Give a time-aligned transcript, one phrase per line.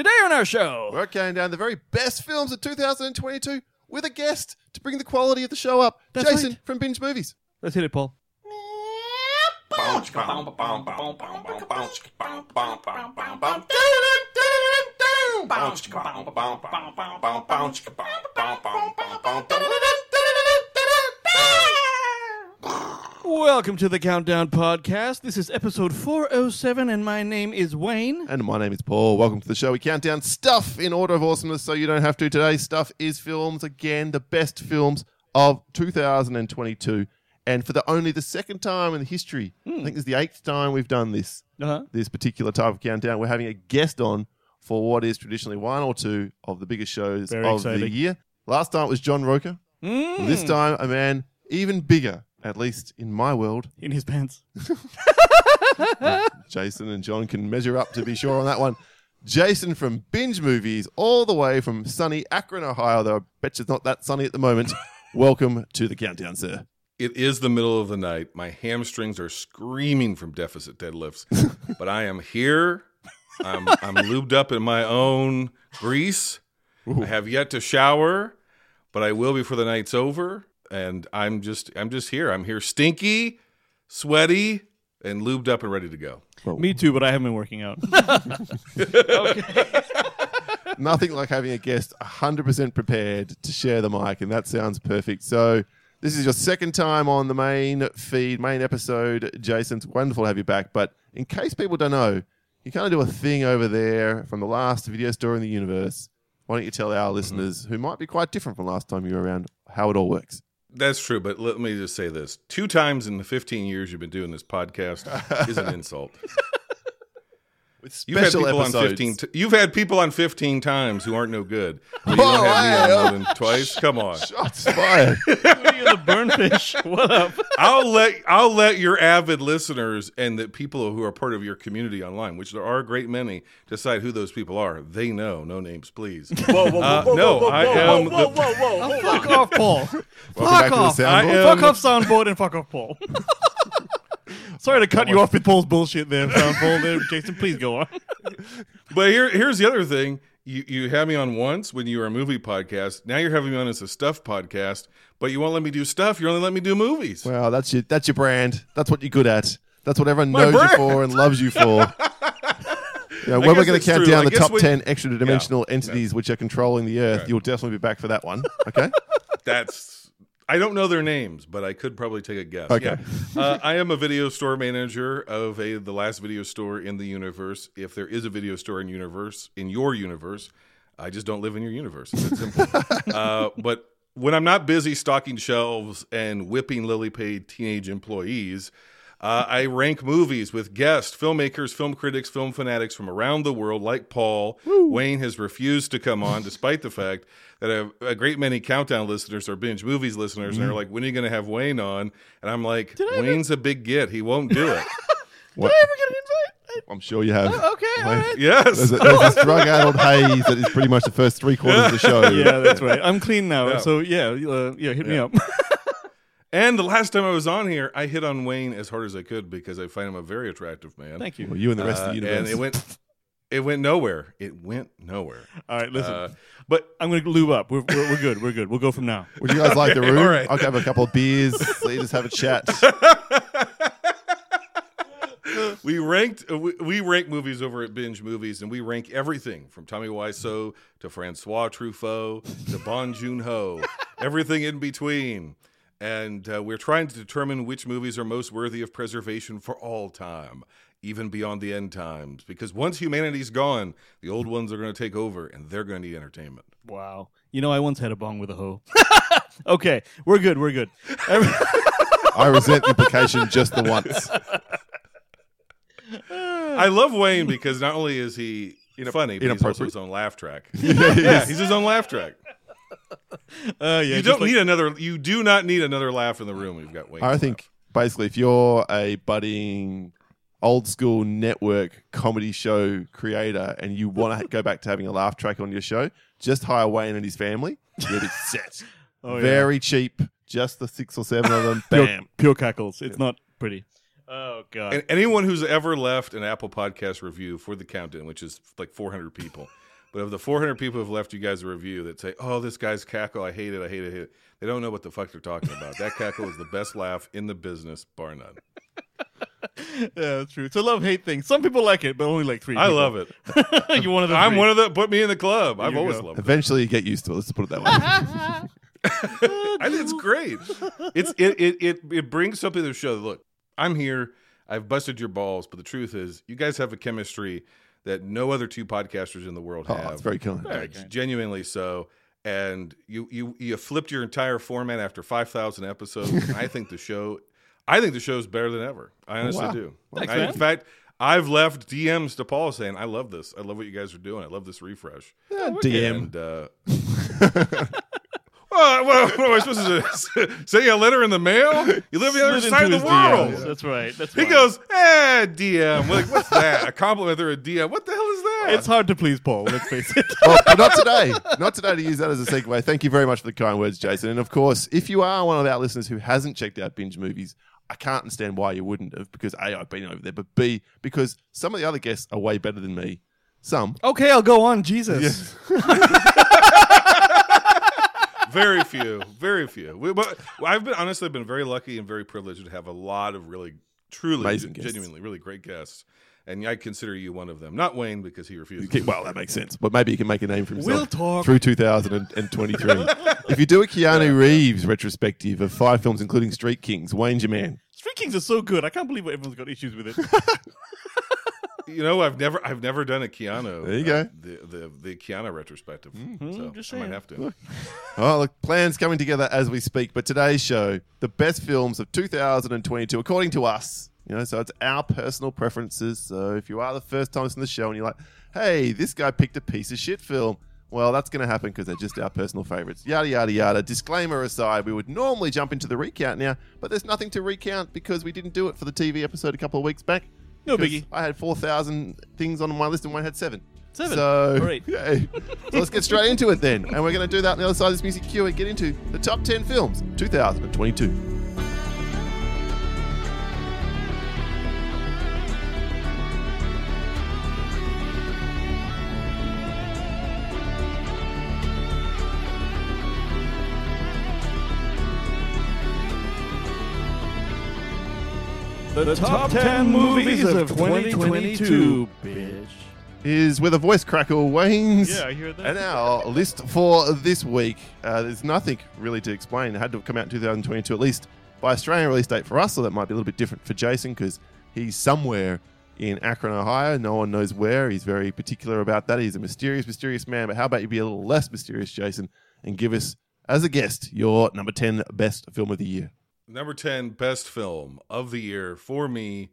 [0.00, 4.08] Today on our show, We're counting down the very best films of 2022 with a
[4.08, 6.00] guest to bring the quality of the show up.
[6.14, 6.58] That's Jason right.
[6.64, 7.34] from Binge Movies.
[7.60, 8.16] let's hit it, Paul.
[23.24, 25.20] Welcome to the Countdown Podcast.
[25.20, 28.26] This is episode 407, and my name is Wayne.
[28.28, 29.18] And my name is Paul.
[29.18, 29.72] Welcome to the show.
[29.72, 32.56] We count down stuff in order of awesomeness so you don't have to today.
[32.56, 33.62] Stuff is films.
[33.62, 37.06] Again, the best films of 2022.
[37.46, 40.14] And for the only the second time in the history, I think this is the
[40.14, 41.84] eighth time we've done this, Uh-huh.
[41.92, 43.18] this particular type of countdown.
[43.18, 44.26] We're having a guest on
[44.60, 48.16] for what is traditionally one or two of the biggest shows Very of the year.
[48.46, 49.58] Last time it was John Roker.
[49.82, 50.26] Mm.
[50.26, 53.68] This time, a man even bigger, at least in my world.
[53.78, 54.42] In his pants.
[56.48, 58.76] Jason and John can measure up to be sure on that one.
[59.24, 63.62] Jason from Binge Movies, all the way from sunny Akron, Ohio, though I bet you
[63.62, 64.72] it's not that sunny at the moment.
[65.14, 66.66] Welcome to the countdown, sir.
[66.98, 68.28] It is the middle of the night.
[68.34, 71.26] My hamstrings are screaming from deficit deadlifts,
[71.78, 72.84] but I am here.
[73.42, 76.40] I'm, I'm lubed up in my own grease.
[76.86, 78.36] I have yet to shower,
[78.92, 80.46] but I will before the night's over.
[80.70, 82.30] And I'm just, I'm just here.
[82.30, 83.40] I'm here, stinky,
[83.88, 84.60] sweaty,
[85.04, 86.22] and lubed up and ready to go.
[86.46, 87.78] Me too, but I haven't been working out.
[90.78, 95.22] Nothing like having a guest 100% prepared to share the mic, and that sounds perfect.
[95.22, 95.64] So,
[96.00, 99.36] this is your second time on the main feed, main episode.
[99.40, 100.72] Jason, it's wonderful to have you back.
[100.72, 102.22] But in case people don't know,
[102.64, 105.48] you kind of do a thing over there from the last video store in the
[105.48, 106.08] universe.
[106.46, 107.16] Why don't you tell our mm-hmm.
[107.16, 110.08] listeners, who might be quite different from last time you were around, how it all
[110.08, 110.40] works?
[110.74, 114.00] That's true, but let me just say this: two times in the 15 years you've
[114.00, 116.12] been doing this podcast is an insult.
[117.82, 118.74] With You've had people episodes.
[118.74, 121.80] on 15 t- you've had people on 15 times who aren't no good.
[122.04, 122.98] But you Whoa, don't have hey, me oh.
[122.98, 123.78] on more than twice.
[123.80, 124.18] Come on.
[124.26, 125.18] Shots fired.
[125.26, 126.84] What are you, the burnfish?
[126.84, 127.32] What up?
[127.58, 131.54] I'll let I'll let your avid listeners and the people who are part of your
[131.56, 134.82] community online, which there are a great many, decide who those people are.
[134.82, 135.44] They know.
[135.44, 136.30] No names, please.
[136.48, 139.78] Whoa, whoa, Uh, no, I am the, Oh, fuck off, Paul.
[139.84, 139.90] back
[140.34, 140.96] fuck to the off.
[140.96, 141.06] soundboard.
[141.06, 142.98] I am- fuck off, soundboard, and fuck off, Paul.
[144.58, 146.82] Sorry to cut you off with Paul's bullshit there, soundboard.
[146.82, 147.88] There, Jason, please go on.
[148.94, 150.20] But here here's the other thing.
[150.44, 153.06] You you had me on once when you were a movie podcast.
[153.06, 154.88] Now you're having me on as a stuff podcast,
[155.20, 156.20] but you won't let me do stuff.
[156.20, 157.24] You only let me do movies.
[157.24, 158.64] Well, that's your that's your brand.
[158.74, 159.56] That's what you're good at.
[159.84, 161.92] That's what everyone My knows you for and loves you for.
[163.28, 164.06] Yeah, when we're going to count true.
[164.12, 167.28] down I the top when- ten extra dimensional entities which are controlling the Earth, Right.
[167.28, 168.42] you'll definitely be back for that one.
[168.66, 168.90] Okay.
[169.44, 169.99] That's
[170.50, 172.72] I don't know their names, but I could probably take a guess.
[172.72, 172.96] Okay.
[173.36, 173.40] Yeah.
[173.40, 177.04] Uh, I am a video store manager of a the last video store in the
[177.04, 177.68] universe.
[177.76, 180.50] If there is a video store in universe in your universe,
[180.98, 182.12] I just don't live in your universe.
[182.12, 182.66] It's simple.
[183.14, 188.72] uh, but when I'm not busy stocking shelves and whipping lily paid teenage employees,
[189.20, 193.82] uh, I rank movies with guests, filmmakers, film critics, film fanatics from around the world,
[193.82, 194.58] like Paul.
[194.66, 197.26] Wayne has refused to come on, despite the fact
[197.60, 201.02] that a, a great many countdown listeners are binge movies listeners, and they're like, "When
[201.02, 204.22] are you going to have Wayne on?" And I'm like, "Wayne's a big get; he
[204.22, 204.84] won't do it."
[205.54, 206.84] What- Did I ever get an invite?
[206.88, 207.52] I'm sure you have.
[207.52, 208.16] Okay, all Wait.
[208.26, 208.38] right.
[208.38, 211.86] yes, There's, a, there's this drug-addled haze that is pretty much the first three quarters
[211.86, 212.30] of the show.
[212.30, 213.00] Yeah, that's right.
[213.02, 213.78] I'm clean now, Yeah.
[213.78, 215.32] so yeah, uh, yeah, hit me up.
[216.52, 219.14] And the last time I was on here, I hit on Wayne as hard as
[219.14, 221.20] I could because I find him a very attractive man.
[221.20, 221.46] Thank you.
[221.46, 222.38] Well, you and the rest of Uh, the universe.
[222.38, 222.98] and it went,
[223.52, 224.34] it went nowhere.
[224.40, 225.42] It went nowhere.
[225.68, 226.12] All right, listen.
[226.12, 226.28] Uh,
[226.66, 227.70] but I'm going to lube up.
[227.70, 228.42] We're, we're, we're good.
[228.42, 228.68] We're good.
[228.68, 229.28] We'll go from now.
[229.40, 230.18] Would you guys like the Okay, room?
[230.18, 230.48] all right.
[230.50, 231.54] I'll have a couple of beers.
[231.78, 232.64] So you just have a chat.
[235.82, 239.66] we ranked uh, we, we rank movies over at binge movies and we rank everything
[239.68, 243.80] from tommy wiseau to francois truffaut to bong joon-ho
[244.20, 245.56] everything in between
[246.00, 250.08] and uh, we're trying to determine which movies are most worthy of preservation for all
[250.10, 250.62] time
[251.02, 254.98] even beyond the end times because once humanity's gone the old ones are going to
[255.02, 257.28] take over and they're going to need entertainment Wow.
[257.52, 258.80] You know, I once had a bong with a hoe.
[259.66, 260.56] okay, we're good.
[260.58, 260.88] We're good.
[261.28, 261.46] Every-
[262.34, 264.30] I resent the implication just the once.
[266.30, 269.86] i love wayne because not only is he you know, funny but he's also inappropriate.
[269.88, 272.32] his own laugh track yeah he's his own laugh track
[273.32, 273.36] uh,
[273.80, 274.94] yeah, you don't like- need another.
[274.98, 276.76] You do not need another laugh in the room.
[276.76, 280.12] We've got Wayne's I think basically, if you're a budding
[280.62, 285.12] old school network comedy show creator and you want to go back to having a
[285.12, 287.78] laugh track on your show, just hire Wayne and his family.
[287.98, 288.82] You'll be set.
[289.22, 289.42] Oh, yeah.
[289.42, 291.82] Very cheap, just the six or seven of them.
[291.90, 292.28] pure, Bam.
[292.36, 293.02] pure cackles.
[293.02, 293.84] It's not pretty.
[294.28, 294.94] Oh god.
[294.94, 298.92] And anyone who's ever left an Apple Podcast review for the countdown, which is like
[298.92, 299.68] 400 people,
[300.12, 302.76] But of the 400 people who've left you guys a review that say, "Oh, this
[302.76, 305.02] guy's cackle, I hate it, I hate it, I hate it," they don't know what
[305.02, 305.96] the fuck they're talking about.
[305.98, 308.56] That cackle is the best laugh in the business, bar none.
[309.98, 310.08] Yeah,
[310.38, 310.64] that's true.
[310.64, 311.42] It's a love hate thing.
[311.42, 312.76] Some people like it, but only like three.
[312.76, 313.28] I love it.
[313.56, 314.02] it.
[314.02, 314.36] You're one of the.
[314.36, 314.58] I'm three.
[314.58, 314.90] one of the.
[314.90, 315.80] Put me in the club.
[315.80, 316.28] I've always go.
[316.28, 316.42] loved it.
[316.42, 317.34] Eventually, you get used to it.
[317.34, 317.90] Let's put it that way.
[319.04, 320.58] I think it's great.
[321.14, 323.14] It's it it it, it brings something to the show.
[323.14, 323.44] Look,
[323.76, 324.32] I'm here.
[324.68, 327.64] I've busted your balls, but the truth is, you guys have a chemistry
[328.04, 330.12] that no other two podcasters in the world Oh, have.
[330.12, 330.66] it's very kind.
[330.66, 332.08] Uh, genuinely so.
[332.44, 336.30] And you you you flipped your entire format after five thousand episodes.
[336.30, 337.40] And I think the show,
[337.86, 339.12] I think the show's better than ever.
[339.28, 339.72] I honestly wow.
[339.72, 339.94] do.
[340.14, 340.48] Thanks, I- man.
[340.48, 340.86] in fact,
[341.22, 343.52] I've left DMs to Paul saying, "I love this.
[343.58, 344.42] I love what you guys are doing.
[344.42, 346.32] I love this refresh." DM.
[346.32, 346.68] And uh,
[348.80, 349.86] well, well, what am I supposed
[350.34, 350.54] to do?
[350.66, 351.86] Send you a letter in the mail?
[352.10, 353.54] You live on the other side of the world.
[353.54, 353.66] DMs.
[353.66, 354.16] That's right.
[354.16, 354.50] That's He fine.
[354.50, 356.08] goes, eh, DM.
[356.08, 356.88] We're like, what's that?
[356.88, 357.90] A compliment or a DM?
[357.90, 358.66] What the hell is that?
[358.70, 359.64] It's hard to please Paul.
[359.64, 360.26] Let's face it.
[360.46, 361.32] well, not today.
[361.58, 362.82] Not today to use that as a segue.
[362.84, 364.30] Thank you very much for the kind words, Jason.
[364.30, 367.18] And of course, if you are one of our listeners who hasn't checked out binge
[367.18, 367.54] movies,
[367.88, 370.82] I can't understand why you wouldn't have, because A, I've been over there, but B,
[371.02, 373.20] because some of the other guests are way better than me.
[373.62, 373.96] Some.
[374.02, 374.82] okay, I'll go on.
[374.82, 375.54] Jesus.
[378.52, 379.96] very few, very few.
[379.96, 383.34] We, but I've been honestly been very lucky and very privileged to have a lot
[383.34, 383.74] of really,
[384.10, 384.92] truly, Amazing guests.
[384.92, 386.04] genuinely, really great guests.
[386.46, 387.76] And I consider you one of them.
[387.76, 388.88] Not Wayne because he refuses.
[388.88, 389.76] Okay, Well, that makes sense.
[389.76, 391.44] But maybe he can make a name for himself We'll talk.
[391.44, 392.90] through 2023.
[393.50, 397.50] if you do a Keanu Reeves retrospective of five films, including Street Kings, Wayne's your
[397.50, 397.78] man.
[397.92, 398.84] Street Kings are so good.
[398.84, 400.16] I can't believe everyone's got issues with it.
[401.90, 403.84] You know, I've never, I've never done a Keanu.
[403.84, 404.30] There you uh, go.
[404.40, 406.12] the, the the Keanu retrospective.
[406.40, 407.12] so just I might saying.
[407.12, 407.54] have to.
[408.18, 410.12] Oh, look, plans coming together as we speak.
[410.12, 414.10] But today's show, the best films of 2022, according to us.
[414.28, 416.18] You know, so it's our personal preferences.
[416.18, 418.18] So if you are the first time listening to the show and you're like,
[418.54, 420.56] hey, this guy picked a piece of shit film,
[420.90, 423.06] well, that's going to happen because they're just our personal favorites.
[423.06, 423.82] Yada, yada, yada.
[423.82, 427.92] Disclaimer aside, we would normally jump into the recount now, but there's nothing to recount
[427.92, 430.24] because we didn't do it for the TV episode a couple of weeks back.
[430.66, 431.04] No biggie.
[431.10, 433.60] I had 4,000 things on my list and one had seven.
[433.92, 434.16] Seven.
[434.16, 435.28] So, yay.
[435.70, 436.84] so let's get straight into it then.
[436.84, 438.56] And we're going to do that on the other side of this music cue and
[438.56, 441.39] get into the top 10 films 2022.
[459.04, 462.66] The top 10 movies of 2022, bitch.
[463.24, 465.18] Is with a voice crackle, Wayne's.
[465.18, 465.66] Yeah, I hear that.
[465.66, 469.74] And our list for this week, uh, there's nothing really to explain.
[469.74, 471.28] It had to come out in 2022 at least
[471.62, 473.72] by Australian release date for us, so that might be a little bit different for
[473.72, 474.38] Jason because
[474.74, 475.60] he's somewhere
[475.98, 476.98] in Akron, Ohio.
[476.98, 477.88] No one knows where.
[477.88, 479.18] He's very particular about that.
[479.18, 480.48] He's a mysterious, mysterious man.
[480.48, 482.28] But how about you be a little less mysterious, Jason,
[482.62, 483.16] and give us,
[483.48, 486.10] as a guest, your number 10 best film of the year?
[486.50, 489.50] Number 10, best film of the year for me.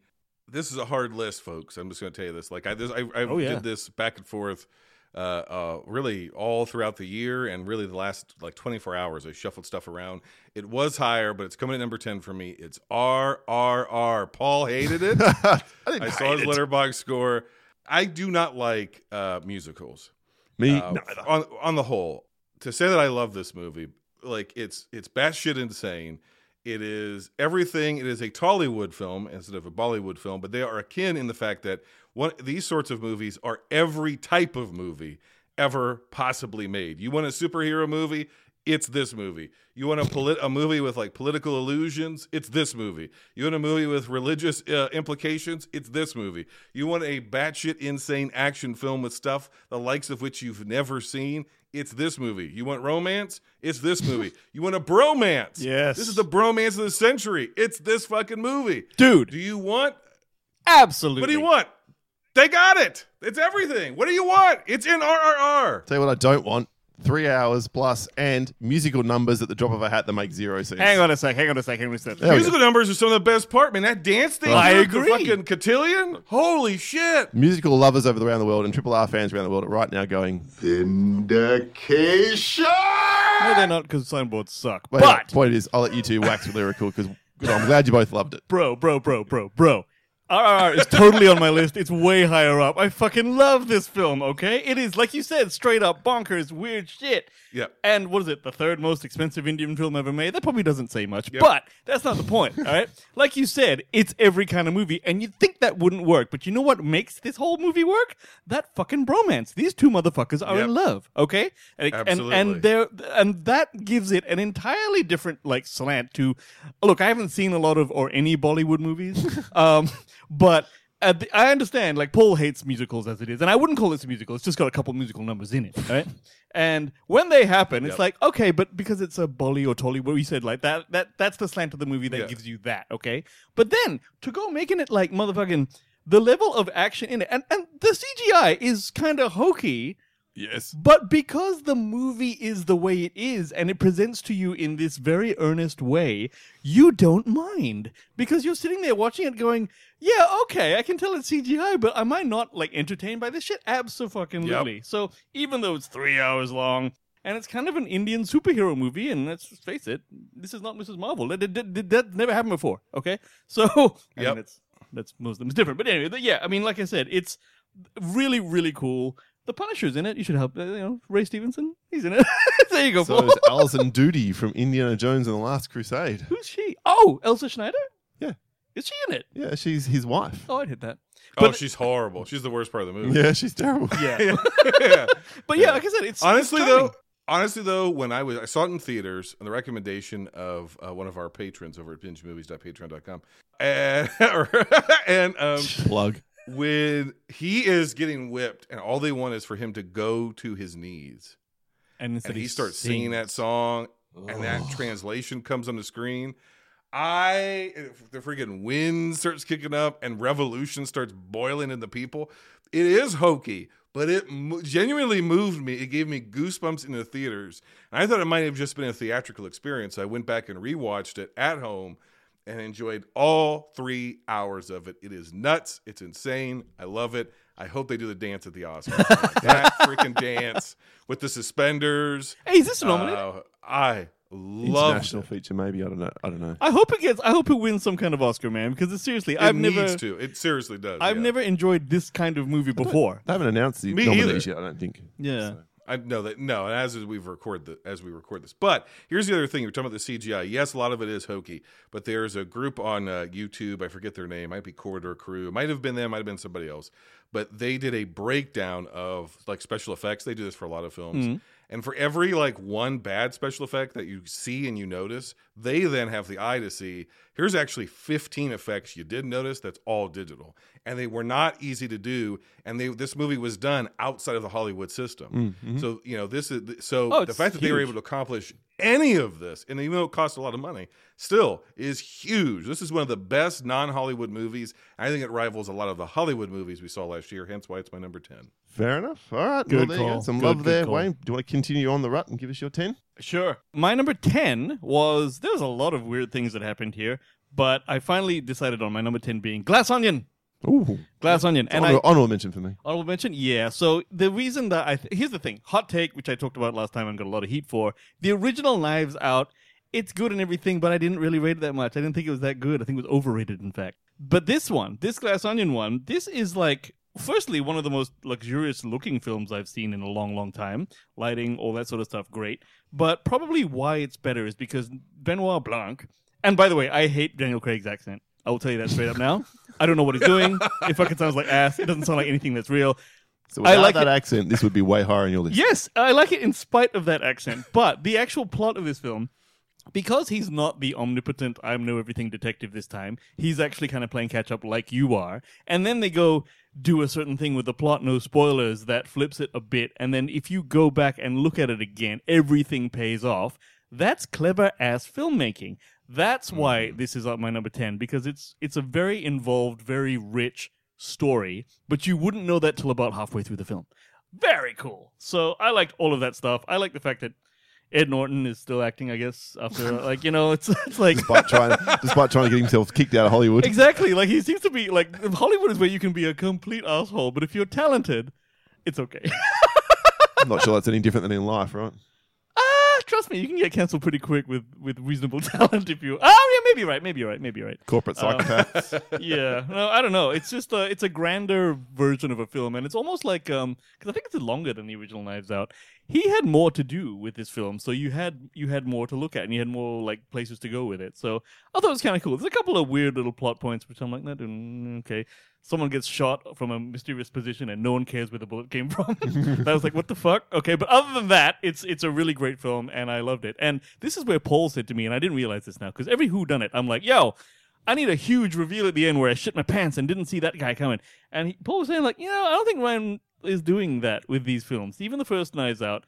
[0.50, 1.78] This is a hard list, folks.
[1.78, 2.50] I'm just going to tell you this.
[2.52, 3.50] Like, I, this, I, I Oh, yeah.
[3.56, 4.66] did this back and forth
[5.14, 9.26] uh, uh, really all throughout the year and really the last like 24 hours.
[9.28, 10.22] I shuffled stuff around.
[10.56, 12.52] It was higher, but it's coming at number 10 for me.
[12.52, 14.32] It's RRR.
[14.32, 15.18] Paul hated it.
[15.22, 17.46] I I saw his Letterboxd score.
[17.88, 20.12] I do not like uh, musicals.
[20.58, 20.96] Me, Uh,
[21.28, 22.26] on on the whole,
[22.62, 23.88] to say that I love this movie,
[24.24, 26.20] like it's it's batshit insane.
[26.68, 27.98] It is everything.
[27.98, 31.28] It is a Tollywood film instead of a Bollywood film, but they are akin in
[31.28, 31.82] the fact that
[32.44, 35.18] these sorts of movies are every type of movie
[35.58, 37.00] ever possibly made.
[37.00, 38.30] You want a superhero movie?
[38.68, 39.50] It's this movie.
[39.76, 42.28] You want a polit- a movie with like political illusions?
[42.32, 43.10] It's this movie.
[43.36, 45.68] You want a movie with religious uh, implications?
[45.72, 46.46] It's this movie.
[46.74, 51.00] You want a batshit insane action film with stuff the likes of which you've never
[51.00, 51.46] seen?
[51.74, 52.48] It's this movie.
[52.54, 53.40] You want romance?
[53.62, 54.32] It's this movie.
[54.52, 55.60] You want a bromance?
[55.62, 55.96] Yes.
[55.98, 57.50] This is the bromance of the century.
[57.56, 58.84] It's this fucking movie.
[58.98, 59.96] Dude, Do you want?
[60.66, 61.22] absolutely.
[61.22, 61.68] What do you want?
[62.36, 63.06] They got it.
[63.22, 63.96] It's everything.
[63.96, 64.60] What do you want?
[64.68, 65.86] It's in RRR.
[65.86, 66.70] Tell you what I don't want.
[67.00, 70.64] Three hours plus and musical numbers at the drop of a hat that make zero
[70.64, 70.82] sense.
[70.82, 71.36] Hang on a sec.
[71.36, 71.78] Hang on a sec.
[71.80, 72.18] Hang on a sec.
[72.18, 73.84] There we Musical numbers are some of the best part, man.
[73.84, 75.12] That dance thing, I with the agree.
[75.12, 77.32] fucking cotillion, holy shit!
[77.36, 79.70] Musical lovers over the around the world and Triple R fans around the world are
[79.70, 82.64] right now going, Vindication!
[82.64, 84.88] No, they're not because signboards suck.
[84.90, 87.08] But, But, point is, I'll let you two wax lyrical because
[87.42, 88.42] I'm glad you both loved it.
[88.48, 89.86] bro, bro, bro, bro, bro.
[90.30, 91.78] RRR is totally on my list.
[91.78, 92.78] It's way higher up.
[92.78, 94.58] I fucking love this film, okay?
[94.58, 97.30] It is, like you said, straight up bonkers, weird shit.
[97.54, 97.68] Yeah.
[97.82, 98.44] And what is it?
[98.44, 100.34] The third most expensive Indian film ever made?
[100.34, 101.42] That probably doesn't say much, Yep.
[101.42, 102.90] but that's not the point, all right?
[103.16, 106.46] Like you said, it's every kind of movie, and you'd think that wouldn't work, but
[106.46, 108.16] you know what makes this whole movie work?
[108.46, 109.54] That fucking bromance.
[109.56, 110.66] These two motherfuckers are Yep.
[110.66, 111.52] in love, okay?
[111.80, 112.36] And, and, Absolutely.
[112.36, 116.36] and they're and that gives it an entirely different like slant to
[116.84, 119.90] look i haven't seen a lot of or any bollywood movies um
[120.30, 120.68] but
[121.02, 123.90] at the, i understand like paul hates musicals as it is and i wouldn't call
[123.90, 126.08] this a musical it's just got a couple musical numbers in it right
[126.56, 128.00] and when they happen it's Yep.
[128.00, 131.10] like okay but because it's a bolly or tolly what we said like that that
[131.18, 132.26] that's the slant of the movie that Yeah.
[132.28, 133.24] gives you that okay
[133.56, 135.68] but then to go making it like motherfucking
[136.06, 139.98] the level of action in it and, and the cgi is kind of hokey
[140.38, 140.72] Yes.
[140.72, 144.76] but because the movie is the way it is and it presents to you in
[144.76, 146.30] this very earnest way,
[146.62, 147.92] you don't mind.
[148.16, 149.68] Because you're sitting there watching it going,
[150.00, 153.44] yeah, okay, I can tell it's CGI, but am I not like entertained by this
[153.46, 153.62] shit?
[153.66, 154.82] Absolutely.
[154.84, 156.92] So even though it's three hours long,
[157.24, 160.02] and it's kind of an Indian superhero movie, and let's face it,
[160.36, 160.98] this is not Mrs.
[160.98, 161.28] Marvel.
[161.30, 162.80] That, that, that, that never happened before.
[162.96, 163.18] Okay,
[163.48, 163.66] so
[164.18, 164.36] I Yep.
[164.36, 164.62] mean, it's
[164.94, 166.40] that's Muslims different, but anyway, yeah.
[166.42, 167.38] I mean, like I said, it's
[168.00, 169.18] really, really cool.
[169.48, 170.18] The Punisher's in it.
[170.18, 170.58] You should help.
[170.58, 171.74] Uh, you know, Ray Stevenson.
[171.90, 172.26] He's in it.
[172.70, 173.06] there you go.
[173.06, 173.30] So Paul.
[173.30, 176.22] is Alison Doody from Indiana Jones and the Last Crusade.
[176.22, 176.76] Who's she?
[176.86, 177.78] Oh, Elsa Schneider.
[178.20, 178.34] Yeah.
[178.76, 179.26] Is she in it?
[179.34, 180.46] Yeah, she's his wife.
[180.50, 180.98] Oh, I'd hit that.
[181.38, 182.26] oh, she's horrible.
[182.26, 183.20] She's the worst part of the movie.
[183.20, 183.90] Yeah, she's terrible.
[184.02, 184.36] Yeah.
[184.82, 185.06] Yeah.
[185.48, 186.92] but yeah, like I said, it's honestly it's though
[187.28, 190.94] honestly though when i was i saw it in theaters on the recommendation of uh,
[190.94, 193.22] one of our patrons over at bingemovies.patreon.com
[193.60, 194.10] and,
[195.08, 196.22] and um, Plug.
[196.48, 200.56] When he is getting whipped and all they want is for him to go to
[200.56, 201.38] his knees.
[202.00, 203.34] And, and he he starts singing that sings.
[203.34, 206.36] song and that translation comes on the screen.
[206.94, 207.74] I
[208.12, 212.32] the freaking wind starts kicking up and revolution starts boiling in the people.
[212.72, 215.74] It is hokey but it mo- genuinely moved me.
[215.74, 217.64] It gave me goosebumps in the theaters.
[217.92, 219.98] And i thought it might have just been a theatrical experience.
[219.98, 221.98] I went back and rewatched it at home
[222.48, 227.32] and enjoyed all three hours of it it is nuts it's insane i love it
[227.58, 228.98] I hope they do the dance at the Oscars.
[229.42, 230.76] that freaking dance
[231.08, 232.36] with the suspenders.
[232.46, 233.18] Hey, is this nominated?
[233.18, 235.82] Uh, I love International feature, maybe.
[235.82, 236.12] I don't know.
[236.24, 236.56] I don't know.
[236.62, 237.20] I hope it gets.
[237.22, 238.72] I hope it wins some kind of Oscar, man.
[238.72, 240.20] Because it's, seriously, it I've needs never, to.
[240.20, 241.00] It seriously does.
[241.02, 241.24] I've yeah.
[241.24, 243.22] never enjoyed this kind of movie before.
[243.26, 244.50] They haven't announced the Me nominees either.
[244.52, 244.58] yet.
[244.58, 245.02] I don't think.
[245.18, 245.54] Yeah.
[245.88, 248.54] I know that no, as we've record the as we record this.
[248.54, 250.50] But here's the other thing: you're talking about the CGI.
[250.50, 253.82] Yes, a lot of it is hokey, but there's a group on uh, YouTube.
[253.82, 254.50] I forget their name.
[254.50, 255.48] Might be Corridor Crew.
[255.48, 256.12] It might have been them.
[256.12, 256.92] Might have been somebody else.
[257.32, 260.24] But they did a breakdown of like special effects.
[260.24, 261.42] They do this for a lot of films.
[261.70, 265.82] And for every like one bad special effect that you see and you notice, they
[265.82, 267.08] then have the eye to see
[267.38, 270.58] here's actually 15 effects you did notice that's all digital.
[270.86, 272.40] And they were not easy to do.
[272.66, 275.56] And they this movie was done outside of the Hollywood system.
[275.64, 275.78] Mm-hmm.
[275.78, 278.54] So, you know, this is so Oh, the fact that they were able to accomplish
[278.80, 282.68] any of this, and even though it cost a lot of money, still is huge.
[282.68, 284.74] This is one of the best non-Hollywood movies.
[285.00, 287.68] I think it rivals a lot of the Hollywood movies we saw last year, hence
[287.68, 288.52] why it's my number 10.
[288.78, 289.34] Fair enough.
[289.34, 289.68] All right.
[289.68, 290.10] Good well, there you go.
[290.14, 290.22] call.
[290.22, 290.94] Some Good, love good there, call.
[290.96, 291.12] Wayne.
[291.14, 292.96] Do you want to continue on the rut and give us your 10?
[293.20, 293.58] Sure.
[293.74, 297.20] My number 10 was there was a lot of weird things that happened here,
[297.54, 300.28] but I finally decided on my number 10 being Glass Onion.
[300.68, 301.00] Ooh.
[301.20, 301.68] Glass Onion.
[301.70, 302.76] And honorable, I honorable mention for me.
[302.86, 303.70] honorable mention, yeah.
[303.70, 306.74] So the reason that I th- here's the thing, hot take, which I talked about
[306.74, 307.94] last time and got a lot of heat for.
[308.22, 309.50] The original Knives Out,
[309.94, 311.96] it's good and everything, but I didn't really rate it that much.
[311.96, 312.82] I didn't think it was that good.
[312.82, 313.98] I think it was overrated, in fact.
[314.20, 316.94] But this one, this Glass Onion one, this is like.
[317.18, 320.88] Firstly, one of the most luxurious looking films I've seen in a long, long time.
[321.16, 322.64] Lighting, all that sort of stuff, great.
[322.94, 324.90] But probably why it's better is because
[325.22, 326.08] Benoit Blanc,
[326.44, 328.22] and by the way, I hate Daniel Craig's accent.
[328.46, 329.44] I will tell you that straight up now.
[329.80, 330.58] I don't know what he's doing.
[330.88, 331.80] It fucking sounds like ass.
[331.80, 332.98] It doesn't sound like anything that's real.
[333.50, 335.58] So I without like that it- accent, this would be way higher on your list.
[335.58, 337.66] Yes, I like it in spite of that accent.
[337.74, 339.30] But the actual plot of this film,
[339.94, 344.52] because he's not the omnipotent I'm-know-everything detective this time, he's actually kind of playing catch
[344.52, 345.42] up like you are.
[345.66, 346.46] And then they go
[346.82, 349.92] do a certain thing with the plot, no spoilers, that flips it a bit.
[349.98, 353.58] And then if you go back and look at it again, everything pays off.
[353.92, 355.78] That's clever ass filmmaking.
[356.10, 356.98] That's why mm-hmm.
[356.98, 361.66] this is at my number 10 because it's it's a very involved, very rich story,
[361.88, 363.86] but you wouldn't know that till about halfway through the film.
[364.34, 365.14] Very cool.
[365.18, 366.64] So I liked all of that stuff.
[366.68, 367.34] I like the fact that
[367.92, 371.48] Ed Norton is still acting, I guess, after like you know, it's it's like Despite
[371.48, 373.66] trying, despite trying to get himself kicked out of Hollywood.
[373.66, 376.84] exactly like he seems to be like Hollywood is where you can be a complete
[376.86, 378.32] asshole, but if you're talented,
[378.86, 379.30] it's okay.
[380.40, 381.92] I'm not sure that's any different than in life, right?
[382.60, 386.18] ah, trust me, you can get cancelled pretty quick with with reasonable talent if you.
[386.22, 387.02] Oh yeah, maybe you're right.
[387.04, 387.40] Maybe you're right.
[387.42, 387.80] Maybe you're right.
[387.86, 389.02] Corporate Um, psychopaths.
[389.20, 390.30] yeah, no, I don't know.
[390.32, 393.78] It's just a, it's a grander version of a film, and it's almost like um,
[393.98, 395.72] because I think it's longer than the original Knives Out.
[396.10, 399.16] He had more to do with this film, so you had you had more to
[399.16, 401.18] look at, and you had more like places to go with it.
[401.18, 401.44] So
[401.76, 402.38] I thought it was kind of cool.
[402.38, 405.26] There's a couple of weird little plot points, which I'm like, that mm, okay.
[405.62, 408.90] Someone gets shot from a mysterious position, and no one cares where the bullet came
[408.90, 409.18] from.
[409.22, 410.46] that was like, what the fuck?
[410.54, 413.58] Okay, but other than that, it's it's a really great film, and I loved it.
[413.60, 416.08] And this is where Paul said to me, and I didn't realize this now, because
[416.08, 417.36] every Who Done It, I'm like, yo.
[417.90, 420.26] I need a huge reveal at the end where I shit my pants and didn't
[420.26, 421.00] see that guy coming.
[421.32, 424.28] And he, Paul was saying, like, you know, I don't think Ryan is doing that
[424.28, 425.00] with these films.
[425.02, 426.06] Even the first Knives Out,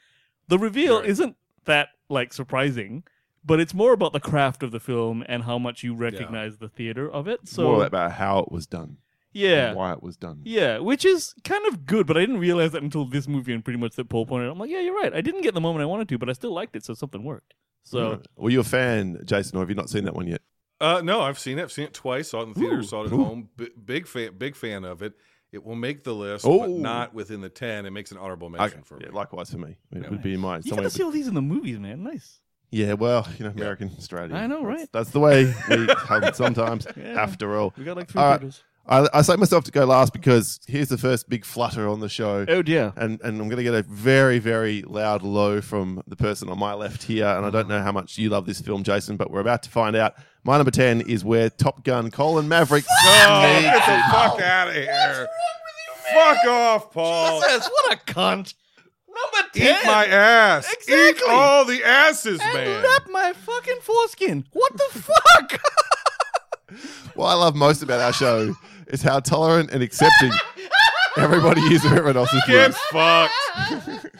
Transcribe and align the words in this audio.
the 0.47 0.57
reveal 0.59 0.99
Right. 0.99 1.09
isn't 1.09 1.35
that 1.65 1.89
like 2.09 2.33
surprising, 2.33 3.03
but 3.45 3.59
it's 3.59 3.73
more 3.73 3.93
about 3.93 4.13
the 4.13 4.19
craft 4.19 4.63
of 4.63 4.71
the 4.71 4.79
film 4.79 5.23
and 5.27 5.43
how 5.43 5.57
much 5.59 5.83
you 5.83 5.93
recognize 5.95 6.57
the 6.57 6.69
theater 6.69 7.09
of 7.09 7.27
it. 7.27 7.47
So 7.47 7.63
More 7.63 7.85
about 7.85 8.13
how 8.13 8.39
it 8.39 8.51
was 8.51 8.65
done. 8.67 8.97
yeah, 9.31 9.67
and 9.69 9.77
Why 9.77 9.93
it 9.93 10.01
was 10.01 10.17
done. 10.17 10.41
yeah, 10.43 10.79
which 10.79 11.05
is 11.05 11.35
kind 11.43 11.65
of 11.67 11.85
good, 11.85 12.07
but 12.07 12.17
I 12.17 12.21
didn't 12.21 12.39
realize 12.39 12.71
that 12.71 12.81
until 12.83 13.05
this 13.05 13.27
movie 13.27 13.53
and 13.53 13.63
pretty 13.63 13.79
much 13.79 13.95
that 13.95 14.09
Paul 14.09 14.25
pointed 14.25 14.47
out. 14.49 14.53
I'm 14.53 14.59
like, 14.59 14.71
yeah, 14.71 14.79
you're 14.79 14.95
right. 14.95 15.13
I 15.13 15.21
didn't 15.21 15.41
get 15.41 15.53
the 15.53 15.61
moment 15.61 15.83
I 15.83 15.85
wanted 15.85 16.09
to, 16.09 16.17
but 16.17 16.29
I 16.29 16.33
still 16.33 16.51
liked 16.53 16.75
it, 16.75 16.83
so 16.83 16.93
something 16.95 17.23
worked. 17.23 17.53
So 17.83 18.11
Right. 18.11 18.27
Were 18.35 18.49
you 18.49 18.59
a 18.59 18.63
fan, 18.63 19.21
Jason, 19.25 19.57
or 19.57 19.61
have 19.61 19.69
you 19.69 19.75
not 19.75 19.89
seen 19.89 20.03
that 20.05 20.15
one 20.15 20.27
yet? 20.27 20.41
Uh, 20.81 21.01
no, 21.03 21.21
I've 21.21 21.37
seen 21.39 21.59
it. 21.59 21.63
I've 21.63 21.71
seen 21.71 21.85
it 21.85 21.93
twice. 21.93 22.29
Saw 22.29 22.39
it 22.39 22.43
in 22.43 22.53
the 22.53 22.59
theater. 22.59 22.77
Ooh. 22.79 22.83
saw 22.83 23.03
it 23.03 23.07
at 23.07 23.13
Ooh. 23.13 23.23
home. 23.23 23.49
B- 23.57 23.69
big 23.85 24.07
fan. 24.07 24.31
Big 24.37 24.55
fan 24.55 24.83
of 24.85 25.01
it. 25.01 25.13
It 25.51 25.65
will 25.65 25.75
make 25.75 26.03
the 26.03 26.13
list, 26.13 26.45
Oh. 26.45 26.59
but 26.59 26.69
not 26.69 27.13
within 27.13 27.41
the 27.41 27.49
ten. 27.49 27.85
It 27.85 27.91
makes 27.91 28.11
an 28.11 28.17
honorable 28.17 28.49
mention 28.49 28.83
for 28.83 28.97
me. 28.97 29.05
Yeah, 29.05 29.15
likewise 29.15 29.49
for 29.49 29.57
me. 29.57 29.77
It 29.91 30.03
Yeah. 30.03 30.09
would 30.09 30.21
be 30.21 30.35
in 30.35 30.39
my 30.39 30.57
you 30.57 30.61
somewhere. 30.63 30.83
got 30.83 30.91
to 30.91 30.95
see 30.97 31.03
all 31.03 31.11
these 31.11 31.27
in 31.27 31.33
the 31.33 31.41
movies, 31.41 31.79
man. 31.79 32.03
Nice. 32.03 32.39
Yeah, 32.71 32.93
well, 32.93 33.27
you 33.39 33.45
know, 33.45 33.51
American 33.51 33.89
Australia. 33.97 34.35
I 34.35 34.45
know, 34.45 34.63
right? 34.63 34.87
That's, 34.91 35.09
the 35.09 35.19
way 35.19 35.45
we 35.69 35.87
sometimes. 36.33 36.85
Yeah. 36.95 37.19
After 37.19 37.57
all, 37.57 37.73
We 37.75 37.83
got 37.83 37.97
like 37.97 38.09
three 38.09 38.21
All 38.21 38.29
right. 38.37 38.63
Theaters. 38.89 39.09
I, 39.13 39.19
I 39.19 39.21
say 39.21 39.35
myself 39.35 39.63
to 39.65 39.71
go 39.71 39.85
last 39.85 40.13
because 40.13 40.59
here's 40.67 40.89
the 40.89 40.97
first 40.97 41.29
big 41.29 41.45
flutter 41.45 41.87
on 41.87 41.99
the 41.99 42.09
show. 42.09 42.45
Oh 42.47 42.61
dear. 42.61 42.93
and 42.95 43.19
and 43.21 43.39
I'm 43.41 43.47
going 43.49 43.57
to 43.57 43.63
get 43.63 43.73
a 43.73 43.83
very 43.83 44.39
very 44.39 44.81
loud 44.83 45.21
low 45.23 45.61
from 45.61 46.01
the 46.07 46.15
person 46.15 46.49
on 46.49 46.59
my 46.59 46.73
left 46.73 47.03
here, 47.03 47.27
and 47.27 47.45
I 47.45 47.49
don't 47.49 47.67
know 47.67 47.81
how 47.81 47.91
much 47.91 48.17
you 48.17 48.29
love 48.29 48.45
this 48.45 48.61
film, 48.61 48.83
Jason, 48.83 49.17
but 49.17 49.31
we're 49.31 49.41
about 49.41 49.63
to 49.63 49.69
find 49.69 49.95
out. 49.95 50.15
My 50.43 50.57
number 50.57 50.71
ten 50.71 51.01
is 51.01 51.23
where 51.25 51.49
Top 51.49 51.83
Gun 51.83 52.11
Colin 52.11 52.47
Maverick. 52.47 52.85
Oh, 52.89 53.41
meets 53.43 53.61
get 53.63 53.85
the 53.85 53.97
it. 53.97 54.11
fuck 54.11 54.41
out 54.41 54.67
of 54.69 54.73
here! 54.73 55.27
Fuck 56.13 56.45
off, 56.45 56.91
Paul. 56.93 57.41
Jesus, 57.41 57.69
what 57.69 57.93
a 57.93 57.97
cunt. 58.11 58.53
Number 59.07 59.49
10. 59.53 59.67
Eat 59.67 59.85
my 59.85 60.05
ass. 60.05 60.71
Exactly. 60.71 61.09
Eat 61.09 61.21
all 61.29 61.65
the 61.65 61.83
asses, 61.83 62.39
and 62.41 62.53
man. 62.53 62.83
lap 62.83 63.03
my 63.09 63.33
fucking 63.33 63.79
foreskin. 63.81 64.45
What 64.53 64.73
the 64.73 65.01
fuck? 65.01 65.61
What 67.15 67.29
I 67.29 67.33
love 67.33 67.55
most 67.55 67.81
about 67.81 67.99
our 67.99 68.13
show 68.13 68.55
is 68.89 69.01
how 69.01 69.19
tolerant 69.19 69.71
and 69.71 69.81
accepting 69.83 70.31
everybody 71.17 71.61
is 71.61 71.83
of 71.85 71.91
everyone 71.93 72.17
else's 72.17 72.41
Get 72.47 72.71
views. 72.71 72.77
fucked. 72.91 73.33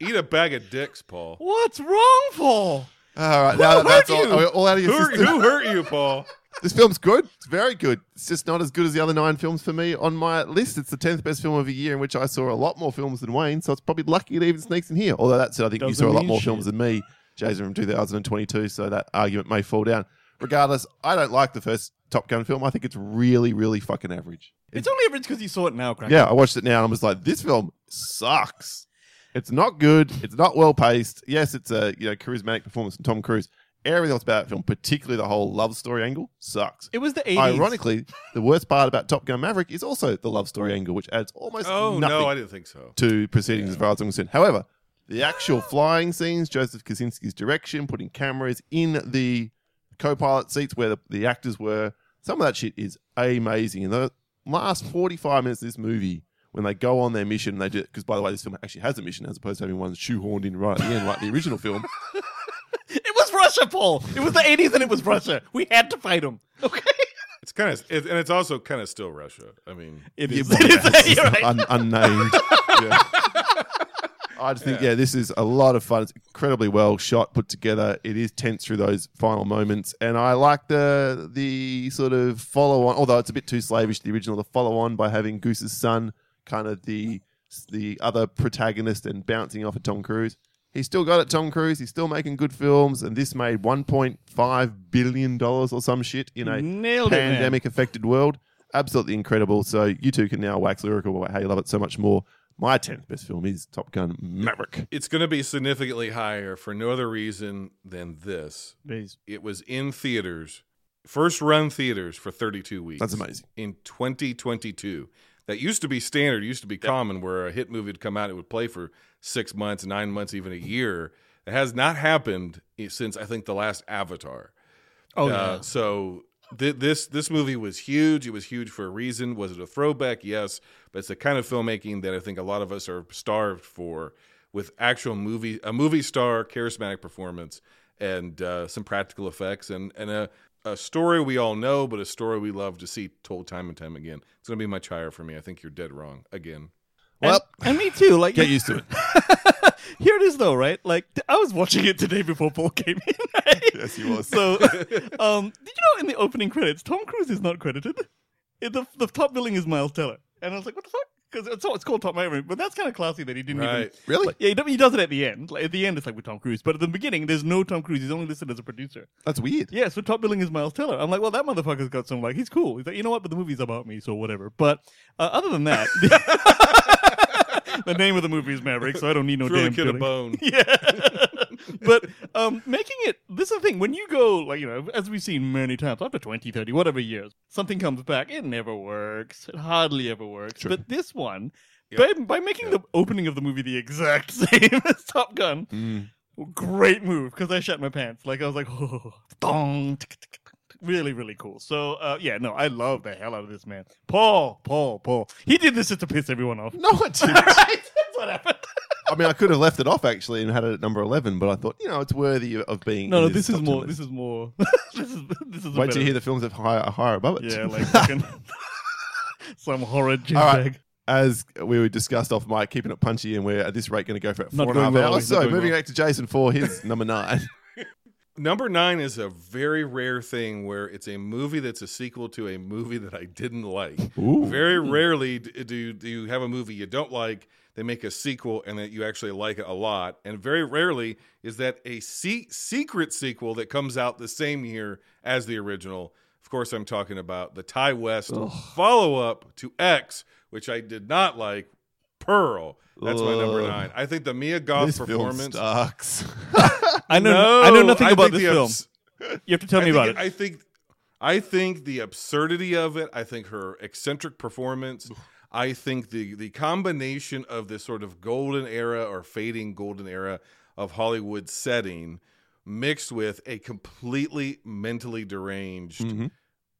Eat 0.00 0.14
a 0.16 0.22
bag 0.22 0.54
of 0.54 0.68
dicks, 0.70 1.02
Paul. 1.02 1.36
What's 1.38 1.78
wrong, 1.78 2.28
Paul? 2.34 2.86
All 3.16 3.42
right, 3.42 3.58
now 3.58 3.82
Who 3.82 3.88
that's 3.88 4.08
hurt 4.08 4.16
all, 4.16 4.26
you? 4.26 4.32
are 4.32 4.38
we 4.38 4.44
all 4.46 4.66
out 4.66 4.78
of 4.78 4.84
your 4.84 4.92
Who, 4.98 5.04
system. 5.10 5.26
who 5.26 5.40
hurt 5.40 5.66
you, 5.74 5.82
Paul? 5.82 6.26
This 6.62 6.72
film's 6.72 6.98
good. 6.98 7.26
It's 7.36 7.46
very 7.46 7.74
good. 7.74 8.00
It's 8.14 8.26
just 8.26 8.46
not 8.46 8.60
as 8.60 8.70
good 8.70 8.86
as 8.86 8.92
the 8.92 9.00
other 9.00 9.12
nine 9.14 9.36
films 9.36 9.62
for 9.62 9.72
me 9.72 9.94
on 9.94 10.16
my 10.16 10.42
list. 10.44 10.78
It's 10.78 10.90
the 10.90 10.96
tenth 10.96 11.22
best 11.22 11.42
film 11.42 11.54
of 11.56 11.66
the 11.66 11.74
year, 11.74 11.94
in 11.94 12.00
which 12.00 12.16
I 12.16 12.26
saw 12.26 12.50
a 12.50 12.54
lot 12.54 12.78
more 12.78 12.92
films 12.92 13.20
than 13.20 13.32
Wayne. 13.32 13.60
So 13.62 13.72
it's 13.72 13.80
probably 13.80 14.04
lucky 14.04 14.36
it 14.36 14.42
even 14.42 14.60
sneaks 14.60 14.90
in 14.90 14.96
here. 14.96 15.14
Although 15.18 15.38
that 15.38 15.54
said, 15.54 15.66
I 15.66 15.68
think 15.68 15.82
you 15.82 15.88
Doesn't 15.88 16.04
saw 16.06 16.10
a 16.10 16.14
lot 16.14 16.20
mean 16.20 16.28
more 16.28 16.38
shit. 16.38 16.44
films 16.46 16.64
than 16.64 16.76
me, 16.78 17.02
Jason, 17.36 17.64
from 17.66 17.74
2022. 17.74 18.68
So 18.68 18.88
that 18.88 19.08
argument 19.14 19.48
may 19.48 19.62
fall 19.62 19.84
down. 19.84 20.06
Regardless, 20.40 20.86
I 21.04 21.16
don't 21.16 21.32
like 21.32 21.52
the 21.52 21.60
first 21.60 21.92
Top 22.10 22.28
Gun 22.28 22.44
film. 22.44 22.64
I 22.64 22.70
think 22.70 22.84
it's 22.84 22.96
really, 22.96 23.52
really 23.52 23.80
fucking 23.80 24.12
average. 24.12 24.52
It's 24.72 24.88
only 24.88 25.04
average 25.06 25.22
because 25.22 25.42
you 25.42 25.48
saw 25.48 25.66
it 25.66 25.74
now, 25.74 25.94
Craig. 25.94 26.10
Yeah, 26.10 26.24
I 26.24 26.32
watched 26.32 26.56
it 26.56 26.64
now 26.64 26.78
and 26.78 26.88
I 26.88 26.90
was 26.90 27.02
like, 27.02 27.24
this 27.24 27.42
film 27.42 27.72
sucks. 27.88 28.86
It's 29.34 29.50
not 29.52 29.78
good. 29.78 30.12
It's 30.24 30.34
not 30.34 30.56
well 30.56 30.74
paced. 30.74 31.22
Yes, 31.26 31.54
it's 31.54 31.70
a 31.70 31.94
you 31.98 32.06
know 32.06 32.16
charismatic 32.16 32.64
performance 32.64 32.96
from 32.96 33.04
Tom 33.04 33.22
Cruise. 33.22 33.48
Everything 33.84 34.12
else 34.12 34.22
about 34.22 34.42
that 34.42 34.48
film, 34.50 34.62
particularly 34.62 35.16
the 35.16 35.26
whole 35.26 35.52
love 35.54 35.74
story 35.74 36.02
angle, 36.02 36.30
sucks. 36.38 36.90
It 36.92 36.98
was 36.98 37.14
the 37.14 37.22
80s. 37.22 37.38
Ironically, 37.38 38.04
the 38.34 38.42
worst 38.42 38.68
part 38.68 38.88
about 38.88 39.08
Top 39.08 39.24
Gun 39.24 39.40
Maverick 39.40 39.70
is 39.70 39.82
also 39.82 40.16
the 40.16 40.30
love 40.30 40.48
story 40.48 40.74
angle, 40.74 40.94
which 40.94 41.08
adds 41.12 41.32
almost 41.34 41.66
Oh, 41.66 41.98
nothing 41.98 42.18
no, 42.18 42.26
I 42.26 42.34
didn't 42.34 42.50
think 42.50 42.66
so. 42.66 42.92
to 42.96 43.26
proceedings 43.28 43.70
as 43.70 43.76
far 43.76 43.92
as 43.92 44.00
I'm 44.00 44.08
concerned. 44.08 44.30
However, 44.32 44.66
the 45.08 45.22
actual 45.22 45.62
flying 45.62 46.12
scenes, 46.12 46.48
Joseph 46.50 46.84
Kosinski's 46.84 47.32
direction, 47.32 47.86
putting 47.86 48.10
cameras 48.10 48.60
in 48.70 49.00
the 49.04 49.50
co-pilot 50.00 50.50
seats 50.50 50.74
where 50.76 50.88
the, 50.88 50.98
the 51.08 51.26
actors 51.26 51.58
were, 51.60 51.92
some 52.22 52.40
of 52.40 52.46
that 52.46 52.56
shit 52.56 52.74
is 52.76 52.98
amazing. 53.16 53.84
And 53.84 53.92
the 53.92 54.10
last 54.46 54.84
45 54.86 55.44
minutes 55.44 55.62
of 55.62 55.68
this 55.68 55.78
movie, 55.78 56.24
when 56.50 56.64
they 56.64 56.74
go 56.74 56.98
on 56.98 57.12
their 57.12 57.24
mission, 57.24 57.58
they 57.58 57.68
do 57.68 57.82
because 57.82 58.02
by 58.02 58.16
the 58.16 58.22
way, 58.22 58.32
this 58.32 58.42
film 58.42 58.56
actually 58.64 58.80
has 58.80 58.98
a 58.98 59.02
mission 59.02 59.26
as 59.26 59.36
opposed 59.36 59.58
to 59.58 59.64
having 59.64 59.78
one 59.78 59.92
shoehorned 59.94 60.44
in 60.44 60.56
right 60.56 60.80
at 60.80 60.88
the 60.88 60.94
end, 60.96 61.06
like 61.06 61.20
the 61.20 61.30
original 61.30 61.56
film. 61.58 61.84
It 62.92 63.14
was 63.14 63.32
Russia, 63.32 63.68
Paul. 63.68 64.02
It 64.16 64.20
was 64.20 64.32
the 64.32 64.40
80s 64.40 64.72
and 64.74 64.82
it 64.82 64.88
was 64.88 65.06
Russia. 65.06 65.42
We 65.52 65.68
had 65.70 65.90
to 65.90 65.96
fight 65.98 66.22
them. 66.22 66.40
Okay. 66.62 66.80
It's 67.42 67.52
kind 67.52 67.70
of, 67.72 67.82
it, 67.88 68.04
and 68.04 68.18
it's 68.18 68.28
also 68.28 68.58
kind 68.58 68.80
of 68.82 68.88
still 68.88 69.10
Russia. 69.10 69.52
I 69.66 69.72
mean, 69.74 70.02
It 70.16 70.30
Yeah, 70.30 70.40
is. 70.40 70.48
well, 70.50 70.58
It 70.62 70.68
yeah, 70.70 70.76
is. 70.98 71.06
it's 71.06 71.18
right. 71.22 71.42
un- 71.44 71.64
unnamed. 71.70 72.32
Yeah. 72.82 72.98
I 74.40 74.54
just 74.54 74.64
think, 74.64 74.80
yeah. 74.80 74.94
this 74.94 75.14
is 75.14 75.32
a 75.36 75.44
lot 75.44 75.76
of 75.76 75.82
fun. 75.82 76.02
It's 76.02 76.12
incredibly 76.12 76.68
well 76.68 76.96
shot, 76.96 77.34
put 77.34 77.48
together. 77.48 77.98
It 78.02 78.16
is 78.16 78.32
tense 78.32 78.64
through 78.64 78.78
those 78.78 79.08
final 79.16 79.44
moments, 79.44 79.94
and 80.00 80.16
I 80.16 80.32
like 80.32 80.68
the 80.68 81.30
the 81.32 81.90
sort 81.90 82.12
of 82.12 82.40
follow 82.40 82.86
on. 82.86 82.96
Although 82.96 83.18
it's 83.18 83.30
a 83.30 83.32
bit 83.32 83.46
too 83.46 83.60
slavish, 83.60 83.98
to 83.98 84.04
the 84.04 84.12
original, 84.12 84.36
the 84.36 84.44
follow 84.44 84.78
on 84.78 84.96
by 84.96 85.10
having 85.10 85.40
Goose's 85.40 85.72
son, 85.72 86.12
kind 86.44 86.66
of 86.66 86.82
the 86.82 87.20
the 87.68 87.98
other 88.00 88.26
protagonist, 88.26 89.06
and 89.06 89.26
bouncing 89.26 89.64
off 89.64 89.76
of 89.76 89.82
Tom 89.82 90.02
Cruise. 90.02 90.36
He's 90.72 90.86
still 90.86 91.04
got 91.04 91.20
it, 91.20 91.28
Tom 91.28 91.50
Cruise. 91.50 91.80
He's 91.80 91.90
still 91.90 92.06
making 92.08 92.36
good 92.36 92.52
films, 92.52 93.02
and 93.02 93.16
this 93.16 93.34
made 93.34 93.62
1.5 93.62 94.72
billion 94.90 95.36
dollars 95.36 95.72
or 95.72 95.82
some 95.82 96.02
shit 96.02 96.30
in 96.34 96.46
a 96.48 96.62
Nailed 96.62 97.10
pandemic 97.10 97.64
affected 97.64 98.04
world. 98.04 98.38
Absolutely 98.72 99.14
incredible. 99.14 99.64
So 99.64 99.86
you 100.00 100.12
two 100.12 100.28
can 100.28 100.40
now 100.40 100.58
wax 100.58 100.84
lyrical 100.84 101.16
about 101.16 101.32
how 101.32 101.40
you 101.40 101.48
love 101.48 101.58
it 101.58 101.68
so 101.68 101.78
much 101.78 101.98
more. 101.98 102.24
My 102.60 102.76
10th 102.78 103.08
best 103.08 103.26
film 103.26 103.46
is 103.46 103.64
Top 103.66 103.90
Gun 103.90 104.16
Maverick. 104.20 104.86
it's 104.90 105.08
going 105.08 105.22
to 105.22 105.28
be 105.28 105.42
significantly 105.42 106.10
higher 106.10 106.56
for 106.56 106.74
no 106.74 106.90
other 106.90 107.08
reason 107.08 107.70
than 107.84 108.18
this. 108.22 108.76
Base. 108.84 109.16
It 109.26 109.42
was 109.42 109.62
in 109.62 109.92
theaters, 109.92 110.62
first 111.06 111.40
run 111.40 111.70
theaters 111.70 112.16
for 112.16 112.30
32 112.30 112.82
weeks. 112.82 113.00
That's 113.00 113.14
amazing. 113.14 113.46
In 113.56 113.76
2022. 113.84 115.08
That 115.46 115.58
used 115.58 115.82
to 115.82 115.88
be 115.88 115.98
standard, 115.98 116.44
used 116.44 116.60
to 116.60 116.68
be 116.68 116.78
common 116.78 117.20
where 117.20 117.46
a 117.46 117.50
hit 117.50 117.70
movie 117.72 117.86
would 117.86 117.98
come 118.00 118.16
out, 118.16 118.30
it 118.30 118.34
would 118.34 118.50
play 118.50 118.68
for 118.68 118.92
six 119.20 119.52
months, 119.52 119.84
nine 119.84 120.12
months, 120.12 120.32
even 120.32 120.52
a 120.52 120.56
year. 120.56 121.12
It 121.44 121.52
has 121.52 121.74
not 121.74 121.96
happened 121.96 122.60
since 122.88 123.16
I 123.16 123.24
think 123.24 123.46
the 123.46 123.54
last 123.54 123.82
Avatar. 123.88 124.52
Oh, 125.16 125.24
Uh, 125.26 125.28
yeah. 125.56 125.60
So 125.62 126.24
th- 126.58 126.76
this 126.76 127.06
this 127.06 127.30
movie 127.30 127.56
was 127.56 127.78
huge. 127.78 128.26
It 128.26 128.32
was 128.32 128.46
huge 128.46 128.70
for 128.70 128.84
a 128.86 128.90
reason. 128.90 129.36
Was 129.36 129.52
it 129.52 129.60
a 129.60 129.66
throwback? 129.66 130.24
Yes, 130.24 130.60
but 130.92 131.00
it's 131.00 131.08
the 131.08 131.16
kind 131.16 131.38
of 131.38 131.46
filmmaking 131.48 132.02
that 132.02 132.14
I 132.14 132.20
think 132.20 132.38
a 132.38 132.42
lot 132.42 132.62
of 132.62 132.72
us 132.72 132.88
are 132.88 133.04
starved 133.10 133.64
for, 133.64 134.14
with 134.52 134.72
actual 134.78 135.16
movie 135.16 135.60
a 135.62 135.72
movie 135.72 136.02
star, 136.02 136.44
charismatic 136.44 137.00
performance, 137.00 137.60
and 137.98 138.40
uh, 138.42 138.66
some 138.68 138.84
practical 138.84 139.28
effects, 139.28 139.70
and 139.70 139.92
and 139.96 140.10
a 140.10 140.30
a 140.64 140.76
story 140.76 141.20
we 141.20 141.38
all 141.38 141.56
know, 141.56 141.86
but 141.86 142.00
a 142.00 142.04
story 142.04 142.38
we 142.38 142.50
love 142.50 142.78
to 142.78 142.86
see 142.86 143.08
told 143.22 143.46
time 143.46 143.68
and 143.68 143.76
time 143.76 143.96
again. 143.96 144.20
It's 144.38 144.48
gonna 144.48 144.58
be 144.58 144.66
much 144.66 144.88
higher 144.88 145.10
for 145.10 145.24
me. 145.24 145.36
I 145.36 145.40
think 145.40 145.62
you're 145.62 145.70
dead 145.70 145.92
wrong 145.92 146.24
again. 146.32 146.70
Well, 147.22 147.40
and, 147.60 147.70
and 147.70 147.78
me 147.78 147.90
too. 147.90 148.16
Like, 148.16 148.34
get 148.34 148.48
used 148.48 148.66
to 148.66 148.78
it. 148.78 148.84
Here 150.00 150.16
it 150.16 150.22
is, 150.22 150.38
though, 150.38 150.54
right? 150.54 150.80
Like, 150.82 151.04
I 151.28 151.36
was 151.36 151.52
watching 151.52 151.84
it 151.84 151.98
today 151.98 152.22
before 152.22 152.50
Paul 152.50 152.70
came 152.70 152.98
in. 153.06 153.14
Right? 153.46 153.70
Yes, 153.74 153.94
he 153.94 154.04
was. 154.04 154.26
So, 154.26 154.54
um, 155.18 155.50
did 155.64 155.74
you 155.76 155.82
know 155.84 156.00
in 156.00 156.06
the 156.06 156.14
opening 156.16 156.50
credits, 156.50 156.82
Tom 156.82 157.06
Cruise 157.06 157.30
is 157.30 157.40
not 157.40 157.58
credited? 157.58 157.96
It, 158.60 158.72
the, 158.72 158.86
the 158.98 159.06
top 159.06 159.32
billing 159.32 159.54
is 159.54 159.66
Miles 159.66 159.92
Teller, 159.92 160.18
and 160.42 160.52
I 160.52 160.56
was 160.56 160.66
like, 160.66 160.76
what 160.76 160.84
the 160.84 160.90
fuck? 160.90 161.06
Because 161.30 161.46
it's, 161.46 161.64
it's 161.64 161.84
called 161.84 162.02
Top 162.02 162.14
Maverick, 162.16 162.46
but 162.48 162.58
that's 162.58 162.74
kind 162.74 162.88
of 162.88 162.94
classy 162.94 163.22
that 163.22 163.36
he 163.36 163.42
didn't 163.42 163.62
even. 163.62 163.74
Right. 163.74 163.94
Really? 164.06 164.26
Like, 164.26 164.36
yeah, 164.40 164.48
he, 164.48 164.72
he 164.72 164.76
does 164.76 164.92
it 164.94 165.00
at 165.00 165.10
the 165.10 165.24
end. 165.24 165.50
Like, 165.50 165.64
at 165.64 165.72
the 165.72 165.86
end, 165.86 165.96
it's 165.96 166.06
like 166.06 166.16
with 166.16 166.24
Tom 166.24 166.40
Cruise, 166.40 166.60
but 166.60 166.74
at 166.74 166.80
the 166.80 166.88
beginning, 166.88 167.26
there's 167.26 167.44
no 167.44 167.62
Tom 167.62 167.82
Cruise. 167.82 168.00
He's 168.00 168.10
only 168.10 168.26
listed 168.26 168.50
as 168.50 168.58
a 168.58 168.62
producer. 168.64 169.06
That's 169.24 169.40
weird. 169.40 169.68
Yeah, 169.70 169.88
so 169.88 170.00
top 170.00 170.20
billing 170.20 170.40
is 170.40 170.50
Miles 170.50 170.72
Teller. 170.72 170.98
I'm 170.98 171.08
like, 171.08 171.20
well, 171.20 171.30
that 171.30 171.46
motherfucker's 171.46 171.88
got 171.88 172.08
some 172.08 172.20
like, 172.20 172.34
he's 172.36 172.48
cool. 172.48 172.78
He's 172.78 172.86
like, 172.86 172.96
you 172.96 173.04
know 173.04 173.10
what? 173.10 173.22
But 173.22 173.30
the 173.30 173.36
movie's 173.36 173.60
about 173.60 173.86
me, 173.86 174.00
so 174.00 174.14
whatever. 174.14 174.50
But 174.50 174.80
uh, 175.18 175.30
other 175.32 175.50
than 175.50 175.64
that, 175.64 175.88
the 177.86 177.94
name 177.94 178.16
of 178.16 178.22
the 178.22 178.28
movie 178.28 178.52
is 178.54 178.62
Maverick, 178.62 178.96
so 178.96 179.08
I 179.08 179.12
don't 179.12 179.26
need 179.26 179.38
no 179.38 179.48
the 179.48 179.56
damn 179.62 179.74
kid 179.74 179.86
a 179.88 179.92
bone. 179.92 180.34
Yeah. 180.40 181.26
but 181.82 182.04
um, 182.34 182.62
making 182.66 182.96
it 183.02 183.18
this 183.28 183.50
is 183.50 183.60
the 183.60 183.68
thing 183.68 183.78
when 183.78 183.92
you 183.92 184.06
go 184.08 184.38
like 184.38 184.60
you 184.60 184.66
know 184.66 184.88
as 184.94 185.10
we've 185.10 185.22
seen 185.22 185.52
many 185.52 185.76
times 185.76 186.00
after 186.00 186.18
20 186.18 186.50
30 186.50 186.72
whatever 186.72 186.98
years 186.98 187.32
something 187.48 187.78
comes 187.78 188.02
back 188.02 188.30
it 188.30 188.44
never 188.44 188.74
works 188.74 189.48
it 189.48 189.56
hardly 189.56 190.10
ever 190.10 190.26
works 190.26 190.64
but 190.64 190.88
this 190.88 191.14
one 191.14 191.52
by, 191.96 192.12
by 192.14 192.40
making 192.40 192.70
the 192.70 192.80
opening 192.94 193.26
of 193.26 193.34
the 193.34 193.40
movie 193.42 193.62
the 193.62 193.76
exact 193.76 194.30
same 194.32 194.80
as 194.86 195.04
top 195.04 195.34
gun 195.34 195.66
Mm. 195.66 196.10
great 196.54 197.02
move 197.04 197.32
because 197.34 197.50
i 197.50 197.60
shut 197.60 197.78
my 197.80 197.90
pants 197.90 198.24
like 198.24 198.40
i 198.40 198.46
was 198.46 198.54
like 198.54 198.68
oh, 198.70 199.12
dong, 199.40 199.96
tick, 199.98 200.16
tick. 200.20 200.40
Really 200.82 201.12
really 201.12 201.34
cool 201.34 201.58
so 201.58 201.94
uh, 201.94 202.16
yeah 202.20 202.38
no 202.38 202.52
i 202.52 202.66
love 202.68 203.02
the 203.02 203.14
hell 203.14 203.34
out 203.34 203.44
of 203.44 203.50
this 203.50 203.66
man 203.66 203.84
paul 204.06 204.60
paul 204.64 204.98
paul 204.98 205.28
he 205.44 205.58
did 205.58 205.74
this 205.74 205.88
just 205.88 206.00
to 206.00 206.06
piss 206.06 206.30
everyone 206.30 206.58
off 206.58 206.72
No, 206.74 206.88
it 206.90 207.12
didn't. 207.12 207.34
right 207.46 207.46
that's 207.46 208.16
what 208.16 208.28
happened 208.28 208.56
I 209.10 209.16
mean, 209.16 209.26
I 209.26 209.32
could 209.32 209.50
have 209.50 209.58
left 209.58 209.80
it 209.80 209.88
off 209.88 210.04
actually 210.04 210.42
and 210.42 210.52
had 210.52 210.62
it 210.62 210.74
at 210.74 210.80
number 210.80 211.00
eleven, 211.00 211.40
but 211.40 211.48
I 211.48 211.56
thought, 211.56 211.74
you 211.80 211.88
know, 211.88 211.98
it's 211.98 212.14
worthy 212.14 212.62
of 212.62 212.80
being. 212.82 213.10
no 213.10 213.22
no 213.22 213.28
this 213.28 213.50
is 213.50 213.60
more 213.60 213.84
this 213.84 213.98
is 213.98 214.08
more 214.08 214.52
this 214.94 215.10
is 215.10 215.18
this 215.48 215.64
is 215.64 215.76
Wait 215.76 215.90
till 215.90 215.98
you 215.98 216.04
hear 216.04 216.14
the 216.14 216.20
films 216.20 216.42
that 216.42 216.52
higher, 216.52 216.88
higher 216.88 217.16
above 217.16 217.38
it. 217.42 217.50
Yeah, 217.50 217.66
like 217.66 217.86
fucking 217.86 218.22
some 219.56 219.82
horror 219.82 220.16
jig 220.16 220.36
right. 220.36 220.78
As 221.08 221.44
we 221.60 221.80
were 221.80 221.88
discussed 221.88 222.32
off 222.32 222.46
mic, 222.46 222.70
keeping 222.70 222.92
it 222.92 223.00
punchy, 223.00 223.34
and 223.34 223.44
we're 223.44 223.58
at 223.58 223.74
this 223.74 223.90
rate 223.90 224.06
going 224.06 224.20
to 224.20 224.24
go 224.24 224.32
for 224.32 224.44
Not 224.52 224.66
four 224.66 224.68
and 224.68 224.78
a 224.78 224.82
half 224.84 224.92
going 224.92 225.04
well, 225.04 225.14
hours. 225.14 225.26
So 225.26 225.40
moving 225.50 225.70
well. 225.70 225.78
back 225.80 225.86
to 225.86 225.92
Jason 225.92 226.28
for 226.28 226.52
his 226.52 226.84
number 226.84 227.04
nine. 227.04 227.40
Number 228.40 228.70
nine 228.70 229.00
is 229.00 229.18
a 229.18 229.28
very 229.28 229.84
rare 229.84 230.22
thing 230.22 230.66
where 230.66 230.88
it's 230.88 231.06
a 231.06 231.18
movie 231.18 231.60
that's 231.60 231.82
a 231.82 231.86
sequel 231.86 232.30
to 232.30 232.48
a 232.48 232.56
movie 232.56 232.96
that 232.96 233.12
I 233.12 233.24
didn't 233.26 233.64
like. 233.64 234.16
Ooh. 234.16 234.46
Very 234.46 234.80
rarely 234.80 235.38
do 235.38 235.92
do 235.92 236.08
you 236.08 236.24
have 236.24 236.40
a 236.40 236.48
movie 236.48 236.72
you 236.72 236.86
don't 236.86 237.12
like, 237.12 237.48
they 237.74 237.82
make 237.82 238.02
a 238.02 238.10
sequel 238.10 238.64
and 238.66 238.78
that 238.78 238.92
you 238.92 239.04
actually 239.04 239.32
like 239.32 239.58
it 239.58 239.66
a 239.66 239.74
lot. 239.74 240.20
And 240.24 240.38
very 240.38 240.64
rarely 240.64 241.18
is 241.42 241.58
that 241.58 241.80
a 241.84 242.00
se- 242.00 242.46
secret 242.48 243.12
sequel 243.12 243.54
that 243.56 243.68
comes 243.68 243.98
out 243.98 244.16
the 244.16 244.26
same 244.26 244.64
year 244.64 245.00
as 245.22 245.44
the 245.44 245.58
original. 245.58 246.14
Of 246.42 246.48
course, 246.48 246.72
I'm 246.72 246.86
talking 246.86 247.18
about 247.18 247.54
the 247.54 247.62
Ti 247.62 247.92
West 247.92 248.32
follow 248.74 249.16
up 249.16 249.54
to 249.56 249.74
X, 249.78 250.24
which 250.48 250.70
I 250.70 250.80
did 250.80 251.10
not 251.10 251.36
like. 251.36 251.70
Pearl. 252.20 252.78
That's 253.02 253.20
my 253.20 253.34
number 253.36 253.62
nine. 253.62 253.90
I 253.94 254.06
think 254.06 254.24
the 254.24 254.34
Mia 254.34 254.60
Goth 254.60 254.86
this 254.86 254.96
film 254.98 255.08
performance. 255.08 255.54
sucks. 255.54 256.24
I 257.08 257.18
know 257.18 257.32
No, 257.32 257.62
I 257.62 257.70
know 257.70 257.82
nothing 257.82 258.06
I 258.08 258.10
about 258.10 258.30
this 258.32 258.42
the 258.42 258.48
film. 258.48 258.64
abs- 258.66 258.88
You 259.46 259.52
have 259.54 259.60
to 259.60 259.66
tell 259.66 259.80
I 259.80 259.84
me 259.84 259.90
about 259.90 260.08
it. 260.10 260.16
I 260.16 260.28
think 260.28 260.60
I 261.20 261.40
think 261.40 261.84
the 261.84 261.98
absurdity 262.00 262.74
of 262.76 262.96
it, 262.96 263.08
I 263.12 263.24
think 263.24 263.48
her 263.48 263.76
eccentric 263.80 264.38
performance, 264.38 265.10
I 265.52 265.72
think 265.72 266.10
the 266.10 266.34
the 266.34 266.50
combination 266.50 267.44
of 267.48 267.68
this 267.68 267.84
sort 267.84 268.02
of 268.02 268.20
golden 268.20 268.66
era 268.66 269.04
or 269.04 269.22
fading 269.22 269.74
golden 269.74 270.06
era 270.08 270.40
of 270.76 270.92
Hollywood 270.92 271.48
setting 271.48 272.20
mixed 272.66 273.10
with 273.12 273.40
a 273.46 273.58
completely 273.58 274.58
mentally 274.64 275.24
deranged 275.24 276.02
Mhm. 276.02 276.30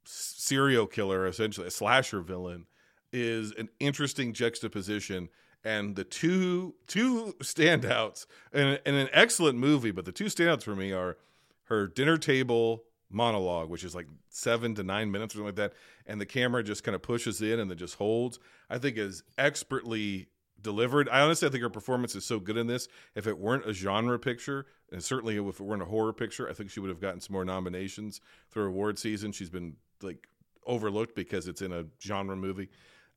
serial 0.04 0.86
killer 0.86 1.26
essentially 1.26 1.66
a 1.66 1.70
slasher 1.70 2.20
villain 2.20 2.66
is 3.12 3.52
an 3.52 3.68
interesting 3.80 4.32
juxtaposition 4.32 5.28
and 5.64 5.96
the 5.96 6.04
two 6.04 6.74
two 6.86 7.34
standouts 7.40 8.26
and, 8.52 8.80
an 8.84 9.08
excellent 9.12 9.58
movie 9.58 9.90
but 9.90 10.04
the 10.04 10.12
two 10.12 10.26
standouts 10.26 10.62
for 10.62 10.74
me 10.74 10.92
are 10.92 11.16
her 11.64 11.86
dinner 11.86 12.16
table 12.16 12.84
monologue 13.10 13.68
which 13.68 13.84
is 13.84 13.94
like 13.94 14.06
seven 14.28 14.74
to 14.74 14.82
nine 14.82 15.10
minutes 15.10 15.34
or 15.34 15.38
something 15.38 15.46
like 15.46 15.56
that 15.56 15.72
and 16.06 16.20
the 16.20 16.26
camera 16.26 16.62
just 16.62 16.82
kind 16.82 16.94
of 16.94 17.02
pushes 17.02 17.40
in 17.40 17.60
and 17.60 17.70
then 17.70 17.78
just 17.78 17.94
holds. 17.96 18.38
I 18.68 18.78
think 18.78 18.96
is 18.96 19.22
expertly 19.38 20.28
delivered. 20.60 21.08
I 21.08 21.20
honestly 21.20 21.48
i 21.48 21.50
think 21.50 21.62
her 21.62 21.70
performance 21.70 22.14
is 22.14 22.24
so 22.24 22.38
good 22.38 22.56
in 22.56 22.66
this. 22.66 22.88
If 23.14 23.26
it 23.26 23.38
weren't 23.38 23.66
a 23.66 23.72
genre 23.72 24.18
picture 24.18 24.66
and 24.92 25.02
certainly 25.02 25.36
if 25.36 25.60
it 25.60 25.64
weren't 25.64 25.82
a 25.82 25.86
horror 25.86 26.12
picture 26.12 26.48
i 26.48 26.52
think 26.52 26.70
she 26.70 26.80
would 26.80 26.90
have 26.90 27.00
gotten 27.00 27.20
some 27.20 27.32
more 27.32 27.44
nominations 27.44 28.20
through 28.50 28.68
award 28.68 28.98
season. 28.98 29.32
She's 29.32 29.50
been 29.50 29.76
like 30.02 30.26
overlooked 30.66 31.14
because 31.14 31.48
it's 31.48 31.62
in 31.62 31.72
a 31.72 31.86
genre 32.02 32.36
movie 32.36 32.68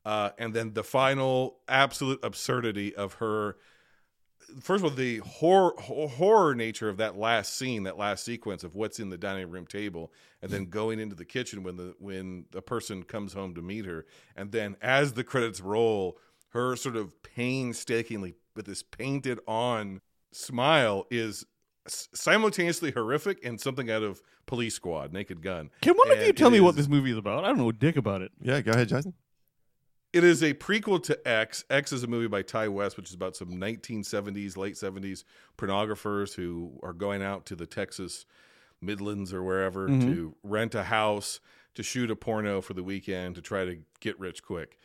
uh, 0.06 0.32
and 0.38 0.54
then 0.54 0.74
the 0.74 0.84
final 0.84 1.58
absolute 1.68 2.20
absurdity 2.24 2.96
of 2.96 3.14
her 3.16 3.58
first 4.60 4.84
of 4.84 4.92
all 4.92 4.96
the 4.96 5.18
horror 5.20 5.74
horror 5.80 6.54
nature 6.54 6.90
of 6.90 6.98
that 6.98 7.18
last 7.18 7.56
scene 7.56 7.84
that 7.84 7.98
last 7.98 8.26
sequence 8.26 8.64
of 8.64 8.76
what's 8.76 9.00
in 9.00 9.10
the 9.10 9.18
dining 9.18 9.50
room 9.50 9.66
table 9.66 10.12
and 10.42 10.52
then 10.52 10.66
going 10.66 11.00
into 11.00 11.16
the 11.16 11.26
kitchen 11.26 11.64
when 11.64 11.78
the 11.78 11.96
when 11.98 12.46
the 12.52 12.62
person 12.62 13.04
comes 13.04 13.34
home 13.34 13.56
to 13.56 13.62
meet 13.62 13.86
her 13.86 14.06
and 14.36 14.52
then 14.52 14.76
as 14.82 15.14
the 15.14 15.24
credits 15.24 15.62
roll 15.62 16.18
her 16.50 16.76
sort 16.76 16.98
of 16.98 17.14
painstakingly 17.24 18.36
with 18.56 18.66
this 18.66 18.84
painted 18.84 19.40
on 19.48 20.02
smile 20.32 21.06
is 21.10 21.46
simultaneously 21.88 22.92
horrific 22.92 23.44
and 23.46 23.60
something 23.60 23.90
out 23.90 24.04
of 24.04 24.22
police 24.46 24.76
squad 24.76 25.14
naked 25.14 25.42
gun 25.42 25.70
Can 25.82 25.96
one 25.96 26.12
of 26.12 26.22
you 26.22 26.34
tell 26.34 26.50
it 26.50 26.52
me 26.52 26.60
what 26.60 26.76
this 26.76 26.88
movie 26.88 27.12
is 27.12 27.18
about? 27.18 27.44
I 27.46 27.48
don't 27.48 27.58
know 27.58 27.70
a 27.70 27.74
dick 27.74 27.96
about 27.98 28.22
it. 28.22 28.32
yeah, 28.42 28.62
go 28.62 28.72
ahead, 28.72 28.90
Jason. 28.90 29.14
It 30.14 30.24
is 30.24 30.44
a 30.44 30.54
prequel 30.54 31.02
to 31.04 31.28
X. 31.28 31.66
X 31.72 31.92
is 31.92 32.04
a 32.04 32.08
movie 32.08 32.28
by 32.28 32.44
Ti 32.44 32.68
West, 32.68 32.98
which 32.98 33.10
is 33.10 33.16
about 33.16 33.36
some 33.36 33.50
1970s, 33.50 34.56
late 34.56 34.76
70s 34.76 35.24
pornographers 35.58 36.36
who 36.36 36.80
are 36.84 36.94
going 36.94 37.24
out 37.24 37.48
to 37.48 37.56
the 37.56 37.66
Texas 37.66 38.26
Midlands 38.80 39.34
or 39.34 39.42
wherever 39.42 39.88
to 40.02 40.36
rent 40.44 40.76
a 40.76 40.84
house 40.84 41.40
to 41.74 41.82
shoot 41.82 42.12
a 42.12 42.16
porno 42.16 42.62
for 42.62 42.74
the 42.74 42.84
weekend 42.84 43.34
to 43.36 43.42
try 43.42 43.66
to 43.66 43.80
get 44.02 44.20
rich 44.20 44.44
quick. 44.44 44.78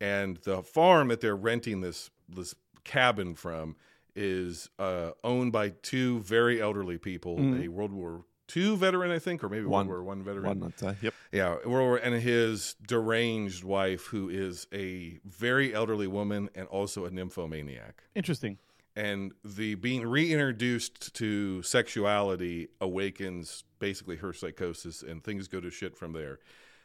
And 0.00 0.36
the 0.44 0.62
farm 0.62 1.08
that 1.08 1.20
they're 1.20 1.34
renting 1.36 1.80
this 1.80 2.10
this 2.28 2.54
cabin 2.84 3.34
from 3.34 3.74
is 4.14 4.70
uh, 4.78 5.10
owned 5.24 5.50
by 5.52 5.70
two 5.82 6.20
very 6.20 6.62
elderly 6.62 6.98
people, 6.98 7.38
a 7.64 7.68
World 7.68 7.92
War 7.92 8.24
II 8.54 8.76
veteran, 8.76 9.10
I 9.10 9.18
think, 9.18 9.42
or 9.42 9.48
maybe 9.48 9.64
One. 9.64 9.86
World 9.86 10.04
War 10.04 10.14
One 10.14 10.22
veteran. 10.22 10.60
One, 10.60 10.72
I'd. 10.82 10.96
Yep. 11.02 11.14
Yeah, 11.32 11.56
World 11.64 11.88
War, 11.88 11.96
and 11.96 12.14
his 12.14 12.76
deranged 12.86 13.64
wife, 13.64 14.06
who 14.06 14.28
is 14.28 14.66
a 14.72 15.18
very 15.24 15.74
elderly 15.74 16.06
woman 16.06 16.50
and 16.54 16.66
also 16.68 17.04
a 17.04 17.10
nymphomaniac. 17.10 18.02
Interesting. 18.14 18.58
And 18.94 19.32
the 19.44 19.74
being 19.74 20.06
reintroduced 20.06 21.14
to 21.14 21.62
sexuality 21.62 22.68
awakens 22.80 23.64
basically 23.78 24.16
her 24.16 24.32
psychosis, 24.32 25.02
and 25.02 25.22
things 25.22 25.48
go 25.48 25.60
to 25.60 25.70
shit 25.70 25.96
from 25.96 26.12
there. 26.12 26.38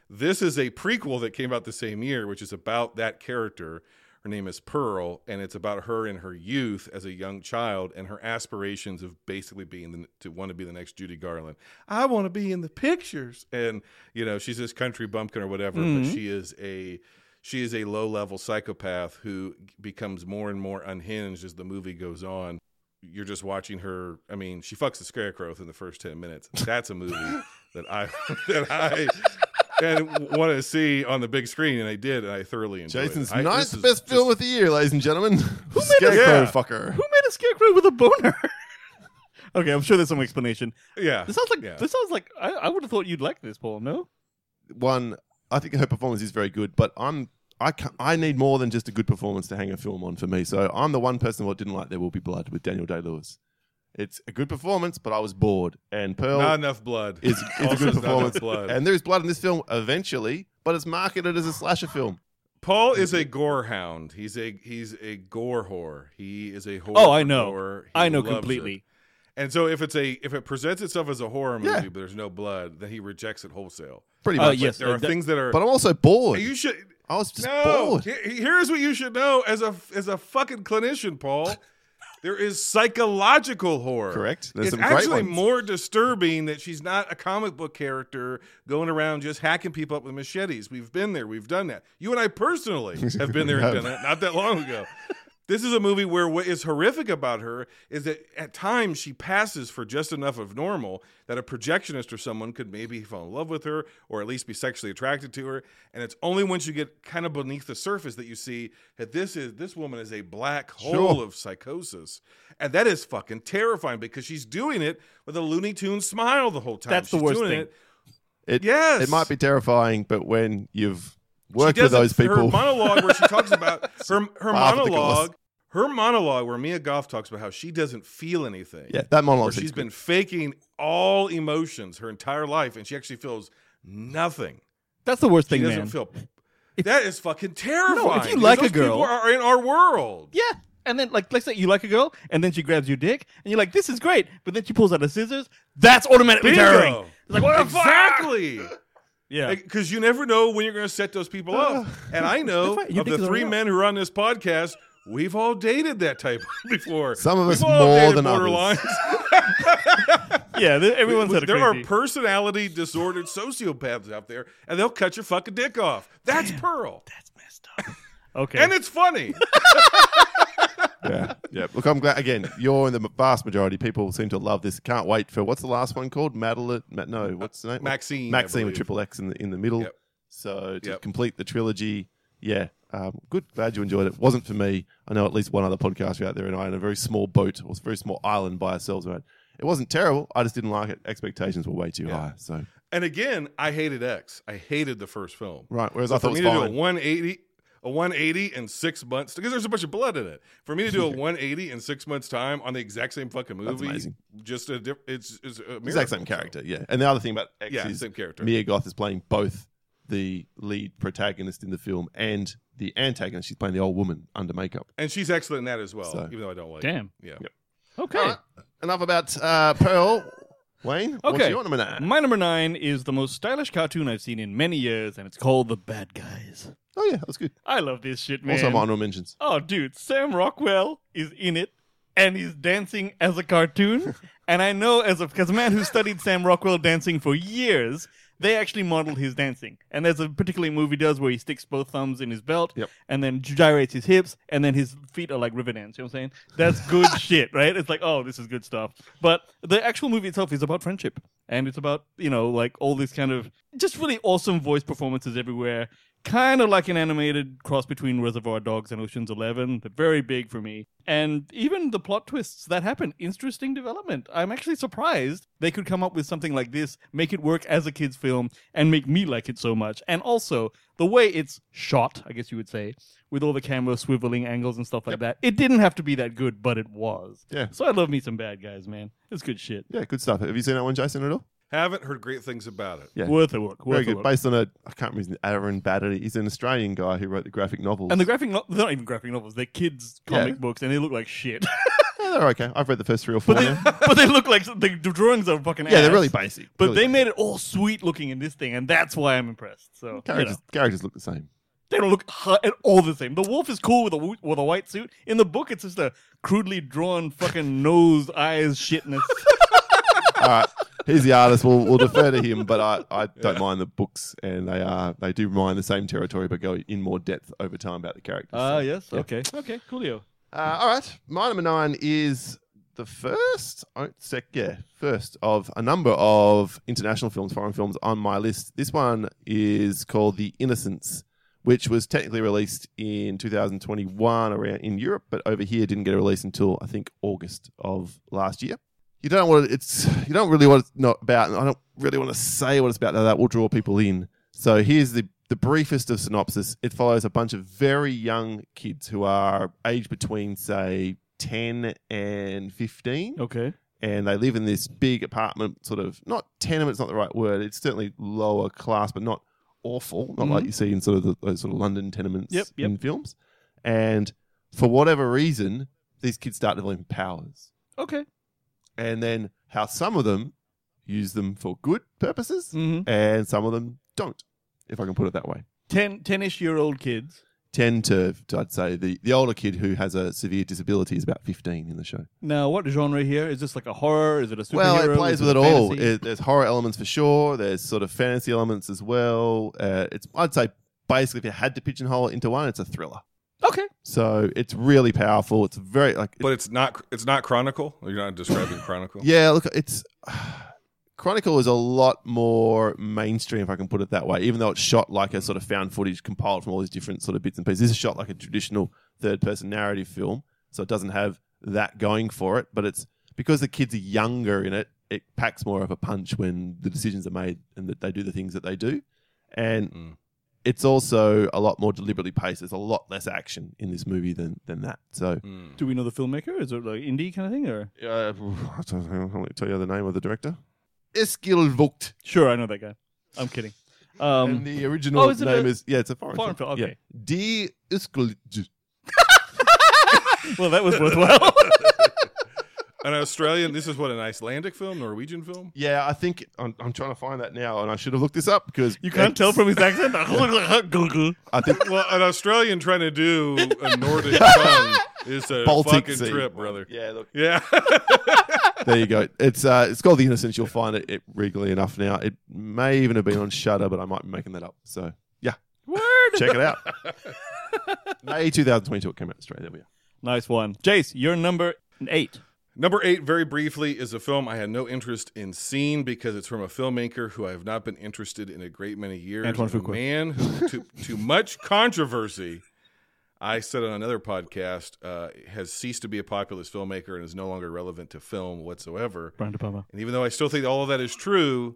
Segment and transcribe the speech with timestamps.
[0.10, 3.82] This is a prequel that came out the same year, which is about that character.
[4.23, 7.91] Her name is Pearl, and it's about her in her youth as a young child
[7.95, 11.55] and her aspirations of basically being the, to want to be the next Judy Garland.
[11.88, 13.81] I want to be in the pictures, and
[14.13, 16.13] you know she's this country bumpkin or whatever, but mm-hmm.
[16.13, 16.99] she is a
[17.41, 21.93] she is a low level psychopath who becomes more and more unhinged as the movie
[21.93, 22.60] goes on.
[23.01, 24.19] You're just watching her.
[24.29, 26.47] I mean, she fucks the scarecrow within the first ten minutes.
[26.53, 27.15] That's a movie
[27.73, 28.05] that I
[28.47, 29.07] that I
[29.82, 33.08] and want to see on the big screen, and I did, and I thoroughly enjoyed
[33.08, 33.36] Jason's it.
[33.38, 35.38] I, ninth this is best just- film of the year, ladies and gentlemen.
[35.38, 36.52] Who made a- Scarecrow Yeah.
[36.52, 36.94] fucker.
[36.94, 38.36] Who made a scarecrow with a boner?
[39.56, 40.74] okay, I'm sure there's some explanation.
[40.98, 41.76] Yeah, This sounds like yeah.
[41.76, 43.80] this sounds like I, I would have thought you'd like this, Paul.
[43.80, 44.08] No,
[44.74, 45.15] One,
[45.50, 48.70] I think her performance is very good, but I'm I ca I need more than
[48.72, 50.44] just a good performance to hang a film on for me.
[50.44, 53.02] So I'm the one person who didn't like There Will Be Blood with Daniel Day
[53.02, 53.38] Lewis.
[53.95, 55.75] It's a good performance, but I was bored.
[55.91, 57.19] And Pearl not enough blood.
[57.21, 58.69] is, is a good it's not performance, blood.
[58.71, 62.19] and there is blood in this film eventually, but it's marketed as a slasher film.
[62.62, 64.13] Paul is a gore hound.
[64.13, 66.06] He's a he's a gore whore.
[66.15, 66.93] He is a horror.
[66.97, 67.51] Oh, I know.
[67.51, 67.84] whore.
[67.86, 68.34] He I know loves it.
[68.36, 68.84] completely.
[69.36, 71.82] And so if it's a if it presents itself as a horror movie, Yeah.
[71.86, 74.04] but there's no blood, then he rejects it wholesale.
[74.23, 74.60] Pretty Uh, much.
[74.60, 75.51] yes, There uh, are that- things that are.
[75.51, 76.39] But I'm also bored.
[76.39, 76.75] you should
[77.10, 77.63] I was just no.
[77.63, 78.04] bored.
[78.06, 81.56] Here's what you should know as a as a fucking clinician, Paul.
[82.21, 84.13] There is psychological horror.
[84.13, 84.53] Correct.
[84.53, 89.39] There's it's actually more disturbing that she's not a comic book character going around just
[89.39, 90.69] hacking people up with machetes.
[90.69, 91.25] We've been there.
[91.25, 91.84] We've done that.
[91.97, 94.86] You and I personally have been there and done that not that long ago.
[95.47, 99.12] This is a movie where what is horrific about her is that at times she
[99.12, 103.34] passes for just enough of normal that a projectionist or someone could maybe fall in
[103.34, 105.63] love with her or at least be sexually attracted to her.
[105.93, 109.12] And it's only once you get kind of beneath the surface that you see that
[109.12, 111.23] this is this woman is a black hole Sure.
[111.25, 112.21] of psychosis.
[112.60, 116.62] And that is fucking terrifying because she's doing it with a Looney Tune smile the
[116.62, 116.91] whole time.
[116.91, 117.60] That's the She's worst doing thing.
[117.62, 117.73] It.
[118.47, 119.01] It, Yes.
[119.04, 121.17] it might be terrifying, but when you've
[121.53, 124.77] She worked with those it- Her people, monologue where she talks about her her Laugh
[124.77, 125.35] at the monologue,
[125.69, 128.87] her monologue where Mia Goth talks about how she doesn't feel anything.
[128.93, 129.53] yeah, that monologue.
[129.53, 133.49] she's been faking all emotions her entire life, and she actually feels
[133.83, 134.61] nothing.
[135.05, 135.87] That's the worst She thing, doesn't man.
[135.87, 136.09] feel.
[136.83, 138.21] That is fucking terrifying.
[138.21, 140.29] If you like a those people girl- are in our world.
[140.31, 140.41] Yeah.
[140.85, 143.27] And then, like, let's say you like a girl, and then she grabs your dick,
[143.43, 145.47] and you're like, "This is great," but then she pulls out a scissors.
[145.75, 146.63] That's automatically Bingo.
[146.71, 147.05] terroring.
[147.25, 148.61] It's like, what the exactly.
[149.32, 149.50] Fuck?
[149.50, 149.56] Yeah.
[149.56, 151.86] Because you never know when you're going to set those people up.
[151.88, 154.76] Uh, and I know That's of the three men who are on this podcast,
[155.08, 157.15] we've all dated that type before.
[157.15, 158.48] Some of us We've all more dated than others.
[158.50, 160.44] borderlines.
[160.60, 160.80] yeah.
[160.80, 161.82] th- Everyone's had a there crazy.
[161.82, 166.08] are personality disordered sociopaths out there, and they'll cut your fucking dick off.
[166.26, 167.96] That's Pearl, That's messed up.
[168.36, 168.60] Okay.
[168.60, 169.34] and it's funny.
[171.03, 171.67] Yeah, yeah.
[171.73, 172.17] Look, I'm glad.
[172.17, 173.77] Again, you're in the vast majority.
[173.77, 174.79] People seem to love this.
[174.79, 176.35] Can't wait for what's the last one called?
[176.35, 176.83] Madeline?
[176.89, 177.83] Ma- no, what's the name?
[177.83, 179.81] Maxine, Maxine with triple X in the in the middle.
[179.81, 179.95] Yep.
[180.29, 181.01] So to Yep.
[181.01, 182.07] complete the trilogy,
[182.39, 182.69] yeah.
[182.93, 183.45] Um, good.
[183.55, 184.17] Glad you enjoyed it.
[184.19, 184.85] Wasn't for me.
[185.07, 187.25] I know at least one other podcaster out there, and I in a very small
[187.27, 189.05] boat, or a very small island by ourselves.
[189.07, 189.21] Right.
[189.59, 190.27] It wasn't terrible.
[190.35, 190.99] I just didn't like it.
[191.05, 192.17] Expectations were way too Yeah.
[192.17, 192.33] high.
[192.37, 194.41] So And again, I hated X.
[194.47, 195.67] I hated the first film.
[195.69, 195.93] right.
[195.93, 196.73] Whereas So I for thought me it to do a fine.
[196.75, 197.39] 180,
[197.84, 200.41] a 180 in six months, because there's a bunch of blood in it.
[200.65, 203.58] For me to do a 180 in six months' time on the exact same fucking
[203.58, 204.15] movie, amazing.
[204.44, 206.62] just a diff- it's, it's a Exact same character.
[206.63, 206.86] Yeah.
[206.89, 208.44] And the other thing about X Yeah, is same character.
[208.44, 209.67] Mia Goth is playing both
[210.08, 213.48] the lead protagonist in the film and the antagonist.
[213.48, 214.91] She's playing the old woman under makeup.
[214.98, 217.12] And she's excellent in that as well, So- even though I don't like Damn.
[217.24, 217.28] it.
[217.30, 217.38] Yeah.
[217.41, 217.52] Yep.
[218.00, 218.17] Okay.
[218.20, 218.38] All right.
[218.84, 220.24] Enough about uh, Pearl.
[220.84, 221.50] Wayne, what's Okay.
[221.50, 222.04] your number nine?
[222.04, 225.38] My number nine is the most stylish cartoon I've seen in many years, and it's
[225.38, 226.72] called The Bad Guys.
[226.97, 227.51] Oh yeah, that was good.
[227.65, 228.58] I love this shit, man.
[228.58, 229.36] Also, my honorable mentions.
[229.39, 231.71] Oh, dude, Sam Rockwell is in it,
[232.17, 234.13] and he's dancing as a cartoon.
[234.47, 238.08] and I know, as a, as a man who studied Sam Rockwell dancing for years,
[238.41, 239.77] they actually modeled his dancing.
[239.91, 242.73] And there's a particular move he does where he sticks both thumbs in his belt,
[242.75, 242.89] Yep.
[243.08, 245.97] and then gyrates his hips, and then his feet are like river dance.
[245.97, 246.32] You know what I'm saying?
[246.58, 247.73] That's good shit, right?
[247.77, 248.91] It's like, oh, this is good stuff.
[249.21, 252.95] But the actual movie itself is about friendship, and it's about you know like all
[252.95, 255.88] these kind of just really awesome voice performances everywhere
[256.23, 259.79] kind of like an animated cross between Reservoir Dogs and Ocean's Eleven.
[259.79, 260.88] They're very big for me.
[261.07, 264.27] And even the plot twists that happen, interesting development.
[264.34, 267.86] I'm actually surprised they could come up with something like this, make it work as
[267.86, 270.03] a kid's film, and make me like it so much.
[270.07, 272.93] And also, the way it's shot, I guess you would say,
[273.31, 276.15] with all the camera swiveling angles and stuff like that, it didn't have to be
[276.15, 277.45] that good, but it was.
[277.49, 277.67] Yeah.
[277.71, 279.12] So I love me some bad guys, man.
[279.31, 279.86] It's good shit.
[279.89, 280.41] Yeah, good stuff.
[280.41, 281.45] Have you seen that one, Jason, at all?
[281.71, 283.10] Haven't heard great things about it.
[283.15, 283.27] Yeah.
[283.27, 283.86] Worth a look.
[283.86, 284.15] Worth Very a good.
[284.17, 284.23] look.
[284.25, 286.21] Based on a, I can't remember his name, Aaron Blabey.
[286.21, 288.12] He's an Australian guy who wrote the graphic novels.
[288.12, 289.53] And the graphic, no- they're not even graphic novels.
[289.55, 290.53] They're kids' comic Yeah.
[290.55, 291.65] books, and they look like shit.
[292.19, 292.71] Yeah, they're okay.
[292.75, 293.97] I've read the first three or four But they, now.
[294.05, 295.86] but they look like the, the drawings are fucking.
[295.88, 296.67] Yeah, they're ass, really basic.
[296.77, 297.12] But Really they basic.
[297.12, 299.99] made it all sweet looking in this thing, and that's why I'm impressed.
[299.99, 301.49] So you characters, know, characters look the same.
[301.89, 303.34] they don't look hu- at all the same.
[303.34, 305.12] The wolf is cool with a wo- with a white suit.
[305.25, 309.21] In the book, it's just a crudely drawn fucking nose, eyes, shitness.
[310.41, 310.67] All right,
[311.06, 311.63] he's the artist.
[311.63, 315.15] We'll, we'll defer to him, but I, I don't mind the books, and they are
[315.19, 318.21] they do mine the same territory, but go in more depth over time about the
[318.21, 318.49] characters.
[318.54, 319.10] Ah, So, yes.
[319.12, 319.19] yeah.
[319.19, 319.43] Okay.
[319.54, 319.80] Okay.
[319.89, 320.21] Coolio.
[320.54, 322.60] Uh, all right, my number nine is
[322.95, 328.17] the first, oh, sec, yeah, first of a number of international films, foreign films on
[328.17, 328.73] my list.
[328.75, 331.23] This one is called The Innocents,
[331.63, 336.17] which was technically released in 2021 around in Europe, but over here didn't get a
[336.17, 338.75] release until I think August of last year.
[339.23, 340.05] You don't know what it- it's.
[340.27, 341.49] You don't really want it's not about.
[341.49, 343.13] and I don't really want to say what it's about.
[343.13, 344.27] Now that will draw people in.
[344.51, 346.77] So here's the the briefest of synopsis.
[346.81, 352.71] It follows a bunch of very young kids who are aged between say 10 and
[352.71, 353.73] 15 Okay.
[354.01, 357.62] and they live in this big apartment sort of not tenement's not the right word
[357.62, 359.41] it's certainly lower class but not
[359.84, 360.67] awful not like Mhm.
[360.67, 362.86] you see in sort of the, those sort of london tenements Yep, yep.
[362.91, 363.36] in films
[363.84, 364.31] and
[364.71, 365.88] for whatever reason
[366.21, 368.23] these kids start developing powers Okay.
[368.97, 370.54] And then how some of them
[371.06, 373.10] use them for good purposes Mm-hmm.
[373.10, 374.43] and some of them don't
[374.89, 377.43] if i can put it that way 10, 10-ish year old kids.
[377.73, 381.23] 10 to, to i'd say the, the older kid who has a severe disability is
[381.23, 383.47] about 15 in the show Now, what genre here?
[383.47, 384.41] Is this like a horror?
[384.41, 384.75] Is it a superhero?
[384.75, 385.89] Well, it plays Is with it all.
[385.89, 386.06] fantasy?
[386.10, 387.56] It, there's horror elements for sure.
[387.58, 389.73] There's sort of fantasy elements as well.
[389.80, 390.67] Uh, it's I'd say
[391.08, 393.21] basically if you had to pigeonhole it into one, it's a thriller.
[393.63, 393.88] Okay.
[394.04, 395.65] So it's really powerful.
[395.65, 397.95] It's very like But it's not it's not Chronicle.
[398.02, 399.21] You're not describing Chronicle.
[399.24, 400.04] Yeah, look, it's
[401.17, 404.41] Chronicle is a lot more mainstream, if I can put it that way.
[404.41, 407.21] Even though it's shot like a sort of found footage compiled from all these different
[407.21, 407.80] sort of bits and pieces.
[407.82, 412.32] This is shot like a traditional third-person narrative film, so it doesn't have that going
[412.32, 412.67] for it.
[412.74, 416.39] But it's because the kids are younger in it, it packs more of a punch
[416.39, 419.04] when the decisions are made and that they do the things that they do,
[419.54, 420.17] and Mm.
[420.63, 422.62] It's also a lot more deliberately paced.
[422.62, 425.00] There's a lot less action in this movie than than that.
[425.12, 425.36] So.
[425.38, 425.78] Mm.
[425.78, 426.60] Do we know the filmmaker?
[426.60, 428.34] Is it like indie kind of thing, or Uh,
[428.78, 429.32] I don't know.
[429.34, 430.58] I'll tell you the name of the director.
[431.13, 432.13] Eskil Vogt.
[432.24, 432.95] sure, I know that guy.
[433.38, 433.74] I'm kidding.
[434.19, 436.78] Um, and the original oh, is name a is yeah, it's a foreign, foreign film.
[436.78, 436.97] film, okay.
[437.12, 437.19] Yeah.
[437.26, 438.36] Die Eskil.
[440.60, 441.54] well, that was worthwhile.
[443.03, 443.73] An Australian.
[443.73, 445.71] This is what an Icelandic film, Norwegian film.
[445.73, 448.35] Yeah, I think I'm, I'm trying to find that now, and I should have looked
[448.35, 450.13] this up because you can't tell from his accent.
[450.91, 451.33] Google.
[451.51, 456.15] I think Well, an Australian trying to do a Nordic tongue is a Baltic fucking
[456.15, 456.29] Sea.
[456.29, 456.85] trip, brother.
[456.89, 457.61] Yeah, look, Yeah.
[458.85, 459.27] there you go.
[459.39, 460.57] It's uh, it's called The Innocents.
[460.57, 462.15] You'll find it, it regally enough now.
[462.15, 464.75] It may even have been on Shudder, but I might be making that up.
[464.83, 465.11] So
[465.41, 465.53] yeah,
[465.87, 465.99] Word.
[466.35, 466.77] check it out.
[468.23, 469.63] May 2022 it came out in Australia.
[469.63, 469.87] There we are.
[470.35, 471.13] Nice one, Jace.
[471.15, 471.73] You're number
[472.07, 472.39] eight.
[472.75, 476.47] Number eight, very briefly, is a film I had no interest in seeing because it's
[476.47, 479.45] from a filmmaker who I have not been interested in a great many years.
[479.45, 479.91] Antoine Fuqua.
[479.91, 482.62] man who, to, to much controversy,
[483.41, 487.36] I said on another podcast, uh, has ceased to be a populist filmmaker and is
[487.36, 489.34] no longer relevant to film whatsoever.
[489.38, 489.86] Brian De Palma.
[489.91, 491.75] And even though I still think all of that is true,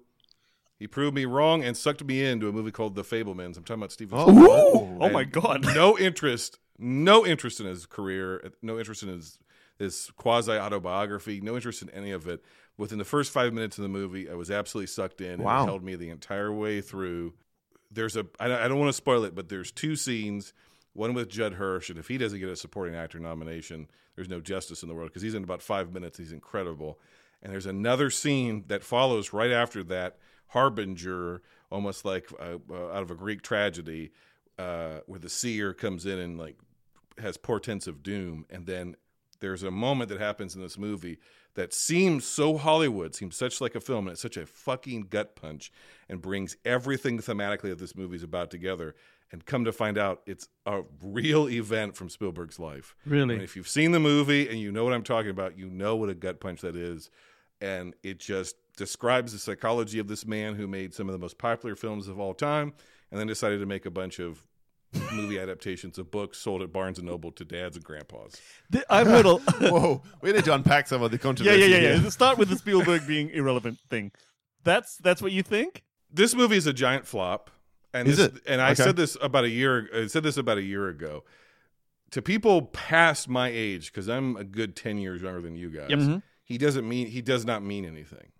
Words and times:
he 0.79 0.87
proved 0.87 1.13
me 1.13 1.25
wrong 1.25 1.61
and 1.63 1.75
sucked 1.75 2.05
me 2.05 2.23
into 2.23 2.47
a 2.47 2.53
movie 2.53 2.71
called 2.71 2.95
The 2.95 3.03
Fabelmans. 3.03 3.57
I'm 3.57 3.63
talking 3.63 3.81
about 3.81 3.91
Steven 3.91 4.17
Oh. 4.17 4.97
Oh 5.01 5.09
my 5.09 5.25
god. 5.25 5.65
no 5.75 5.97
interest, 5.97 6.59
no 6.79 7.25
interest 7.25 7.59
in 7.59 7.65
his 7.65 7.85
career, 7.85 8.51
no 8.61 8.77
interest 8.79 9.03
in 9.03 9.09
his 9.09 9.37
this 9.77 10.11
quasi 10.11 10.53
autobiography, 10.53 11.41
no 11.41 11.55
interest 11.55 11.81
in 11.81 11.89
any 11.89 12.11
of 12.11 12.27
it. 12.27 12.43
Within 12.77 12.97
the 12.97 13.05
first 13.05 13.31
five 13.31 13.53
minutes 13.53 13.77
of 13.77 13.83
the 13.83 13.89
movie, 13.89 14.29
I 14.29 14.33
was 14.33 14.51
absolutely 14.51 14.87
sucked 14.87 15.21
in. 15.21 15.41
Wow. 15.41 15.59
And 15.59 15.63
it 15.63 15.71
held 15.71 15.83
me 15.83 15.95
the 15.95 16.09
entire 16.09 16.51
way 16.51 16.81
through. 16.81 17.33
There's 17.91 18.17
a 18.17 18.25
I 18.39 18.47
don't, 18.47 18.61
I 18.61 18.67
don't 18.67 18.79
want 18.79 18.89
to 18.89 18.93
spoil 18.93 19.23
it, 19.23 19.35
but 19.35 19.49
there's 19.49 19.71
two 19.71 19.95
scenes. 19.95 20.53
One 20.93 21.13
with 21.13 21.27
Judd 21.29 21.55
Hirsch, 21.55 21.89
and 21.89 21.99
if 21.99 22.07
he 22.07 22.17
doesn't 22.17 22.39
get 22.39 22.47
a 22.47 22.55
supporting 22.55 22.95
actor 22.95 23.19
nomination, 23.19 23.89
there's 24.15 24.29
no 24.29 24.39
justice 24.39 24.81
in 24.81 24.87
the 24.87 24.95
world 24.95 25.09
because 25.09 25.23
he's 25.23 25.33
in 25.35 25.43
about 25.43 25.61
five 25.61 25.93
minutes. 25.93 26.17
He's 26.17 26.31
incredible. 26.31 26.99
And 27.43 27.51
there's 27.51 27.65
another 27.65 28.09
scene 28.09 28.63
that 28.67 28.81
follows 28.81 29.33
right 29.33 29.51
after 29.51 29.83
that, 29.83 30.17
harbinger, 30.47 31.41
almost 31.69 32.05
like 32.05 32.29
uh, 32.39 32.59
uh, 32.71 32.91
out 32.91 33.03
of 33.03 33.11
a 33.11 33.15
Greek 33.15 33.41
tragedy, 33.41 34.11
uh, 34.57 34.99
where 35.05 35.19
the 35.19 35.29
seer 35.29 35.73
comes 35.73 36.05
in 36.05 36.17
and 36.17 36.37
like 36.39 36.55
has 37.17 37.35
portents 37.35 37.87
of 37.87 38.01
doom, 38.01 38.45
and 38.49 38.65
then 38.65 38.95
there's 39.45 39.61
a 39.61 39.69
moment 39.69 40.09
that 40.09 40.19
happens 40.19 40.55
in 40.55 40.61
this 40.61 40.75
movie 40.75 41.19
that 41.53 41.71
seems 41.71 42.25
so 42.25 42.57
Hollywood, 42.57 43.13
seems 43.13 43.37
such 43.37 43.61
like 43.61 43.75
a 43.75 43.79
film, 43.79 44.07
and 44.07 44.13
it's 44.13 44.21
such 44.21 44.37
a 44.37 44.45
fucking 44.47 45.03
gut 45.03 45.35
punch, 45.35 45.71
and 46.09 46.19
brings 46.19 46.57
everything 46.65 47.19
thematically 47.19 47.69
that 47.69 47.77
this 47.77 47.95
movie's 47.95 48.23
about 48.23 48.49
together. 48.49 48.95
And 49.31 49.45
come 49.45 49.63
to 49.65 49.71
find 49.71 49.99
out, 49.99 50.23
it's 50.25 50.47
a 50.65 50.81
real 51.03 51.47
event 51.47 51.95
from 51.95 52.09
Spielberg's 52.09 52.57
life. 52.57 52.95
Really? 53.05 53.35
And 53.35 53.43
if 53.43 53.55
you've 53.55 53.67
seen 53.67 53.91
the 53.91 53.99
movie 53.99 54.49
and 54.49 54.59
you 54.59 54.71
know 54.71 54.83
what 54.83 54.93
I'm 54.93 55.03
talking 55.03 55.31
about, 55.31 55.57
you 55.57 55.69
know 55.69 55.95
what 55.95 56.09
a 56.09 56.15
gut 56.15 56.39
punch 56.39 56.61
that 56.61 56.75
is. 56.75 57.11
And 57.61 57.93
it 58.01 58.19
just 58.19 58.55
describes 58.77 59.31
the 59.31 59.39
psychology 59.39 59.99
of 59.99 60.07
this 60.07 60.25
man 60.25 60.55
who 60.55 60.67
made 60.67 60.93
some 60.93 61.07
of 61.07 61.13
the 61.13 61.19
most 61.19 61.37
popular 61.37 61.75
films 61.75 62.07
of 62.07 62.19
all 62.19 62.33
time 62.33 62.73
and 63.11 63.19
then 63.19 63.27
decided 63.27 63.59
to 63.59 63.65
make 63.65 63.85
a 63.85 63.91
bunch 63.91 64.19
of 64.19 64.43
movie 65.13 65.39
adaptations 65.39 65.97
of 65.97 66.11
books 66.11 66.37
sold 66.37 66.61
at 66.61 66.71
Barnes 66.73 66.97
and 66.97 67.07
Noble 67.07 67.31
to 67.33 67.45
dads 67.45 67.75
and 67.75 67.85
grandpas. 67.85 68.39
Th- 68.71 68.83
I've 68.89 69.07
heard 69.07 69.25
a. 69.25 69.35
Whoa, 69.69 70.01
we 70.21 70.31
need 70.31 70.43
to 70.45 70.53
unpack 70.53 70.87
some 70.87 71.01
of 71.01 71.11
the 71.11 71.17
yeah, 71.17 71.21
controversy. 71.23 71.59
yeah, 71.59 71.65
yeah, 71.65 71.79
here. 71.93 72.01
yeah. 72.03 72.09
Start 72.09 72.37
with 72.37 72.49
the 72.49 72.57
Spielberg 72.57 73.05
being 73.07 73.29
irrelevant 73.29 73.79
thing. 73.89 74.11
That's 74.63 74.97
that's 74.97 75.21
what 75.21 75.31
you 75.31 75.43
think. 75.43 75.83
This 76.11 76.33
movie 76.35 76.57
is 76.57 76.67
a 76.67 76.73
giant 76.73 77.05
flop. 77.05 77.51
And 77.93 78.07
Is 78.09 78.17
this, 78.17 78.27
it? 78.27 78.41
And 78.45 78.61
I 78.61 78.71
Okay. 78.71 78.83
said 78.83 78.95
this 78.97 79.15
about 79.21 79.45
a 79.45 79.49
year. 79.49 79.89
I 79.95 80.07
said 80.07 80.23
this 80.23 80.35
about 80.37 80.57
a 80.57 80.63
year 80.63 80.89
ago. 80.89 81.23
To 82.11 82.21
people 82.21 82.61
past 82.63 83.27
my 83.29 83.49
age, 83.49 83.91
because 83.91 84.07
I'm 84.09 84.35
a 84.37 84.43
good 84.43 84.75
ten 84.75 84.97
years 84.97 85.21
younger 85.21 85.41
than 85.41 85.55
you 85.55 85.69
guys, 85.69 85.89
Mhm. 85.91 86.21
he 86.43 86.57
doesn't 86.57 86.87
mean 86.87 87.07
he 87.07 87.21
does 87.21 87.45
not 87.45 87.63
mean 87.63 87.85
anything. 87.85 88.31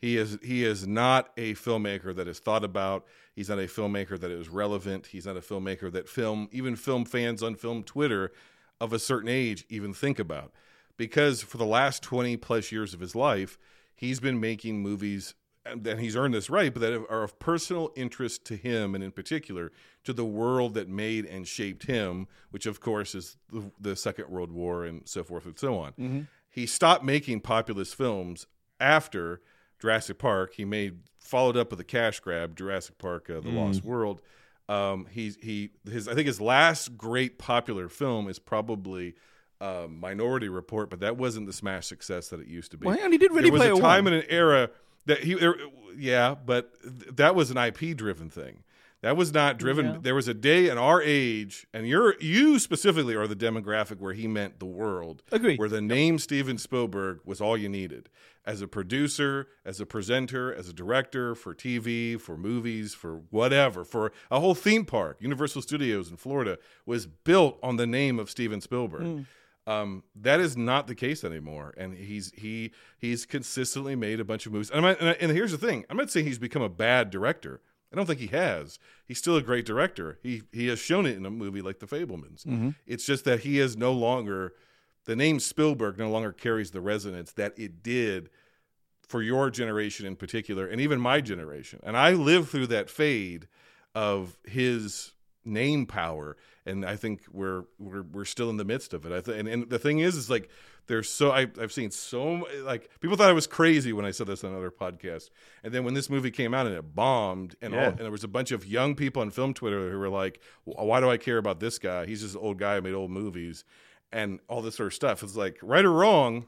He 0.00 0.16
is 0.16 0.38
he 0.42 0.64
is 0.64 0.86
not 0.86 1.30
a 1.36 1.54
filmmaker 1.54 2.14
that 2.16 2.26
is 2.26 2.38
thought 2.38 2.64
about. 2.64 3.06
He's 3.34 3.50
not 3.50 3.58
a 3.58 3.66
filmmaker 3.66 4.18
that 4.18 4.30
is 4.30 4.48
relevant. 4.48 5.08
He's 5.08 5.26
not 5.26 5.36
a 5.36 5.40
filmmaker 5.40 5.92
that 5.92 6.08
film 6.08 6.48
even 6.52 6.74
film 6.74 7.04
fans 7.04 7.42
on 7.42 7.54
film 7.54 7.82
Twitter 7.82 8.32
of 8.80 8.92
a 8.92 8.98
certain 8.98 9.28
age 9.28 9.66
even 9.68 9.92
think 9.92 10.18
about. 10.18 10.52
Because 10.96 11.42
for 11.42 11.58
the 11.58 11.66
last 11.66 12.02
20 12.02 12.36
plus 12.38 12.72
years 12.72 12.94
of 12.94 13.00
his 13.00 13.14
life, 13.14 13.58
he's 13.94 14.20
been 14.20 14.40
making 14.40 14.82
movies 14.82 15.34
and 15.66 16.00
he's 16.00 16.16
earned 16.16 16.32
this 16.32 16.48
right, 16.48 16.72
but 16.72 16.80
that 16.80 16.94
are 17.10 17.22
of 17.22 17.38
personal 17.38 17.92
interest 17.94 18.44
to 18.46 18.56
him 18.56 18.94
and 18.94 19.04
in 19.04 19.12
particular 19.12 19.70
to 20.04 20.12
the 20.12 20.24
world 20.24 20.74
that 20.74 20.88
made 20.88 21.26
and 21.26 21.46
shaped 21.46 21.84
him, 21.84 22.26
which 22.50 22.64
of 22.64 22.80
course 22.80 23.14
is 23.14 23.36
the, 23.52 23.70
the 23.78 23.94
Second 23.94 24.30
World 24.30 24.50
War 24.50 24.84
and 24.84 25.06
so 25.06 25.22
forth 25.22 25.44
and 25.44 25.58
so 25.58 25.78
on. 25.78 25.92
Mm-hmm. 25.92 26.20
He 26.48 26.66
stopped 26.66 27.04
making 27.04 27.40
populist 27.40 27.94
films 27.94 28.46
after 28.80 29.42
Jurassic 29.80 30.18
Park. 30.18 30.54
He 30.54 30.64
made 30.64 30.98
followed 31.18 31.56
up 31.56 31.70
with 31.70 31.80
a 31.80 31.84
cash 31.84 32.20
grab, 32.20 32.56
Jurassic 32.56 32.98
Park: 32.98 33.30
uh, 33.30 33.40
The 33.40 33.50
Lost 33.50 33.84
World. 33.84 34.22
Um, 34.68 35.06
he's 35.10 35.36
he 35.42 35.70
his 35.90 36.06
I 36.06 36.14
think 36.14 36.26
his 36.26 36.40
last 36.40 36.96
great 36.96 37.38
popular 37.38 37.88
film 37.88 38.28
is 38.28 38.38
probably 38.38 39.14
uh, 39.60 39.86
Minority 39.88 40.48
Report, 40.48 40.90
but 40.90 41.00
that 41.00 41.16
wasn't 41.16 41.46
the 41.46 41.52
smash 41.52 41.86
success 41.86 42.28
that 42.28 42.40
it 42.40 42.46
used 42.46 42.70
to 42.70 42.76
be. 42.76 42.86
Well, 42.86 43.02
on, 43.02 43.12
he 43.12 43.18
did 43.18 43.32
there 43.32 43.50
was 43.52 43.60
Player 43.60 43.72
a 43.72 43.78
time 43.78 44.04
One. 44.04 44.12
and 44.12 44.22
an 44.22 44.30
era 44.30 44.70
that 45.06 45.24
he 45.24 45.34
there, 45.34 45.56
yeah, 45.96 46.34
but 46.34 46.72
th- 46.82 47.16
that 47.16 47.34
was 47.34 47.50
an 47.50 47.56
IP 47.56 47.96
driven 47.96 48.30
thing. 48.30 48.62
That 49.02 49.16
was 49.16 49.32
not 49.32 49.58
driven. 49.58 49.86
Yeah. 49.86 49.98
There 50.02 50.14
was 50.14 50.28
a 50.28 50.34
day 50.34 50.68
in 50.68 50.76
our 50.76 51.00
age, 51.00 51.66
and 51.72 51.88
you're 51.88 52.20
you 52.20 52.58
specifically 52.58 53.14
are 53.14 53.26
the 53.26 53.36
demographic 53.36 53.98
where 53.98 54.12
he 54.12 54.28
meant 54.28 54.58
the 54.58 54.66
world. 54.66 55.22
Agreed. 55.32 55.58
Where 55.58 55.70
the 55.70 55.80
name 55.80 56.18
Steven 56.18 56.58
Spielberg 56.58 57.20
was 57.24 57.40
all 57.40 57.56
you 57.56 57.68
needed 57.68 58.10
as 58.46 58.62
a 58.62 58.68
producer, 58.68 59.48
as 59.64 59.80
a 59.80 59.86
presenter, 59.86 60.52
as 60.52 60.68
a 60.68 60.72
director 60.72 61.34
for 61.34 61.54
TV, 61.54 62.20
for 62.20 62.36
movies, 62.36 62.94
for 62.94 63.22
whatever, 63.30 63.84
for 63.84 64.12
a 64.30 64.40
whole 64.40 64.54
theme 64.54 64.84
park. 64.84 65.18
Universal 65.20 65.62
Studios 65.62 66.10
in 66.10 66.16
Florida 66.16 66.58
was 66.86 67.06
built 67.06 67.58
on 67.62 67.76
the 67.76 67.86
name 67.86 68.18
of 68.18 68.30
Steven 68.30 68.60
Spielberg. 68.60 69.02
Hmm. 69.02 69.20
Um, 69.66 70.02
that 70.16 70.40
is 70.40 70.56
not 70.56 70.86
the 70.86 70.94
case 70.94 71.22
anymore, 71.22 71.74
and 71.76 71.94
he's 71.94 72.32
he 72.36 72.72
he's 72.98 73.26
consistently 73.26 73.94
made 73.94 74.18
a 74.20 74.24
bunch 74.24 74.46
of 74.46 74.52
movies. 74.52 74.70
And, 74.70 74.82
not, 74.82 74.98
and, 75.00 75.10
I- 75.10 75.16
and 75.20 75.30
here's 75.30 75.52
the 75.52 75.58
thing: 75.58 75.84
I'm 75.90 75.96
not 75.96 76.10
saying 76.10 76.26
he's 76.26 76.38
become 76.38 76.62
a 76.62 76.68
bad 76.68 77.10
director. 77.10 77.60
I 77.92 77.96
don't 77.96 78.06
think 78.06 78.20
he 78.20 78.28
has. 78.28 78.78
He's 79.04 79.18
still 79.18 79.36
a 79.36 79.42
great 79.42 79.66
director. 79.66 80.18
He 80.22 80.42
he 80.52 80.68
has 80.68 80.78
shown 80.78 81.06
it 81.06 81.16
in 81.16 81.26
a 81.26 81.30
movie 81.30 81.60
like 81.62 81.78
The 81.80 81.86
Fabelmans. 81.86 82.74
It's 82.86 83.04
just 83.04 83.24
that 83.26 83.40
he 83.40 83.58
is 83.58 83.76
no 83.76 83.92
longer 83.92 84.54
the 85.04 85.16
name 85.16 85.40
Spielberg 85.40 85.98
no 85.98 86.10
longer 86.10 86.32
carries 86.32 86.70
the 86.70 86.80
resonance 86.80 87.32
that 87.32 87.58
it 87.58 87.82
did 87.82 88.30
for 89.08 89.22
your 89.22 89.50
generation 89.50 90.06
in 90.06 90.14
particular, 90.16 90.66
and 90.66 90.80
even 90.80 91.00
my 91.00 91.20
generation. 91.20 91.80
And 91.82 91.96
I 91.96 92.12
lived 92.12 92.48
through 92.48 92.68
that 92.68 92.88
fade 92.88 93.48
of 93.94 94.38
his 94.44 95.12
name 95.44 95.84
power 95.86 96.36
and 96.70 96.86
I 96.86 96.96
think 96.96 97.22
we're 97.32 97.64
we're 97.78 98.02
we're 98.02 98.24
still 98.24 98.48
in 98.50 98.56
the 98.56 98.64
midst 98.64 98.94
of 98.94 99.04
it. 99.04 99.12
I 99.12 99.20
think, 99.20 99.38
and, 99.38 99.48
and 99.48 99.68
the 99.68 99.78
thing 99.78 99.98
is, 99.98 100.16
is 100.16 100.30
like 100.30 100.48
there's 100.86 101.08
so 101.10 101.30
I, 101.30 101.46
I've 101.60 101.72
seen 101.72 101.90
so 101.90 102.46
like 102.62 102.90
people 103.00 103.16
thought 103.16 103.28
I 103.28 103.34
was 103.34 103.46
crazy 103.46 103.92
when 103.92 104.04
I 104.04 104.10
said 104.12 104.26
this 104.26 104.44
on 104.44 104.50
another 104.50 104.70
podcast, 104.70 105.30
and 105.62 105.74
then 105.74 105.84
when 105.84 105.94
this 105.94 106.08
movie 106.08 106.30
came 106.30 106.54
out 106.54 106.66
and 106.66 106.74
it 106.74 106.94
bombed, 106.94 107.56
and 107.60 107.74
all, 107.74 107.80
and 107.90 107.98
there 107.98 108.10
was 108.10 108.24
a 108.24 108.28
bunch 108.28 108.52
of 108.52 108.66
young 108.66 108.94
people 108.94 109.20
on 109.22 109.30
film 109.30 109.52
Twitter 109.52 109.90
who 109.90 109.98
were 109.98 110.08
like, 110.08 110.40
"Why 110.64 111.00
do 111.00 111.10
I 111.10 111.16
care 111.16 111.38
about 111.38 111.60
this 111.60 111.78
guy? 111.78 112.06
He's 112.06 112.22
just 112.22 112.34
an 112.34 112.40
old 112.40 112.58
guy 112.58 112.76
who 112.76 112.82
made 112.82 112.94
old 112.94 113.10
movies." 113.10 113.64
And 114.12 114.40
all 114.48 114.60
this 114.60 114.74
sort 114.74 114.88
of 114.88 114.94
stuff. 114.94 115.22
It's 115.22 115.36
like, 115.36 115.56
right 115.62 115.84
or 115.84 115.92
wrong, 115.92 116.46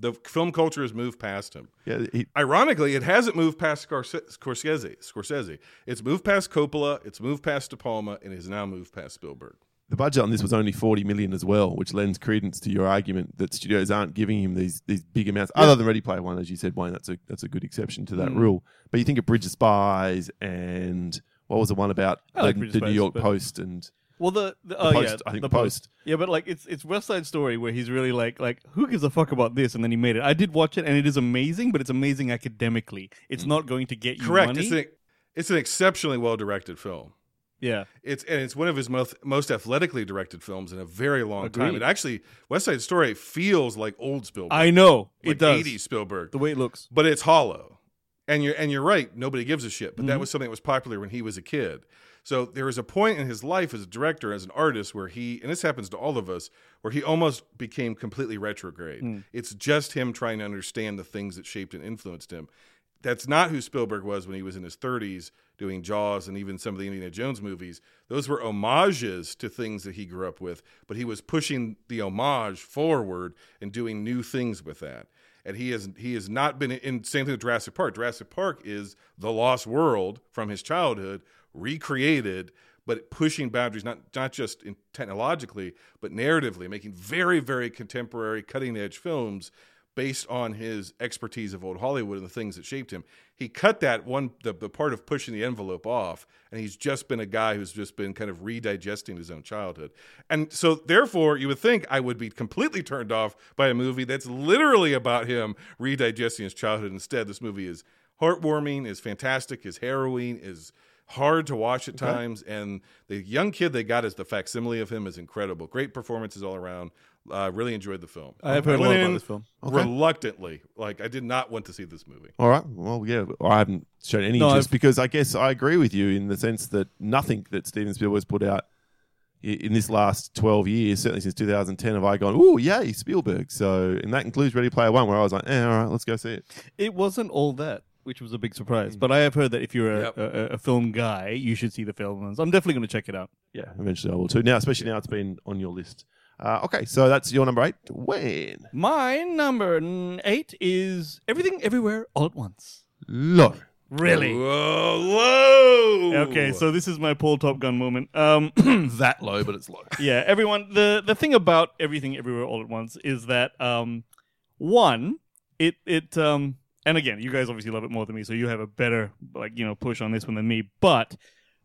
the 0.00 0.12
film 0.24 0.50
culture 0.52 0.82
has 0.82 0.94
moved 0.94 1.18
past 1.18 1.54
him. 1.54 1.68
Yeah, 1.84 2.06
he, 2.12 2.26
Ironically, 2.36 2.94
it 2.94 3.02
hasn't 3.02 3.36
moved 3.36 3.58
past 3.58 3.88
Scorsese. 3.88 4.96
Scorsese. 5.02 5.58
It's 5.86 6.02
moved 6.02 6.24
past 6.24 6.50
Coppola. 6.50 7.04
It's 7.04 7.20
moved 7.20 7.42
past 7.42 7.70
De 7.70 7.76
Palma, 7.76 8.18
and 8.22 8.32
has 8.32 8.48
now 8.48 8.66
moved 8.66 8.92
past 8.92 9.14
Spielberg. 9.16 9.56
the 9.88 9.96
budget 9.96 10.22
on 10.22 10.30
this 10.30 10.40
was 10.42 10.52
only 10.52 10.72
40 10.72 11.02
million 11.04 11.32
as 11.32 11.44
well, 11.44 11.74
which 11.76 11.92
lends 11.92 12.16
credence 12.16 12.60
to 12.60 12.70
your 12.70 12.86
argument 12.86 13.36
that 13.38 13.52
studios 13.52 13.90
aren't 13.90 14.14
giving 14.14 14.42
him 14.42 14.54
these 14.54 14.82
these 14.86 15.02
big 15.02 15.28
amounts. 15.28 15.50
Other 15.54 15.74
than 15.76 15.86
Ready 15.86 16.00
Player 16.00 16.22
One, 16.22 16.38
as 16.38 16.48
you 16.48 16.56
said, 16.56 16.76
Wayne, 16.76 16.92
that's 16.92 17.08
a 17.08 17.18
that's 17.28 17.42
a 17.42 17.48
good 17.48 17.64
exception 17.64 18.06
to 18.06 18.16
that 18.16 18.28
Mm. 18.30 18.36
rule. 18.36 18.64
But 18.90 18.98
you 18.98 19.04
think 19.04 19.18
of 19.18 19.26
Bridge 19.26 19.44
of 19.44 19.50
Spies 19.52 20.30
and 20.40 21.20
what 21.48 21.58
was 21.58 21.68
the 21.68 21.74
one 21.74 21.90
about 21.90 22.20
like 22.34 22.58
the, 22.58 22.66
the 22.68 22.80
New 22.80 22.92
York 22.92 23.14
Post 23.14 23.58
and 23.58 23.90
Well, 24.20 24.30
the, 24.30 24.54
the, 24.62 24.74
the 24.74 24.78
oh 24.80 24.92
Post? 24.92 25.08
yeah, 25.08 25.16
I 25.26 25.30
think 25.32 25.42
the 25.42 25.48
the 25.48 25.56
Post. 25.56 25.88
Yeah, 26.04 26.16
but 26.16 26.28
like 26.28 26.44
it's 26.46 26.66
it's 26.66 26.84
West 26.84 27.06
Side 27.08 27.26
Story 27.26 27.56
where 27.56 27.72
he's 27.72 27.90
really 27.90 28.12
like 28.12 28.38
like 28.38 28.60
who 28.72 28.86
gives 28.86 29.02
a 29.02 29.10
fuck 29.10 29.32
about 29.32 29.54
this, 29.56 29.74
and 29.74 29.82
then 29.82 29.90
he 29.90 29.96
made 29.96 30.14
it. 30.16 30.22
I 30.22 30.34
did 30.34 30.52
watch 30.52 30.78
it, 30.78 30.84
and 30.84 30.96
it 30.96 31.06
is 31.06 31.16
amazing, 31.16 31.72
but 31.72 31.80
it's 31.80 31.90
amazing 31.90 32.30
academically. 32.30 33.10
It's 33.28 33.44
not 33.46 33.66
going 33.66 33.86
to 33.88 33.96
get 33.96 34.18
you 34.18 34.24
Mm. 34.24 34.26
Correct. 34.28 34.46
money. 34.48 34.60
It's 34.60 34.70
an, 34.72 34.84
it's 35.34 35.50
an 35.50 35.56
exceptionally 35.56 36.18
well 36.18 36.36
directed 36.36 36.78
film. 36.78 37.14
yeah, 37.60 37.84
It's 38.02 38.22
and 38.24 38.40
it's 38.42 38.54
one 38.54 38.68
of 38.68 38.76
his 38.76 38.88
most 38.90 39.14
most 39.24 39.50
athletically 39.50 40.04
directed 40.04 40.42
films 40.42 40.72
in 40.72 40.78
a 40.78 40.84
very 40.84 41.24
long 41.24 41.48
time. 41.50 41.74
It 41.74 41.82
actually 41.82 42.20
West 42.48 42.66
Side 42.66 42.82
Story 42.82 43.14
feels 43.14 43.76
like 43.76 43.94
old 43.98 44.26
Spielberg. 44.26 44.52
I 44.52 44.70
know 44.70 45.10
like 45.24 45.32
it 45.36 45.38
does. 45.38 45.62
80s 45.64 45.80
Spielberg. 45.80 46.32
The 46.32 46.38
way 46.38 46.50
it 46.52 46.58
looks. 46.58 46.88
but 46.92 47.06
it's 47.06 47.22
hollow. 47.22 47.78
And 48.28 48.44
you're 48.44 48.54
and 48.56 48.70
you're 48.70 48.82
right. 48.82 49.14
Nobody 49.16 49.44
gives 49.44 49.64
a 49.64 49.70
shit. 49.70 49.96
But 49.96 50.06
that 50.06 50.16
Mhm. 50.16 50.20
was 50.20 50.30
something 50.30 50.46
that 50.46 50.50
was 50.50 50.60
popular 50.60 51.00
when 51.00 51.10
he 51.10 51.20
was 51.22 51.36
a 51.36 51.42
kid. 51.42 51.80
So 52.22 52.44
there 52.44 52.66
was 52.66 52.78
a 52.78 52.82
point 52.82 53.18
in 53.18 53.26
his 53.26 53.42
life 53.42 53.72
as 53.74 53.82
a 53.82 53.86
director, 53.86 54.32
as 54.32 54.44
an 54.44 54.50
artist, 54.54 54.94
where 54.94 55.08
he 55.08 55.40
and 55.42 55.50
this 55.50 55.62
happens 55.62 55.88
to 55.90 55.96
all 55.96 56.18
of 56.18 56.28
us, 56.28 56.50
where 56.82 56.92
he 56.92 57.02
almost 57.02 57.56
became 57.58 57.94
completely 57.94 58.38
retrograde. 58.38 59.02
Mm. 59.02 59.24
It's 59.32 59.54
just 59.54 59.94
him 59.94 60.12
trying 60.12 60.38
to 60.38 60.44
understand 60.44 60.98
the 60.98 61.04
things 61.04 61.36
that 61.36 61.46
shaped 61.46 61.74
and 61.74 61.84
influenced 61.84 62.32
him. 62.32 62.48
That's 63.02 63.26
not 63.26 63.50
who 63.50 63.60
Spielberg 63.60 64.04
was 64.04 64.26
when 64.26 64.36
he 64.36 64.42
was 64.42 64.56
in 64.56 64.62
his 64.62 64.76
30s 64.76 65.30
doing 65.56 65.82
Jaws 65.82 66.28
and 66.28 66.36
even 66.36 66.58
some 66.58 66.74
of 66.74 66.80
the 66.80 66.86
Indiana 66.86 67.10
Jones 67.10 67.40
movies. 67.40 67.80
Those 68.08 68.28
were 68.28 68.40
homages 68.40 69.34
to 69.36 69.48
things 69.48 69.84
that 69.84 69.94
he 69.94 70.06
grew 70.06 70.28
up 70.28 70.40
with, 70.40 70.62
but 70.86 70.96
he 70.96 71.04
was 71.04 71.20
pushing 71.20 71.76
the 71.88 72.00
homage 72.00 72.60
forward 72.60 73.34
and 73.60 73.72
doing 73.72 74.04
new 74.04 74.22
things 74.22 74.62
with 74.62 74.80
that. 74.80 75.06
And 75.44 75.56
he 75.56 75.70
has 75.70 75.88
he 75.96 76.14
has 76.14 76.28
not 76.28 76.58
been 76.58 76.70
in 76.70 77.04
same 77.04 77.24
thing 77.24 77.32
with 77.32 77.40
Jurassic 77.40 77.74
Park. 77.74 77.94
Jurassic 77.94 78.28
Park 78.28 78.60
is 78.64 78.96
the 79.16 79.32
lost 79.32 79.66
world 79.66 80.20
from 80.30 80.50
his 80.50 80.62
childhood 80.62 81.22
recreated, 81.54 82.52
but 82.86 83.10
pushing 83.10 83.50
boundaries 83.50 83.84
not 83.84 83.98
not 84.14 84.32
just 84.32 84.62
in 84.62 84.76
technologically, 84.92 85.74
but 86.00 86.12
narratively, 86.12 86.68
making 86.68 86.92
very 86.92 87.40
very 87.40 87.70
contemporary, 87.70 88.42
cutting 88.42 88.76
edge 88.76 88.98
films 88.98 89.50
based 89.96 90.26
on 90.30 90.54
his 90.54 90.94
expertise 91.00 91.52
of 91.52 91.64
old 91.64 91.78
Hollywood 91.78 92.18
and 92.18 92.26
the 92.26 92.32
things 92.32 92.56
that 92.56 92.64
shaped 92.64 92.92
him. 92.92 93.04
He 93.34 93.48
cut 93.48 93.80
that 93.80 94.06
one 94.06 94.30
the, 94.44 94.52
the 94.52 94.68
part 94.68 94.92
of 94.92 95.04
pushing 95.04 95.34
the 95.34 95.44
envelope 95.44 95.86
off, 95.86 96.26
and 96.50 96.60
he's 96.60 96.76
just 96.76 97.08
been 97.08 97.20
a 97.20 97.26
guy 97.26 97.56
who's 97.56 97.72
just 97.72 97.96
been 97.96 98.14
kind 98.14 98.30
of 98.30 98.38
redigesting 98.38 99.16
his 99.18 99.30
own 99.30 99.42
childhood. 99.42 99.90
And 100.28 100.52
so 100.52 100.74
therefore 100.74 101.36
you 101.36 101.48
would 101.48 101.58
think 101.58 101.86
I 101.90 102.00
would 102.00 102.18
be 102.18 102.30
completely 102.30 102.82
turned 102.82 103.12
off 103.12 103.36
by 103.56 103.68
a 103.68 103.74
movie 103.74 104.04
that's 104.04 104.26
literally 104.26 104.92
about 104.92 105.26
him 105.26 105.56
redigesting 105.80 106.44
his 106.44 106.54
childhood. 106.54 106.92
Instead, 106.92 107.26
this 107.26 107.42
movie 107.42 107.66
is 107.66 107.84
heartwarming, 108.20 108.86
is 108.86 109.00
fantastic, 109.00 109.66
is 109.66 109.78
harrowing, 109.78 110.38
is 110.38 110.72
hard 111.10 111.46
to 111.48 111.56
watch 111.56 111.88
at 111.88 111.96
times, 111.96 112.42
and 112.42 112.80
the 113.08 113.16
young 113.22 113.50
kid 113.52 113.72
they 113.72 113.82
got 113.84 114.04
as 114.04 114.14
the 114.14 114.24
facsimile 114.24 114.80
of 114.80 114.90
him 114.90 115.06
is 115.06 115.18
incredible. 115.18 115.66
Great 115.66 115.92
performances 115.94 116.42
all 116.42 116.54
around. 116.54 116.90
Uh, 117.30 117.50
really 117.52 117.74
enjoyed 117.74 118.00
the 118.00 118.06
film. 118.06 118.34
I 118.42 118.54
have 118.54 118.64
heard 118.64 118.80
a 118.80 118.82
lot 118.82 118.96
about 118.96 119.12
this 119.12 119.22
film. 119.22 119.44
Okay. 119.62 119.76
Reluctantly, 119.76 120.62
like 120.74 121.00
I 121.02 121.08
did 121.08 121.22
not 121.22 121.50
want 121.50 121.66
to 121.66 121.72
see 121.72 121.84
this 121.84 122.06
movie. 122.06 122.30
All 122.38 122.48
right. 122.48 122.64
Well, 122.66 123.04
yeah, 123.06 123.26
I 123.42 123.58
haven't 123.58 123.86
shown 124.02 124.24
any 124.24 124.38
No, 124.38 124.48
interest 124.48 124.68
I've- 124.68 124.74
because 124.74 124.98
I 124.98 125.06
guess 125.06 125.34
I 125.34 125.50
agree 125.50 125.76
with 125.76 125.92
you 125.92 126.08
in 126.08 126.28
the 126.28 126.36
sense 126.38 126.66
that 126.68 126.88
nothing 126.98 127.46
that 127.50 127.66
Steven 127.66 127.92
Spielberg's 127.92 128.24
put 128.24 128.42
out 128.42 128.64
in 129.42 129.72
this 129.72 129.88
last 129.88 130.34
12 130.34 130.68
years, 130.68 131.00
certainly 131.00 131.20
since 131.22 131.34
2010, 131.34 131.94
have 131.94 132.04
I 132.04 132.16
gone, 132.18 132.34
oh, 132.36 132.56
yay, 132.58 132.92
Spielberg. 132.92 133.50
So, 133.50 133.98
and 134.02 134.12
that 134.12 134.24
includes 134.26 134.54
Ready 134.54 134.68
Player 134.68 134.92
One, 134.92 135.06
where 135.08 135.16
I 135.16 135.22
was 135.22 135.32
like, 135.32 135.44
eh, 135.46 135.62
all 135.62 135.70
right, 135.82 135.90
let's 135.90 136.04
go 136.04 136.16
see 136.16 136.34
it. 136.34 136.44
It 136.76 136.94
wasn't 136.94 137.30
all 137.30 137.52
that, 137.54 137.82
which 138.04 138.20
was 138.20 138.32
a 138.32 138.38
big 138.38 138.54
surprise. 138.54 138.96
But 138.96 139.10
I 139.12 139.18
have 139.18 139.34
heard 139.34 139.50
that 139.52 139.62
if 139.62 139.74
you're 139.74 139.92
a, 139.92 140.00
Yep. 140.02 140.18
a, 140.18 140.46
a 140.54 140.58
film 140.58 140.92
guy, 140.92 141.30
you 141.30 141.54
should 141.54 141.72
see 141.72 141.84
the 141.84 141.92
film. 141.92 142.34
So 142.34 142.42
I'm 142.42 142.50
definitely 142.50 142.74
going 142.74 142.86
to 142.86 142.92
check 142.92 143.08
it 143.08 143.14
out. 143.14 143.30
Yeah, 143.52 143.66
eventually 143.78 144.12
I 144.12 144.16
will 144.16 144.28
too. 144.28 144.42
Now, 144.42 144.56
especially 144.56 144.88
now 144.90 144.96
it's 144.96 145.06
been 145.06 145.38
on 145.46 145.58
your 145.60 145.72
list. 145.72 146.04
Uh, 146.38 146.60
okay, 146.64 146.86
so 146.86 147.08
that's 147.08 147.32
your 147.32 147.44
number 147.44 147.62
eight. 147.62 147.74
When? 147.90 148.56
My 148.72 149.18
number 149.24 149.76
n- 149.76 150.22
eight 150.24 150.54
is 150.60 151.20
Everything 151.28 151.60
Everywhere 151.62 152.06
All 152.14 152.24
at 152.24 152.34
Once. 152.34 152.84
Low. 153.06 153.54
Really? 153.90 154.32
Whoa, 154.32 155.00
whoa. 155.16 156.16
Okay, 156.28 156.52
so 156.52 156.70
this 156.70 156.86
is 156.88 156.98
my 156.98 157.12
Paul 157.12 157.38
Top 157.38 157.58
Gun 157.58 157.76
moment. 157.76 158.08
Um, 158.16 158.52
that 158.56 159.16
low, 159.20 159.42
but 159.44 159.54
it's 159.56 159.68
low. 159.68 159.82
yeah, 159.98 160.22
everyone. 160.26 160.72
The 160.72 161.02
the 161.04 161.14
thing 161.16 161.34
about 161.34 161.70
everything 161.80 162.16
everywhere 162.16 162.44
all 162.44 162.60
at 162.62 162.68
once 162.68 162.96
is 163.02 163.26
that 163.26 163.60
um, 163.60 164.04
one, 164.58 165.16
it 165.58 165.74
it 165.86 166.16
um, 166.16 166.56
and 166.86 166.96
again, 166.96 167.20
you 167.20 167.30
guys 167.30 167.48
obviously 167.48 167.70
love 167.70 167.84
it 167.84 167.90
more 167.90 168.06
than 168.06 168.16
me, 168.16 168.24
so 168.24 168.32
you 168.32 168.48
have 168.48 168.60
a 168.60 168.66
better 168.66 169.12
like 169.34 169.52
you 169.56 169.64
know 169.64 169.74
push 169.74 170.00
on 170.00 170.12
this 170.12 170.26
one 170.26 170.34
than 170.36 170.48
me. 170.48 170.70
But 170.80 171.16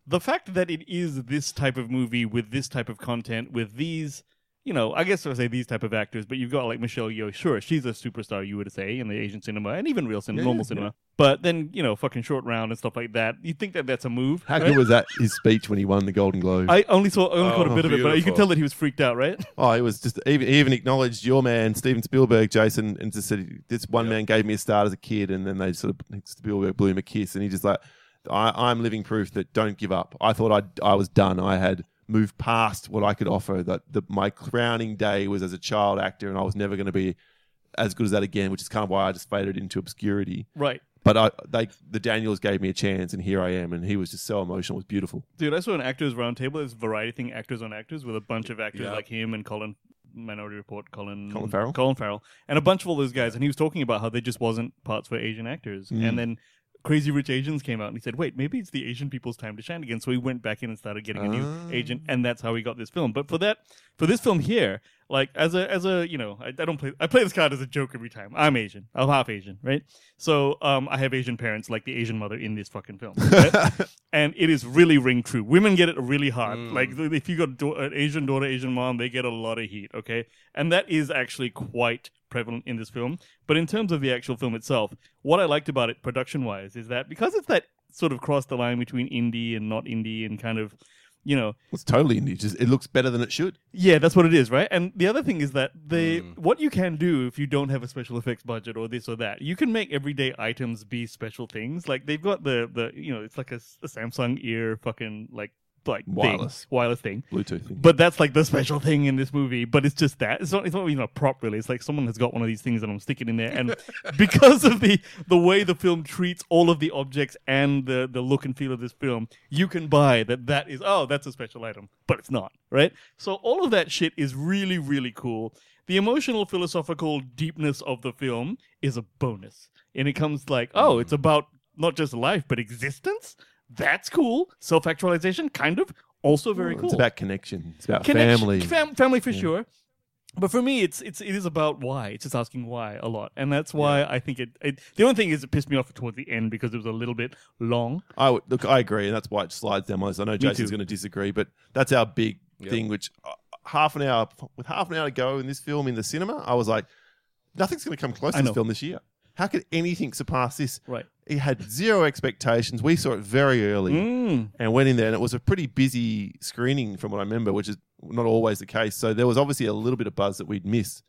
the 0.05 0.19
fact 0.19 0.53
that 0.53 0.69
it 0.69 0.87
is 0.87 1.23
this 1.23 1.51
type 1.51 1.77
of 1.77 1.89
movie 1.89 2.25
with 2.25 2.51
this 2.51 2.67
type 2.67 2.89
of 2.89 2.97
content 2.97 3.51
with 3.51 3.75
these. 3.75 4.23
You 4.65 4.73
know, 4.73 4.93
I 4.95 5.03
guess 5.03 5.23
I 5.25 5.29
would 5.29 5.37
say 5.37 5.47
these 5.47 5.67
type 5.67 5.83
of 5.83 5.93
actors, 5.93 6.25
but 6.25 6.39
you've 6.39 6.49
got 6.51 6.65
like 6.65 6.79
Michelle 6.79 7.09
Yeoh. 7.09 7.31
Sure, 7.31 7.61
she's 7.61 7.85
a 7.85 7.89
superstar, 7.89 8.45
you 8.45 8.57
would 8.57 8.71
say, 8.71 8.97
in 8.97 9.07
the 9.07 9.15
Asian 9.15 9.39
cinema 9.39 9.69
and 9.73 9.87
even 9.87 10.07
real 10.07 10.21
cinema, 10.21 10.41
Yeah, 10.41 10.45
normal 10.45 10.63
yeah, 10.65 10.67
cinema. 10.67 10.93
But 11.17 11.43
then, 11.43 11.69
you 11.71 11.83
know, 11.83 11.95
fucking 11.95 12.23
short 12.23 12.43
round 12.45 12.71
and 12.71 12.77
stuff 12.79 12.95
like 12.95 13.13
that. 13.13 13.35
You 13.43 13.53
think 13.53 13.73
that 13.73 13.85
that's 13.85 14.05
a 14.05 14.09
move? 14.09 14.43
How 14.47 14.55
right? 14.57 14.65
good 14.65 14.75
was 14.75 14.87
that, 14.87 15.05
his 15.19 15.33
speech 15.35 15.69
when 15.69 15.77
he 15.77 15.85
won 15.85 16.07
the 16.07 16.11
Golden 16.11 16.39
Globe? 16.41 16.65
I 16.71 16.83
only 16.89 17.11
saw, 17.11 17.27
I 17.27 17.37
only 17.37 17.51
caught 17.55 17.67
a 17.67 17.71
Oh, 17.73 17.75
bit 17.75 17.85
of 17.85 17.93
it, 17.93 18.01
but 18.01 18.09
you 18.09 18.13
beautiful. 18.15 18.31
could 18.31 18.37
tell 18.37 18.47
that 18.47 18.57
he 18.57 18.63
was 18.63 18.73
freaked 18.73 18.99
out, 19.01 19.15
right? 19.15 19.39
Oh, 19.57 19.69
it 19.71 19.81
was 19.81 20.01
just 20.01 20.19
even 20.25 20.47
he 20.47 20.55
even 20.59 20.73
acknowledged 20.73 21.23
your 21.23 21.43
man 21.43 21.75
Steven 21.75 22.01
Spielberg, 22.01 22.49
Jason, 22.49 22.97
and 22.99 23.13
just 23.13 23.27
said 23.27 23.59
this 23.67 23.85
one 23.87 24.09
man 24.09 24.25
gave 24.25 24.47
me 24.47 24.55
a 24.55 24.57
start 24.57 24.87
as 24.87 24.93
a 24.93 24.97
kid, 24.97 25.29
and 25.29 25.45
then 25.45 25.59
they 25.59 25.73
sort 25.73 25.93
of 25.95 26.21
Spielberg 26.25 26.75
blew 26.75 26.87
him 26.87 26.97
a 26.97 27.03
kiss, 27.03 27.35
and 27.35 27.43
he 27.43 27.49
just 27.49 27.63
like, 27.63 27.77
I, 28.31 28.51
I'm 28.55 28.81
living 28.81 29.03
proof 29.03 29.29
that 29.33 29.53
don't 29.53 29.77
give 29.77 29.91
up. 29.91 30.15
I 30.19 30.33
thought 30.33 30.51
I 30.51 30.63
I 30.83 30.95
was 30.95 31.07
done. 31.07 31.39
I 31.39 31.57
had 31.57 31.83
moved 32.07 32.37
past 32.37 32.89
what 32.89 33.03
I 33.03 33.13
could 33.13 33.27
offer. 33.27 33.63
That 33.63 33.81
the, 33.91 34.03
my 34.07 34.29
crowning 34.29 34.95
day 34.95 35.27
was 35.27 35.41
as 35.43 35.53
a 35.53 35.57
child 35.57 35.99
actor, 35.99 36.29
and 36.29 36.37
I 36.37 36.41
was 36.41 36.55
never 36.55 36.75
going 36.75 36.85
to 36.85 36.91
be 36.91 37.15
as 37.77 37.93
good 37.93 38.05
as 38.05 38.11
that 38.11 38.23
again, 38.23 38.51
which 38.51 38.61
is 38.61 38.69
kind 38.69 38.83
of 38.83 38.89
why 38.89 39.07
I 39.07 39.11
just 39.11 39.29
faded 39.29 39.57
into 39.57 39.79
obscurity. 39.79 40.47
Right. 40.55 40.81
But 41.03 41.17
I, 41.17 41.31
they, 41.47 41.67
the 41.87 41.99
Daniels 41.99 42.39
gave 42.39 42.61
me 42.61 42.69
a 42.69 42.73
chance, 42.73 43.13
and 43.13 43.21
here 43.21 43.39
I 43.39 43.51
am, 43.51 43.73
and 43.73 43.85
he 43.85 43.95
was 43.95 44.09
just 44.09 44.25
so 44.25 44.41
emotional. 44.41 44.77
It 44.77 44.79
was 44.79 44.85
beautiful. 44.85 45.23
Dude, 45.37 45.53
I 45.53 45.59
saw 45.59 45.73
an 45.75 45.81
actors 45.81 46.15
roundtable. 46.15 46.53
There's 46.53 46.73
variety 46.73 47.11
thing, 47.11 47.31
actors 47.31 47.61
on 47.61 47.73
actors, 47.73 48.03
with 48.03 48.15
a 48.15 48.21
bunch 48.21 48.49
of 48.49 48.59
actors 48.59 48.81
Yeah. 48.81 48.91
like 48.93 49.07
him 49.07 49.35
and 49.35 49.45
Colin 49.45 49.75
Minority 50.15 50.55
Report, 50.55 50.89
Colin 50.91 51.31
Colin 51.31 51.49
Farrell? 51.49 51.73
Colin 51.73 51.95
Farrell, 51.95 52.23
and 52.47 52.57
a 52.57 52.61
bunch 52.61 52.81
of 52.81 52.87
all 52.87 52.95
those 52.95 53.11
guys. 53.11 53.35
And 53.35 53.43
he 53.43 53.49
was 53.49 53.55
talking 53.55 53.81
about 53.81 54.01
how 54.01 54.09
there 54.09 54.21
just 54.21 54.39
wasn't 54.39 54.73
parts 54.83 55.07
for 55.07 55.17
Asian 55.17 55.45
actors. 55.45 55.89
Mm. 55.89 56.09
And 56.09 56.17
then 56.17 56.39
Crazy 56.85 57.09
Rich 57.11 57.29
Asians 57.31 57.61
came 57.63 57.81
out, 57.81 57.87
and 57.87 57.97
he 57.97 58.01
said, 58.01 58.15
"Wait, 58.15 58.37
maybe 58.37 58.59
it's 58.59 58.69
the 58.69 58.85
Asian 58.87 59.09
people's 59.09 59.35
time 59.35 59.57
to 59.57 59.61
shine 59.63 59.81
again." 59.83 59.99
So 59.99 60.11
he 60.11 60.17
went 60.17 60.41
back 60.41 60.61
in 60.63 60.69
and 60.69 60.77
started 60.77 61.03
getting 61.03 61.25
a 61.25 61.27
new 61.27 61.43
Ah. 61.43 61.69
agent, 61.71 62.03
and 62.07 62.23
that's 62.23 62.41
how 62.41 62.53
he 62.55 62.61
got 62.61 62.77
this 62.77 62.89
film. 62.91 63.11
But 63.11 63.27
for 63.27 63.37
that, 63.39 63.57
for 63.97 64.05
this 64.05 64.21
film 64.21 64.39
here, 64.39 64.81
like 65.09 65.29
as 65.35 65.55
a 65.55 65.69
as 65.69 65.83
a 65.85 66.07
you 66.07 66.17
know, 66.17 66.37
I, 66.39 66.49
I 66.49 66.65
don't 66.65 66.77
play. 66.77 66.93
I 66.99 67.07
play 67.07 67.23
this 67.23 67.33
card 67.33 67.51
as 67.53 67.59
a 67.59 67.65
joke 67.65 67.91
every 67.95 68.09
time. 68.09 68.31
I'm 68.35 68.55
Asian. 68.55 68.85
I'm 68.93 69.09
half 69.09 69.29
Asian, 69.29 69.57
right? 69.63 69.81
So 70.17 70.57
um, 70.61 70.87
I 70.91 70.97
have 70.97 71.13
Asian 71.13 71.37
parents, 71.37 71.69
like 71.71 71.85
the 71.85 71.95
Asian 71.95 72.19
mother 72.19 72.35
in 72.35 72.53
this 72.55 72.69
fucking 72.69 72.99
film. 72.99 73.15
right? 73.17 73.71
and 74.13 74.33
it 74.37 74.49
is 74.51 74.63
really 74.65 74.99
ring 74.99 75.23
true. 75.23 75.43
Women 75.43 75.73
get 75.75 75.89
it 75.89 75.97
really 75.99 76.29
hard. 76.29 76.59
Mm. 76.59 76.73
Like 76.73 76.95
th- 76.95 77.11
if 77.11 77.27
you 77.27 77.35
got 77.35 77.59
a 77.61 77.71
an 77.85 77.93
Asian 77.95 78.25
daughter, 78.27 78.45
Asian 78.45 78.73
mom, 78.73 78.97
they 78.97 79.09
get 79.09 79.25
a 79.25 79.29
lot 79.29 79.57
of 79.57 79.65
heat. 79.69 79.89
Okay, 79.95 80.25
and 80.53 80.71
that 80.71 80.87
is 80.87 81.09
actually 81.09 81.49
quite 81.49 82.11
prevalent 82.35 82.63
in 82.71 82.75
this 82.81 82.89
film. 82.97 83.11
But 83.47 83.55
in 83.61 83.65
terms 83.65 83.91
of 83.93 83.99
the 84.01 84.11
actual 84.17 84.35
film 84.41 84.53
itself, 84.55 84.89
what 85.21 85.39
I 85.39 85.45
liked 85.55 85.69
about 85.69 85.89
it, 85.91 85.97
production 86.07 86.41
wise, 86.51 86.75
is 86.75 86.87
that 86.93 87.03
because 87.13 87.33
it's 87.37 87.47
that 87.47 87.63
sort 88.01 88.11
of 88.11 88.19
crossed 88.27 88.49
the 88.49 88.57
line 88.57 88.77
between 88.85 89.07
indie 89.21 89.55
and 89.57 89.69
not 89.69 89.83
indie, 89.85 90.25
and 90.27 90.37
kind 90.47 90.59
of, 90.63 90.67
you 91.23 91.35
know, 91.39 91.53
It's 91.71 91.83
totally 91.95 92.19
indie. 92.21 92.37
Just 92.45 92.55
it 92.63 92.67
looks 92.73 92.87
better 92.95 93.09
than 93.13 93.21
it 93.27 93.31
should. 93.31 93.53
yeah, 93.71 93.97
that's 94.01 94.15
what 94.17 94.25
it 94.25 94.33
is, 94.41 94.47
right? 94.57 94.67
And 94.75 94.91
the 95.01 95.07
other 95.11 95.23
thing 95.23 95.39
is 95.45 95.51
that 95.59 95.71
they 95.93 96.09
Mm. 96.19 96.37
what 96.47 96.57
you 96.59 96.69
can 96.69 96.91
do 97.07 97.11
if 97.29 97.39
you 97.41 97.47
don't 97.55 97.69
have 97.75 97.83
a 97.87 97.87
special 97.95 98.17
effects 98.21 98.43
budget 98.43 98.75
or 98.75 98.85
this 98.89 99.07
or 99.11 99.15
that, 99.25 99.35
you 99.49 99.55
can 99.61 99.71
make 99.71 99.87
everyday 99.99 100.29
items 100.37 100.83
be 100.95 101.01
special 101.07 101.45
things. 101.57 101.87
Like 101.91 102.01
they've 102.07 102.21
got 102.31 102.43
the 102.49 102.57
the 102.77 102.85
you 103.05 103.11
know 103.13 103.21
it's 103.27 103.37
like 103.41 103.51
a 103.53 103.59
Samsung 103.95 104.33
ear 104.51 104.67
fucking 104.87 105.15
like 105.31 105.51
like 105.87 106.03
Wireless. 106.07 106.63
thing, 106.63 106.67
wireless 106.69 107.01
thing. 107.01 107.23
Bluetooth 107.31 107.65
thing. 107.67 107.77
But 107.79 107.97
that's 107.97 108.19
like 108.19 108.33
the 108.33 108.45
special 108.45 108.79
thing 108.79 109.05
in 109.05 109.15
this 109.15 109.33
movie. 109.33 109.65
But 109.65 109.85
it's 109.85 109.95
just 109.95 110.19
that 110.19 110.41
it's 110.41 110.51
not. 110.51 110.65
It's 110.65 110.75
not 110.75 110.89
even 110.89 111.03
a 111.03 111.07
prop 111.07 111.43
really. 111.43 111.57
It's 111.57 111.69
like 111.69 111.83
someone 111.83 112.05
has 112.07 112.17
got 112.17 112.33
one 112.33 112.41
of 112.41 112.47
these 112.47 112.61
things 112.61 112.83
and 112.83 112.91
I'm 112.91 112.99
sticking 112.99 113.29
in 113.29 113.37
there. 113.37 113.51
And 113.51 113.75
because 114.17 114.63
of 114.63 114.79
the 114.79 114.99
the 115.27 115.37
way 115.37 115.63
the 115.63 115.75
film 115.75 116.03
treats 116.03 116.43
all 116.49 116.69
of 116.69 116.79
the 116.79 116.91
objects 116.91 117.37
and 117.47 117.85
the 117.85 118.09
the 118.11 118.21
look 118.21 118.45
and 118.45 118.55
feel 118.55 118.71
of 118.71 118.79
this 118.79 118.93
film, 118.93 119.27
you 119.49 119.67
can 119.67 119.87
buy 119.87 120.23
that 120.23 120.47
that 120.47 120.69
is 120.69 120.81
oh 120.83 121.05
that's 121.05 121.27
a 121.27 121.31
special 121.31 121.63
item, 121.65 121.89
but 122.07 122.19
it's 122.19 122.31
not 122.31 122.51
right. 122.69 122.93
So 123.17 123.35
all 123.35 123.63
of 123.63 123.71
that 123.71 123.91
shit 123.91 124.13
is 124.17 124.35
really 124.35 124.77
really 124.77 125.11
cool. 125.11 125.53
The 125.87 125.97
emotional 125.97 126.45
philosophical 126.45 127.19
deepness 127.19 127.81
of 127.81 128.01
the 128.01 128.11
film 128.11 128.57
is 128.81 128.97
a 128.97 129.03
bonus, 129.19 129.69
and 129.93 130.07
it 130.07 130.13
comes 130.13 130.49
like 130.49 130.71
oh 130.73 130.99
it's 130.99 131.11
mm. 131.11 131.15
about 131.15 131.47
not 131.77 131.95
just 131.95 132.13
life 132.13 132.45
but 132.47 132.59
existence. 132.59 133.35
That's 133.69 134.09
cool. 134.09 134.51
Self 134.59 134.87
actualization, 134.87 135.49
kind 135.49 135.79
of. 135.79 135.91
Also 136.21 136.53
very 136.53 136.75
cool 136.75 136.85
It's 136.85 136.93
about 136.93 137.15
connection. 137.15 137.73
It's 137.77 137.85
about 137.85 138.03
connection- 138.03 138.39
family. 138.39 138.59
fam- 138.61 138.95
family 138.95 139.19
for 139.19 139.31
sure. 139.33 139.65
But 140.37 140.51
for 140.51 140.61
me, 140.61 140.81
it's 140.81 141.01
it's 141.01 141.21
it 141.21 141.29
is 141.33 141.45
about 141.45 141.79
why. 141.79 142.09
It's 142.09 142.23
just 142.23 142.35
asking 142.35 142.65
why 142.67 142.95
a 143.01 143.07
lot, 143.07 143.31
and 143.37 143.53
that's 143.53 143.73
why 143.73 144.03
I 144.03 144.19
think 144.19 144.39
it, 144.39 144.49
it. 144.61 144.79
The 144.97 145.03
only 145.03 145.15
thing 145.15 145.29
is, 145.29 145.45
it 145.45 145.51
pissed 145.51 145.69
me 145.69 145.77
off 145.77 145.93
towards 145.93 146.17
the 146.17 146.29
end 146.29 146.51
because 146.51 146.73
it 146.73 146.77
was 146.77 146.85
a 146.85 146.91
little 146.91 147.15
bit 147.15 147.35
long. 147.61 148.03
I 148.17 148.31
would, 148.31 148.43
look, 148.49 148.65
I 148.65 148.79
agree, 148.79 149.05
and 149.07 149.15
that's 149.15 149.29
why 149.31 149.43
it 149.45 149.53
slides 149.53 149.87
down 149.87 150.01
my 150.01 150.07
list. 150.07 150.19
I 150.19 150.25
know 150.25 150.35
Jason's 150.35 150.69
too. 150.71 150.75
going 150.75 150.85
to 150.85 150.93
disagree, 150.93 151.31
but 151.31 151.47
that's 151.73 151.91
our 151.93 152.05
big 152.05 152.39
Yep. 152.59 152.69
thing. 152.69 152.87
Which 152.89 153.11
uh, 153.23 153.31
half 153.65 153.95
an 153.95 154.01
hour 154.01 154.27
with 154.57 154.67
half 154.67 154.89
an 154.91 154.97
hour 154.97 155.05
to 155.05 155.11
go 155.11 155.37
in 155.39 155.47
this 155.47 155.59
film 155.61 155.87
in 155.87 155.95
the 155.95 156.03
cinema, 156.03 156.43
I 156.45 156.53
was 156.55 156.67
like, 156.67 156.83
nothing's 157.55 157.85
going 157.85 157.95
to 157.95 158.01
come 158.01 158.11
close 158.11 158.33
I 158.35 158.39
to 158.39 158.43
this 158.47 158.53
film 158.53 158.67
this 158.67 158.81
year. 158.81 158.99
How 159.35 159.47
could 159.47 159.63
anything 159.71 160.11
surpass 160.11 160.57
this? 160.57 160.81
Right. 160.85 161.05
It 161.25 161.39
had 161.39 161.63
zero 161.69 162.03
expectations. 162.03 162.83
We 162.83 162.95
saw 162.95 163.13
it 163.13 163.19
very 163.19 163.71
early 163.71 163.93
Mm. 163.93 164.49
and 164.59 164.73
went 164.73 164.89
in 164.89 164.95
there, 164.95 165.07
and 165.07 165.15
it 165.15 165.21
was 165.21 165.33
a 165.33 165.39
pretty 165.39 165.65
busy 165.65 166.35
screening 166.39 166.97
from 166.97 167.11
what 167.11 167.17
I 167.17 167.23
remember, 167.23 167.51
which 167.51 167.67
is 167.67 167.77
not 168.03 168.25
always 168.27 168.59
the 168.59 168.65
case. 168.67 168.95
So 168.95 169.13
there 169.13 169.25
was 169.25 169.37
obviously 169.37 169.65
a 169.65 169.73
little 169.73 169.97
bit 169.97 170.05
of 170.07 170.15
buzz 170.15 170.37
that 170.37 170.45
we'd 170.47 170.65
missed. 170.65 171.01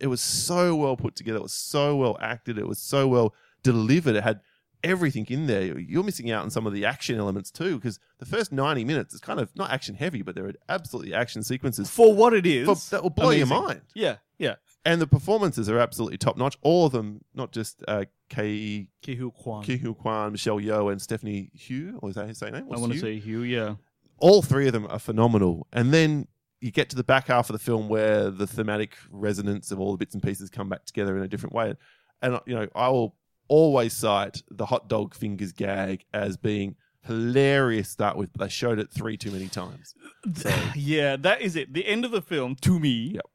It 0.00 0.06
was 0.06 0.20
so 0.20 0.74
well 0.76 0.96
put 0.96 1.16
together. 1.16 1.38
It 1.38 1.42
was 1.42 1.52
so 1.52 1.96
well 1.96 2.16
acted. 2.20 2.56
It 2.56 2.68
was 2.68 2.78
so 2.78 3.08
well 3.08 3.34
delivered. 3.64 4.14
It 4.16 4.22
had 4.22 4.40
everything 4.84 5.26
in 5.28 5.46
there. 5.46 5.78
You're 5.78 6.04
missing 6.04 6.30
out 6.30 6.42
on 6.44 6.50
some 6.50 6.66
of 6.66 6.72
the 6.72 6.84
action 6.84 7.18
elements 7.18 7.50
too, 7.50 7.76
because 7.76 7.98
the 8.18 8.26
first 8.26 8.52
90 8.52 8.84
minutes 8.84 9.14
is 9.14 9.20
kind 9.20 9.40
of 9.40 9.54
not 9.56 9.70
action 9.70 9.94
heavy, 9.94 10.22
but 10.22 10.34
there 10.34 10.46
are 10.46 10.52
absolutely 10.68 11.14
action 11.14 11.42
sequences 11.42 11.88
For 11.90 12.14
what 12.14 12.32
it 12.34 12.46
is, 12.46 12.66
For- 12.66 12.90
that 12.90 13.02
will 13.02 13.10
blow 13.10 13.30
your 13.30 13.46
mind. 13.46 13.80
Yeah, 13.94 14.16
yeah. 14.38 14.56
And 14.86 15.00
the 15.00 15.06
performances 15.06 15.68
are 15.70 15.78
absolutely 15.78 16.18
top 16.18 16.36
notch. 16.36 16.58
All 16.60 16.84
of 16.86 16.92
them, 16.92 17.24
not 17.34 17.52
just 17.52 17.82
uh, 17.88 18.04
Kei 18.28 18.88
Kihu 19.02 19.32
Kwan. 19.34 19.62
Ki 19.64 19.78
Kwan, 19.78 20.32
Michelle 20.32 20.58
Yeoh, 20.60 20.92
and 20.92 21.00
Stephanie 21.00 21.50
Hugh, 21.54 21.98
or 22.02 22.10
is 22.10 22.16
that 22.16 22.28
his 22.28 22.40
name? 22.42 22.54
I 22.54 22.60
want 22.78 22.92
to 22.92 22.98
say 22.98 23.18
Hugh. 23.18 23.42
Yeah. 23.42 23.76
all 24.18 24.42
three 24.42 24.66
of 24.66 24.72
them 24.74 24.86
are 24.90 24.98
phenomenal. 24.98 25.66
And 25.72 25.92
then 25.92 26.28
you 26.60 26.70
get 26.70 26.90
to 26.90 26.96
the 26.96 27.04
back 27.04 27.28
half 27.28 27.48
of 27.48 27.54
the 27.54 27.58
film 27.58 27.88
where 27.88 28.30
the 28.30 28.46
thematic 28.46 28.96
resonance 29.10 29.70
of 29.70 29.80
all 29.80 29.92
the 29.92 29.98
bits 29.98 30.14
and 30.14 30.22
pieces 30.22 30.50
come 30.50 30.68
back 30.68 30.84
together 30.84 31.16
in 31.16 31.22
a 31.22 31.28
different 31.28 31.54
way. 31.54 31.74
And 32.22 32.38
you 32.46 32.54
know, 32.54 32.68
I 32.74 32.88
will 32.88 33.16
always 33.48 33.92
cite 33.94 34.42
the 34.50 34.66
hot 34.66 34.88
dog 34.88 35.14
fingers 35.14 35.52
gag 35.52 36.04
as 36.14 36.36
being 36.36 36.76
hilarious 37.06 37.88
start 37.90 38.16
with, 38.16 38.32
but 38.32 38.40
they 38.44 38.48
showed 38.50 38.78
it 38.78 38.90
three 38.90 39.16
too 39.16 39.30
many 39.30 39.48
times. 39.48 39.94
So 40.36 40.54
yeah, 40.74 41.16
that 41.16 41.40
is 41.42 41.54
it. 41.56 41.72
The 41.74 41.86
end 41.86 42.04
of 42.04 42.10
the 42.10 42.22
film, 42.22 42.54
to 42.62 42.78
me, 42.78 43.12
Yep. 43.14 43.26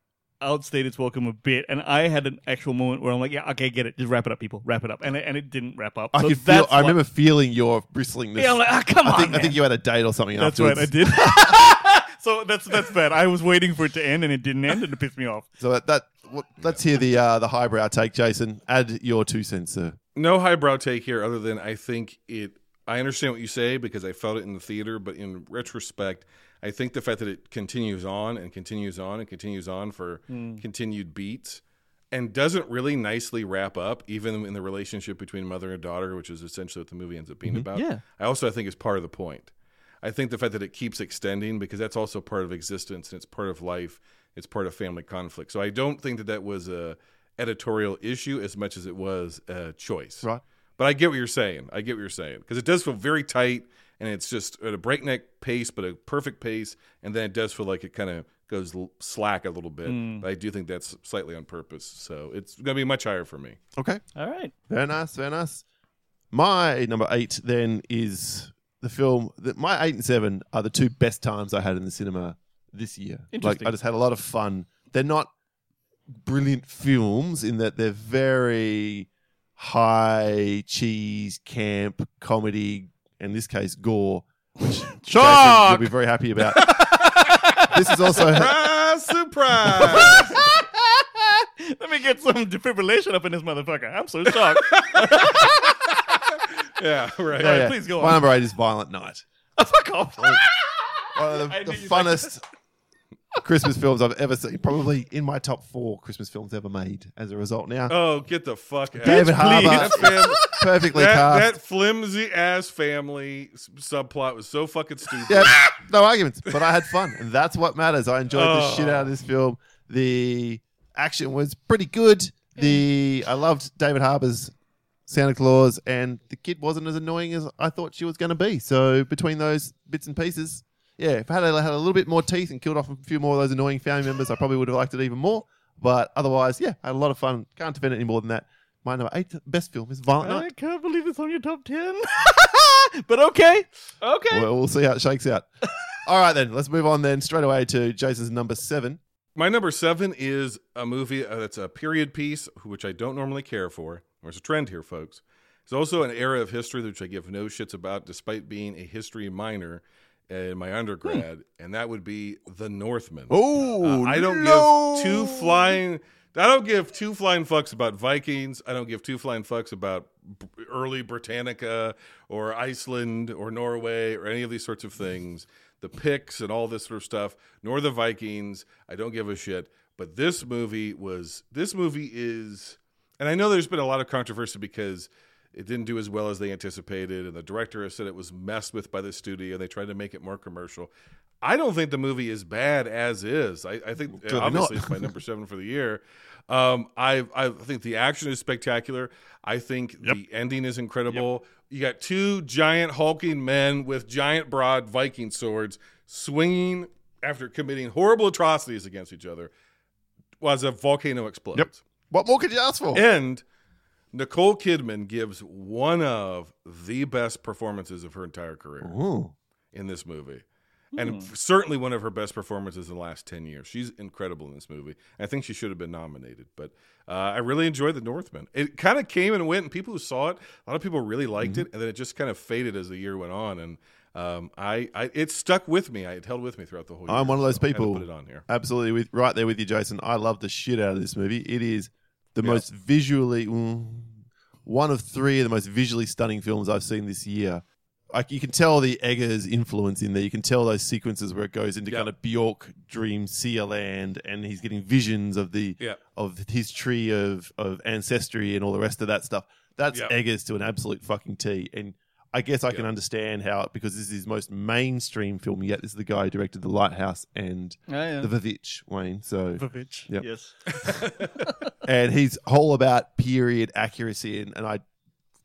Outstayed 0.42 0.86
its 0.86 0.98
welcome 0.98 1.28
a 1.28 1.34
bit, 1.34 1.66
and 1.70 1.82
I 1.82 2.08
had 2.08 2.26
an 2.28 2.40
actual 2.48 2.74
moment 2.74 3.02
where 3.02 3.12
I'm 3.14 3.20
like, 3.20 3.32
"Yeah, 3.32 3.50
okay, 3.52 3.70
get 3.70 3.86
it, 3.86 3.98
just 3.98 4.10
wrap 4.10 4.26
it 4.26 4.32
up, 4.32 4.40
people, 4.40 4.62
wrap 4.66 4.84
it 4.84 4.92
up," 4.92 5.00
and 5.04 5.16
it, 5.16 5.24
and 5.28 5.36
it 5.38 5.50
didn't 5.50 5.76
wrap 5.78 5.98
up. 5.98 6.12
I 6.14 6.22
So 6.22 6.30
could 6.30 6.38
feel 6.40 6.68
I 6.72 6.80
remember 6.82 7.04
feeling 7.04 7.52
your 7.52 7.84
bristlingness. 7.92 8.44
Yeah, 8.44 8.54
I'm 8.54 8.60
like, 8.60 8.72
ah, 8.72 8.84
come 8.86 9.08
I 9.08 9.12
on, 9.12 9.18
think 9.18 9.30
I 9.30 9.32
man." 9.34 9.42
think 9.42 9.56
you 9.56 9.64
had 9.64 9.72
a 9.72 9.78
date 9.78 10.04
or 10.04 10.14
something 10.14 10.38
That's 10.38 10.60
afterwards. 10.60 10.80
right, 10.80 10.88
I 10.88 10.92
did. 10.92 11.08
so 12.20 12.44
that's 12.46 12.66
that's 12.66 12.92
bad. 12.92 13.12
I 13.12 13.28
was 13.28 13.42
waiting 13.44 13.74
for 13.76 13.86
it 13.86 13.94
to 13.94 14.06
end, 14.06 14.24
and 14.24 14.32
it 14.34 14.42
didn't 14.44 14.66
end, 14.66 14.84
and 14.84 14.94
it 14.94 15.00
pissed 15.00 15.18
me 15.18 15.26
off. 15.26 15.46
So 15.58 15.72
that, 15.72 15.88
that 15.88 16.04
what, 16.32 16.46
let's 16.62 16.84
hear 16.84 16.98
the 16.98 17.18
uh, 17.18 17.40
the 17.40 17.48
highbrow 17.48 17.88
take, 17.90 18.14
Jason. 18.14 18.62
Add 18.68 19.00
your 19.02 19.26
two 19.26 19.44
cents, 19.44 19.74
sir. 19.74 19.94
no 20.16 20.40
highbrow 20.40 20.78
take 20.78 21.04
here 21.04 21.24
other 21.24 21.40
than 21.40 21.60
I 21.60 21.76
think 21.76 22.20
it 22.28 22.52
I 22.88 23.00
understand 23.00 23.34
what 23.34 23.42
you 23.42 23.48
say 23.48 23.78
because 23.78 24.04
I 24.06 24.14
felt 24.14 24.38
it 24.38 24.44
in 24.44 24.54
the 24.54 24.60
theater, 24.60 25.00
but 25.00 25.16
in 25.16 25.46
retrospect, 25.50 26.26
I 26.62 26.72
think 26.72 26.94
the 26.94 27.02
fact 27.02 27.20
that 27.20 27.28
it 27.28 27.50
continues 27.50 28.06
on 28.06 28.38
and 28.38 28.52
continues 28.52 29.00
on 29.00 29.20
and 29.20 29.30
continues 29.30 29.68
on 29.68 29.92
for 29.92 30.22
hmm. 30.28 30.58
continued 30.58 31.14
beats 31.14 31.62
and 32.12 32.34
doesn't 32.34 32.68
really 32.70 32.96
nicely 32.96 33.44
wrap 33.44 33.78
up, 33.78 34.04
even 34.08 34.46
in 34.46 34.54
the 34.54 34.62
relationship 34.62 35.18
between 35.18 35.46
mother 35.46 35.72
and 35.72 35.82
daughter, 35.82 36.16
which 36.16 36.30
is 36.30 36.42
essentially 36.42 36.82
what 36.82 36.90
the 36.90 36.96
movie 36.96 37.18
ends 37.18 37.30
up 37.30 37.40
being 37.40 37.54
mm-hmm. 37.54 37.62
about. 37.62 37.80
Yeah. 37.80 38.00
I 38.20 38.26
also 38.26 38.48
I 38.48 38.52
think 38.52 38.68
is 38.68 38.76
part 38.76 38.98
of 38.98 39.04
the 39.04 39.10
point. 39.10 39.52
I 40.02 40.12
think 40.12 40.32
the 40.32 40.38
fact 40.38 40.54
that 40.54 40.64
it 40.64 40.74
keeps 40.74 41.00
extending 41.00 41.60
because 41.60 41.80
that's 41.80 41.98
also 41.98 42.22
part 42.22 42.44
of 42.44 42.52
existence 42.52 43.12
and 43.12 43.18
it's 43.18 43.26
part 43.26 43.50
of 43.50 43.62
life. 43.62 44.00
It's 44.36 44.48
part 44.48 44.66
of 44.66 44.74
family 44.74 45.04
conflict. 45.04 45.52
So 45.52 45.62
I 45.62 45.70
don't 45.70 46.02
think 46.02 46.18
that 46.18 46.28
that 46.28 46.44
was 46.44 46.70
a 46.70 46.98
editorial 47.38 47.98
issue 48.02 48.42
as 48.42 48.56
much 48.56 48.78
as 48.78 48.86
it 48.86 48.96
was 48.96 49.42
a 49.48 49.74
choice. 49.74 50.24
Right. 50.24 50.42
But 50.78 50.86
I 50.86 50.94
get 50.94 51.10
what 51.10 51.18
you're 51.18 51.28
saying. 51.28 51.70
I 51.74 51.82
get 51.82 51.96
what 51.96 52.02
you're 52.02 52.10
saying 52.10 52.40
because 52.40 52.58
it 52.58 52.66
does 52.66 52.84
feel 52.84 52.94
very 52.94 53.24
tight 53.24 53.66
and 54.00 54.10
it's 54.10 54.30
just 54.30 54.62
at 54.62 54.74
a 54.74 54.78
breakneck 54.78 55.42
pace, 55.42 55.72
but 55.72 55.86
a 55.86 55.94
perfect 55.94 56.40
pace. 56.40 56.76
And 57.04 57.14
then 57.14 57.26
it 57.26 57.34
does 57.34 57.54
feel 57.54 57.66
like 57.66 57.84
it 57.84 57.94
kind 57.94 58.10
of 58.10 58.26
goes 58.48 58.76
l- 58.76 58.92
slack 59.00 59.46
a 59.46 59.50
little 59.50 59.70
bit. 59.70 59.90
Mm. 59.90 60.22
But 60.22 60.32
I 60.32 60.36
do 60.36 60.52
think 60.52 60.68
that's 60.68 60.96
slightly 61.04 61.36
on 61.36 61.46
purpose. 61.46 61.86
So 61.86 62.32
it's 62.34 62.56
going 62.56 62.76
to 62.76 62.80
be 62.80 62.84
much 62.84 63.04
higher 63.04 63.26
for 63.26 63.38
me. 63.38 63.56
Okay. 63.78 64.00
All 64.16 64.30
right. 64.30 64.52
Very 64.70 64.88
nice, 64.88 65.16
very 65.16 65.30
nice. 65.30 65.64
My 66.32 66.86
number 66.86 67.08
eight 67.12 67.40
then 67.44 67.82
is 67.90 68.52
the 68.82 68.90
film 68.90 69.32
that 69.38 69.58
my 69.58 69.84
eight 69.84 69.96
and 69.96 70.06
seven 70.06 70.42
are 70.54 70.64
the 70.64 70.70
two 70.70 70.90
best 70.90 71.22
times 71.24 71.54
I 71.54 71.62
had 71.62 71.76
in 71.76 71.86
the 71.86 71.92
cinema 71.92 72.38
this 72.72 72.98
year. 72.98 73.20
Like 73.42 73.66
I 73.66 73.72
just 73.72 73.84
had 73.84 73.94
a 73.94 73.98
lot 73.98 74.14
of 74.14 74.20
fun. 74.20 74.66
They're 74.92 75.04
not 75.04 75.32
brilliant 76.08 76.66
films 76.66 77.44
in 77.44 77.58
that 77.58 77.78
they're 77.78 77.92
very 77.92 79.10
high 79.54 80.64
cheese 80.66 81.40
camp 81.44 82.08
comedy, 82.20 82.88
in 83.20 83.34
this 83.34 83.48
case 83.48 83.76
gore, 83.76 84.24
which 84.54 84.80
Jason 84.80 85.02
Shock! 85.04 85.72
will 85.72 85.86
be 85.86 85.90
very 85.90 86.06
happy 86.06 86.32
about. 86.32 86.54
this 87.78 87.90
is 87.90 88.00
also 88.00 88.34
Surprise! 88.34 89.04
Surprise! 89.06 90.32
Let 91.80 91.90
me 91.92 92.00
get 92.00 92.22
some 92.22 92.34
defibrillation 92.46 93.14
up 93.14 93.26
in 93.26 93.32
this 93.32 93.42
motherfucker. 93.42 93.94
I'm 93.94 94.08
so 94.08 94.24
shocked. 94.24 94.60
yeah, 96.82 97.10
right. 97.20 97.42
Yeah, 97.44 97.58
yeah. 97.58 97.68
please 97.68 97.86
go 97.86 98.02
My 98.02 98.08
on. 98.08 98.14
number 98.14 98.30
eight 98.30 98.44
is 98.44 98.54
Violent 98.54 98.92
Night. 98.92 99.24
Fuck 99.58 99.92
off. 99.94 100.18
One 100.18 100.34
of 101.18 101.50
the, 101.50 101.56
I 101.56 101.64
the 101.64 101.72
knew 101.74 101.78
you'd 101.80 101.92
like 101.92 102.06
funnest 102.06 102.42
Christmas 103.44 103.78
films 103.78 104.02
I've 104.02 104.14
ever 104.14 104.36
seen. 104.36 104.58
Probably 104.58 105.06
in 105.12 105.24
my 105.24 105.40
top 105.40 105.64
four 105.66 106.00
Christmas 106.00 106.30
films 106.30 106.54
ever 106.54 106.70
made. 106.70 107.12
As 107.16 107.32
a 107.32 107.38
result, 107.38 107.70
now 107.70 107.88
Oh, 107.92 108.20
get 108.22 108.44
the 108.46 108.56
fuck 108.58 108.96
out. 108.96 109.06
David 109.06 109.28
please. 109.28 109.36
Harbour, 109.36 109.68
That 109.70 109.92
fam- 109.94 110.30
perfectly 110.62 111.04
that, 111.04 111.14
cast. 111.16 111.54
that 111.56 111.62
flimsy 111.62 112.32
ass 112.34 112.70
family 112.70 113.52
s- 113.54 113.70
subplot 113.78 114.36
was 114.36 114.48
so 114.48 114.66
fucking 114.68 114.98
stupid. 114.98 115.28
Yeah, 115.30 115.44
no 115.92 116.04
arguments. 116.04 116.42
But 116.44 116.62
I 116.64 116.72
had 116.72 116.86
fun, 116.86 117.14
and 117.20 117.32
that's 117.32 117.56
what 117.56 117.76
matters. 117.78 118.08
I 118.08 118.22
enjoyed 118.22 118.42
the 118.44 118.62
Oh. 118.64 118.74
shit 118.76 118.90
out 118.90 119.02
of 119.02 119.08
oh. 119.08 119.10
this 119.12 119.22
film. 119.22 119.58
The 119.90 120.60
action 120.96 121.32
was 121.32 121.54
pretty 121.54 121.86
good. 121.86 122.30
The 122.56 123.24
I 123.28 123.34
loved 123.34 123.78
David 123.78 124.02
Harbour's 124.02 124.52
Santa 125.06 125.34
Claus, 125.34 125.80
and 125.88 126.20
the 126.30 126.36
kid 126.36 126.60
wasn't 126.60 126.88
as 126.88 126.96
annoying 126.96 127.34
as 127.34 127.48
I 127.58 127.70
thought 127.70 127.96
she 127.96 128.06
was 128.06 128.18
going 128.18 128.30
to 128.30 128.36
be. 128.36 128.60
So 128.60 129.04
between 129.04 129.38
those 129.38 129.74
bits 129.90 130.08
and 130.08 130.16
pieces, 130.16 130.64
yeah, 131.00 131.12
if 131.12 131.32
I 131.32 131.36
had 131.36 131.44
a, 131.44 131.62
had 131.62 131.72
a 131.72 131.78
little 131.78 131.94
bit 131.94 132.08
more 132.08 132.22
teeth 132.22 132.52
and 132.52 132.62
killed 132.62 132.76
off 132.76 132.90
a 132.90 132.98
few 132.98 133.22
more 133.22 133.36
of 133.36 133.42
those 133.42 133.52
annoying 133.52 133.80
family 133.80 134.06
members, 134.06 134.30
I 134.30 134.36
probably 134.36 134.58
would 134.58 134.68
have 134.68 134.76
liked 134.76 134.94
it 134.94 135.02
even 135.02 135.18
more. 135.18 135.46
But 135.82 136.12
otherwise, 136.16 136.60
yeah, 136.60 136.74
I 136.84 136.88
had 136.88 136.96
a 136.96 137.00
lot 137.00 137.10
of 137.10 137.18
fun. 137.18 137.46
Can't 137.56 137.74
defend 137.74 137.94
it 137.94 137.98
any 137.98 138.04
more 138.04 138.20
than 138.20 138.28
that. 138.28 138.46
My 138.84 138.98
number 138.98 139.10
eight 139.14 139.34
best 139.48 139.72
film 139.72 139.92
is 139.92 140.02
Violent 140.02 140.30
Night. 140.30 140.46
I 140.46 140.50
can't 140.50 140.82
believe 140.82 141.08
it's 141.08 141.20
on 141.20 141.30
your 141.30 141.40
top 141.40 141.64
10. 141.64 141.96
but 143.08 143.20
okay. 143.20 143.64
Okay. 144.02 144.42
Well, 144.42 144.58
we'll 144.58 144.68
see 144.68 144.84
how 144.84 144.92
it 144.92 145.02
shakes 145.02 145.26
out. 145.26 145.46
All 146.08 146.20
right, 146.20 146.34
then. 146.34 146.52
Let's 146.52 146.70
move 146.70 146.86
on 146.86 147.02
then 147.02 147.22
straight 147.22 147.46
away 147.46 147.64
to 147.66 147.94
Jason's 147.94 148.32
number 148.32 148.56
seven. 148.56 149.00
My 149.36 149.48
number 149.48 149.72
seven 149.72 150.14
is 150.18 150.60
a 150.76 150.86
movie 150.86 151.26
uh, 151.26 151.38
that's 151.38 151.58
a 151.58 151.70
period 151.70 152.14
piece, 152.14 152.50
which 152.66 152.84
I 152.84 152.92
don't 152.92 153.16
normally 153.16 153.44
care 153.44 153.70
for. 153.70 154.04
There's 154.22 154.38
a 154.38 154.42
trend 154.42 154.68
here, 154.68 154.84
folks. 154.84 155.22
It's 155.64 155.72
also 155.72 156.04
an 156.04 156.12
era 156.12 156.42
of 156.42 156.50
history 156.50 156.82
which 156.82 157.02
I 157.02 157.08
give 157.08 157.30
no 157.30 157.46
shits 157.46 157.74
about, 157.74 158.06
despite 158.06 158.50
being 158.50 158.78
a 158.78 158.84
history 158.84 159.30
minor 159.30 159.82
in 160.30 160.58
my 160.58 160.74
undergrad, 160.78 161.40
and 161.60 161.74
that 161.74 161.90
would 161.90 162.04
be 162.04 162.38
The 162.58 162.70
Northman. 162.70 163.28
Oh, 163.30 163.84
Uh, 163.86 164.04
I 164.04 164.20
don't 164.20 164.44
no. 164.44 164.94
give 164.96 165.04
two 165.04 165.26
flying. 165.26 166.00
I 166.36 166.46
don't 166.46 166.66
give 166.66 166.92
two 166.94 167.16
flying 167.16 167.44
fucks 167.46 167.74
about 167.74 167.96
Vikings. 167.96 168.62
I 168.68 168.74
don't 168.74 168.88
give 168.88 169.02
two 169.02 169.18
flying 169.18 169.44
fucks 169.44 169.72
about 169.72 170.08
early 170.72 171.02
Britannica 171.02 171.96
or 172.30 172.54
Iceland 172.54 173.32
or 173.32 173.50
Norway 173.50 174.16
or 174.16 174.28
any 174.28 174.44
of 174.44 174.52
these 174.52 174.64
sorts 174.64 174.84
of 174.84 174.94
things. 174.94 175.48
The 175.82 175.90
Picts 175.90 176.40
and 176.42 176.52
all 176.52 176.68
this 176.68 176.86
sort 176.86 176.98
of 176.98 177.04
stuff, 177.04 177.36
nor 177.64 177.82
the 177.82 177.90
Vikings. 177.90 178.66
I 178.88 178.96
don't 178.96 179.12
give 179.12 179.28
a 179.30 179.36
shit. 179.36 179.72
But 179.98 180.16
this 180.16 180.46
movie 180.46 180.94
was. 180.94 181.44
This 181.52 181.74
movie 181.74 182.12
is, 182.14 182.78
and 183.20 183.28
I 183.28 183.36
know 183.36 183.50
there's 183.50 183.68
been 183.68 183.80
a 183.80 183.86
lot 183.86 184.00
of 184.00 184.08
controversy 184.08 184.60
because 184.60 185.10
it 185.60 185.66
didn't 185.68 185.86
do 185.86 185.98
as 185.98 186.10
well 186.10 186.30
as 186.30 186.40
they 186.40 186.52
anticipated, 186.52 187.26
and 187.26 187.36
the 187.36 187.44
director 187.44 187.84
has 187.84 187.94
said 187.96 188.08
it 188.08 188.16
was 188.16 188.32
messed 188.32 188.74
with 188.74 188.90
by 188.92 189.02
the 189.02 189.12
studio. 189.12 189.56
and 189.56 189.62
They 189.62 189.68
tried 189.68 189.88
to 189.90 189.94
make 189.94 190.14
it 190.14 190.22
more 190.24 190.38
commercial. 190.38 190.90
I 191.42 191.56
don't 191.58 191.74
think 191.74 191.92
the 191.92 191.98
movie 191.98 192.30
is 192.30 192.44
bad 192.44 192.88
as 192.88 193.24
is. 193.24 193.66
I, 193.66 193.80
I 193.86 193.94
think 193.94 194.22
Clearly 194.22 194.40
obviously 194.40 194.76
not. 194.76 194.84
it's 194.84 194.90
my 194.90 194.98
number 194.98 195.20
seven 195.20 195.46
for 195.46 195.56
the 195.56 195.64
year. 195.64 196.02
Um, 196.50 196.88
I 196.98 197.26
I 197.36 197.50
think 197.50 197.82
the 197.84 197.96
action 197.98 198.32
is 198.32 198.40
spectacular. 198.40 199.10
I 199.44 199.60
think 199.60 200.02
the 200.02 200.28
ending 200.32 200.66
is 200.66 200.78
incredible. 200.78 201.46
You 201.70 201.82
got 201.82 202.02
two 202.02 202.42
giant 202.42 202.94
hulking 202.94 203.44
men 203.46 203.86
with 203.86 204.08
giant 204.08 204.50
broad 204.50 204.90
Viking 204.90 205.30
swords 205.32 205.78
swinging 206.08 206.88
after 207.22 207.48
committing 207.48 207.90
horrible 207.90 208.28
atrocities 208.28 208.86
against 208.86 209.14
each 209.14 209.26
other 209.26 209.52
was 210.40 210.64
a 210.64 210.72
volcano 210.72 211.28
explodes. 211.28 211.60
Yep. 211.60 211.70
What 212.12 212.28
more 212.28 212.40
could 212.40 212.52
you 212.52 212.60
ask 212.60 212.82
for? 212.82 212.98
And 212.98 213.44
Nicole 214.12 214.56
Kidman 214.56 215.08
gives 215.08 215.40
one 215.42 216.02
of 216.02 216.54
the 216.66 217.04
best 217.06 217.44
performances 217.44 218.04
of 218.04 218.14
her 218.14 218.24
entire 218.24 218.56
career 218.56 218.86
Ooh. 218.88 219.34
in 219.72 219.88
this 219.88 220.06
movie. 220.06 220.42
And 220.98 221.24
certainly 221.38 221.78
one 221.78 221.94
of 221.94 222.02
her 222.02 222.10
best 222.10 222.34
performances 222.34 222.90
in 222.90 222.96
the 222.96 223.02
last 223.02 223.28
10 223.28 223.46
years. 223.46 223.68
She's 223.68 223.92
incredible 223.92 224.48
in 224.48 224.56
this 224.56 224.70
movie. 224.70 224.96
I 225.20 225.28
think 225.28 225.44
she 225.44 225.54
should 225.54 225.70
have 225.70 225.78
been 225.78 225.92
nominated. 225.92 226.48
But 226.56 226.72
uh, 227.08 227.12
I 227.12 227.38
really 227.38 227.68
enjoyed 227.68 227.94
The 227.96 228.02
Northman. 228.02 228.48
It 228.54 228.76
kind 228.76 228.98
of 228.98 229.08
came 229.08 229.34
and 229.34 229.46
went, 229.48 229.64
and 229.64 229.72
people 229.72 229.94
who 229.94 230.00
saw 230.00 230.30
it, 230.30 230.38
a 230.66 230.70
lot 230.72 230.76
of 230.76 230.82
people 230.82 231.02
really 231.02 231.28
liked 231.28 231.58
it, 231.58 231.68
and 231.74 231.82
then 231.82 231.90
it 231.90 231.94
just 231.94 232.16
kind 232.16 232.30
of 232.30 232.38
faded 232.38 232.76
as 232.76 232.90
the 232.90 232.98
year 232.98 233.18
went 233.18 233.32
on. 233.32 233.60
And 233.60 233.78
um, 234.16 234.50
I, 234.58 234.90
I, 234.96 235.12
it 235.14 235.30
stuck 235.30 235.68
with 235.68 235.92
me. 235.92 236.06
I, 236.06 236.14
it 236.14 236.26
held 236.26 236.42
with 236.42 236.58
me 236.58 236.66
throughout 236.66 236.88
the 236.88 236.96
whole 236.96 237.08
year. 237.08 237.16
I'm 237.16 237.28
one 237.28 237.38
of 237.38 237.44
those 237.44 237.58
so 237.58 237.62
I 237.64 237.68
people. 237.68 237.94
Put 237.94 238.04
it 238.04 238.10
on 238.10 238.26
here. 238.26 238.44
Absolutely, 238.50 238.92
with 238.92 239.10
right 239.12 239.36
there 239.36 239.46
with 239.46 239.60
you, 239.60 239.66
Jason. 239.66 240.00
I 240.02 240.16
love 240.16 240.40
the 240.40 240.50
shit 240.50 240.80
out 240.80 240.94
of 240.94 241.02
this 241.02 241.16
movie. 241.16 241.40
It 241.40 241.62
is 241.62 241.90
the 242.42 242.48
Yeah. 242.48 242.54
most 242.54 242.74
visually 242.74 243.46
mm, 243.48 243.86
one 244.64 244.92
of 244.92 245.02
three 245.02 245.40
of 245.40 245.44
the 245.46 245.50
most 245.50 245.68
visually 245.68 246.06
stunning 246.06 246.42
films 246.42 246.70
I've 246.70 246.84
seen 246.84 247.06
this 247.06 247.26
year. 247.28 247.64
Like 248.14 248.32
you 248.32 248.40
can 248.40 248.50
tell 248.50 248.80
the 248.80 249.00
Eggers 249.04 249.46
influence 249.46 250.02
in 250.02 250.14
there. 250.14 250.24
You 250.24 250.32
can 250.32 250.42
tell 250.42 250.66
those 250.66 250.82
sequences 250.82 251.32
where 251.34 251.46
it 251.46 251.52
goes 251.52 251.78
into 251.78 251.92
kind 251.92 252.10
of 252.10 252.22
Bjork 252.24 252.74
dream 252.88 253.28
sea 253.28 253.62
land, 253.62 254.20
and 254.26 254.44
he's 254.44 254.62
getting 254.62 254.82
visions 254.82 255.38
of 255.38 255.52
the 255.52 255.76
of 256.18 256.46
his 256.50 256.72
tree 256.72 257.12
of 257.12 257.52
of 257.58 257.80
ancestry 257.86 258.56
and 258.56 258.64
all 258.64 258.72
the 258.74 258.80
rest 258.80 259.02
of 259.02 259.08
that 259.10 259.24
stuff. 259.26 259.46
That's. 259.78 260.00
Eggers 260.12 260.44
to 260.46 260.56
an 260.56 260.62
absolute 260.64 261.04
fucking 261.04 261.36
T. 261.38 261.70
And 261.74 261.94
I 262.32 262.42
guess 262.42 262.64
I 262.64 262.72
can 262.72 262.86
understand 262.86 263.42
how 263.42 263.70
because 263.74 263.96
this 263.96 264.06
is 264.08 264.12
his 264.12 264.28
most 264.28 264.52
mainstream 264.52 265.40
film 265.40 265.64
yet. 265.64 265.82
This 265.82 265.92
is 265.92 265.96
the 265.98 266.04
guy 266.04 266.26
who 266.26 266.30
directed 266.30 266.62
The 266.62 266.70
Lighthouse 266.70 267.26
and 267.36 267.76
Ah, 267.88 267.92
yeah. 267.94 268.20
The 268.22 268.28
Vivitch, 268.28 268.84
Wayne. 268.88 269.22
So 269.24 269.56
Vavitch. 269.56 270.08
Yep. 270.10 270.24
Yes. 270.24 270.54
and 271.88 272.12
he's 272.14 272.38
whole 272.46 272.74
about 272.74 273.18
period 273.18 273.72
accuracy 273.76 274.42
and, 274.42 274.54
and 274.56 274.66
I 274.68 274.80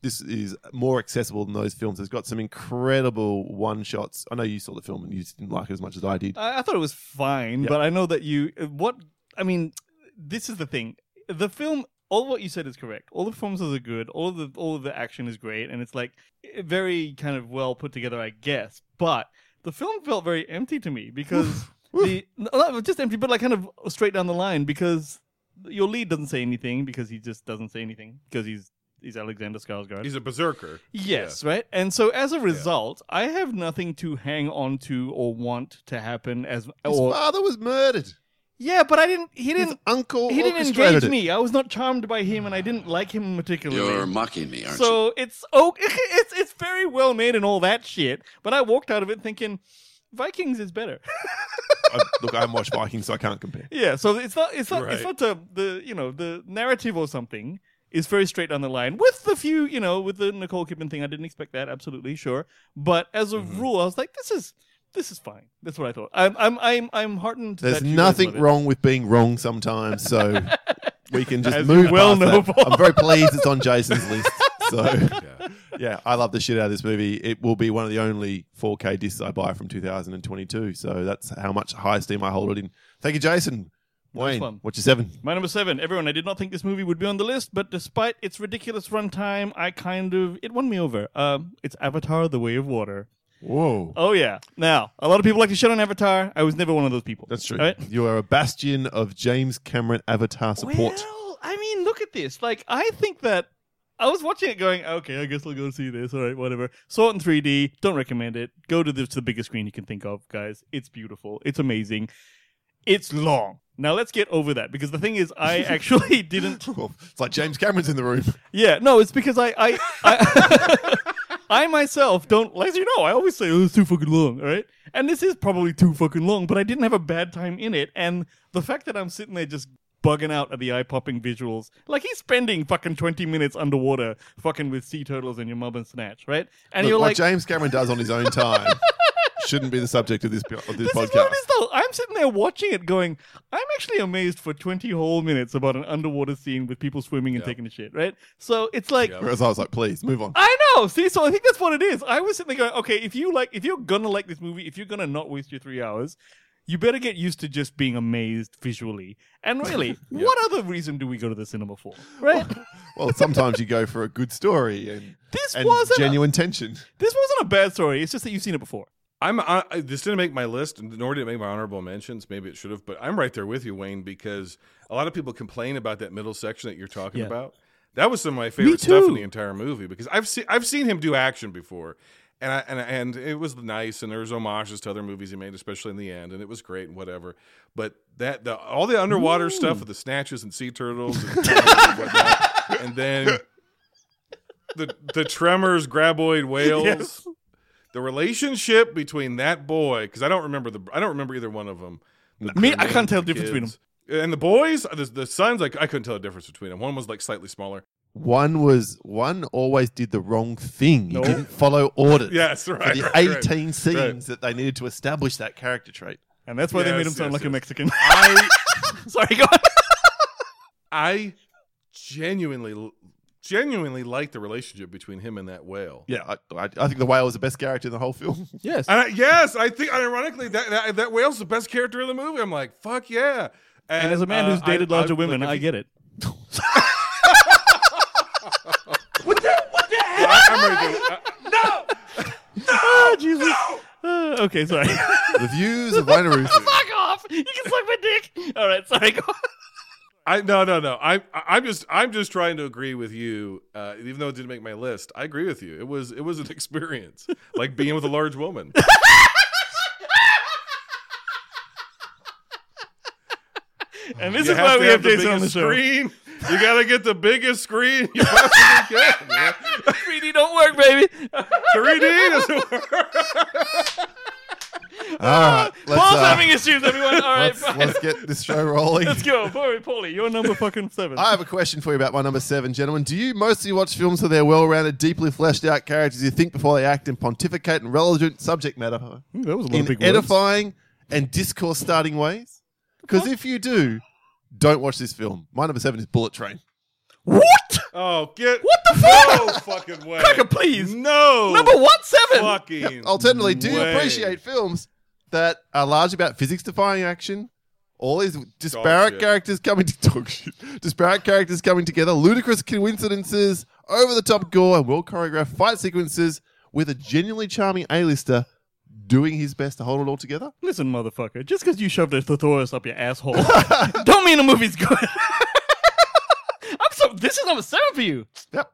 this 0.01 0.21
is 0.21 0.55
more 0.71 0.99
accessible 0.99 1.45
than 1.45 1.55
those 1.55 1.73
films. 1.73 1.99
It's 1.99 2.09
got 2.09 2.27
some 2.27 2.39
incredible 2.39 3.51
one 3.51 3.81
shots. 3.81 4.23
I 4.31 4.35
know 4.35 4.43
you 4.43 4.59
saw 4.59 4.75
the 4.75 4.81
film 4.83 5.03
and 5.03 5.11
you 5.11 5.23
didn't 5.23 5.51
like 5.51 5.71
it 5.71 5.73
as 5.73 5.81
much 5.81 5.97
as 5.97 6.03
I 6.03 6.19
did. 6.19 6.37
I, 6.37 6.59
I 6.59 6.61
thought 6.61 6.75
it 6.75 6.79
was 6.79 6.93
fine, 6.93 7.63
Yeah. 7.63 7.69
but 7.69 7.81
I 7.81 7.89
know 7.89 8.05
that 8.05 8.21
you. 8.21 8.51
What 8.69 8.97
I 9.35 9.41
mean, 9.41 9.73
this 10.15 10.47
is 10.47 10.57
the 10.57 10.67
thing. 10.67 10.97
The 11.27 11.49
film, 11.49 11.85
all 12.09 12.27
what 12.27 12.41
you 12.41 12.49
said 12.49 12.67
is 12.67 12.75
correct. 12.75 13.09
All 13.11 13.25
the 13.25 13.31
performances 13.31 13.73
are 13.73 13.79
good. 13.79 14.09
All 14.09 14.29
of 14.29 14.37
the 14.37 14.51
all 14.55 14.75
of 14.75 14.83
the 14.83 14.95
action 14.97 15.27
is 15.27 15.37
great, 15.37 15.69
and 15.69 15.81
it's 15.81 15.95
like 15.95 16.11
very 16.59 17.13
kind 17.13 17.35
of 17.35 17.49
well 17.49 17.75
put 17.75 17.91
together, 17.91 18.19
I 18.19 18.29
guess. 18.29 18.81
But 18.97 19.27
the 19.63 19.71
film 19.71 20.03
felt 20.03 20.23
very 20.23 20.47
empty 20.49 20.79
to 20.79 20.91
me 20.91 21.09
because 21.09 21.65
the 21.93 22.25
not 22.37 22.83
just 22.83 22.99
empty, 22.99 23.15
but 23.15 23.29
like 23.29 23.41
kind 23.41 23.53
of 23.53 23.69
straight 23.87 24.13
down 24.13 24.27
the 24.27 24.33
line 24.33 24.65
because 24.65 25.19
your 25.63 25.87
lead 25.87 26.09
doesn't 26.09 26.27
say 26.27 26.41
anything 26.41 26.85
because 26.85 27.09
he 27.09 27.19
just 27.19 27.45
doesn't 27.45 27.69
say 27.69 27.81
anything 27.81 28.19
because 28.29 28.45
he's 28.45 28.71
he's 29.01 29.17
Alexander 29.17 29.59
Skarsgård. 29.59 30.03
He's 30.03 30.15
a 30.15 30.21
berserker. 30.21 30.79
Yes, 30.91 31.43
right? 31.43 31.65
And 31.71 31.93
so 31.93 32.09
as 32.09 32.31
a 32.31 32.39
result, 32.39 33.01
I 33.09 33.27
have 33.27 33.53
nothing 33.53 33.93
to 33.95 34.15
hang 34.15 34.49
on 34.49 34.77
to 34.79 35.11
or 35.13 35.33
want 35.33 35.81
to 35.87 35.99
happen 35.99 36.45
as 36.45 36.65
His 36.65 36.73
or 36.83 37.11
father 37.11 37.41
was 37.41 37.57
murdered. 37.57 38.13
Yeah, 38.57 38.83
but 38.83 38.99
I 38.99 39.07
didn't 39.07 39.31
he 39.33 39.53
didn't 39.53 39.79
uncle 39.85 40.29
he 40.29 40.41
didn't 40.41 40.65
engage 40.67 41.03
it. 41.03 41.09
me. 41.11 41.29
I 41.29 41.37
was 41.37 41.51
not 41.51 41.69
charmed 41.69 42.07
by 42.07 42.23
him 42.23 42.45
and 42.45 42.55
I 42.55 42.61
didn't 42.61 42.87
like 42.87 43.11
him 43.11 43.35
particularly. 43.35 43.93
You're 43.93 44.05
mocking 44.05 44.49
me, 44.49 44.63
aren't 44.65 44.79
you? 44.79 44.85
so 44.85 45.13
it's 45.17 45.43
oh 45.51 45.73
it's 45.79 46.33
it's 46.33 46.53
very 46.53 46.85
well 46.85 47.13
made 47.13 47.35
and 47.35 47.43
all 47.43 47.59
that 47.59 47.85
shit, 47.85 48.21
but 48.43 48.53
I 48.53 48.61
walked 48.61 48.89
out 48.91 49.03
of 49.03 49.09
it 49.09 49.21
thinking 49.21 49.59
Vikings 50.13 50.59
is 50.61 50.71
better. 50.71 50.99
I, 51.93 51.99
look, 52.21 52.33
I 52.33 52.39
haven't 52.39 52.53
watched 52.53 52.73
Vikings, 52.73 53.05
so 53.07 53.13
I 53.13 53.17
can't 53.17 53.39
compare. 53.41 53.67
Yeah, 53.71 53.95
so 53.97 54.17
it's 54.17 54.35
not 54.35 54.53
it's 54.53 54.71
not 54.71 54.89
it's 54.91 55.03
not 55.03 55.17
the 55.17 55.37
the 55.53 55.81
you 55.83 55.93
know 55.93 56.11
the 56.11 56.41
narrative 56.47 56.95
or 56.95 57.07
something 57.07 57.59
is 57.91 58.07
very 58.07 58.25
straight 58.25 58.49
down 58.49 58.61
the 58.61 58.69
line 58.69 58.97
with 58.97 59.23
the 59.23 59.35
few 59.35 59.65
you 59.65 59.79
know 59.79 59.99
with 60.01 60.17
the 60.17 60.31
Nicole 60.31 60.65
Kidman 60.65 60.89
thing. 60.89 61.03
I 61.03 61.07
didn't 61.07 61.25
expect 61.25 61.51
that 61.53 61.67
absolutely 61.69 62.15
sure, 62.15 62.45
but 62.75 63.07
as 63.13 63.33
a 63.33 63.37
Mm-hmm. 63.37 63.59
rule, 63.61 63.81
I 63.81 63.85
was 63.85 63.97
like, 63.97 64.13
this 64.13 64.31
is 64.31 64.53
this 64.95 65.11
is 65.11 65.19
fine. 65.19 65.45
That's 65.61 65.77
what 65.77 65.87
I 65.87 65.91
thought. 65.91 66.09
I'm 66.13 66.35
I'm 66.37 66.57
I'm 66.59 66.89
I'm 66.93 67.17
heartened. 67.17 67.59
There's 67.59 67.79
that 67.81 67.85
nothing 67.85 68.29
love 68.29 68.35
it. 68.35 68.39
wrong 68.41 68.65
with 68.65 68.81
being 68.81 69.05
wrong 69.07 69.37
sometimes, 69.37 70.03
so 70.03 70.41
we 71.11 71.25
can 71.25 71.43
just 71.43 71.55
As 71.57 71.67
move 71.67 71.91
well 71.91 72.17
past 72.17 72.47
that. 72.47 72.67
I'm 72.67 72.77
very 72.77 72.93
pleased 72.93 73.33
it's 73.35 73.45
on 73.45 73.59
Jason's 73.61 74.09
list. 74.09 74.29
So 74.69 74.83
Yeah. 74.93 75.47
yeah, 75.77 75.99
I 76.05 76.15
love 76.15 76.31
the 76.31 76.39
shit 76.39 76.57
out 76.57 76.65
of 76.65 76.71
this 76.71 76.83
movie. 76.83 77.15
It 77.15 77.41
will 77.41 77.55
be 77.55 77.69
one 77.69 77.83
of 77.83 77.91
the 77.91 77.99
only 77.99 78.45
4K 78.59 78.97
discs 78.97 79.21
I 79.21 79.31
buy 79.31 79.53
from 79.53 79.67
2022. 79.67 80.73
So 80.73 81.03
that's 81.03 81.29
how 81.37 81.51
much 81.51 81.73
high 81.73 81.97
esteem 81.97 82.23
I 82.23 82.31
hold 82.31 82.51
it 82.51 82.57
in. 82.57 82.71
Thank 83.01 83.13
you, 83.13 83.19
Jason. 83.19 83.71
Wayne, 84.13 84.39
one. 84.39 84.59
what's 84.61 84.77
your 84.77 84.83
seven? 84.83 85.11
My 85.23 85.33
number 85.33 85.49
seven, 85.49 85.77
everyone. 85.79 86.07
I 86.07 86.13
did 86.13 86.23
not 86.23 86.37
think 86.37 86.53
this 86.53 86.63
movie 86.63 86.83
would 86.83 86.97
be 86.97 87.05
on 87.05 87.17
the 87.17 87.25
list, 87.25 87.53
but 87.53 87.69
despite 87.69 88.15
its 88.21 88.39
ridiculous 88.39 88.87
runtime, 88.87 89.51
I 89.57 89.71
kind 89.71 90.13
of 90.13 90.39
it 90.41 90.53
won 90.53 90.69
me 90.69 90.79
over. 90.79 91.09
Um, 91.15 91.57
it's 91.63 91.75
Avatar: 91.81 92.29
The 92.29 92.39
Way 92.39 92.55
of 92.55 92.65
Water. 92.65 93.09
Whoa. 93.41 93.93
Oh 93.95 94.13
yeah. 94.13 94.39
Now 94.57 94.91
a 94.99 95.07
lot 95.07 95.19
of 95.19 95.23
people 95.23 95.39
like 95.39 95.49
to 95.49 95.55
shit 95.55 95.71
on 95.71 95.79
Avatar. 95.79 96.31
I 96.35 96.43
was 96.43 96.55
never 96.55 96.73
one 96.73 96.85
of 96.85 96.91
those 96.91 97.03
people. 97.03 97.27
That's 97.29 97.45
true. 97.45 97.57
Right? 97.57 97.75
You 97.89 98.05
are 98.05 98.17
a 98.17 98.23
bastion 98.23 98.87
of 98.87 99.15
James 99.15 99.57
Cameron 99.57 100.01
Avatar 100.07 100.55
support. 100.55 101.03
Well, 101.05 101.37
I 101.41 101.55
mean, 101.57 101.83
look 101.83 102.01
at 102.01 102.11
this. 102.11 102.41
Like, 102.41 102.63
I 102.67 102.89
think 102.95 103.21
that 103.21 103.49
I 103.99 104.07
was 104.07 104.23
watching 104.23 104.49
it 104.49 104.57
going, 104.57 104.83
okay, 104.83 105.21
I 105.21 105.25
guess 105.25 105.45
I'll 105.45 105.53
go 105.53 105.69
see 105.69 105.89
this. 105.89 106.13
All 106.13 106.21
right, 106.21 106.35
whatever. 106.35 106.69
Saw 106.87 107.09
it 107.09 107.13
in 107.13 107.19
3D. 107.19 107.73
Don't 107.81 107.95
recommend 107.95 108.35
it. 108.35 108.51
Go 108.67 108.83
to 108.83 108.91
the, 108.91 109.05
to 109.05 109.15
the 109.15 109.21
biggest 109.21 109.47
screen 109.47 109.65
you 109.65 109.71
can 109.71 109.85
think 109.85 110.05
of, 110.05 110.27
guys. 110.27 110.63
It's 110.71 110.89
beautiful. 110.89 111.41
It's 111.45 111.59
amazing. 111.59 112.09
It's 112.85 113.13
long. 113.13 113.59
Now 113.77 113.93
let's 113.93 114.11
get 114.11 114.27
over 114.29 114.53
that 114.53 114.71
because 114.71 114.91
the 114.91 114.99
thing 114.99 115.15
is, 115.15 115.33
I 115.37 115.59
actually 115.67 116.23
didn't. 116.23 116.67
It's 116.67 117.19
like 117.19 117.31
James 117.31 117.57
Cameron's 117.57 117.89
in 117.89 117.95
the 117.95 118.03
room. 118.03 118.23
Yeah, 118.51 118.79
no, 118.81 118.99
it's 118.99 119.11
because 119.11 119.37
I 119.37 119.53
I 119.57 119.79
I, 120.03 120.95
I 121.49 121.67
myself 121.67 122.27
don't 122.27 122.55
like 122.55 122.75
you 122.75 122.85
know. 122.97 123.03
I 123.03 123.11
always 123.11 123.35
say, 123.35 123.49
"Oh, 123.49 123.63
it's 123.63 123.73
too 123.73 123.85
fucking 123.85 124.09
long," 124.09 124.39
all 124.41 124.47
right? 124.47 124.65
And 124.93 125.09
this 125.09 125.21
is 125.23 125.35
probably 125.35 125.73
too 125.73 125.93
fucking 125.93 126.25
long, 126.25 126.47
but 126.47 126.57
I 126.57 126.63
didn't 126.63 126.83
have 126.83 126.93
a 126.93 126.99
bad 126.99 127.33
time 127.33 127.59
in 127.59 127.73
it, 127.73 127.91
and 127.95 128.25
the 128.51 128.61
fact 128.61 128.85
that 128.85 128.97
I'm 128.97 129.09
sitting 129.09 129.33
there 129.35 129.45
just 129.45 129.67
bugging 130.03 130.31
out 130.31 130.53
at 130.53 130.59
the 130.59 130.71
eye 130.71 130.83
popping 130.83 131.19
visuals, 131.19 131.69
like 131.87 132.03
he's 132.03 132.17
spending 132.17 132.65
fucking 132.65 132.95
twenty 132.95 133.25
minutes 133.25 133.55
underwater, 133.55 134.15
fucking 134.39 134.69
with 134.69 134.83
sea 134.85 135.03
turtles 135.03 135.37
and 135.39 135.47
your 135.47 135.57
mum 135.57 135.75
and 135.75 135.87
snatch, 135.87 136.27
right? 136.27 136.47
And 136.71 136.85
Look, 136.85 136.89
you're 136.89 136.99
what 136.99 137.07
like, 137.07 137.17
James 137.17 137.45
Cameron 137.45 137.71
does 137.71 137.89
on 137.89 137.97
his 137.97 138.09
own 138.09 138.25
time 138.25 138.71
shouldn't 139.45 139.71
be 139.71 139.79
the 139.79 139.87
subject 139.87 140.23
of 140.23 140.31
this 140.31 140.43
of 140.51 140.65
this 140.65 140.77
This 140.77 140.87
is 140.89 140.95
what 140.95 141.11
podcast. 141.11 141.27
it 141.27 141.33
is, 141.33 141.45
though. 141.59 141.69
I'm 141.73 141.91
sitting 141.93 142.15
there 142.15 142.27
watching 142.29 142.71
it, 142.71 142.85
going, 142.85 143.17
I'm 143.51 143.59
actually 143.75 143.99
amazed 143.99 144.39
for 144.39 144.53
20 144.53 144.89
whole 144.91 145.21
minutes 145.21 145.53
about 145.55 145.75
an 145.75 145.85
underwater 145.85 146.35
scene 146.35 146.67
with 146.67 146.79
people 146.79 147.01
swimming 147.01 147.35
and 147.35 147.41
Yeah. 147.43 147.47
taking 147.47 147.65
a 147.65 147.69
shit, 147.69 147.93
right? 147.93 148.15
So 148.39 148.69
it's 148.73 148.91
like, 148.91 149.09
Yeah. 149.11 149.19
Whereas 149.19 149.41
I 149.41 149.47
was 149.47 149.57
like, 149.57 149.71
please 149.71 150.03
move 150.03 150.21
on. 150.21 150.31
I 150.35 150.57
know. 150.75 150.87
See, 150.87 151.09
so 151.09 151.25
I 151.25 151.31
think 151.31 151.43
that's 151.43 151.59
what 151.59 151.73
it 151.73 151.81
is. 151.81 152.03
I 152.07 152.21
was 152.21 152.37
sitting 152.37 152.55
there 152.57 152.67
going, 152.69 152.79
okay, 152.79 152.95
if 152.97 153.15
you 153.15 153.33
like, 153.33 153.49
if 153.53 153.63
you're 153.63 153.77
gonna 153.77 154.09
like 154.09 154.27
this 154.27 154.41
movie, 154.41 154.67
if 154.67 154.77
you're 154.77 154.85
gonna 154.87 155.07
not 155.07 155.29
waste 155.29 155.51
your 155.51 155.59
three 155.59 155.81
hours, 155.81 156.17
you 156.67 156.79
better 156.79 156.97
get 156.97 157.15
used 157.15 157.39
to 157.41 157.47
just 157.47 157.77
being 157.77 157.95
amazed 157.95 158.57
visually. 158.61 159.17
And 159.43 159.59
really, 159.67 159.97
what 160.09 160.35
other 160.45 160.63
reason 160.63 160.97
do 160.97 161.05
we 161.05 161.17
go 161.17 161.29
to 161.29 161.35
the 161.35 161.45
cinema 161.45 161.75
for, 161.77 161.93
right? 162.19 162.45
Well, 162.97 163.11
sometimes 163.11 163.59
you 163.59 163.65
go 163.65 163.85
for 163.85 164.03
a 164.03 164.07
good 164.09 164.31
story 164.31 164.89
and, 164.89 165.17
this 165.33 165.53
and 165.53 165.65
wasn't. 165.65 165.99
genuine 165.99 166.31
tension. 166.31 166.71
this 166.97 167.13
wasn't 167.13 167.41
a 167.41 167.45
bad 167.45 167.73
story. 167.73 168.01
It's 168.01 168.13
just 168.13 168.23
that 168.23 168.31
you've 168.31 168.41
seen 168.41 168.55
it 168.55 168.59
before. 168.59 168.85
I'm 169.27 169.39
I, 169.39 169.63
this 169.81 170.01
didn't 170.01 170.17
make 170.17 170.33
my 170.33 170.45
list, 170.45 170.81
nor 170.81 171.13
did 171.15 171.21
it 171.21 171.25
make 171.25 171.39
my 171.39 171.47
honorable 171.47 171.81
mentions. 171.81 172.29
Maybe 172.29 172.49
it 172.49 172.57
should 172.57 172.71
have, 172.71 172.85
but 172.85 172.97
I'm 173.01 173.17
right 173.19 173.33
there 173.33 173.45
with 173.45 173.65
you, 173.65 173.73
Wayne, 173.75 174.01
because 174.03 174.57
a 174.89 174.95
lot 174.95 175.07
of 175.07 175.13
people 175.13 175.33
complain 175.33 175.77
about 175.77 175.99
that 175.99 176.13
middle 176.13 176.33
section 176.33 176.69
that 176.69 176.77
you're 176.77 176.87
talking 176.87 177.21
Yeah. 177.21 177.27
about. 177.27 177.55
That 177.95 178.11
was 178.11 178.21
some 178.21 178.33
of 178.33 178.37
my 178.37 178.49
favorite 178.49 178.81
stuff 178.81 179.05
in 179.05 179.13
the 179.13 179.21
entire 179.21 179.53
movie 179.53 179.87
because 179.87 180.07
I've 180.11 180.27
seen 180.27 180.43
I've 180.49 180.65
seen 180.65 180.85
him 180.85 180.99
do 180.99 181.15
action 181.15 181.51
before, 181.51 181.95
and 182.41 182.51
I 182.51 182.63
and 182.67 182.79
and 182.79 183.15
it 183.15 183.35
was 183.35 183.55
nice, 183.55 184.03
and 184.03 184.11
there 184.11 184.19
was 184.19 184.31
homages 184.31 184.81
to 184.81 184.89
other 184.89 185.01
movies 185.01 185.29
he 185.29 185.37
made, 185.37 185.53
especially 185.53 185.91
in 185.91 185.97
the 185.97 186.11
end, 186.11 186.33
and 186.33 186.41
it 186.41 186.49
was 186.49 186.61
great 186.61 186.87
and 186.89 186.97
whatever. 186.97 187.35
But 187.73 187.95
that 188.17 188.43
the 188.43 188.57
all 188.57 188.85
the 188.85 189.01
underwater 189.01 189.49
stuff 189.49 189.79
with 189.79 189.87
the 189.87 189.93
snatches 189.95 190.43
and 190.43 190.53
sea 190.53 190.71
turtles 190.71 191.23
and, 191.23 191.37
and 191.49 191.97
whatnot, 191.99 192.81
and 192.81 192.95
then 192.97 193.37
the 194.75 194.93
the 195.13 195.23
tremors 195.23 195.87
graboid 195.87 196.43
whales 196.49 196.83
Yes. 196.85 197.27
The 197.95 198.01
relationship 198.01 198.93
between 198.93 199.37
that 199.37 199.65
boy 199.65 200.03
because 200.03 200.21
I 200.21 200.27
don't 200.27 200.43
remember 200.43 200.69
the 200.69 200.81
I 200.93 200.99
don't 200.99 201.09
remember 201.09 201.33
either 201.33 201.49
one 201.49 201.69
of 201.69 201.79
them. 201.79 202.01
Me, 202.55 202.73
I 202.77 202.87
can't 202.87 203.07
tell 203.07 203.21
the 203.21 203.33
difference 203.33 203.49
between 203.49 203.63
them. 203.69 204.23
And 204.23 204.33
the 204.33 204.37
boys, 204.37 204.83
the, 204.83 205.05
the 205.05 205.25
sons, 205.25 205.61
like 205.61 205.75
I 205.79 205.87
couldn't 205.87 206.03
tell 206.03 206.15
the 206.15 206.19
difference 206.19 206.45
between 206.47 206.71
them. 206.71 206.79
One 206.81 206.93
was 206.93 207.07
like 207.07 207.21
slightly 207.21 207.47
smaller. 207.47 207.85
one 208.11 208.61
was 208.61 208.99
one 209.03 209.45
always 209.45 209.89
did 209.89 210.11
the 210.11 210.19
wrong 210.19 210.57
thing. 210.57 211.07
He 211.09 211.13
No. 211.13 211.23
didn't 211.23 211.49
follow 211.49 211.93
orders. 211.95 212.31
Yes, 212.33 212.65
For 212.65 212.75
right. 212.75 212.95
the 212.95 213.03
right, 213.03 213.27
right. 213.29 213.37
18 213.45 213.71
scenes 213.71 213.95
Right. 213.97 214.21
that 214.25 214.41
they 214.41 214.53
needed 214.53 214.75
to 214.75 214.85
establish 214.87 215.37
that 215.37 215.55
character 215.55 215.93
trait. 215.93 216.19
And 216.45 216.59
that's 216.59 216.73
why 216.73 216.83
they 216.83 216.91
made 216.91 217.07
him 217.07 217.13
sound 217.13 217.31
yes, 217.31 217.39
like 217.41 217.47
a. 217.47 217.49
Mexican. 217.49 217.89
I 217.93 218.49
Sorry, 219.07 219.35
go 219.37 219.43
on. 219.45 219.59
I 220.91 221.33
genuinely 221.93 222.91
genuinely 223.45 224.03
like 224.03 224.31
the 224.31 224.39
relationship 224.39 224.89
between 224.89 225.19
him 225.19 225.37
and 225.37 225.47
that 225.47 225.65
whale. 225.65 226.03
Yeah, 226.07 226.23
I, 226.27 226.37
I, 226.55 226.63
I 226.77 226.87
think 226.87 226.97
the 226.97 227.05
whale 227.05 227.23
was 227.25 227.33
the 227.33 227.39
best 227.39 227.59
character 227.59 227.87
in 227.87 227.91
the 227.91 227.99
whole 227.99 228.13
film. 228.13 228.49
Yes. 228.61 228.87
And 228.87 228.99
I, 228.99 229.05
yes, 229.07 229.55
I 229.55 229.69
think 229.69 229.93
ironically 229.93 230.47
that, 230.49 230.69
that 230.71 230.95
that 230.95 231.11
whale's 231.11 231.37
the 231.37 231.45
best 231.45 231.69
character 231.69 232.01
in 232.01 232.07
the 232.07 232.13
movie. 232.15 232.41
I'm 232.41 232.51
like, 232.51 232.81
fuck 232.81 233.09
yeah. 233.09 233.49
And 233.87 234.11
as 234.11 234.21
a 234.21 234.25
man 234.25 234.45
uh, 234.45 234.51
who's 234.51 234.61
dated 234.61 234.89
lots 234.89 235.11
of 235.11 235.11
larger 235.11 235.13
like, 235.13 235.19
women, 235.19 235.43
if 235.43 235.49
I 235.49 235.53
you- 235.53 235.59
get 235.59 235.75
it. 235.75 235.87
I, 239.27 240.41
am 240.49 240.59
ready 240.71 240.97
to. 240.97 241.49
no, 241.51 241.85
Oh, 242.67 243.15
Jesus. 243.19 243.53
Uh, 244.03 244.35
okay, 244.45 244.65
sorry. 244.65 244.87
the 244.87 245.49
views 245.55 245.95
of 245.95 246.07
Wayne 246.07 246.25
Russo. 246.25 246.59
Fuck 246.59 246.85
off! 246.95 247.25
You 247.29 247.43
can 247.43 247.63
suck 247.63 247.83
my 247.87 247.97
dick. 248.01 248.31
All 248.55 248.67
right, 248.67 248.87
sorry. 248.87 249.11
Go 249.11 249.21
on. 249.27 249.35
I 250.27 250.41
no 250.41 250.63
no 250.63 250.79
no. 250.79 250.97
I 251.01 251.21
I'm 251.33 251.63
just 251.65 251.85
I'm 251.89 252.11
just 252.11 252.31
trying 252.31 252.57
to 252.57 252.65
agree 252.65 252.95
with 252.95 253.11
you. 253.11 253.61
Uh, 253.75 253.93
even 253.99 254.19
though 254.19 254.29
it 254.29 254.35
didn't 254.35 254.47
make 254.47 254.61
my 254.63 254.73
list, 254.73 255.11
I 255.15 255.23
agree 255.23 255.45
with 255.45 255.61
you. 255.61 255.77
It 255.79 255.87
was 255.87 256.11
it 256.11 256.21
was 256.21 256.39
an 256.39 256.47
experience, 256.51 257.27
like 257.55 257.75
being 257.75 257.93
with 257.95 258.03
a 258.03 258.09
large 258.09 258.35
woman. 258.35 258.73
And 264.19 264.35
this 264.35 264.45
You 264.45 264.53
is 264.53 264.57
why 264.59 264.77
we 264.77 264.85
have 264.87 265.01
Jason 265.01 265.29
on 265.31 265.39
the 265.39 265.49
show. 265.49 265.61
screen. 265.71 266.11
You 266.51 266.59
gotta 266.59 266.85
get 266.85 267.03
the 267.03 267.15
biggest 267.15 267.63
screen 267.63 268.07
you 268.13 268.23
possibly 268.23 268.99
can. 268.99 269.27
man. 269.27 269.53
3D 269.87 270.33
don't 270.33 270.55
work, 270.55 270.77
baby. 270.77 271.07
3D 271.75 272.29
doesn't 272.29 272.71
work. 272.71 273.15
All 275.11 275.17
right, 275.19 275.71
let's, 275.87 276.01
Paul's 276.01 276.19
uh, 276.19 276.25
having 276.25 276.49
issues, 276.49 276.83
everyone. 276.83 277.15
All 277.15 277.21
right, 277.21 277.45
let's, 277.47 277.59
fine. 277.65 277.77
let's 277.77 277.99
get 277.99 278.27
this 278.27 278.41
show 278.43 278.63
rolling. 278.65 279.05
Let's 279.05 279.21
go. 279.23 279.47
Paulie, 279.49 279.81
Paulie, 279.81 280.13
you're 280.13 280.29
number 280.29 280.55
fucking 280.55 280.89
seven. 280.89 281.17
I 281.17 281.31
have 281.31 281.41
a 281.41 281.45
question 281.45 281.81
for 281.81 281.91
you 281.91 281.95
about 281.95 282.13
my 282.13 282.21
number 282.21 282.39
seven, 282.39 282.73
gentlemen. 282.73 283.03
Do 283.03 283.15
you 283.15 283.33
mostly 283.33 283.71
watch 283.71 283.95
films 283.95 284.21
for 284.21 284.27
their 284.27 284.45
well-rounded, 284.45 284.97
deeply 284.97 285.31
fleshed 285.31 285.65
out 285.65 285.85
characters 285.85 286.23
you 286.23 286.31
think 286.31 286.53
before 286.53 286.77
they 286.77 286.85
act 286.85 287.07
and 287.07 287.19
pontificate 287.19 287.81
in 287.81 287.89
relevant 287.89 288.41
subject 288.41 288.77
matter 288.77 288.95
Ooh, 288.95 289.43
that 289.43 289.57
was 289.57 289.65
a 289.65 289.69
lot 289.69 289.73
of 289.75 289.79
in 289.79 289.85
big 289.85 289.99
words. 289.99 290.09
edifying 290.09 290.73
and 291.09 291.29
discourse-starting 291.31 292.17
ways? 292.17 292.61
Because 293.01 293.27
if 293.27 293.45
you 293.45 293.59
do, 293.59 293.99
don't 294.57 294.81
watch 294.81 294.97
this 294.97 295.13
film. 295.13 295.47
My 295.53 295.65
number 295.65 295.79
seven 295.79 295.99
is 295.99 296.05
Bullet 296.05 296.33
Train. 296.33 296.59
What? 297.23 297.79
Oh, 297.93 298.31
get 298.35 298.61
What 298.61 298.79
the 298.91 298.99
fuck? 298.99 299.47
no 299.47 299.53
fucking 299.73 300.05
way. 300.07 300.19
Cracker, 300.19 300.45
please. 300.45 300.93
No. 300.93 301.53
Number 301.53 301.71
one 301.71 301.89
Seven. 302.03 302.39
Fucking. 302.39 303.05
Alternatively, 303.05 303.55
do 303.55 303.71
you 303.71 303.79
way. 303.79 303.95
appreciate 303.95 304.41
films 304.41 304.87
that 305.35 305.57
are 305.73 305.85
largely 305.85 306.15
about 306.15 306.37
physics-defying 306.37 307.03
action? 307.03 307.49
All 307.97 308.19
these 308.19 308.37
disparate 308.59 309.19
characters 309.19 309.59
coming 309.59 309.85
to 309.85 309.99
talk 310.09 310.29
shit. 310.29 310.53
Disparate 310.81 311.23
characters 311.23 311.61
coming 311.61 311.85
together, 311.85 312.13
ludicrous 312.13 312.61
coincidences, 312.61 313.65
over-the-top 313.89 314.49
gore, 314.51 314.77
and 314.77 314.87
well-choreographed 314.87 315.55
fight 315.55 315.79
sequences 315.79 316.41
with 316.71 316.89
a 316.89 316.95
genuinely 316.95 317.47
charming 317.47 317.85
A-lister 317.89 318.45
doing 319.07 319.33
his 319.35 319.53
best 319.53 319.77
to 319.77 319.83
hold 319.83 320.01
it 320.01 320.09
all 320.09 320.17
together. 320.17 320.51
Listen, 320.61 320.91
motherfucker. 320.91 321.45
Just 321.45 321.63
because 321.63 321.79
you 321.81 321.89
shoved 321.89 322.13
a 322.13 322.21
thesaurus 322.21 322.73
up 322.73 322.85
your 322.85 322.95
asshole, 322.95 323.33
don't 324.03 324.25
mean 324.25 324.37
the 324.37 324.43
movie's 324.43 324.75
good. 324.75 324.87
I'm 326.63 326.91
so. 326.91 327.09
This 327.13 327.37
is 327.37 327.45
number 327.45 327.61
seven 327.61 327.85
for 327.93 328.01
you. 328.01 328.27
Yep. 328.53 328.71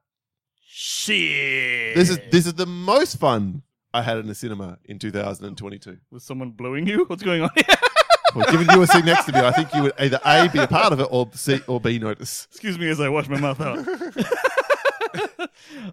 Shit. 0.63 1.95
This 1.95 2.09
is 2.09 2.19
this 2.31 2.45
is 2.45 2.53
the 2.53 2.65
most 2.65 3.17
fun 3.17 3.63
I 3.93 4.01
had 4.01 4.17
in 4.17 4.27
the 4.27 4.35
cinema 4.35 4.77
in 4.85 4.99
2022. 4.99 5.97
Was 6.11 6.23
someone 6.23 6.51
blowing 6.51 6.87
you? 6.87 7.03
What's 7.07 7.23
going 7.23 7.41
on 7.41 7.49
here? 7.55 7.65
Well, 8.33 8.49
given 8.49 8.67
you 8.73 8.81
a 8.81 8.87
seat 8.87 9.03
next 9.03 9.25
to 9.25 9.33
me, 9.33 9.39
I 9.39 9.51
think 9.51 9.73
you 9.75 9.83
would 9.83 9.93
either 9.99 10.19
A, 10.25 10.47
be 10.49 10.59
a 10.59 10.67
part 10.79 10.93
of 10.93 11.01
it, 11.01 11.07
or 11.11 11.29
C, 11.33 11.59
or 11.67 11.81
B, 11.81 11.99
notice. 11.99 12.47
Excuse 12.49 12.79
me 12.79 12.87
as 12.89 13.01
I 13.01 13.09
wash 13.09 13.27
my 13.27 13.37
mouth 13.39 13.59
out. 13.59 13.85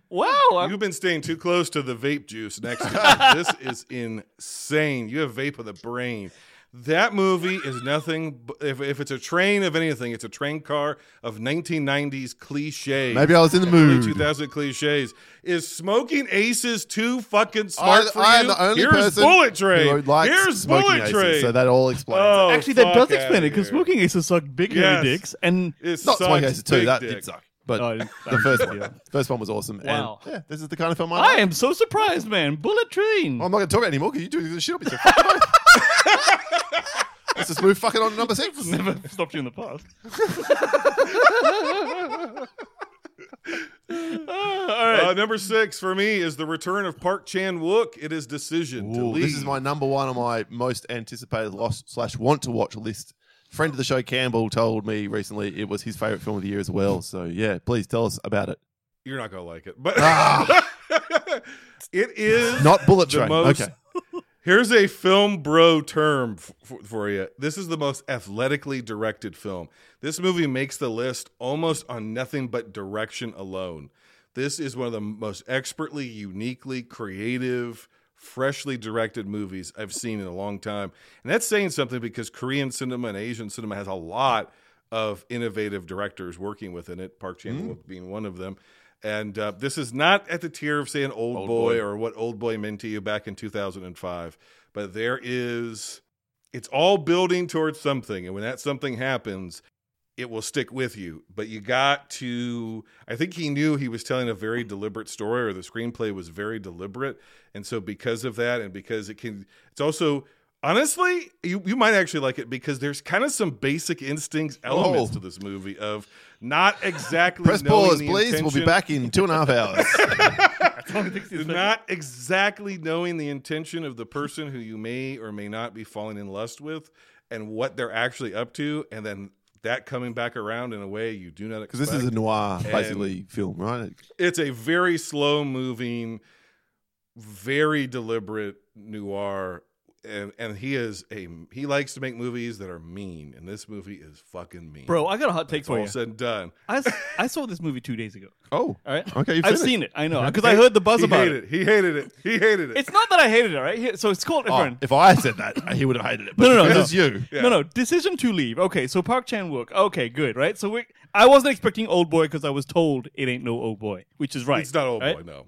wow. 0.08 0.48
I'm- 0.54 0.70
You've 0.70 0.78
been 0.80 0.92
staying 0.92 1.22
too 1.22 1.36
close 1.36 1.68
to 1.70 1.82
the 1.82 1.94
vape 1.96 2.26
juice 2.26 2.60
next 2.60 2.82
to 2.86 3.34
you. 3.34 3.42
this 3.42 3.52
is 3.60 3.86
insane. 3.90 5.08
You 5.08 5.20
have 5.20 5.32
vape 5.34 5.58
of 5.58 5.64
the 5.64 5.72
brain. 5.72 6.30
That 6.74 7.14
movie 7.14 7.56
is 7.56 7.82
nothing. 7.82 8.40
If, 8.60 8.82
if 8.82 9.00
it's 9.00 9.10
a 9.10 9.18
train 9.18 9.62
of 9.62 9.74
anything, 9.74 10.12
it's 10.12 10.22
a 10.24 10.28
train 10.28 10.60
car 10.60 10.98
of 11.22 11.38
1990s 11.38 12.38
cliches. 12.38 13.14
Maybe 13.14 13.34
I 13.34 13.40
was 13.40 13.54
in 13.54 13.62
the 13.62 13.68
early 13.68 13.94
mood. 13.94 14.02
2000 14.04 14.50
cliches. 14.50 15.14
Is 15.42 15.66
smoking 15.66 16.28
aces 16.30 16.84
too 16.84 17.22
fucking 17.22 17.70
smart 17.70 18.08
I, 18.08 18.10
for 18.10 18.18
I 18.20 18.34
you? 18.34 18.40
am 18.40 18.46
the 18.48 18.62
only 18.62 18.80
Here's 18.82 18.92
person 18.92 19.22
Bullet 19.22 19.54
Train. 19.54 19.88
who 19.96 20.02
likes 20.02 20.28
Here's 20.34 20.60
smoking 20.60 20.86
Bullet 20.88 21.02
aces, 21.04 21.12
Train. 21.14 21.40
so 21.40 21.52
that 21.52 21.68
all 21.68 21.88
explains. 21.88 22.20
Oh, 22.22 22.50
it. 22.50 22.56
Actually, 22.58 22.72
that 22.74 22.94
does 22.94 23.10
explain 23.12 23.44
it 23.44 23.48
because 23.50 23.68
smoking 23.68 23.98
aces 24.00 24.26
suck 24.26 24.44
big 24.54 24.74
Yes. 24.74 24.84
hairy 24.84 25.04
dicks, 25.04 25.34
and 25.42 25.72
It 25.80 26.04
Not 26.04 26.18
smoking 26.18 26.44
aces 26.44 26.62
too. 26.64 26.76
big 26.80 26.86
That 26.86 27.00
dick. 27.00 27.10
did 27.10 27.24
suck, 27.24 27.42
but 27.66 27.80
Oh, 27.80 27.96
the 27.96 28.38
first 28.40 28.62
yeah. 28.62 28.78
one, 28.78 29.00
first 29.10 29.30
one 29.30 29.40
was 29.40 29.48
awesome. 29.48 29.80
Wow. 29.82 30.18
And 30.24 30.32
yeah, 30.34 30.40
this 30.48 30.60
is 30.60 30.68
the 30.68 30.76
kind 30.76 30.92
of 30.92 30.98
film 30.98 31.14
I 31.14 31.20
I 31.20 31.32
am 31.36 31.50
so 31.52 31.72
surprised, 31.72 32.28
man. 32.28 32.56
Bullet 32.56 32.90
Train. 32.90 33.38
Well, 33.38 33.46
I'm 33.46 33.52
not 33.52 33.58
going 33.58 33.68
to 33.68 33.72
talk 33.74 33.78
about 33.80 33.86
it 33.86 33.94
anymore 33.94 34.12
because 34.12 34.24
you 34.24 34.28
do 34.28 34.46
this 34.46 34.62
shit 34.62 34.74
up 34.74 34.82
yourself. 34.84 35.02
Fuck 37.38 37.48
it 37.48 37.48
off. 37.48 37.48
Let's 37.48 37.48
just 37.48 37.62
move 37.62 37.78
fucking 37.78 38.00
on 38.02 38.10
to 38.12 38.16
number 38.16 38.34
six. 38.34 38.64
Never 38.66 39.08
stopped 39.08 39.34
you 39.34 39.38
in 39.40 39.44
the 39.44 39.50
past. 39.50 39.86
Ah, 43.90 44.66
all 44.80 44.86
right. 44.92 45.04
Uh, 45.08 45.14
number 45.14 45.38
six 45.38 45.78
for 45.80 45.94
me 45.94 46.16
is 46.20 46.36
the 46.36 46.44
return 46.46 46.84
of 46.84 47.00
Park 47.00 47.24
Chan 47.26 47.58
Wook. 47.60 47.94
It 48.00 48.12
is 48.12 48.26
decision 48.26 48.92
to 48.92 49.00
Ooh, 49.00 49.10
leave. 49.12 49.24
this 49.24 49.34
is 49.34 49.44
my 49.44 49.58
number 49.58 49.86
one 49.86 50.08
on 50.08 50.16
my 50.16 50.44
most 50.50 50.84
anticipated 50.90 51.54
lost 51.54 51.90
slash 51.90 52.16
want 52.16 52.42
to 52.42 52.50
watch 52.50 52.76
list. 52.76 53.14
Friend 53.50 53.70
of 53.70 53.78
the 53.78 53.84
show 53.84 54.02
Campbell 54.02 54.50
told 54.50 54.86
me 54.86 55.06
recently 55.06 55.58
it 55.58 55.68
was 55.68 55.82
his 55.82 55.96
favorite 55.96 56.20
film 56.20 56.36
of 56.36 56.42
the 56.42 56.48
year 56.50 56.58
as 56.60 56.70
well. 56.70 57.00
So 57.00 57.24
yeah, 57.24 57.58
please 57.64 57.86
tell 57.86 58.04
us 58.04 58.18
about 58.24 58.50
it. 58.50 58.58
You're 59.04 59.16
not 59.18 59.30
gonna 59.30 59.42
like 59.44 59.66
it, 59.66 59.74
but 59.82 59.94
Ah. 59.96 60.68
it 61.92 62.10
is 62.18 62.62
Not 62.62 62.84
Bullet 62.84 63.08
the 63.10 63.16
Train. 63.18 63.28
most- 63.30 63.60
okay. 63.62 63.72
Here's 64.48 64.72
a 64.72 64.86
film 64.86 65.42
bro 65.42 65.82
term 65.82 66.36
f- 66.38 66.54
for 66.82 67.10
you. 67.10 67.28
This 67.38 67.58
is 67.58 67.68
the 67.68 67.76
most 67.76 68.02
athletically 68.08 68.80
directed 68.80 69.36
film. 69.36 69.68
This 70.00 70.18
movie 70.18 70.46
makes 70.46 70.78
the 70.78 70.88
list 70.88 71.28
almost 71.38 71.84
on 71.86 72.14
nothing 72.14 72.48
but 72.48 72.72
direction 72.72 73.34
alone. 73.36 73.90
This 74.32 74.58
is 74.58 74.74
one 74.74 74.86
of 74.86 74.94
the 74.94 75.02
most 75.02 75.42
expertly, 75.48 76.06
uniquely 76.06 76.80
creative, 76.80 77.90
freshly 78.14 78.78
directed 78.78 79.28
movies 79.28 79.70
I've 79.76 79.92
seen 79.92 80.18
in 80.18 80.26
a 80.26 80.34
long 80.34 80.60
time. 80.60 80.92
And 81.22 81.30
that's 81.30 81.46
saying 81.46 81.68
something 81.68 82.00
because 82.00 82.30
Korean 82.30 82.70
cinema 82.70 83.08
and 83.08 83.18
Asian 83.18 83.50
cinema 83.50 83.74
has 83.74 83.86
a 83.86 83.92
lot 83.92 84.50
of 84.90 85.26
innovative 85.28 85.84
directors 85.84 86.38
working 86.38 86.72
within 86.72 87.00
it, 87.00 87.20
Park 87.20 87.40
Chan 87.40 87.52
Wook 87.52 87.72
mm-hmm. 87.72 87.86
being 87.86 88.10
one 88.10 88.24
of 88.24 88.38
them. 88.38 88.56
And 89.02 89.38
uh, 89.38 89.52
this 89.52 89.78
is 89.78 89.94
not 89.94 90.28
at 90.28 90.40
the 90.40 90.48
tier 90.48 90.80
of, 90.80 90.88
say, 90.88 91.04
an 91.04 91.12
Old, 91.12 91.36
Old 91.36 91.48
Boy, 91.48 91.74
Boy. 91.74 91.80
or 91.80 91.96
what 91.96 92.14
Old 92.16 92.38
Boy 92.38 92.58
meant 92.58 92.80
to 92.80 92.88
you 92.88 93.00
back 93.00 93.28
in 93.28 93.36
2005. 93.36 94.38
But 94.72 94.92
there 94.92 95.20
is, 95.22 96.00
it's 96.52 96.68
all 96.68 96.98
building 96.98 97.46
towards 97.46 97.80
something. 97.80 98.26
And 98.26 98.34
when 98.34 98.42
that 98.42 98.60
something 98.60 98.96
happens, 98.96 99.62
it 100.16 100.28
will 100.28 100.42
stick 100.42 100.72
with 100.72 100.96
you. 100.96 101.22
But 101.32 101.46
you 101.48 101.60
got 101.60 102.10
to, 102.10 102.84
I 103.06 103.14
think 103.14 103.34
he 103.34 103.50
knew 103.50 103.76
he 103.76 103.88
was 103.88 104.02
telling 104.02 104.28
a 104.28 104.34
very 104.34 104.64
deliberate 104.64 105.08
story, 105.08 105.42
or 105.42 105.52
the 105.52 105.60
screenplay 105.60 106.12
was 106.12 106.28
very 106.28 106.58
deliberate. 106.58 107.20
And 107.54 107.64
so, 107.64 107.80
because 107.80 108.24
of 108.24 108.34
that, 108.36 108.60
and 108.60 108.72
because 108.72 109.08
it 109.08 109.14
can, 109.14 109.46
it's 109.70 109.80
also, 109.80 110.24
honestly, 110.62 111.30
you, 111.42 111.62
you 111.64 111.76
might 111.76 111.94
actually 111.94 112.20
like 112.20 112.38
it 112.38 112.50
because 112.50 112.78
there's 112.78 113.00
kind 113.00 113.24
of 113.24 113.32
some 113.32 113.50
basic 113.50 114.02
instincts 114.02 114.58
oh. 114.64 114.78
elements 114.82 115.10
Oh. 115.12 115.14
to 115.14 115.20
this 115.20 115.40
movie 115.42 115.78
of 115.78 116.06
not 116.40 116.76
exactly 116.82 117.44
Press 117.44 117.62
knowing 117.62 117.90
pause, 117.90 117.98
the 117.98 118.08
please. 118.08 118.32
We'll 118.32 118.50
be 118.50 118.60
intention- 118.62 118.64
back 118.66 118.90
in 118.90 119.10
two 119.10 119.24
and 119.24 119.32
a 119.32 119.36
half 119.44 119.48
hours. 119.50 119.86
That's 120.58 120.94
only 120.94 121.10
60 121.12 121.28
seconds. 121.30 121.46
not 121.48 121.82
exactly 121.88 122.78
knowing 122.78 123.16
the 123.16 123.28
intention 123.28 123.84
of 123.84 123.96
the 123.96 124.06
person 124.06 124.48
who 124.50 124.58
you 124.58 124.78
may 124.78 125.18
or 125.18 125.32
may 125.32 125.48
not 125.48 125.74
be 125.74 125.84
falling 125.84 126.16
in 126.16 126.28
lust 126.28 126.60
with 126.60 126.90
and 127.30 127.48
what 127.48 127.76
they're 127.76 127.92
actually 127.92 128.34
up 128.34 128.52
to 128.54 128.86
and 128.90 129.04
then 129.04 129.30
that 129.62 129.86
coming 129.86 130.12
back 130.14 130.36
around 130.36 130.72
in 130.72 130.80
a 130.80 130.88
way 130.88 131.10
you 131.10 131.30
do 131.32 131.48
not 131.48 131.60
Because 131.60 131.80
this 131.80 131.92
is 131.92 132.04
a 132.04 132.10
noir, 132.12 132.60
basically, 132.62 133.26
film, 133.28 133.56
right? 133.56 133.92
it's 134.18 134.38
a 134.38 134.50
very 134.50 134.96
slow 134.96 135.44
moving 135.44 136.20
very 137.16 137.86
deliberate 137.88 138.56
noir 138.76 139.62
and 140.04 140.32
and 140.38 140.56
he 140.56 140.74
is 140.76 141.04
a 141.10 141.28
he 141.52 141.66
likes 141.66 141.94
to 141.94 142.00
make 142.00 142.16
movies 142.16 142.58
that 142.58 142.70
are 142.70 142.78
mean, 142.78 143.34
and 143.36 143.48
this 143.48 143.68
movie 143.68 143.96
is 143.96 144.22
fucking 144.32 144.72
mean. 144.72 144.86
Bro, 144.86 145.06
I 145.06 145.16
got 145.16 145.28
a 145.28 145.32
hot 145.32 145.48
take 145.48 145.60
it's 145.60 145.68
for 145.68 145.74
all 145.78 145.82
you. 145.84 145.88
said 145.88 146.08
and 146.08 146.16
done. 146.16 146.52
I, 146.68 146.76
s- 146.78 146.92
I 147.18 147.26
saw 147.26 147.46
this 147.46 147.60
movie 147.60 147.80
two 147.80 147.96
days 147.96 148.14
ago. 148.14 148.28
Oh, 148.50 148.78
All 148.86 148.94
right. 148.94 149.16
Okay, 149.16 149.34
you've 149.34 149.44
I've 149.44 149.58
seen 149.58 149.66
it. 149.66 149.68
seen 149.68 149.82
it. 149.82 149.92
I 149.94 150.08
know 150.08 150.22
because 150.24 150.42
I 150.46 150.54
heard 150.56 150.72
the 150.72 150.80
buzz 150.80 151.00
he 151.00 151.04
about 151.04 151.18
hated 151.18 151.44
it. 151.44 151.44
it. 151.44 151.50
He 151.50 151.64
hated 151.66 151.96
it. 151.96 152.12
He 152.22 152.38
hated 152.38 152.70
it. 152.70 152.78
It's 152.78 152.90
not 152.90 153.06
that 153.10 153.20
I 153.20 153.28
hated 153.28 153.52
it. 153.52 153.56
All 153.58 153.62
right. 153.62 153.78
Here- 153.78 153.96
So 153.98 154.08
it's 154.08 154.24
called. 154.24 154.46
Oh, 154.48 154.54
Everyone. 154.54 154.78
if 154.80 154.90
I 154.90 155.14
said 155.16 155.36
that, 155.36 155.74
he 155.74 155.84
would 155.84 155.96
have 155.96 156.06
hated 156.06 156.28
it. 156.28 156.34
But 156.34 156.44
No, 156.44 156.48
no, 156.48 156.54
no, 156.56 156.62
because 156.62 156.76
no. 156.76 156.82
it's 157.04 157.14
you. 157.14 157.24
Yeah. 157.30 157.42
No, 157.42 157.50
no. 157.50 157.62
Decision 157.62 158.16
to 158.16 158.32
leave. 158.32 158.58
Okay, 158.58 158.86
so 158.86 159.02
Park 159.02 159.26
Chan 159.26 159.50
Wook. 159.50 159.70
Okay, 159.72 160.08
good, 160.08 160.34
right? 160.36 160.56
So 160.56 160.70
we, 160.70 160.86
I 161.12 161.26
wasn't 161.26 161.50
expecting 161.52 161.86
Old 161.88 162.08
Boy 162.08 162.22
because 162.24 162.42
I 162.42 162.48
was 162.48 162.64
told 162.64 163.08
it 163.12 163.28
ain't 163.28 163.44
no 163.44 163.60
Old 163.60 163.78
Boy, 163.80 164.06
which 164.16 164.34
is 164.34 164.46
right. 164.46 164.62
it's 164.62 164.72
not 164.72 164.86
old 164.86 165.02
right? 165.02 165.16
boy. 165.16 165.30
No. 165.30 165.44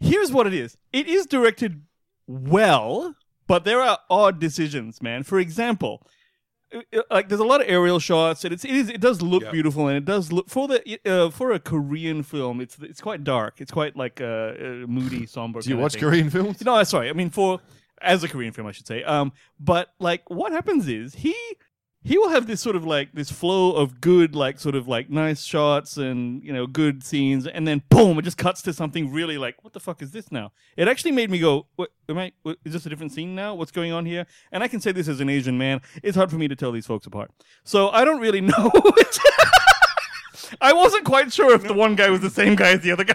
Here's 0.00 0.30
what 0.30 0.46
it 0.46 0.52
is. 0.52 0.76
It 0.92 1.06
is 1.08 1.24
directed 1.24 1.80
well, 2.26 3.14
but 3.46 3.64
there 3.64 3.80
are 3.80 3.98
odd 4.10 4.38
decisions, 4.40 5.00
man. 5.02 5.22
For 5.22 5.38
example, 5.38 6.06
like 7.10 7.28
there's 7.28 7.40
a 7.40 7.44
lot 7.44 7.60
of 7.60 7.68
aerial 7.68 8.00
shots, 8.00 8.44
and 8.44 8.52
it's, 8.52 8.64
it 8.64 8.72
is 8.72 8.88
it 8.88 9.00
does 9.00 9.22
look 9.22 9.44
Yeah. 9.44 9.50
beautiful, 9.52 9.86
and 9.88 9.96
it 9.96 10.04
does 10.04 10.32
look 10.32 10.48
for 10.50 10.66
the 10.66 10.98
uh, 11.06 11.30
for 11.30 11.52
a 11.52 11.60
Korean 11.60 12.22
film. 12.22 12.60
It's 12.60 12.76
it's 12.80 13.00
quite 13.00 13.22
dark. 13.22 13.60
It's 13.60 13.70
quite 13.70 13.96
like 13.96 14.20
uh, 14.20 14.54
moody, 14.88 15.26
somber. 15.26 15.60
Do 15.60 15.70
you 15.70 15.76
watch. 15.76 15.96
Korean 15.98 16.30
films? 16.30 16.64
No, 16.64 16.82
sorry. 16.82 17.10
I 17.10 17.12
mean, 17.12 17.30
for 17.30 17.60
as 18.02 18.24
a 18.24 18.28
Korean 18.28 18.52
film, 18.52 18.66
I 18.66 18.72
should 18.72 18.86
say. 18.88 19.04
Um, 19.04 19.32
but 19.60 19.90
like, 20.00 20.28
what 20.28 20.50
happens 20.52 20.88
is 20.88 21.14
he 21.14 21.36
he 22.04 22.18
will 22.18 22.28
have 22.28 22.46
this 22.46 22.60
sort 22.60 22.76
of 22.76 22.84
like 22.84 23.12
this 23.14 23.30
flow 23.30 23.72
of 23.72 24.00
good, 24.00 24.36
like 24.36 24.60
sort 24.60 24.74
of 24.74 24.86
like 24.86 25.08
nice 25.08 25.42
shots 25.42 25.96
and 25.96 26.44
you 26.44 26.52
know 26.52 26.66
good 26.66 27.02
scenes, 27.02 27.46
and 27.46 27.66
then 27.66 27.82
boom, 27.88 28.18
it 28.18 28.22
just 28.22 28.36
cuts 28.36 28.60
to 28.62 28.72
something 28.74 29.10
really 29.10 29.38
like, 29.38 29.56
what 29.64 29.72
the 29.72 29.80
fuck 29.80 30.02
is 30.02 30.10
this 30.10 30.30
now? 30.30 30.52
It 30.76 30.86
actually 30.86 31.12
made 31.12 31.30
me 31.30 31.38
go, 31.38 31.66
what 31.76 31.90
am 32.08 32.18
I? 32.18 32.32
What, 32.42 32.58
is 32.64 32.74
this 32.74 32.84
a 32.86 32.90
different 32.90 33.12
scene 33.12 33.34
now? 33.34 33.54
What's 33.54 33.72
going 33.72 33.92
on 33.92 34.04
here? 34.04 34.26
And 34.52 34.62
I 34.62 34.68
can 34.68 34.80
say 34.80 34.92
this 34.92 35.08
as 35.08 35.20
an 35.20 35.30
Asian 35.30 35.56
man, 35.56 35.80
it's 36.02 36.16
hard 36.16 36.30
for 36.30 36.36
me 36.36 36.46
to 36.48 36.54
tell 36.56 36.72
these 36.72 36.86
folks 36.86 37.06
apart. 37.06 37.30
So 37.64 37.88
I 37.88 38.04
don't 38.04 38.20
really 38.20 38.40
know. 38.52 38.70
which- 38.96 39.18
I 40.60 40.72
wasn't 40.72 41.04
quite 41.04 41.32
sure 41.32 41.54
if 41.54 41.62
the 41.62 41.72
one 41.72 41.94
guy 41.96 42.10
was 42.10 42.20
the 42.20 42.30
same 42.30 42.54
guy 42.54 42.72
as 42.72 42.80
the 42.82 42.92
other 42.92 43.04
guy. 43.04 43.14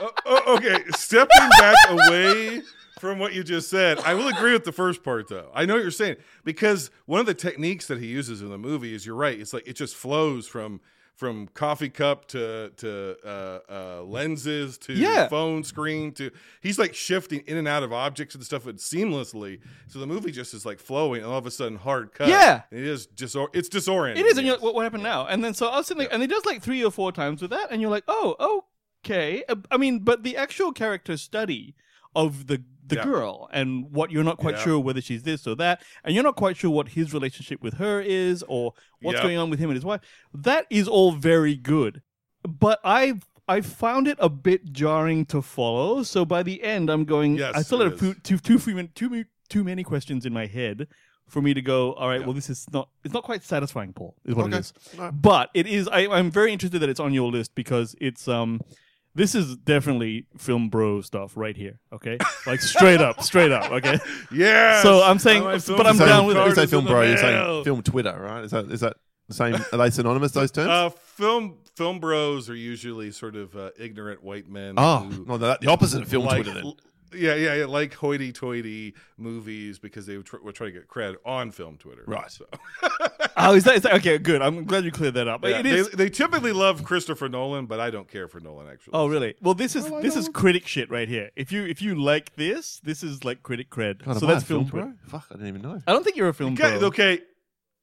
Oh, 0.00 0.10
oh, 0.26 0.56
okay, 0.56 0.82
stepping 0.96 1.48
back 1.58 1.76
away 1.90 2.62
from 3.00 3.18
what 3.18 3.32
you 3.32 3.42
just 3.42 3.68
said, 3.70 3.98
I 4.00 4.14
will 4.14 4.28
agree 4.28 4.52
with 4.52 4.64
the 4.64 4.72
first 4.72 5.02
part 5.02 5.28
though. 5.28 5.50
I 5.54 5.64
know 5.66 5.74
what 5.74 5.82
you're 5.82 5.90
saying 5.90 6.16
because 6.44 6.90
one 7.06 7.20
of 7.20 7.26
the 7.26 7.34
techniques 7.34 7.86
that 7.88 7.98
he 7.98 8.06
uses 8.06 8.42
in 8.42 8.50
the 8.50 8.58
movie 8.58 8.94
is 8.94 9.04
you're 9.06 9.16
right. 9.16 9.38
It's 9.38 9.52
like 9.52 9.66
it 9.66 9.74
just 9.74 9.96
flows 9.96 10.46
from 10.46 10.80
from 11.16 11.48
coffee 11.48 11.90
cup 11.90 12.26
to 12.28 12.70
to 12.78 13.16
uh, 13.26 13.58
uh, 13.70 14.02
lenses 14.04 14.78
to 14.78 14.94
Yeah. 14.94 15.28
phone 15.28 15.64
screen 15.64 16.12
to 16.12 16.30
he's 16.62 16.78
like 16.78 16.94
shifting 16.94 17.40
in 17.46 17.58
and 17.58 17.68
out 17.68 17.82
of 17.82 17.92
objects 17.92 18.34
and 18.34 18.42
stuff 18.42 18.64
seamlessly. 18.64 19.60
So 19.88 19.98
the 19.98 20.06
movie 20.06 20.30
just 20.32 20.54
is 20.54 20.64
like 20.64 20.78
flowing, 20.78 21.22
and 21.22 21.30
all 21.30 21.36
of 21.38 21.44
a 21.46 21.50
sudden 21.50 21.76
hard 21.76 22.14
cut. 22.14 22.28
Yeah. 22.28 22.62
it 22.70 22.84
is 22.84 23.06
disor- 23.06 23.54
it's 23.54 23.68
disorienting. 23.68 24.16
It 24.18 24.26
is, 24.26 24.38
and 24.38 24.46
you're 24.46 24.56
like, 24.56 24.62
what, 24.64 24.74
what 24.74 24.82
happened 24.84 25.02
now? 25.02 25.26
And 25.26 25.44
then 25.44 25.52
so 25.52 25.68
I 25.68 25.76
was 25.76 25.86
sitting, 25.88 26.04
there, 26.04 26.12
and 26.12 26.22
he 26.22 26.26
does 26.26 26.46
like 26.46 26.62
three 26.62 26.82
or 26.82 26.90
four 26.90 27.12
times 27.12 27.42
with 27.42 27.50
that, 27.50 27.70
and 27.70 27.82
you're 27.82 27.90
like, 27.90 28.04
oh, 28.08 28.64
okay. 29.04 29.44
I 29.70 29.76
mean, 29.76 30.00
but 30.00 30.22
the 30.22 30.36
actual 30.38 30.72
character 30.72 31.16
study 31.18 31.74
of 32.16 32.46
the 32.46 32.62
the 32.90 32.96
Yeah. 32.96 33.04
girl 33.04 33.48
and 33.52 33.90
what 33.90 34.10
you're 34.10 34.22
not 34.24 34.36
quite 34.36 34.56
Yeah. 34.56 34.64
sure 34.64 34.78
whether 34.78 35.00
she's 35.00 35.22
this 35.22 35.46
or 35.46 35.54
that, 35.56 35.82
and 36.04 36.14
you're 36.14 36.22
not 36.24 36.36
quite 36.36 36.56
sure 36.58 36.70
what 36.70 36.88
his 36.88 37.14
relationship 37.14 37.62
with 37.62 37.74
her 37.74 38.00
is 38.00 38.44
or 38.48 38.74
what's 39.00 39.16
Yeah. 39.16 39.22
going 39.22 39.38
on 39.38 39.48
with 39.50 39.58
him 39.58 39.70
and 39.70 39.76
his 39.76 39.84
wife. 39.84 40.00
That 40.34 40.66
is 40.70 40.86
all 40.86 41.12
very 41.12 41.56
good, 41.56 42.02
but 42.44 42.78
I. 42.84 43.20
I 43.48 43.62
found 43.62 44.06
it 44.06 44.16
a 44.20 44.28
bit 44.28 44.70
jarring 44.72 45.26
to 45.26 45.42
follow. 45.42 46.04
So 46.04 46.24
by 46.24 46.44
the 46.44 46.62
end, 46.62 46.88
I'm 46.88 47.04
going. 47.04 47.34
Yes, 47.34 47.52
I 47.56 47.62
still 47.62 47.80
have 47.80 47.98
too, 47.98 48.14
too, 48.14 48.38
too, 48.38 48.60
too, 48.60 48.74
many- 49.08 49.24
too 49.48 49.64
many 49.64 49.82
questions 49.82 50.24
in 50.24 50.32
my 50.32 50.46
head 50.46 50.86
for 51.26 51.42
me 51.42 51.52
to 51.54 51.60
go. 51.60 51.94
All 51.94 52.06
right, 52.08 52.22
well, 52.24 52.32
this 52.32 52.48
is 52.48 52.64
not. 52.72 52.90
It's 53.02 53.12
not 53.12 53.24
quite 53.24 53.42
satisfying, 53.42 53.92
Paul. 53.92 54.14
Is 54.24 54.36
what 54.36 54.46
Okay. 54.46 54.58
it 54.58 54.60
is. 54.60 54.72
No. 54.96 55.10
But 55.10 55.50
it 55.52 55.66
is. 55.66 55.88
I, 55.88 56.06
I'm 56.06 56.30
very 56.30 56.52
interested 56.52 56.78
that 56.78 56.88
it's 56.88 57.00
on 57.00 57.12
your 57.12 57.28
list 57.28 57.56
because 57.56 57.96
it's 58.00 58.28
um. 58.28 58.60
This 59.14 59.34
is 59.34 59.56
definitely 59.56 60.26
film 60.38 60.68
bro 60.68 61.00
stuff 61.00 61.36
right 61.36 61.56
here. 61.56 61.80
Okay, 61.92 62.16
like 62.46 62.60
straight 62.60 63.00
up, 63.00 63.22
straight 63.22 63.50
up. 63.50 63.70
Okay. 63.72 63.98
yeah. 64.32 64.82
So 64.82 65.02
I'm 65.02 65.18
saying- 65.18 65.42
but 65.42 65.86
I'm 65.86 65.98
down 65.98 66.26
with 66.26 66.36
when 66.36 66.46
it. 66.46 66.50
you 66.50 66.54
say 66.54 66.66
film 66.66 66.86
bro, 66.86 67.02
you're 67.02 67.16
saying 67.16 67.64
film 67.64 67.82
Twitter, 67.82 68.16
right? 68.18 68.44
Is 68.44 68.52
that 68.52 68.70
is 68.70 68.80
that 68.80 68.96
the 69.28 69.34
same? 69.34 69.54
Are 69.72 69.78
they 69.78 69.90
synonymous? 69.90 70.32
Those 70.32 70.50
terms? 70.52 70.68
Uh, 70.68 70.90
film 70.90 71.58
film 71.74 71.98
bros 71.98 72.48
are 72.48 72.54
usually 72.54 73.10
sort 73.10 73.36
of 73.36 73.56
uh, 73.56 73.70
ignorant 73.78 74.22
white 74.22 74.48
men. 74.48 74.74
oh, 74.76 74.98
who 75.00 75.24
no, 75.24 75.38
the, 75.38 75.58
the 75.60 75.68
opposite 75.70 76.02
of 76.02 76.08
film 76.08 76.24
like, 76.24 76.44
Twitter. 76.44 76.60
Then. 76.62 76.72
Yeah, 77.12 77.34
yeah, 77.34 77.54
yeah, 77.54 77.64
like 77.66 77.94
hoity-toity 77.94 78.94
movies 79.18 79.78
because 79.78 80.06
they 80.06 80.16
would, 80.16 80.26
tr- 80.26 80.36
would 80.42 80.54
try 80.54 80.66
to 80.66 80.72
get 80.72 80.88
cred 80.88 81.16
on 81.24 81.50
film 81.50 81.76
Twitter. 81.76 82.04
Right. 82.06 82.30
So, 82.30 82.46
Oh, 83.36 83.54
is 83.54 83.64
that, 83.64 83.76
is 83.76 83.82
that 83.82 83.94
okay? 83.94 84.18
Good. 84.18 84.42
I'm 84.42 84.64
glad 84.64 84.84
you 84.84 84.90
cleared 84.90 85.14
that 85.14 85.26
up. 85.28 85.44
yeah, 85.44 85.62
they, 85.62 85.82
they 85.82 86.08
typically 86.10 86.52
love 86.52 86.84
Christopher 86.84 87.28
Nolan, 87.28 87.66
but 87.66 87.80
I 87.80 87.90
don't 87.90 88.08
care 88.08 88.28
for 88.28 88.38
Nolan 88.40 88.68
actually. 88.68 88.92
Oh, 88.94 89.06
really? 89.08 89.34
Well, 89.40 89.54
this 89.54 89.74
is 89.76 89.86
Oh, 89.86 90.00
this 90.02 90.14
is 90.16 90.28
critic 90.28 90.66
shit 90.66 90.90
right 90.90 91.08
here. 91.08 91.30
If 91.36 91.50
you 91.52 91.64
if 91.64 91.80
you 91.80 91.94
like 91.94 92.36
this, 92.36 92.80
this 92.84 93.02
is 93.02 93.24
like 93.24 93.42
critic 93.42 93.70
cred. 93.70 94.04
God, 94.04 94.18
so 94.18 94.26
that's 94.26 94.42
a 94.42 94.46
film 94.46 94.64
bro. 94.64 94.92
Fuck, 95.06 95.26
I 95.30 95.34
didn't 95.34 95.48
even 95.48 95.62
know. 95.62 95.80
I 95.86 95.92
don't 95.92 96.04
think 96.04 96.16
you're 96.16 96.28
a 96.28 96.34
film 96.34 96.52
Okay, 96.54 96.78
bro. 96.78 96.88
okay. 96.88 97.20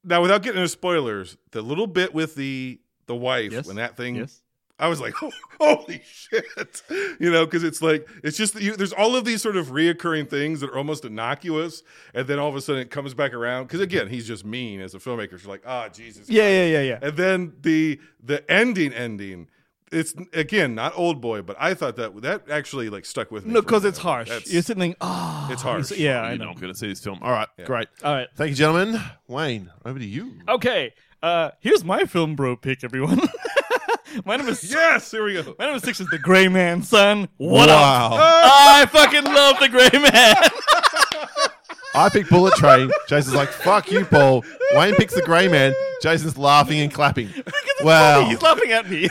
Now, 0.04 0.22
without 0.22 0.42
getting 0.42 0.58
into 0.60 0.68
spoilers, 0.68 1.36
the 1.50 1.60
little 1.60 1.86
bit 1.88 2.14
with 2.14 2.34
the 2.36 2.80
the 3.06 3.16
wife 3.16 3.52
Yes. 3.52 3.66
when 3.66 3.76
that 3.76 3.96
thing 3.96 4.16
Yes. 4.16 4.40
I 4.80 4.86
was 4.88 5.00
like, 5.00 5.14
holy 5.60 6.00
shit. 6.04 6.82
You 7.18 7.30
know, 7.32 7.44
because 7.44 7.64
it's 7.64 7.82
like, 7.82 8.08
it's 8.22 8.36
just, 8.36 8.54
you, 8.60 8.76
there's 8.76 8.92
all 8.92 9.16
of 9.16 9.24
these 9.24 9.42
sort 9.42 9.56
of 9.56 9.68
reoccurring 9.68 10.30
things 10.30 10.60
that 10.60 10.70
are 10.70 10.76
almost 10.78 11.04
innocuous. 11.04 11.82
And 12.14 12.26
then 12.28 12.38
all 12.38 12.48
of 12.48 12.54
a 12.56 12.60
sudden 12.60 12.82
it 12.82 12.90
comes 12.90 13.12
back 13.14 13.32
around. 13.34 13.64
Because 13.64 13.80
again, 13.80 14.08
he's 14.08 14.26
just 14.26 14.44
mean 14.44 14.80
as 14.80 14.94
a 14.94 14.98
filmmaker. 14.98 15.32
You're 15.42 15.50
like, 15.50 15.62
ah, 15.66 15.88
Jesus. 15.88 16.28
Yeah, 16.28 16.42
Christ." 16.42 16.52
yeah, 16.52 16.64
yeah, 16.66 16.80
yeah. 16.82 16.98
And 17.02 17.16
then 17.16 17.52
the 17.60 18.00
the 18.22 18.48
ending, 18.50 18.92
ending, 18.92 19.48
it's 19.90 20.14
again 20.34 20.74
not 20.74 20.92
old 20.96 21.20
boy, 21.20 21.40
but 21.42 21.56
I 21.58 21.72
thought 21.74 21.96
that 21.96 22.20
that 22.22 22.50
actually 22.50 22.88
like 22.90 23.04
stuck 23.04 23.30
with 23.32 23.46
me. 23.46 23.54
No, 23.54 23.62
because 23.62 23.84
it's 23.84 23.98
harsh. 23.98 24.28
That's- 24.28 24.52
You're 24.52 24.62
sitting 24.62 24.80
thinking, 24.80 24.96
ah, 25.00 25.50
It's 25.50 25.62
harsh. 25.62 25.90
Yeah, 25.92 26.20
I 26.22 26.28
You're 26.30 26.38
know. 26.38 26.44
not 26.46 26.60
going 26.60 26.72
to 26.72 26.78
see 26.78 26.88
this 26.88 27.02
film. 27.02 27.18
All 27.22 27.32
right, 27.32 27.48
Yeah. 27.58 27.64
great. 27.64 27.88
All 28.04 28.12
right. 28.14 28.28
Thank 28.36 28.50
you, 28.50 28.54
gentlemen. 28.56 29.00
Wayne, 29.26 29.70
over 29.84 29.98
to 29.98 30.04
you. 30.06 30.34
Okay. 30.48 30.92
Uh, 31.22 31.50
here's 31.58 31.82
my 31.84 32.04
film 32.04 32.36
bro 32.36 32.54
pick, 32.54 32.84
everyone. 32.84 33.20
my 34.24 34.36
number 34.36 34.54
six. 34.54 34.72
yes, 34.72 35.10
here 35.10 35.24
we 35.24 35.34
go. 35.34 35.54
My 35.58 35.66
number 35.66 35.80
six 35.84 36.00
is 36.00 36.06
the 36.08 36.18
Gray 36.18 36.48
Man, 36.48 36.82
son. 36.82 37.28
What 37.36 37.68
up? 37.68 37.80
wow. 37.80 38.10
Ah, 38.20 38.82
I 38.82 38.86
fucking 38.86 39.24
love 39.24 39.58
the 39.60 39.68
Gray 39.68 39.90
Man. 39.98 40.34
I 41.94 42.08
pick 42.10 42.28
Bullet 42.28 42.54
Train. 42.54 42.90
Jason's 43.08 43.34
like, 43.34 43.48
fuck 43.48 43.90
you, 43.90 44.04
Paul. 44.04 44.44
Wayne 44.74 44.94
picks 44.94 45.14
the 45.14 45.22
grey 45.22 45.48
man. 45.48 45.74
Jason's 46.02 46.36
laughing 46.38 46.80
and 46.80 46.92
clapping. 46.92 47.30
Wow. 47.80 48.24
He's 48.28 48.42
laughing 48.42 48.72
at 48.72 48.90
me. 48.90 49.08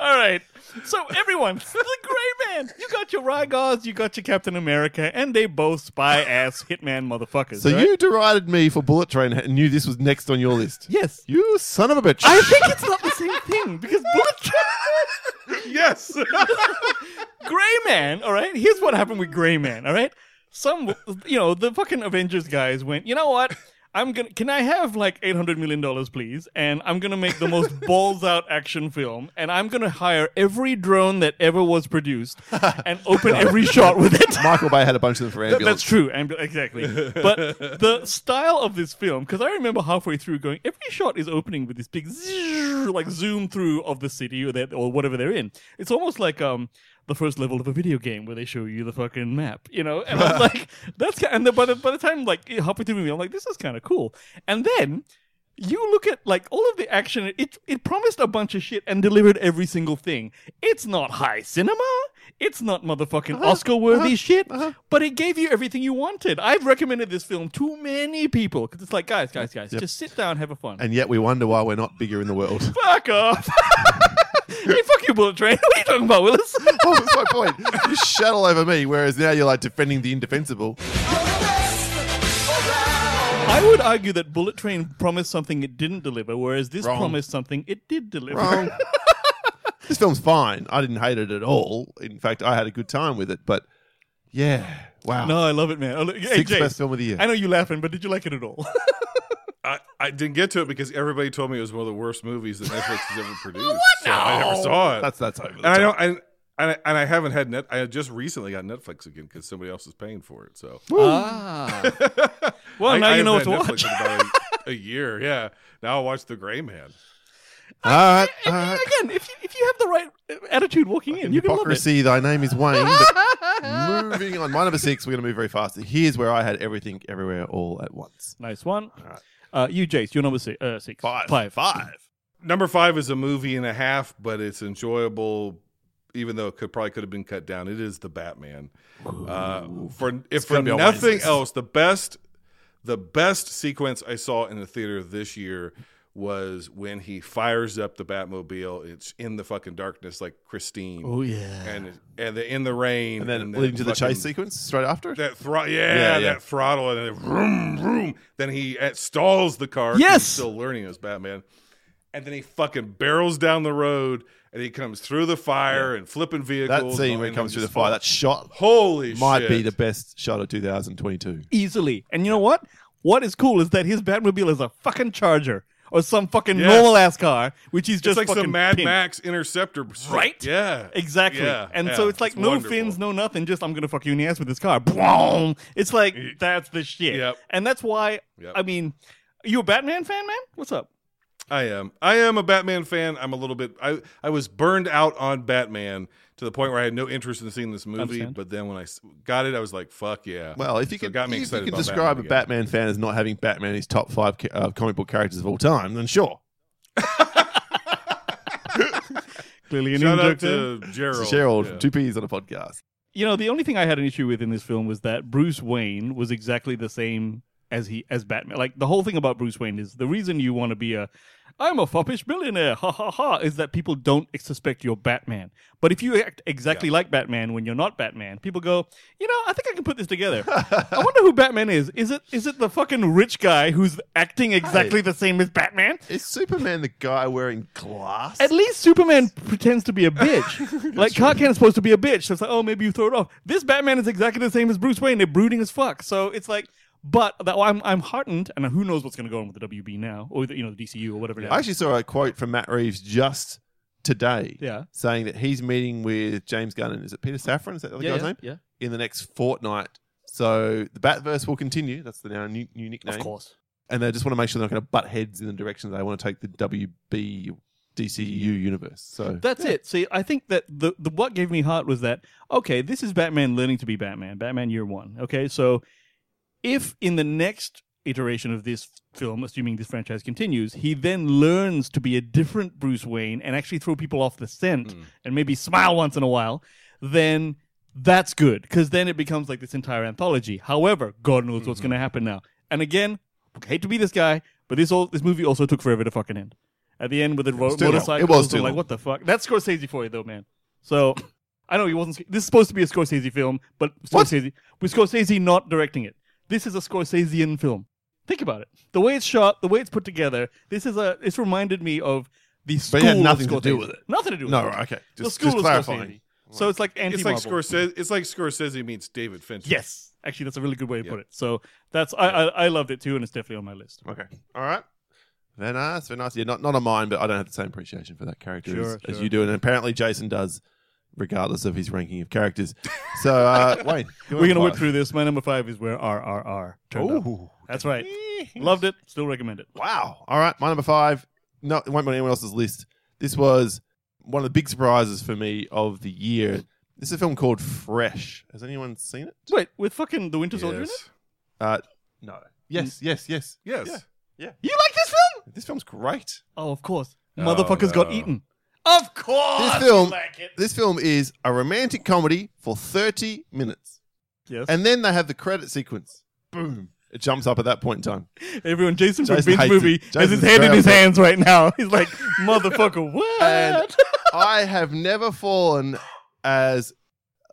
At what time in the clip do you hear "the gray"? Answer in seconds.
1.72-2.54, 116.24-116.60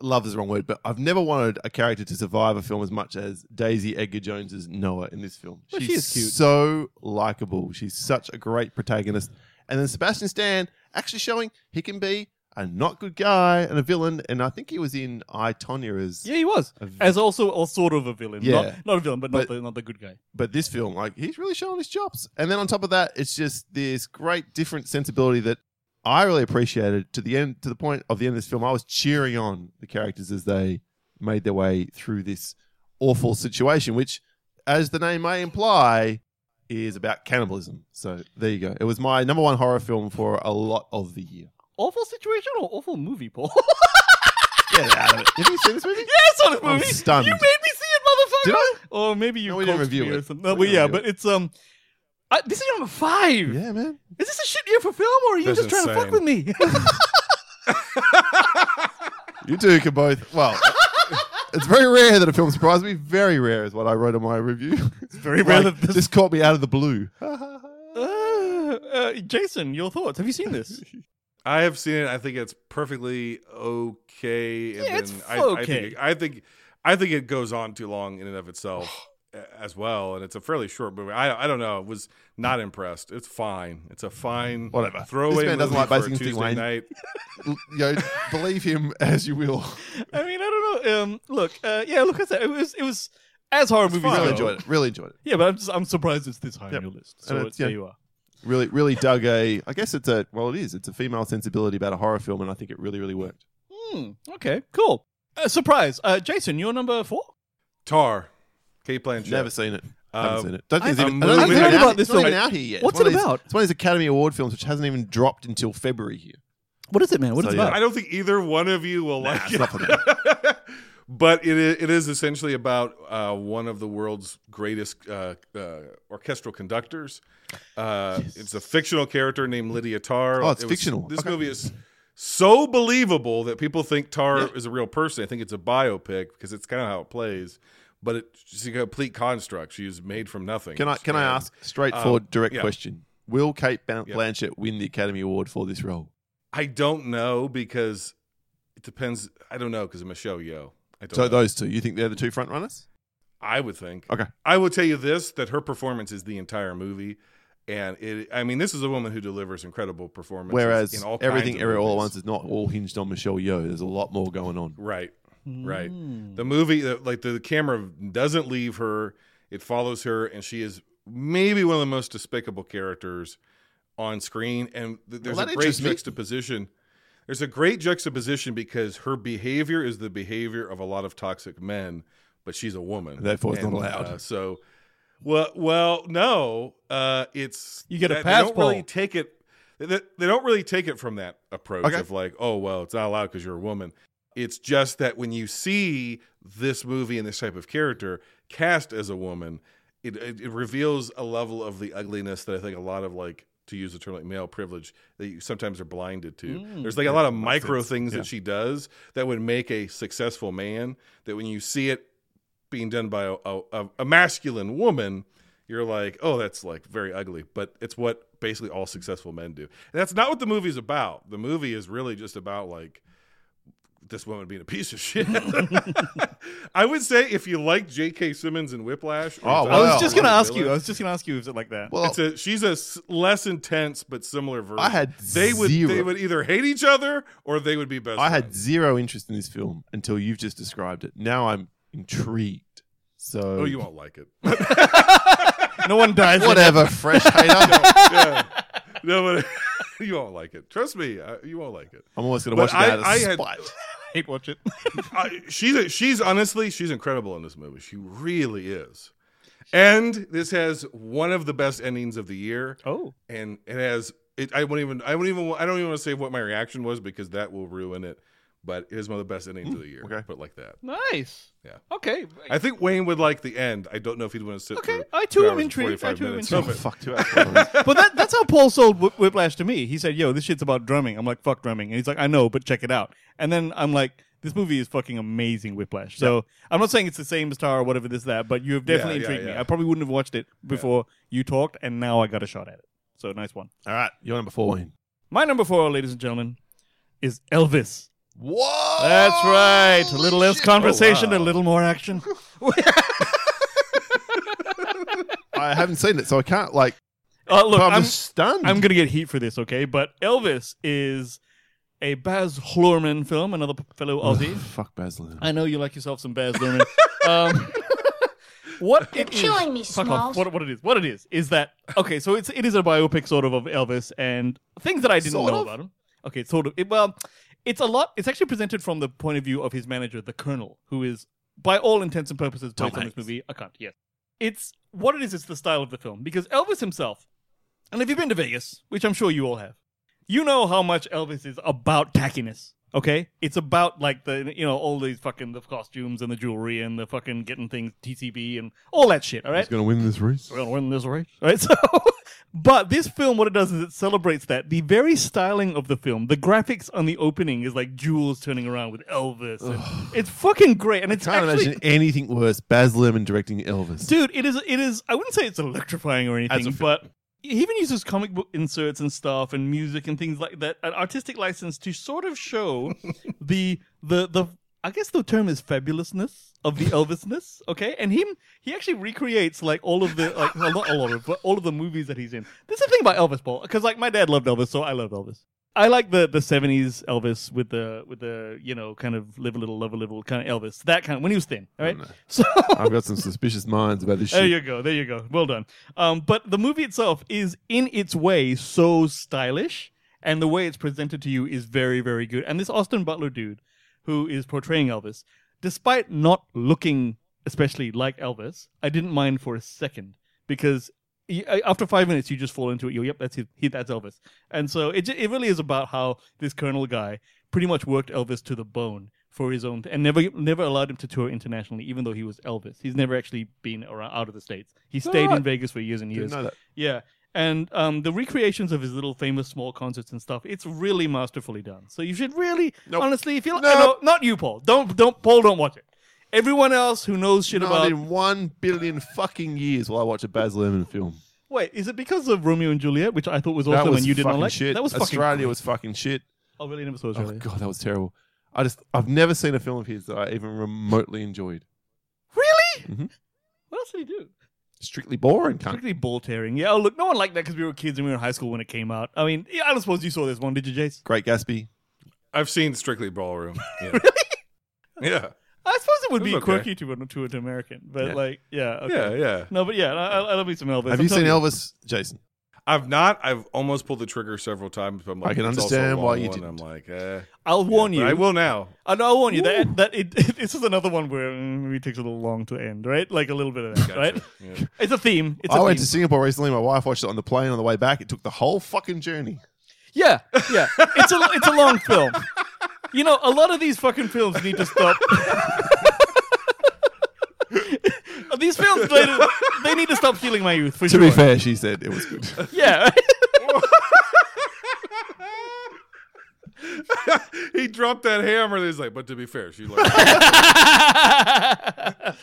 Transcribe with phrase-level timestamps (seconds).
[0.02, 2.82] love is the wrong word, but I've never wanted a character to survive a film
[2.82, 5.62] as much as Daisy Edgar Jones's Noah in this film.
[5.72, 6.32] Well, She's she is cute.
[6.32, 7.72] so likable.
[7.72, 9.30] She's such a great protagonist.
[9.70, 13.82] And then Sebastian Stan actually showing he can be a not good guy and a
[13.82, 14.22] villain.
[14.30, 16.72] And I think he was in I Tonya as yeah, he was.
[16.80, 18.40] v- As also a sort of a villain.
[18.42, 18.52] Yeah.
[18.52, 20.16] Not, not a villain, but, not, the, not the good guy.
[20.34, 22.28] but this film, like, he's really showing his chops.
[22.38, 25.58] And then on top of that, it's just this great different sensibility that
[26.04, 28.64] I really appreciated to the end, to the point of the end of this film.
[28.64, 30.80] I was cheering on the characters as they
[31.20, 32.54] made their way through this
[33.00, 34.22] awful situation, which,
[34.66, 36.20] as the name may imply,
[36.68, 37.84] is about cannibalism.
[37.92, 38.74] So there you go.
[38.80, 41.46] It was my number one horror film for a lot of the year.
[41.76, 43.52] Awful situation or awful movie, Paul?
[44.72, 45.28] Get out of it.
[45.36, 46.00] Have you seen this movie?
[46.00, 46.86] yeah, I saw this I'm movie.
[46.86, 47.26] stunned.
[47.26, 48.44] You made me see it, motherfucker.
[48.46, 48.74] Did I?
[48.90, 50.24] Or maybe you No, we didn't coaxed review me or it.
[50.26, 50.42] something.
[50.42, 51.50] We No, but didn't yeah, review but it's um,
[52.30, 53.54] I, this is your number five.
[53.54, 53.98] Yeah, man.
[54.18, 56.10] Is this a shit year for film, or are you That's just trying to fuck
[56.10, 56.52] with me?
[59.48, 60.34] You two can both.
[60.34, 60.58] Well,
[61.56, 62.94] it's very rare that a film surprised me.
[62.94, 64.90] Very rare is what I wrote in my review.
[65.02, 67.08] It's very rare that this- this caught me out of the blue.
[67.96, 70.18] Uh, uh, Jason, your thoughts?
[70.18, 70.82] Have you seen this?
[71.46, 72.08] I have seen it.
[72.08, 74.76] I think it's perfectly okay.
[74.76, 75.64] And Yeah, it's then I, I okay.
[75.64, 76.42] think I think
[76.84, 78.84] I think it goes on too long in and of itself
[79.15, 79.15] a-
[79.58, 81.12] as well, and it's a fairly short movie.
[81.12, 81.76] I I don't know.
[81.76, 83.10] I was not impressed.
[83.12, 83.82] It's fine.
[83.90, 85.04] It's a fine Whatever.
[85.08, 86.56] throwaway This man doesn't movie like for a Basic Tuesday Wayne.
[86.56, 86.84] night.
[87.46, 87.94] you know,
[88.30, 89.64] believe him as you will.
[90.12, 90.44] I mean, I
[90.82, 91.02] don't know.
[91.02, 93.10] Um, look, uh, yeah, look, I said it was it was
[93.52, 94.16] as horror movies fine.
[94.16, 94.20] go.
[94.22, 94.66] Really enjoyed it.
[94.68, 95.16] Really enjoyed it.
[95.24, 96.76] Yeah, but I'm just I'm surprised it's this high Yep.
[96.76, 97.24] on your list.
[97.24, 97.66] So it's, it's- yeah.
[97.66, 97.96] there you are.
[98.44, 99.60] Really, really dug a.
[99.66, 100.26] I guess it's a.
[100.32, 100.74] Well, it is.
[100.74, 103.44] It's a female sensibility about a horror film, and I think it really, really worked.
[103.72, 104.10] Hmm.
[104.34, 104.62] Okay.
[104.72, 105.04] Cool.
[105.36, 106.58] Uh, surprise, uh, Jason.
[106.58, 107.22] You're number four.
[107.86, 108.28] Tar,
[108.86, 109.30] Cate Blanchett.
[109.30, 109.84] Never seen it.
[110.14, 110.64] Uh, Haven't seen it.
[110.68, 112.20] Don't think it's I've- even, I don't I've heard even about out, this It's not
[112.22, 112.26] film.
[112.28, 112.82] even out here yet.
[112.82, 113.40] What's one it of these- about?
[113.44, 116.34] It's one of these Academy Award films which hasn't even dropped until February here.
[116.90, 117.34] What is it, man?
[117.34, 117.64] What So, is it yeah.
[117.64, 117.76] about?
[117.76, 119.58] I don't think either one of you will like it's it.
[119.58, 120.56] not
[121.08, 125.80] but it is, it is essentially about uh, one of the world's greatest uh, uh,
[126.10, 127.20] orchestral conductors.
[127.76, 130.44] Uh, It's a fictional character named Lydia Tár.
[130.44, 131.08] Oh, it's It was- fictional.
[131.08, 131.30] This Okay.
[131.30, 131.72] movie is
[132.14, 134.48] so believable that people think Tar Yeah.
[134.54, 135.22] is a real person.
[135.22, 137.58] I think it's a biopic because it's kind of how it plays.
[138.06, 139.74] But it's a complete construct.
[139.74, 140.76] She is made from nothing.
[140.76, 142.60] Can I can I ask straightforward, Um, direct yeah.
[142.62, 143.04] question?
[143.28, 144.14] Will Cate Ban- Yeah.
[144.14, 146.10] Blanchett win the Academy Award for this role?
[146.52, 148.14] I don't know because
[148.76, 149.28] it depends.
[149.50, 150.70] I don't know because Michelle Yeoh.
[151.02, 151.28] I don't So know.
[151.28, 152.86] those two, you think they're the two front runners?
[153.40, 154.06] I would think.
[154.10, 154.24] Okay.
[154.46, 157.16] I will tell you this: that her performance is the entire movie,
[157.68, 158.28] and it.
[158.32, 160.54] I mean, this is a woman who delivers incredible performance.
[160.54, 163.08] Whereas in all everything, kinds of every all at once is not all hinged on
[163.10, 163.66] Michelle Yeoh.
[163.68, 164.74] There's a lot more going on.
[164.78, 165.10] right,
[165.46, 165.90] right.
[165.90, 166.34] Hmm.
[166.34, 169.14] The movie, like the camera doesn't leave her;
[169.50, 173.38] it follows her, and she is maybe one of the most despicable characters
[173.98, 174.68] on screen.
[174.74, 176.68] And th- there's Well, a great juxtaposition.
[177.26, 181.60] There's a great juxtaposition because her behavior is the behavior of a lot of toxic
[181.60, 182.04] men,
[182.44, 183.22] but she's a woman.
[183.22, 184.06] Therefore, it's not allowed.
[184.06, 184.58] uh, so,
[185.22, 189.32] well, well, no, uh, it's You get a pass, They don't really take it.
[189.78, 189.86] They,
[190.18, 191.98] they don't really take it from that approach Okay.
[191.98, 193.92] of like, oh well, it's not allowed because you're a woman.
[194.36, 199.10] It's just that when you see this movie and this type of character cast as
[199.10, 199.60] a woman,
[200.04, 203.12] it, it, it reveals a level of the ugliness that I think a lot of
[203.12, 206.60] like to use the term like male privilege that you sometimes are blinded to.
[206.60, 206.82] Mm.
[206.82, 207.88] There's like a lot of micro sense.
[207.88, 208.18] things Yeah.
[208.18, 210.96] that she does that would make a successful man.
[211.24, 212.06] That when you see it
[212.70, 215.24] being done by a, a, a masculine woman,
[215.66, 217.42] you're like, oh, that's like very ugly.
[217.54, 219.62] But it's what basically all successful men do.
[219.62, 221.28] And that's not what the movie's about.
[221.30, 223.02] The movie is really just about like
[224.08, 225.26] this woman being a piece of shit.
[226.74, 228.32] I would say if you like J.K.
[228.34, 230.68] Simmons and Whiplash, Oh, if I was just gonna Ellen ask you.
[230.68, 231.38] I was just gonna ask you.
[231.38, 231.90] Is it like that?
[231.90, 234.78] Well, it's a she's a s- less intense but similar version.
[234.80, 235.88] I had they would zero.
[235.88, 238.18] they would either hate each other or they would be best.
[238.20, 241.12] I had zero interest in this film until you've just described it.
[241.16, 242.82] Now I'm intrigued.
[243.16, 244.28] So Oh, you won't like it.
[245.88, 246.42] no one dies.
[246.46, 247.46] whatever, fresh hater.
[248.12, 248.44] yeah.
[249.02, 249.46] No, but
[250.00, 250.70] you won't like it.
[250.70, 252.04] Trust me, uh, you won't like it.
[252.16, 253.60] I'm almost going to But watch it I- out of I had- spite.
[254.14, 254.56] Hate watch it.
[255.12, 257.80] I, she's a, she's honestly she's incredible in this movie.
[257.80, 259.10] She really is.
[259.74, 262.78] And this has one of the best endings of the year.
[262.86, 265.98] Oh, and it has it I won't even I won't even I don't even want
[265.98, 268.18] to say what my reaction was because that will ruin it.
[268.66, 270.02] But it is one of the best endings of the mm, year.
[270.04, 270.22] okay.
[270.26, 270.74] Put like that.
[270.82, 271.52] nice.
[271.64, 271.76] Yeah.
[271.92, 272.26] Okay.
[272.50, 273.86] I think Wayne would like the end.
[273.92, 274.78] I don't know if he'd want to sit.
[274.78, 276.04] Okay, for I two too am hours and intrigued.
[276.04, 277.26] I 45 too am minutes Oh, fuck, two hours.
[277.86, 279.86] but that, that's how Paul sold Wh- Whiplash to me.
[279.86, 282.26] He said, "Yo, this shit's about drumming." I'm like, "Fuck drumming," and he's like, "I
[282.26, 285.76] know, but check it out." And then I'm like, "This This movie is fucking amazing,
[285.76, 286.18] Whiplash.
[286.18, 288.84] So I'm not saying it's the same star or whatever this that, but you have
[288.84, 289.52] definitely Yeah, yeah, intrigued me.
[289.52, 289.60] yeah.
[289.60, 292.66] I probably wouldn't have watched it before you talked, and now I got a shot
[292.66, 292.84] at it.
[293.16, 293.70] So nice one.
[293.86, 294.74] All right, you're number four.
[294.74, 294.92] Wayne.
[295.30, 296.58] My number four, ladies and gentlemen,
[297.20, 298.10] is Elvis.
[298.38, 298.98] Whoa!
[299.02, 300.04] That's right.
[300.12, 301.42] A little less conversation, Oh, wow.
[301.42, 302.22] a little more action.
[305.54, 306.94] I haven't seen it, so I can't like.
[307.48, 308.66] Uh, look, I'm, I'm, stunned.
[308.66, 309.84] I'm gonna get heat for this, okay?
[309.84, 311.38] But Elvis is
[312.02, 314.54] a Baz Luhrmann film, another p- fellow Aussie.
[314.56, 315.38] Fuck Baz Luhrmann.
[315.40, 316.84] I know you like yourself some Baz Luhrmann.
[317.26, 317.72] um,
[318.80, 320.36] what You're it is- killing me, fuck off.
[320.36, 320.82] What, what it is?
[320.82, 322.18] What it is is that okay?
[322.20, 325.32] So it's it is a biopic sort of of Elvis and things that I didn't
[325.32, 325.66] Sort know of?
[325.66, 325.90] about him.
[326.26, 326.74] Okay, sort of.
[326.76, 327.16] It, well,
[327.66, 328.12] it's a lot.
[328.16, 331.26] It's actually presented from the point of view of his manager, the Colonel, who is
[331.60, 333.16] by all intents and purposes Tom based on this Hanks.
[333.16, 333.72] movie a cunt.
[333.78, 333.92] Yes,
[334.40, 335.34] it's what it is.
[335.34, 337.26] It's the style of the film because Elvis himself,
[337.92, 339.74] and if you've been to Vegas, which I'm sure you all have,
[340.26, 342.72] you know how much Elvis is about tackiness.
[342.96, 346.80] Okay, it's about like the you know all these fucking the costumes and the jewelry
[346.80, 349.44] and the fucking getting things TCB and all that shit.
[349.44, 350.48] All right, He's gonna win this race.
[350.50, 351.60] we're gonna win this race, right?
[351.66, 351.74] So,
[352.54, 355.96] but this film, what it does is it celebrates that the very styling of the
[355.96, 356.26] film.
[356.28, 359.60] The graphics on the opening is like jewels turning around with Elvis.
[359.60, 359.82] and
[360.16, 361.64] it's fucking great, and it's Can't actually.
[361.66, 362.60] imagine anything worse.
[362.60, 364.08] Baz Luhrmann directing Elvis.
[364.08, 364.56] Dude, it is.
[364.66, 365.02] It is.
[365.06, 366.76] I wouldn't say it's electrifying or anything, film.
[366.78, 367.10] but
[367.48, 370.92] he even uses comic book inserts and stuff and music and things like that, an
[370.94, 372.92] artistic license to sort of show
[373.40, 374.46] the the the.
[374.84, 377.60] I guess the term is fabulousness of the Elvisness.
[377.66, 378.28] Okay, and him
[378.60, 381.58] he actually recreates like all of the like well, not a lot of but all
[381.58, 382.46] of the movies that he's in.
[382.68, 384.92] This is the thing about Elvis, Paul, because like my dad loved Elvis, so I
[384.92, 385.40] love Elvis.
[385.76, 389.56] I like the the seventies Elvis with the with the you know kind of live
[389.56, 391.68] a little love a little kind of Elvis that kind when he was thin.
[391.78, 392.44] All right, so
[392.76, 394.80] I've got some suspicious minds about this there you go.
[394.80, 395.26] There you go.
[395.30, 395.66] Well done.
[395.96, 399.92] Um, but the movie itself is, in its way, so stylish,
[400.22, 402.44] and the way it's presented to you is very, very good.
[402.44, 403.60] And this Austin Butler dude,
[404.04, 405.24] who is portraying Elvis,
[405.60, 410.14] despite not looking especially like Elvis, I didn't mind for a second
[410.46, 410.90] because
[411.64, 412.94] after five minutes you just fall into it.
[412.94, 414.20] You're, yep, that's his, he, that's Elvis.
[414.50, 417.18] And so it it really is about how this Colonel guy
[417.50, 420.96] pretty much worked Elvis to the bone for his own and never never allowed him
[420.96, 422.76] to tour internationally, even though he was Elvis.
[422.80, 424.72] He's never actually been around out of the states.
[424.88, 426.32] He stayed in Vegas for years and years.
[426.74, 427.00] Yeah.
[427.34, 431.60] And um, the recreations of his little famous small concerts and stuff, it's really masterfully
[431.60, 431.84] done.
[431.88, 433.02] So you should really, Nope.
[433.02, 433.62] honestly, if you Nope.
[433.62, 434.60] no, not you, Paul.
[434.60, 435.84] Don't, don't, Paul, don't watch it.
[436.32, 437.86] Everyone else who knows shit Not about.
[437.86, 441.14] in one billion fucking years will I watch a Baz Luhrmann film.
[441.48, 443.98] Wait, is it because of Romeo and Juliet, which I thought was that awesome was
[444.00, 444.52] and you did fucking not like?
[444.52, 444.74] shit.
[444.74, 445.46] That was fucking Australia great.
[445.46, 446.22] was fucking shit.
[446.58, 446.84] Oh, really?
[446.84, 447.38] Never saw Oh Australia.
[447.38, 448.12] god, that was terrible.
[448.54, 451.64] I just I've never seen a film of his that I even remotely enjoyed.
[452.34, 452.82] Really?
[452.96, 453.10] Mhm.
[453.68, 454.28] What else did he do?
[454.80, 455.68] Strictly boring, cunt.
[455.70, 456.56] Strictly ball tearing.
[456.56, 456.70] Yeah.
[456.72, 458.30] Oh, look, no one liked that because we were kids and we were in high
[458.32, 459.10] school when it came out.
[459.16, 461.02] I mean, yeah, I don't suppose you saw this one, did you, Jace?
[461.04, 461.68] Great Gatsby.
[462.34, 463.56] I've seen Strictly Ballroom.
[463.82, 463.98] Yeah.
[465.02, 465.28] Yeah.
[465.66, 466.52] I suppose it would be was okay.
[466.52, 468.14] quirky to an to an American, but Yeah.
[468.14, 469.18] like, yeah, okay.
[469.18, 469.44] Yeah, yeah.
[469.50, 470.90] No, but yeah, I, I, I love me some Elvis.
[470.90, 472.18] Have I'm you seen telling Elvis, Jason?
[472.68, 473.20] I've not.
[473.22, 475.78] I've almost pulled the trigger several times, but I'm like, I can it's also a
[475.78, 476.32] understand why you one.
[476.40, 476.48] didn't.
[476.48, 477.20] I'm like, eh.
[477.44, 478.04] I'll warn But you.
[478.06, 478.70] I will now.
[478.84, 481.76] I know, I'll warn you that that it, this is another one where mm, maybe
[481.76, 483.08] it takes a little long to end, right?
[483.08, 484.00] Like a little bit of that, Gotcha.
[484.00, 484.22] right?
[484.40, 484.66] Yeah.
[484.80, 485.38] It's a theme.
[485.44, 485.84] It's a I went theme.
[485.84, 486.50] to Singapore recently.
[486.50, 488.00] My wife watched it on the plane on the way back.
[488.00, 489.38] It took the whole fucking journey.
[489.92, 490.18] Yeah,
[490.52, 490.66] yeah.
[490.78, 492.12] It's a it's a long film.
[492.92, 494.96] You know, a lot of these fucking films need to stop.
[498.38, 499.06] these films they,
[499.64, 501.00] they need to stop stealing my youth for To sure.
[501.00, 502.26] be fair, she said it was good.
[502.52, 502.90] yeah.
[507.52, 508.56] he dropped that hammer.
[508.56, 509.76] And he's like, but to be fair, she like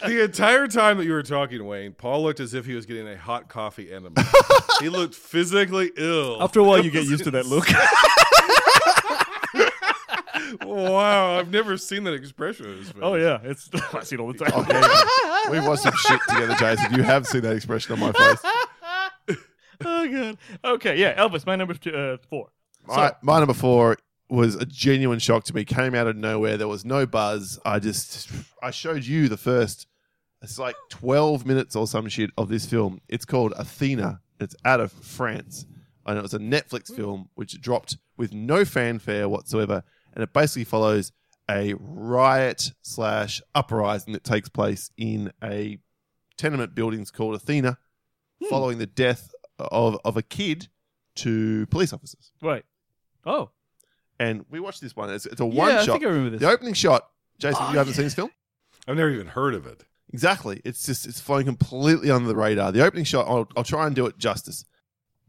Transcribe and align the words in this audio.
the 0.06 0.23
entire 0.23 0.68
time 0.68 0.98
that 0.98 1.06
you 1.06 1.14
were 1.14 1.23
talking, 1.23 1.65
Wayne. 1.65 1.94
Paul 1.94 2.23
looked 2.23 2.40
as 2.40 2.53
if 2.53 2.65
he 2.65 2.73
was 2.76 2.85
getting 2.85 3.07
a 3.07 3.18
hot 3.18 3.48
coffee 3.49 3.91
enema. 3.91 4.23
he 4.80 4.90
looked 4.90 5.15
physically 5.15 5.91
ill. 5.98 6.41
After 6.41 6.60
a 6.60 6.64
while, 6.64 6.80
It 6.80 6.85
you 6.85 6.91
get 6.91 6.99
was 7.02 7.10
used 7.11 7.23
to 7.26 7.31
that 7.31 7.45
look. 7.45 7.68
Wow, 10.62 11.38
I've 11.40 11.52
never 11.52 11.78
seen 11.78 12.04
that 12.06 12.14
expression 12.14 12.68
on 12.68 12.78
his 12.78 12.90
face. 12.90 13.02
oh 13.02 13.16
yeah, 13.16 13.40
it's 13.44 13.70
I 13.94 14.04
see 14.04 14.16
it 14.16 14.20
all 14.20 14.32
the 14.32 14.46
time. 14.46 14.54
Okay, 14.60 15.52
we've 15.52 15.66
watched 15.66 15.84
some 15.84 15.94
shit 15.96 16.20
together, 16.28 16.56
Jason. 16.56 16.94
You 16.94 17.04
have 17.04 17.26
seen 17.26 17.42
that 17.42 17.56
expression 17.56 17.94
on 17.94 18.00
my 18.00 18.12
face. 18.12 18.40
oh 19.86 20.08
god. 20.12 20.38
Okay, 20.64 20.98
yeah, 21.00 21.20
Elvis, 21.22 21.46
my 21.46 21.56
number 21.56 21.74
two, 21.74 21.96
uh, 21.96 22.18
four. 22.30 22.50
My, 22.86 23.14
my 23.22 23.40
number 23.40 23.54
four 23.54 23.98
was 24.30 24.56
a 24.56 24.66
genuine 24.66 25.20
shock 25.20 25.46
to 25.46 25.56
me. 25.56 25.64
Came 25.64 25.96
out 25.96 26.08
of 26.08 26.16
nowhere. 26.18 26.58
There 26.58 26.68
was 26.68 26.84
no 26.84 27.06
buzz. 27.06 27.60
I 27.66 27.80
just, 27.80 28.30
I 28.62 28.72
showed 28.72 29.06
you 29.06 29.30
the 29.30 29.38
first. 29.38 29.88
It's 30.42 30.60
like 30.60 30.76
twelve 30.90 31.46
minutes 31.46 31.76
or 31.76 31.88
some 31.88 32.10
shit 32.10 32.32
of 32.38 32.50
this 32.50 32.66
film. 32.66 33.00
It's 33.08 33.26
called 33.26 33.54
Athena. 33.56 34.20
It's 34.40 34.56
out 34.66 34.82
of 34.82 34.92
France, 34.92 35.66
and 36.06 36.18
it 36.18 36.22
was 36.22 36.34
a 36.34 36.40
Netflix 36.40 36.94
film 36.94 37.30
which 37.36 37.62
dropped 37.62 37.98
with 38.18 38.34
no 38.34 38.66
fanfare 38.66 39.30
whatsoever, 39.30 39.84
and 40.14 40.23
it 40.23 40.34
basically 40.34 40.64
follows 40.64 41.11
a 41.49 41.73
riot 41.80 42.72
slash 42.81 43.41
uprising 43.53 44.14
that 44.14 44.23
takes 44.23 44.49
place 44.49 44.91
in 44.98 45.31
a 45.44 45.77
tenement 46.38 46.73
buildings 46.73 47.11
called 47.11 47.35
Athena, 47.35 47.77
hmm. 48.40 48.48
following 48.48 48.77
the 48.77 48.85
death 48.85 49.34
of 49.60 49.99
of 50.06 50.18
a 50.18 50.22
kid 50.22 50.68
to 51.15 51.65
police 51.68 51.94
officers. 51.94 52.31
Right. 52.41 52.65
Oh. 53.26 53.49
And 54.19 54.45
we 54.49 54.60
watched 54.60 54.81
this 54.81 54.95
one. 54.95 55.10
It's, 55.10 55.26
it's 55.26 55.41
a 55.41 55.45
Yeah, 55.45 55.53
one 55.53 55.72
I 55.72 55.84
shot. 55.84 55.94
think 55.94 56.03
I 56.06 56.07
remember 56.07 56.30
this. 56.31 56.40
The 56.41 56.49
opening 56.49 56.73
shot, 56.73 57.10
Jason, 57.40 57.61
Oh, 57.61 57.72
you 57.72 57.77
haven't 57.77 57.91
yeah. 57.94 57.98
seen 57.98 58.06
this 58.06 58.14
film? 58.14 58.31
I've 58.88 58.95
never 58.95 59.10
even 59.10 59.27
heard 59.27 59.53
of 59.53 59.65
it. 59.65 59.84
Exactly. 60.11 60.61
It's 60.64 60.85
just 60.85 61.06
it's 61.07 61.19
flying 61.19 61.45
completely 61.45 62.11
under 62.11 62.27
the 62.27 62.35
radar. 62.35 62.72
The 62.72 62.84
opening 62.84 63.06
shot, 63.06 63.27
I'll, 63.27 63.48
I'll 63.57 63.64
try 63.64 63.88
and 63.88 63.95
do 63.95 64.06
it 64.06 64.18
justice. 64.18 64.65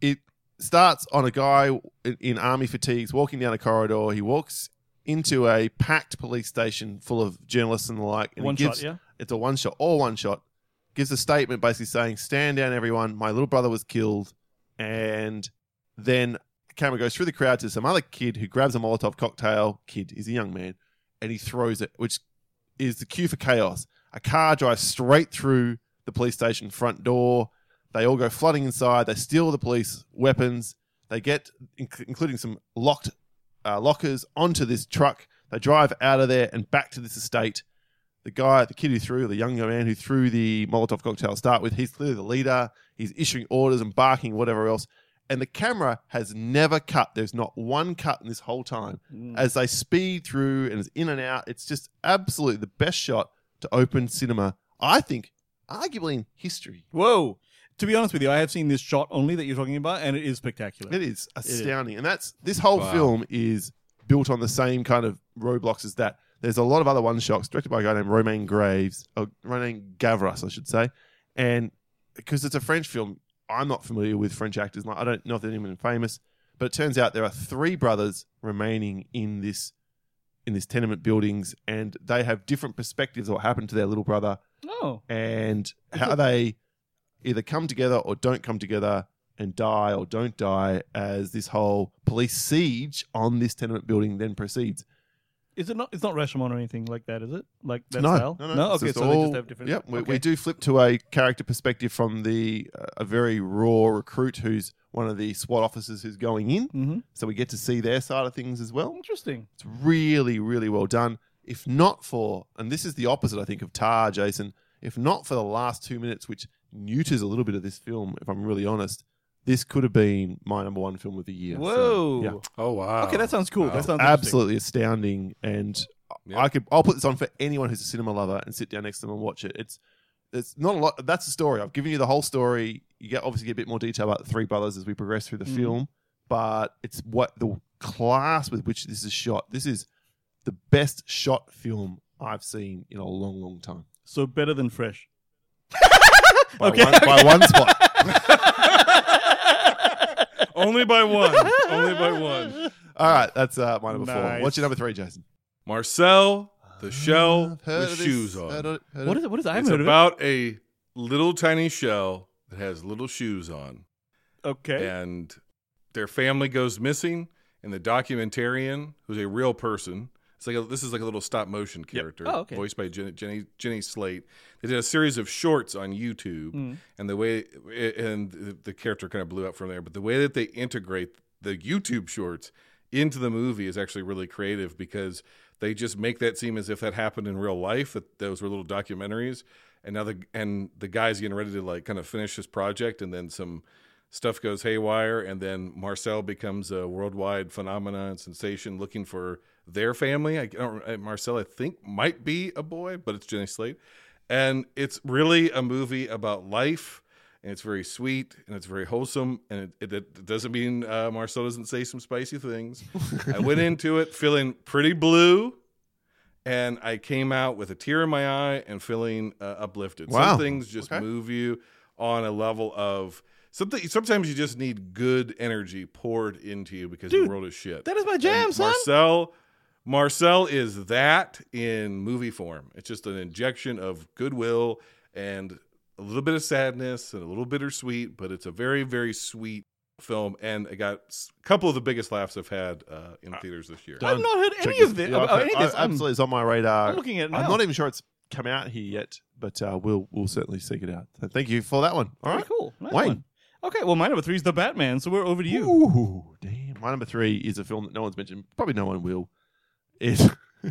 It 0.00 0.18
starts 0.58 1.06
on 1.12 1.24
a 1.24 1.30
guy 1.30 1.68
in, 2.04 2.16
in 2.20 2.38
army 2.38 2.66
fatigues 2.66 3.12
walking 3.12 3.38
down 3.38 3.52
a 3.52 3.58
corridor. 3.58 4.10
He 4.10 4.20
walks 4.20 4.68
into 5.04 5.48
a 5.48 5.68
packed 5.68 6.18
police 6.18 6.48
station 6.48 7.00
full 7.00 7.20
of 7.20 7.44
journalists 7.46 7.88
and 7.88 7.98
the 7.98 8.02
like. 8.02 8.32
And 8.36 8.44
One 8.44 8.54
gives, 8.54 8.78
shot, 8.78 8.84
yeah. 8.84 8.96
It's 9.18 9.32
a 9.32 9.36
one 9.36 9.56
shot, 9.56 9.76
all 9.78 9.98
one 9.98 10.16
shot. 10.16 10.42
Gives 10.94 11.10
a 11.10 11.16
statement 11.16 11.60
basically 11.60 11.86
saying, 11.86 12.18
"Stand 12.18 12.56
down, 12.56 12.72
everyone. 12.72 13.16
My 13.16 13.30
little 13.30 13.48
brother 13.48 13.68
was 13.68 13.82
killed." 13.82 14.32
And 14.78 15.48
then 15.96 16.32
the 16.68 16.74
camera 16.74 16.98
goes 16.98 17.14
through 17.14 17.26
the 17.26 17.32
crowd 17.32 17.60
to 17.60 17.70
some 17.70 17.84
other 17.84 18.00
kid 18.00 18.36
who 18.36 18.46
grabs 18.46 18.74
a 18.74 18.78
Molotov 18.78 19.16
cocktail. 19.16 19.80
Kid, 19.86 20.12
he's 20.14 20.28
a 20.28 20.32
young 20.32 20.54
man, 20.54 20.74
and 21.20 21.32
he 21.32 21.38
throws 21.38 21.80
it, 21.80 21.90
which 21.96 22.20
is 22.78 22.98
the 22.98 23.06
cue 23.06 23.28
for 23.28 23.36
chaos. 23.36 23.86
A 24.12 24.20
car 24.20 24.54
drives 24.54 24.82
straight 24.82 25.32
through 25.32 25.78
the 26.04 26.12
police 26.12 26.34
station 26.34 26.70
front 26.70 27.02
door. 27.02 27.50
They 27.92 28.06
all 28.06 28.16
go 28.16 28.28
flooding 28.28 28.64
inside. 28.64 29.06
They 29.06 29.14
steal 29.14 29.50
the 29.50 29.58
police 29.58 30.04
weapons. 30.12 30.76
They 31.08 31.20
get, 31.20 31.50
including 31.76 32.36
some 32.36 32.58
locked 32.74 33.10
uh, 33.64 33.80
lockers, 33.80 34.24
onto 34.36 34.64
this 34.64 34.86
truck. 34.86 35.26
They 35.50 35.58
drive 35.58 35.92
out 36.00 36.20
of 36.20 36.28
there 36.28 36.50
and 36.52 36.70
back 36.70 36.90
to 36.92 37.00
this 37.00 37.16
estate. 37.16 37.62
The 38.24 38.30
guy, 38.30 38.64
the 38.64 38.74
kid 38.74 38.90
who 38.90 38.98
threw, 38.98 39.26
the 39.26 39.36
young 39.36 39.56
man 39.56 39.86
who 39.86 39.94
threw 39.94 40.30
the 40.30 40.66
Molotov 40.70 41.02
cocktail 41.02 41.30
to 41.32 41.36
start 41.36 41.60
with, 41.62 41.74
he's 41.74 41.90
clearly 41.92 42.14
the 42.14 42.22
leader. 42.22 42.70
He's 42.96 43.12
issuing 43.16 43.46
orders 43.50 43.80
and 43.80 43.94
barking, 43.94 44.34
whatever 44.34 44.66
else. 44.66 44.86
And 45.28 45.40
the 45.40 45.46
camera 45.46 46.00
has 46.08 46.34
never 46.34 46.80
cut. 46.80 47.14
There's 47.14 47.34
not 47.34 47.52
one 47.56 47.94
cut 47.94 48.20
in 48.22 48.28
this 48.28 48.40
whole 48.40 48.64
time 48.64 49.00
Mm. 49.12 49.36
as 49.38 49.54
they 49.54 49.66
speed 49.66 50.24
through 50.26 50.70
and 50.70 50.78
it's 50.80 50.88
in 50.94 51.08
and 51.08 51.20
out. 51.20 51.44
It's 51.46 51.66
just 51.66 51.90
absolutely 52.02 52.58
the 52.58 52.66
best 52.66 52.98
shot 52.98 53.30
to 53.60 53.68
open 53.74 54.08
cinema, 54.08 54.56
I 54.80 55.00
think, 55.00 55.32
arguably 55.70 56.14
in 56.14 56.26
history. 56.34 56.84
Whoa. 56.90 57.38
To 57.78 57.86
be 57.86 57.94
honest 57.94 58.12
with 58.12 58.22
you, 58.22 58.30
I 58.30 58.38
have 58.38 58.50
seen 58.50 58.68
this 58.68 58.80
shot 58.80 59.08
only 59.10 59.34
that 59.34 59.44
you're 59.46 59.56
talking 59.56 59.76
about, 59.76 60.02
and 60.02 60.16
it 60.16 60.24
is 60.24 60.36
spectacular. 60.38 60.94
It 60.94 61.02
is 61.02 61.28
astounding. 61.36 61.96
And 61.96 62.06
that's 62.06 62.34
this 62.42 62.58
whole 62.58 62.78
Wow. 62.78 62.92
film 62.92 63.24
is 63.28 63.72
built 64.06 64.30
on 64.30 64.38
the 64.40 64.48
same 64.48 64.84
kind 64.84 65.04
of 65.04 65.18
roadblocks 65.38 65.84
as 65.84 65.94
that. 65.96 66.18
There's 66.40 66.56
a 66.58 66.62
lot 66.62 66.80
of 66.82 66.88
other 66.88 67.00
one 67.02 67.18
shots 67.20 67.48
directed 67.48 67.70
by 67.70 67.80
a 67.80 67.82
guy 67.82 67.94
named 67.94 68.06
Romain 68.06 68.46
Graves, 68.46 69.08
or 69.16 69.28
Romain 69.42 69.94
Gavras, 69.98 70.44
I 70.44 70.48
should 70.48 70.68
say. 70.68 70.90
And 71.36 71.72
because 72.14 72.44
it's 72.44 72.54
a 72.54 72.60
French 72.60 72.86
film, 72.86 73.18
I'm 73.48 73.66
not 73.66 73.84
familiar 73.84 74.16
with 74.16 74.32
French 74.32 74.56
actors. 74.56 74.86
Like, 74.86 74.98
I 74.98 75.04
don't 75.04 75.24
know 75.26 75.34
if 75.36 75.42
they're 75.42 75.50
even 75.52 75.76
famous, 75.76 76.20
but 76.58 76.66
it 76.66 76.72
turns 76.72 76.96
out 76.96 77.12
there 77.12 77.24
are 77.24 77.30
three 77.30 77.74
brothers 77.76 78.26
remaining 78.42 79.06
in 79.12 79.40
this 79.40 79.72
in 80.46 80.52
this 80.52 80.66
tenement 80.66 81.02
buildings, 81.02 81.54
and 81.66 81.96
they 82.04 82.22
have 82.22 82.44
different 82.44 82.76
perspectives 82.76 83.28
of 83.30 83.34
what 83.36 83.42
happened 83.42 83.66
to 83.70 83.74
their 83.74 83.86
little 83.86 84.04
brother 84.04 84.36
Oh. 84.82 85.00
and 85.08 85.72
how 85.94 86.14
they 86.14 86.56
either 87.24 87.42
come 87.42 87.66
together 87.66 87.96
or 87.96 88.14
don't 88.14 88.42
come 88.42 88.58
together 88.58 89.06
and 89.38 89.56
die 89.56 89.92
or 89.92 90.06
don't 90.06 90.36
die 90.36 90.82
as 90.94 91.32
this 91.32 91.48
whole 91.48 91.92
police 92.04 92.34
siege 92.34 93.04
on 93.14 93.38
this 93.40 93.54
tenement 93.54 93.86
building 93.86 94.18
then 94.18 94.34
proceeds. 94.34 94.84
Is 95.56 95.70
it 95.70 95.76
not? 95.76 95.88
It's 95.92 96.02
not 96.02 96.14
Rashomon 96.16 96.50
or 96.50 96.54
anything 96.56 96.84
like 96.86 97.06
that, 97.06 97.22
is 97.22 97.32
it? 97.32 97.44
Like 97.62 97.82
that 97.90 98.02
no, 98.02 98.16
style? 98.16 98.36
no, 98.40 98.54
no, 98.54 98.74
It's 98.74 98.82
Okay, 98.82 98.86
just 98.92 98.98
so 98.98 99.08
they 99.08 99.22
just 99.22 99.34
have 99.34 99.46
different. 99.46 99.70
Yep, 99.70 99.84
we, 99.86 99.98
okay. 100.00 100.12
we 100.14 100.18
do 100.18 100.34
flip 100.36 100.58
to 100.60 100.80
a 100.80 100.98
character 101.12 101.44
perspective 101.44 101.92
from 101.92 102.24
the 102.24 102.68
uh, 102.76 102.86
a 102.96 103.04
very 103.04 103.38
raw 103.38 103.86
recruit 103.86 104.38
who's 104.38 104.72
one 104.90 105.08
of 105.08 105.16
the 105.16 105.32
SWAT 105.32 105.62
officers 105.62 106.02
who's 106.02 106.16
going 106.16 106.50
in, 106.50 106.68
Mm-hmm. 106.68 106.98
so 107.14 107.26
we 107.28 107.34
get 107.34 107.48
to 107.50 107.56
see 107.56 107.80
their 107.80 108.00
side 108.00 108.26
of 108.26 108.34
things 108.34 108.60
as 108.60 108.72
well. 108.72 108.94
Interesting. 108.96 109.46
It's 109.54 109.64
really, 109.64 110.40
really 110.40 110.68
well 110.68 110.86
done. 110.86 111.18
If 111.44 111.68
not 111.68 112.04
for, 112.04 112.46
and 112.56 112.70
this 112.72 112.84
is 112.84 112.94
the 112.94 113.06
opposite, 113.06 113.38
I 113.40 113.44
think, 113.44 113.62
of 113.62 113.72
Tar, 113.72 114.10
Jason, 114.10 114.54
if 114.82 114.98
not 114.98 115.24
for 115.24 115.34
the 115.36 115.42
last 115.44 115.84
two 115.84 116.00
minutes, 116.00 116.28
which 116.28 116.48
neuters 116.74 117.22
a 117.22 117.26
little 117.26 117.44
bit 117.44 117.54
of 117.54 117.62
this 117.62 117.78
film, 117.78 118.16
if 118.20 118.28
I'm 118.28 118.42
really 118.44 118.66
honest, 118.66 119.04
this 119.46 119.62
could 119.64 119.82
have 119.82 119.92
been 119.92 120.38
my 120.44 120.62
number 120.64 120.80
one 120.80 120.96
film 120.96 121.18
of 121.18 121.24
the 121.26 121.32
year. 121.32 121.56
So, 121.56 121.60
Whoa. 121.62 122.20
yeah. 122.24 122.32
Oh 122.58 122.72
wow. 122.72 123.06
Okay, 123.06 123.16
that 123.18 123.30
sounds 123.30 123.48
cool. 123.50 123.66
Wow. 123.68 123.74
That 123.74 123.84
sounds. 123.84 124.00
Absolutely 124.00 124.56
astounding. 124.56 125.34
And 125.42 125.78
Yeah. 126.26 126.38
I 126.40 126.48
could, 126.48 126.64
I'll 126.72 126.82
put 126.82 126.94
this 126.96 127.04
on 127.04 127.16
for 127.16 127.28
anyone 127.38 127.68
who's 127.68 127.80
a 127.80 127.84
cinema 127.84 128.12
lover 128.12 128.40
and 128.46 128.54
sit 128.54 128.70
down 128.70 128.82
next 128.84 129.00
to 129.00 129.06
them 129.06 129.14
and 129.14 129.20
watch 129.22 129.44
it. 129.44 129.52
It's, 129.56 129.78
it's 130.32 130.56
not 130.58 130.74
a 130.74 130.78
lot. 130.78 131.06
That's 131.06 131.26
the 131.26 131.30
story. 131.32 131.60
I've 131.60 131.72
given 131.72 131.92
you 131.92 131.98
the 131.98 132.06
whole 132.06 132.22
story. 132.22 132.82
You 132.98 133.08
get 133.10 133.22
obviously 133.22 133.46
get 133.46 133.52
a 133.52 133.56
bit 133.56 133.68
more 133.68 133.78
detail 133.78 134.06
about 134.10 134.24
the 134.24 134.30
three 134.30 134.46
brothers 134.46 134.76
as 134.76 134.86
we 134.86 134.94
progress 134.94 135.28
through 135.28 135.38
the 135.38 135.44
Mhm. 135.44 135.56
film, 135.56 135.88
but 136.28 136.74
it's 136.82 137.00
what 137.04 137.38
the 137.38 137.60
class 137.80 138.50
with 138.50 138.64
which 138.66 138.86
this 138.86 139.04
is 139.04 139.12
shot. 139.12 139.50
This 139.50 139.66
is 139.66 139.86
the 140.44 140.52
best 140.70 141.02
shot 141.06 141.52
film 141.52 142.00
I've 142.18 142.42
seen 142.42 142.86
in 142.90 142.98
a 142.98 143.04
long, 143.06 143.40
long 143.42 143.60
time. 143.60 143.84
So 144.04 144.26
better 144.26 144.54
than 144.54 144.70
Fresh. 144.70 145.08
By, 146.58 146.68
Okay, 146.68 146.84
one, 146.84 146.92
by 147.04 147.22
one 147.24 147.42
spot. 147.42 147.76
Only 150.56 150.84
by 150.84 151.02
one. 151.04 151.34
Only 151.68 151.94
by 151.94 152.12
one. 152.12 152.70
All 152.96 153.12
right, 153.12 153.30
that's 153.34 153.58
uh, 153.58 153.78
my 153.82 153.92
number 153.92 154.12
four. 154.12 154.38
What's 154.40 154.56
your 154.56 154.62
number 154.62 154.76
three, 154.76 154.92
Jason? 154.92 155.24
Marcel, 155.66 156.52
the 156.80 156.90
shell 156.92 157.44
I've 157.44 157.50
with 157.50 157.64
this. 157.64 157.96
shoes 157.98 158.34
Heard 158.34 158.66
on. 158.66 158.74
of- 158.76 158.80
heard 158.94 159.06
What 159.08 159.16
of- 159.16 159.18
is 159.18 159.24
it? 159.24 159.30
What 159.30 159.40
is? 159.40 159.46
I 159.46 159.58
It's 159.58 159.68
haven't 159.68 159.82
about 159.84 160.22
a 160.22 160.58
little 160.94 161.32
tiny 161.34 161.68
shell 161.68 162.28
that 162.50 162.58
has 162.58 162.84
little 162.84 163.08
shoes 163.08 163.50
on. 163.50 163.84
Okay. 164.44 164.86
and 164.86 165.34
their 165.94 166.06
family 166.06 166.48
goes 166.48 166.78
missing. 166.78 167.28
And 167.62 167.72
the 167.72 167.80
documentarian, 167.80 168.92
who's 169.06 169.16
a 169.16 169.26
real 169.26 169.54
person, 169.54 170.10
it's 170.44 170.46
like 170.46 170.56
a, 170.56 170.68
this 170.68 170.82
is 170.82 170.92
like 170.92 171.00
a 171.00 171.04
little 171.04 171.20
stop 171.22 171.48
motion 171.48 171.84
character, 171.84 172.24
Oh, 172.28 172.40
okay. 172.40 172.54
voiced 172.56 172.76
by 172.76 172.88
Jenny, 172.88 173.12
Jenny 173.12 173.46
Jenny 173.56 173.80
Slate. 173.80 174.24
They 174.60 174.68
did 174.68 174.76
a 174.78 174.82
series 174.82 175.16
of 175.16 175.28
shorts 175.28 175.74
on 175.74 175.92
YouTube, 175.92 176.52
Mm. 176.52 176.76
and 176.98 177.08
the 177.08 177.16
way 177.16 177.44
and 177.96 178.30
the- 178.30 178.56
the 178.62 178.74
character 178.74 179.08
kind 179.08 179.22
of 179.22 179.28
blew 179.30 179.46
up 179.46 179.56
from 179.56 179.68
there. 179.70 179.80
But 179.80 179.94
the 179.94 180.02
way 180.02 180.18
that 180.20 180.34
they 180.34 180.44
integrate 180.44 181.14
the 181.40 181.56
YouTube 181.56 182.08
shorts 182.08 182.52
into 182.92 183.18
the 183.18 183.30
movie 183.30 183.66
is 183.66 183.78
actually 183.78 184.02
really 184.02 184.26
creative 184.26 184.76
because 184.76 185.22
they 185.60 185.72
just 185.72 185.98
make 185.98 186.18
that 186.18 186.36
seem 186.36 186.58
as 186.58 186.68
if 186.68 186.80
that 186.80 186.92
happened 186.94 187.26
in 187.26 187.38
real 187.38 187.58
life. 187.58 187.94
That 187.94 188.18
those 188.18 188.42
were 188.42 188.48
little 188.48 188.64
documentaries, 188.66 189.44
and 189.82 189.94
now 189.94 190.04
the 190.04 190.18
and 190.34 190.68
the 190.78 190.88
guy's 190.88 191.20
getting 191.20 191.34
ready 191.36 191.52
to 191.52 191.62
like 191.62 191.86
kind 191.86 191.98
of 191.98 192.06
finish 192.06 192.36
his 192.36 192.46
project, 192.46 193.00
and 193.00 193.14
then 193.14 193.30
some 193.30 193.62
stuff 194.10 194.40
goes 194.42 194.62
haywire, 194.62 195.20
and 195.20 195.40
then 195.40 195.72
Marcel 195.74 196.20
becomes 196.22 196.70
a 196.70 196.86
worldwide 196.86 197.50
phenomenon 197.50 198.10
and 198.10 198.20
sensation, 198.20 198.78
looking 198.78 199.04
for 199.06 199.40
their 199.66 199.94
family. 199.94 200.38
I 200.38 200.46
don't. 200.46 200.82
uh, 200.86 200.96
Marcel, 200.98 201.38
I 201.38 201.44
think, 201.44 201.86
might 201.86 202.24
be 202.24 202.52
a 202.56 202.62
boy, 202.62 202.96
but 202.98 203.14
it's 203.14 203.26
Jenny 203.26 203.46
Slate, 203.46 203.78
and 204.28 204.64
it's 204.76 205.00
really 205.04 205.50
a 205.50 205.62
movie 205.62 206.06
about 206.08 206.48
life. 206.48 207.00
And 207.42 207.52
it's 207.52 207.60
very 207.60 207.84
sweet 207.84 208.34
and 208.46 208.56
it's 208.56 208.64
very 208.64 208.86
wholesome. 208.86 209.38
And 209.50 209.70
it, 209.78 209.92
it, 209.92 209.92
it 209.92 210.24
doesn't 210.24 210.50
mean 210.50 210.82
uh, 210.82 211.10
Marcel 211.10 211.44
doesn't 211.44 211.66
say 211.66 211.84
some 211.84 212.00
spicy 212.00 212.38
things. 212.38 212.82
I 213.34 213.38
went 213.38 213.60
into 213.68 213.98
it 213.98 214.14
feeling 214.14 214.54
pretty 214.64 214.94
blue, 214.94 215.52
and 216.46 216.78
I 216.82 216.96
came 216.96 217.32
out 217.32 217.58
with 217.58 217.70
a 217.70 217.74
tear 217.74 218.02
in 218.02 218.08
my 218.08 218.26
eye 218.26 218.64
and 218.66 218.82
feeling 218.82 219.34
uh, 219.42 219.44
uplifted. 219.58 220.10
Wow. 220.10 220.30
Some 220.32 220.38
things 220.40 220.68
just 220.68 220.90
Okay. 220.90 221.00
move 221.04 221.28
you 221.28 221.60
on 221.98 222.24
a 222.24 222.30
level 222.30 222.72
of 222.74 223.22
something. 223.50 223.80
Sometimes 223.88 224.26
you 224.28 224.34
just 224.34 224.58
need 224.58 224.94
good 224.94 225.34
energy 225.38 225.84
poured 225.86 226.36
into 226.38 226.76
you 226.76 226.88
because 226.88 227.10
Dude, 227.10 227.26
the 227.26 227.28
world 227.28 227.44
is 227.44 227.52
shit. 227.54 227.84
that 227.84 227.96
is 227.98 228.06
my 228.06 228.16
jam, 228.16 228.46
And 228.46 228.54
son. 228.54 228.68
Marcel, 228.68 229.34
Marcel 229.86 230.46
is 230.46 230.86
that 230.86 231.40
in 231.52 231.96
movie 231.98 232.30
form. 232.30 232.70
It's 232.74 232.88
just 232.88 233.06
an 233.06 233.16
injection 233.18 233.78
of 233.78 234.06
goodwill 234.14 234.80
and 235.12 235.58
a 235.98 236.02
little 236.02 236.22
bit 236.22 236.34
of 236.34 236.42
sadness 236.42 237.12
and 237.12 237.22
a 237.22 237.26
little 237.26 237.44
bittersweet, 237.46 238.16
but 238.16 238.32
it's 238.32 238.46
a 238.46 238.50
very, 238.50 238.82
very 238.82 239.12
sweet 239.12 239.64
film. 240.00 240.36
And 240.40 240.66
I 240.70 240.74
got 240.74 240.94
a 240.94 241.42
couple 241.46 241.68
of 241.68 241.74
the 241.74 241.80
biggest 241.80 242.10
laughs 242.10 242.36
I've 242.36 242.48
had 242.48 242.82
uh, 242.90 243.14
in 243.22 243.32
theaters 243.34 243.68
this 243.68 243.86
year. 243.86 243.98
I've 244.02 244.18
not 244.18 244.38
heard 244.38 244.52
Check 244.62 244.66
any 244.68 244.80
of 244.80 244.96
this. 244.96 245.10
Yeah, 245.10 245.18
I've 245.18 245.42
any 245.42 245.54
of 245.54 245.60
this. 245.60 245.74
I- 245.74 245.84
I'm, 245.84 245.90
absolutely, 245.90 246.12
it's 246.12 246.20
on 246.20 246.30
my 246.30 246.42
radar. 246.42 246.88
I'm 246.90 246.96
looking 246.96 247.20
at 247.20 247.26
it 247.26 247.30
now. 247.32 247.38
I'm 247.38 247.50
not 247.50 247.60
even 247.60 247.74
sure 247.74 247.86
it's 247.86 248.02
come 248.30 248.46
out 248.46 248.68
here 248.68 248.82
yet, 248.82 249.20
but 249.38 249.60
uh, 249.62 249.78
we'll 249.80 250.08
we'll 250.10 250.26
certainly 250.28 250.58
seek 250.58 250.82
it 250.82 250.90
out. 250.90 251.06
So 251.20 251.28
thank 251.28 251.48
you 251.48 251.62
for 251.62 251.82
that 251.82 251.94
one. 251.94 252.10
All 252.22 252.30
Very 252.32 252.36
right, 252.38 252.48
cool. 252.48 252.72
Nice 252.80 252.92
Wayne. 252.92 253.06
one. 253.08 253.24
Okay, 253.62 253.84
well, 253.84 253.96
my 253.96 254.08
number 254.08 254.20
three 254.22 254.34
is 254.34 254.42
The 254.42 254.52
Batman, 254.52 254.98
so 255.00 255.10
we're 255.10 255.24
over 255.26 255.42
to 255.42 255.48
you. 255.48 255.70
Ooh, 255.70 256.34
damn. 256.42 256.74
My 256.80 256.90
number 256.90 257.06
three 257.06 257.36
is 257.36 257.56
a 257.58 257.64
film 257.64 257.84
that 257.84 257.94
no 257.94 258.02
one's 258.02 258.16
mentioned. 258.16 258.44
Probably 258.56 258.74
no 258.74 258.84
one 258.86 259.02
will. 259.02 259.30
Is 260.04 260.30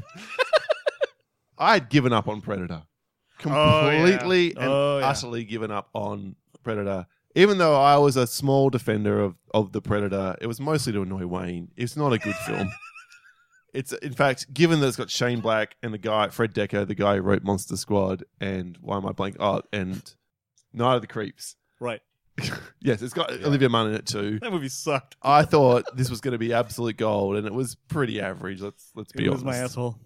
I 1.58 1.74
had 1.74 1.90
given 1.90 2.14
up 2.14 2.28
on 2.28 2.42
Predator. 2.42 2.84
Oh. 2.84 3.40
Completely 3.40 4.52
and 4.56 4.72
Oh, 4.72 5.00
yeah. 5.00 5.10
utterly 5.10 5.44
given 5.44 5.72
up 5.72 5.90
on 5.94 6.36
Predator. 6.64 7.08
Even 7.36 7.58
though 7.58 7.76
I 7.76 7.98
was 7.98 8.16
a 8.16 8.28
small 8.28 8.70
defender 8.70 9.20
of, 9.20 9.36
of 9.54 9.72
the 9.72 9.82
Predator, 9.82 10.36
it 10.40 10.46
was 10.48 10.60
mostly 10.60 10.94
to 10.94 11.02
annoy 11.02 11.26
Wayne. 11.26 11.72
It's 11.76 11.98
not 11.98 12.14
a 12.14 12.20
good 12.20 12.36
film. 12.36 12.70
It's 13.74 13.92
in 13.92 14.14
fact, 14.14 14.54
given 14.54 14.82
that 14.82 14.88
it's 14.88 14.98
got 14.98 15.10
Shane 15.10 15.40
Black 15.40 15.76
and 15.82 15.92
the 15.92 15.98
guy 15.98 16.28
Fred 16.30 16.54
Dekker, 16.54 16.88
the 16.88 16.94
guy 16.94 17.16
who 17.16 17.24
wrote 17.24 17.42
Monster 17.42 17.76
Squad, 17.76 18.24
and 18.40 18.78
why 18.82 18.98
am 18.98 19.08
I 19.08 19.14
blank? 19.14 19.38
Oh, 19.40 19.64
and 19.74 20.14
Night 20.74 20.94
of 20.98 21.02
the 21.02 21.08
Creeps. 21.08 21.56
Right. 21.80 22.00
Yes, 22.86 23.02
it's 23.02 23.14
got 23.14 23.32
Olivia 23.32 23.70
Munn 23.70 23.88
in 23.88 23.94
it 23.96 24.06
too. 24.06 24.40
That 24.40 24.52
movie 24.52 24.68
sucked. 24.68 25.16
I 25.24 25.44
thought 25.44 25.86
this 25.96 26.10
was 26.10 26.20
going 26.20 26.34
to 26.34 26.38
be 26.38 26.52
absolute 26.54 26.98
gold, 26.98 27.38
and 27.38 27.48
it 27.48 27.54
was 27.54 27.76
pretty 27.88 28.20
average. 28.20 28.60
Let's 28.62 28.92
let's 28.94 29.14
be 29.14 29.24
It 29.26 29.30
was 29.30 29.42
honest. 29.42 29.46
my 29.60 29.64
asshole. 29.64 30.00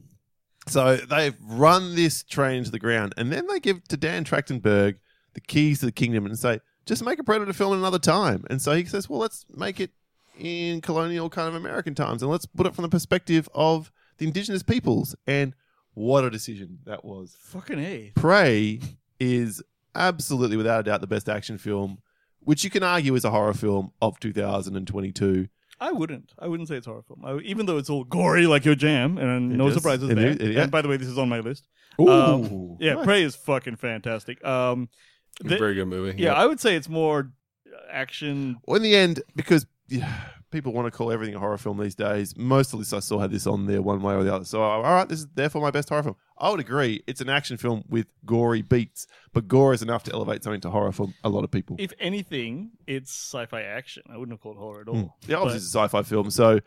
So 0.67 0.97
they've 0.97 1.35
run 1.41 1.95
this 1.95 2.21
train 2.23 2.63
to 2.65 2.69
the 2.69 2.77
ground, 2.77 3.15
and 3.17 3.31
then 3.31 3.47
they 3.47 3.59
give 3.59 3.83
to 3.87 3.97
Dan 3.97 4.23
Trachtenberg 4.25 4.97
the 5.33 5.41
keys 5.41 5.79
to 5.79 5.87
the 5.87 5.91
kingdom 5.91 6.27
and 6.27 6.37
say, 6.37 6.59
"Just 6.85 7.03
make 7.03 7.17
a 7.17 7.23
Predator 7.23 7.51
film 7.53 7.73
another 7.73 7.97
time." 7.97 8.45
And 8.49 8.61
so 8.61 8.73
he 8.73 8.85
says, 8.85 9.09
"Well, 9.09 9.19
let's 9.19 9.45
make 9.55 9.79
it 9.79 9.89
in 10.37 10.81
colonial 10.81 11.31
kind 11.31 11.47
of 11.47 11.55
American 11.55 11.95
times, 11.95 12.21
and 12.21 12.29
let's 12.31 12.45
put 12.45 12.67
it 12.67 12.75
from 12.75 12.83
the 12.83 12.89
perspective 12.89 13.49
of 13.55 13.91
the 14.19 14.27
indigenous 14.27 14.61
peoples. 14.61 15.15
And 15.25 15.55
what 15.95 16.23
a 16.25 16.29
decision 16.29 16.77
that 16.85 17.03
was. 17.03 17.35
Fucking 17.39 17.79
a. 17.79 18.11
Prey 18.15 18.81
is 19.19 19.63
absolutely, 19.95 20.57
without 20.57 20.81
a 20.81 20.83
doubt, 20.83 21.01
the 21.01 21.07
best 21.07 21.27
action 21.27 21.57
film, 21.57 21.97
which 22.47 22.63
you 22.63 22.69
can 22.69 22.81
argue 22.81 23.13
is 23.15 23.25
a 23.25 23.29
horror 23.29 23.53
film 23.53 23.91
of 24.01 24.17
2022. 24.21 25.49
I 25.81 25.91
wouldn't. 25.91 26.33
I 26.39 26.47
wouldn't 26.47 26.69
say 26.69 26.75
it's 26.77 26.87
a 26.87 26.89
horror 26.91 27.03
film. 27.03 27.23
I, 27.25 27.37
even 27.43 27.65
though 27.65 27.77
it's 27.77 27.89
all 27.89 28.03
gory 28.05 28.47
like 28.47 28.63
your 28.65 28.73
jam, 28.73 29.17
and 29.17 29.49
no 29.57 29.67
is. 29.67 29.73
surprises 29.75 30.09
It 30.09 30.15
there. 30.15 30.29
is, 30.29 30.55
yeah. 30.55 30.61
And 30.63 30.71
by 30.71 30.81
the 30.81 30.87
way, 30.87 30.95
this 30.97 31.07
is 31.09 31.17
on 31.17 31.27
my 31.29 31.39
list. 31.41 31.67
Ooh, 31.99 32.09
Um, 32.09 32.77
yeah, 32.79 32.93
nice. 32.93 33.05
Prey 33.05 33.23
is 33.23 33.35
fucking 33.35 33.75
fantastic. 33.75 34.43
Um, 34.45 34.87
the- 35.41 35.57
Very 35.57 35.75
good 35.75 35.85
movie. 35.87 36.17
yeah, 36.21 36.29
Yep. 36.29 36.37
I 36.37 36.45
would 36.47 36.59
say 36.61 36.75
it's 36.75 36.89
more 36.89 37.31
action. 37.91 38.57
Well, 38.65 38.77
in 38.77 38.83
the 38.83 38.95
end, 38.95 39.21
because 39.35 39.65
yeah, 39.89 40.11
people 40.51 40.73
want 40.73 40.85
to 40.85 40.97
call 40.97 41.11
everything 41.11 41.35
a 41.35 41.39
horror 41.39 41.57
film 41.57 41.77
these 41.77 41.95
days, 41.95 42.35
most 42.37 42.67
of 42.67 42.71
the 42.71 42.77
lists 42.77 42.93
I 42.93 42.99
saw 42.99 43.19
had 43.19 43.31
this 43.31 43.47
on 43.47 43.65
there 43.65 43.81
one 43.81 44.01
way 44.01 44.13
or 44.13 44.23
the 44.23 44.33
other. 44.33 44.45
So, 44.45 44.61
all 44.61 44.81
right, 44.81 45.07
this 45.07 45.19
is 45.19 45.27
therefore 45.33 45.61
my 45.61 45.71
best 45.71 45.89
horror 45.89 46.03
film. 46.03 46.15
I 46.37 46.49
would 46.49 46.59
agree. 46.59 47.03
It's 47.07 47.21
an 47.21 47.29
action 47.29 47.57
film 47.57 47.83
with 47.89 48.07
gory 48.25 48.61
beats, 48.61 49.07
but 49.33 49.47
gore 49.47 49.73
is 49.73 49.81
enough 49.81 50.03
to 50.03 50.13
elevate 50.13 50.43
something 50.43 50.61
to 50.61 50.69
horror 50.69 50.91
for 50.91 51.09
a 51.23 51.29
lot 51.29 51.43
of 51.43 51.51
people. 51.51 51.75
If 51.79 51.93
anything, 51.99 52.71
it's 52.85 53.11
sci-fi 53.11 53.61
action. 53.61 54.03
I 54.09 54.17
wouldn't 54.17 54.33
have 54.33 54.41
called 54.41 54.57
it 54.57 54.59
horror 54.59 54.81
at 54.81 54.87
all. 54.87 54.95
Mm. 54.95 55.11
Yeah, 55.27 55.37
obviously 55.37 55.57
it's 55.57 55.75
a 55.75 55.79
sci-fi 55.79 56.03
film. 56.03 56.29
So, 56.31 56.59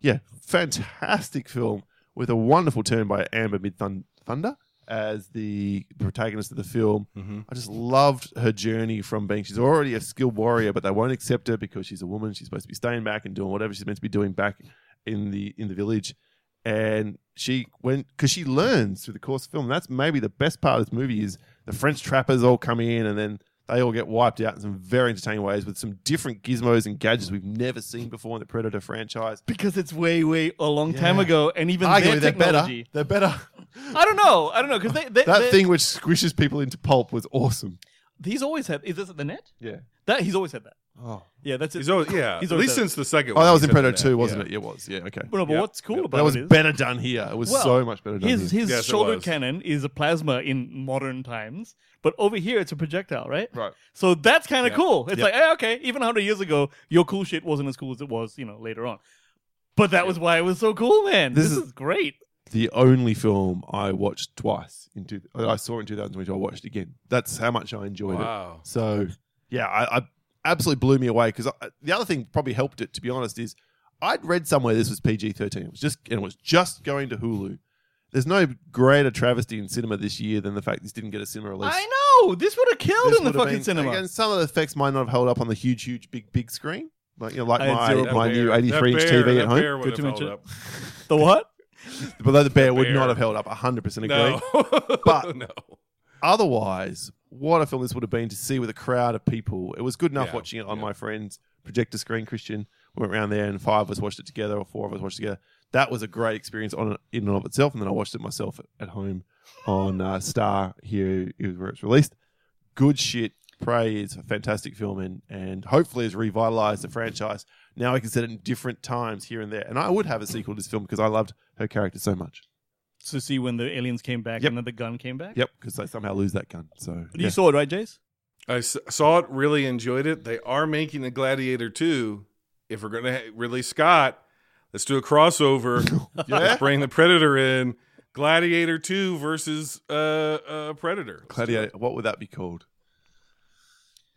yeah, 0.00 0.18
fantastic 0.42 1.48
film 1.48 1.82
with 2.14 2.30
a 2.30 2.36
wonderful 2.36 2.82
turn 2.82 3.06
by 3.06 3.26
Amber 3.32 3.58
Midthunder 3.58 4.56
as 4.88 5.28
the 5.28 5.84
protagonist 5.98 6.50
of 6.50 6.56
the 6.56 6.64
film. 6.64 7.06
Mhm. 7.16 7.44
I 7.48 7.54
just 7.54 7.68
loved 7.68 8.32
her 8.38 8.50
journey 8.52 9.02
from 9.02 9.26
being 9.26 9.44
she's 9.44 9.58
already 9.58 9.94
a 9.94 10.00
skilled 10.00 10.34
warrior, 10.34 10.72
but 10.72 10.82
they 10.82 10.90
won't 10.90 11.12
accept 11.12 11.46
her 11.48 11.56
because 11.56 11.86
she's 11.86 12.02
a 12.02 12.06
woman. 12.06 12.32
She's 12.32 12.46
supposed 12.46 12.64
to 12.64 12.68
be 12.68 12.74
staying 12.74 13.04
back 13.04 13.24
and 13.26 13.34
doing 13.34 13.50
whatever 13.50 13.72
she's 13.74 13.84
meant 13.86 13.96
to 13.96 14.02
be 14.02 14.08
doing 14.08 14.32
back 14.32 14.56
in 15.06 15.30
the 15.30 15.54
in 15.58 15.68
the 15.68 15.74
village. 15.74 16.14
And 16.64 17.18
she 17.34 17.66
went 17.82 18.08
because 18.08 18.30
she 18.30 18.44
learns 18.44 19.04
through 19.04 19.12
the 19.14 19.20
course 19.20 19.44
of 19.46 19.50
the 19.52 19.56
film. 19.58 19.68
That's 19.68 19.88
maybe 19.88 20.20
the 20.20 20.28
best 20.28 20.60
part 20.60 20.80
of 20.80 20.86
this 20.86 20.92
movie 20.92 21.22
is 21.22 21.38
the 21.66 21.72
French 21.72 22.02
trappers 22.02 22.42
all 22.42 22.58
come 22.58 22.80
in 22.80 23.06
and 23.06 23.16
then 23.18 23.38
they 23.68 23.80
all 23.82 23.92
get 23.92 24.08
wiped 24.08 24.40
out 24.40 24.54
in 24.54 24.60
some 24.62 24.78
very 24.78 25.10
entertaining 25.10 25.42
ways 25.42 25.66
with 25.66 25.76
some 25.76 25.98
different 26.02 26.42
gizmos 26.42 26.86
and 26.86 26.98
gadgets 26.98 27.30
we've 27.30 27.44
never 27.44 27.82
seen 27.82 28.08
before 28.08 28.34
in 28.36 28.40
the 28.40 28.46
Predator 28.46 28.80
franchise. 28.80 29.42
because 29.46 29.76
it's 29.76 29.92
way, 29.92 30.24
way 30.24 30.52
a 30.58 30.64
long 30.66 30.94
time 30.94 31.18
ago, 31.18 31.52
and 31.54 31.70
even 31.70 31.86
Arguably, 31.86 32.02
their 32.02 32.20
they're 32.20 32.32
better. 32.32 32.52
technology. 32.52 32.86
They're 32.92 33.04
better. 33.04 33.34
I 33.94 34.04
don't 34.04 34.16
know. 34.16 34.50
I 34.50 34.60
don't 34.60 34.70
know 34.70 34.78
because 34.78 34.92
they, 34.94 35.04
they, 35.08 35.24
That 35.24 35.38
they- 35.40 35.50
thing 35.50 35.68
which 35.68 35.80
squishes 35.82 36.36
people 36.36 36.60
into 36.60 36.78
pulp 36.78 37.12
was 37.12 37.26
awesome. 37.32 37.78
He's 38.24 38.42
always 38.42 38.66
had. 38.66 38.82
Is 38.84 38.96
this 38.96 39.08
the 39.08 39.24
net? 39.24 39.52
Yeah. 39.60 39.76
That 40.06 40.22
he's 40.22 40.34
always 40.34 40.52
had 40.52 40.64
that. 40.64 40.74
Oh, 41.00 41.22
Yeah, 41.44 41.58
that's 41.58 41.76
it. 41.76 41.78
He's 41.78 41.88
always, 41.90 42.10
yeah, 42.12 42.40
He's 42.40 42.50
at 42.50 42.58
least 42.58 42.74
done 42.74 42.88
since 42.88 42.96
the 42.96 43.04
second 43.04 43.32
oh 43.32 43.34
one. 43.36 43.44
that 43.44 43.52
was 43.52 43.60
he's 43.62 43.70
in 43.70 43.76
had 43.76 43.82
Predator 43.82 44.02
2, 44.02 44.16
wasn't 44.18 44.40
yeah. 44.40 44.46
it? 44.46 44.52
It 44.54 44.62
was. 44.62 44.88
Yeah, 44.88 44.98
okay. 45.06 45.20
But, 45.30 45.36
no, 45.38 45.46
but 45.46 45.52
Yeah. 45.52 45.60
what's 45.60 45.80
cool 45.80 45.96
Yeah. 45.98 46.04
about 46.06 46.16
That 46.16 46.24
was 46.24 46.34
it 46.34 46.42
is 46.42 46.48
better 46.48 46.72
done 46.72 46.98
here. 46.98 47.28
It 47.30 47.36
was 47.38 47.52
Well, 47.52 47.62
so 47.62 47.84
much 47.84 48.02
better 48.02 48.18
done 48.18 48.28
his 48.28 48.50
here. 48.50 48.62
his 48.62 48.70
Yes, 48.70 48.84
shoulder 48.84 49.20
cannon 49.20 49.62
is 49.62 49.84
a 49.84 49.88
plasma 49.88 50.40
in 50.40 50.68
modern 50.84 51.22
times, 51.22 51.76
but 52.02 52.14
over 52.18 52.36
here 52.36 52.58
it's 52.58 52.72
a 52.72 52.76
projectile, 52.76 53.28
right? 53.28 53.48
Right. 53.54 53.72
So 53.92 54.16
that's 54.16 54.48
kind 54.48 54.66
of 54.66 54.72
Yeah. 54.72 54.76
cool. 54.76 55.08
It's 55.08 55.18
Yep. 55.20 55.24
like, 55.24 55.34
hey, 55.34 55.52
okay, 55.52 55.80
even 55.84 56.02
hundred 56.02 56.22
years 56.22 56.40
ago, 56.40 56.70
your 56.88 57.04
cool 57.04 57.22
shit 57.22 57.44
wasn't 57.44 57.68
as 57.68 57.76
cool 57.76 57.92
as 57.92 58.00
it 58.00 58.08
was, 58.08 58.36
you 58.36 58.44
know, 58.44 58.58
later 58.58 58.84
on. 58.84 58.98
But 59.76 59.92
that 59.92 60.04
was 60.08 60.18
why 60.18 60.38
it 60.38 60.44
was 60.44 60.58
so 60.58 60.74
cool, 60.74 61.04
man. 61.04 61.34
This 61.34 61.50
This, 61.50 61.58
is- 61.58 61.64
is, 61.66 61.72
great. 61.72 62.14
The 62.50 62.70
only 62.70 63.14
film 63.14 63.62
I 63.70 63.92
watched 63.92 64.36
twice 64.36 64.88
in 64.94 65.04
two, 65.04 65.20
I 65.34 65.56
saw 65.56 65.80
in 65.80 65.86
2022. 65.86 66.32
I 66.32 66.36
watched 66.36 66.64
again. 66.64 66.94
That's 67.08 67.38
how 67.38 67.50
much 67.50 67.72
I 67.74 67.86
enjoyed 67.86 68.20
it. 68.20 68.56
So 68.64 69.08
yeah, 69.50 69.66
I, 69.66 69.98
I 69.98 70.02
absolutely 70.44 70.80
blew 70.80 70.98
me 70.98 71.06
away 71.06 71.28
because 71.28 71.48
the 71.82 71.92
other 71.92 72.04
thing 72.04 72.26
probably 72.32 72.52
helped 72.52 72.80
it. 72.80 72.92
To 72.94 73.00
be 73.00 73.10
honest, 73.10 73.38
is 73.38 73.54
I'd 74.00 74.24
read 74.24 74.46
somewhere 74.46 74.74
this 74.74 74.90
was 74.90 75.00
PG 75.00 75.32
13. 75.32 75.62
It 75.64 75.70
was 75.70 75.80
just 75.80 75.98
and 76.10 76.20
it 76.20 76.22
was 76.22 76.34
just 76.36 76.84
going 76.84 77.08
to 77.10 77.16
Hulu. 77.16 77.58
There's 78.10 78.26
no 78.26 78.46
greater 78.70 79.10
travesty 79.10 79.58
in 79.58 79.68
cinema 79.68 79.98
this 79.98 80.18
year 80.18 80.40
than 80.40 80.54
the 80.54 80.62
fact 80.62 80.82
this 80.82 80.92
didn't 80.92 81.10
get 81.10 81.20
a 81.20 81.26
cinema 81.26 81.50
release. 81.50 81.74
I 81.74 81.86
know. 82.22 82.34
This 82.34 82.56
would 82.56 82.68
have 82.70 82.78
killed 82.78 83.12
This 83.12 83.18
in 83.18 83.24
the 83.24 83.32
fucking 83.34 83.54
been- 83.56 83.64
cinema. 83.64 83.90
Again, 83.90 84.08
some 84.08 84.32
of 84.32 84.38
the 84.38 84.44
effects 84.44 84.74
might 84.76 84.94
not 84.94 85.00
have 85.00 85.08
held 85.10 85.28
up 85.28 85.40
on 85.42 85.48
the 85.48 85.54
huge, 85.54 85.84
huge, 85.84 86.10
big, 86.10 86.32
big 86.32 86.50
screen. 86.50 86.90
Like 87.20 87.32
you 87.32 87.38
know, 87.38 87.44
like 87.44 87.60
I 87.60 87.72
my 87.74 87.94
zero- 87.94 88.14
my 88.14 88.32
new 88.32 88.52
83 88.52 88.92
inch 88.92 89.02
TV 89.02 89.40
at 89.40 89.48
home. 89.48 89.82
Good 89.82 89.96
to 89.96 90.02
mention. 90.02 90.36
The 91.08 91.16
what? 91.16 91.50
But 92.20 92.42
the 92.42 92.50
bear 92.50 92.74
would 92.74 92.84
bear. 92.84 92.94
not 92.94 93.08
have 93.08 93.18
held 93.18 93.36
up. 93.36 93.46
100 93.46 93.84
percent 93.84 94.04
agree. 94.06 94.16
No, 94.16 94.40
But- 95.04 95.36
no. 95.36 95.46
otherwise, 96.22 97.10
what 97.28 97.60
a 97.62 97.66
film 97.66 97.82
this 97.82 97.94
would 97.94 98.02
have 98.02 98.10
been 98.10 98.28
to 98.28 98.36
see 98.36 98.58
with 98.58 98.70
a 98.70 98.74
crowd 98.74 99.14
of 99.14 99.24
people. 99.24 99.74
It 99.74 99.82
was 99.82 99.96
good 99.96 100.12
enough 100.12 100.28
Yeah, 100.28 100.34
watching 100.34 100.60
it 100.60 100.66
on 100.66 100.78
yeah. 100.78 100.82
my 100.82 100.92
friend's 100.92 101.38
projector 101.64 101.98
screen. 101.98 102.26
Christian 102.26 102.66
we 102.96 103.02
went 103.02 103.12
around 103.12 103.30
there, 103.30 103.44
and 103.44 103.60
five 103.60 103.82
of 103.82 103.90
us 103.90 104.00
watched 104.00 104.18
it 104.18 104.26
together, 104.26 104.56
or 104.58 104.64
four 104.64 104.86
of 104.86 104.92
us 104.94 105.00
watched 105.00 105.18
it 105.18 105.22
together. 105.22 105.40
That 105.72 105.90
was 105.90 106.02
a 106.02 106.08
great 106.08 106.36
experience 106.36 106.72
on 106.74 106.96
in 107.12 107.28
and 107.28 107.36
of 107.36 107.44
itself. 107.44 107.74
And 107.74 107.82
then 107.82 107.88
I 107.88 107.92
watched 107.92 108.14
it 108.14 108.20
myself 108.20 108.58
at, 108.58 108.66
at 108.80 108.88
home 108.90 109.24
on 109.66 110.00
uh, 110.00 110.18
Star 110.20 110.74
here 110.82 111.30
where 111.38 111.68
it's 111.68 111.82
released. 111.82 112.14
Good 112.74 112.98
shit. 112.98 113.32
Prey 113.60 113.96
is 113.96 114.16
a 114.16 114.22
fantastic 114.22 114.76
film, 114.76 115.00
and 115.00 115.20
and 115.28 115.64
hopefully 115.66 116.04
has 116.04 116.14
revitalized 116.14 116.82
the 116.82 116.88
franchise. 116.88 117.44
Now 117.76 117.92
I 117.94 117.98
can 118.00 118.08
set 118.08 118.22
it 118.24 118.30
in 118.30 118.38
different 118.38 118.82
times 118.84 119.24
here 119.24 119.40
and 119.40 119.52
there, 119.52 119.66
and 119.68 119.78
I 119.78 119.90
would 119.90 120.06
have 120.06 120.22
a 120.22 120.26
sequel 120.28 120.54
to 120.54 120.58
this 120.58 120.68
film 120.68 120.84
because 120.84 121.00
I 121.00 121.08
loved 121.08 121.34
her 121.58 121.68
character 121.68 121.98
so 121.98 122.14
much. 122.14 122.42
To 123.10 123.20
see 123.20 123.38
when 123.38 123.56
the 123.56 123.70
aliens 123.76 124.02
came 124.02 124.22
back 124.22 124.42
Yep. 124.42 124.48
and 124.50 124.56
then 124.58 124.64
the 124.64 124.72
gun 124.72 124.98
came 124.98 125.16
back. 125.18 125.36
Yep, 125.36 125.50
because 125.60 125.74
they 125.74 125.86
somehow 125.86 126.14
lose 126.14 126.32
that 126.32 126.48
gun. 126.48 126.68
So 126.78 126.92
You 127.14 127.24
yeah. 127.24 127.28
saw 127.28 127.48
it, 127.48 127.54
right, 127.54 127.68
Jace? 127.68 127.98
I 128.48 128.56
s- 128.56 128.76
saw 128.88 129.18
it, 129.18 129.26
really 129.28 129.66
enjoyed 129.66 130.06
it. 130.06 130.24
They 130.24 130.38
are 130.40 130.66
making 130.66 131.04
a 131.04 131.10
Gladiator 131.10 131.70
2. 131.70 132.24
If 132.68 132.82
we're 132.82 132.88
going 132.90 133.04
to 133.04 133.12
ha- 133.12 133.30
release 133.34 133.68
Scott, 133.68 134.22
let's 134.72 134.84
do 134.84 134.96
a 134.96 135.02
crossover. 135.02 135.88
Yeah? 136.28 136.38
Let's 136.38 136.58
bring 136.58 136.80
the 136.80 136.88
Predator 136.88 137.36
in. 137.38 137.76
Gladiator 138.14 138.78
2 138.78 139.18
versus 139.18 139.80
uh, 139.88 139.92
uh, 140.48 140.72
Predator. 140.74 141.24
Gladiator. 141.28 141.70
What 141.78 141.94
would 141.94 142.04
that 142.04 142.18
be 142.18 142.26
called? 142.26 142.66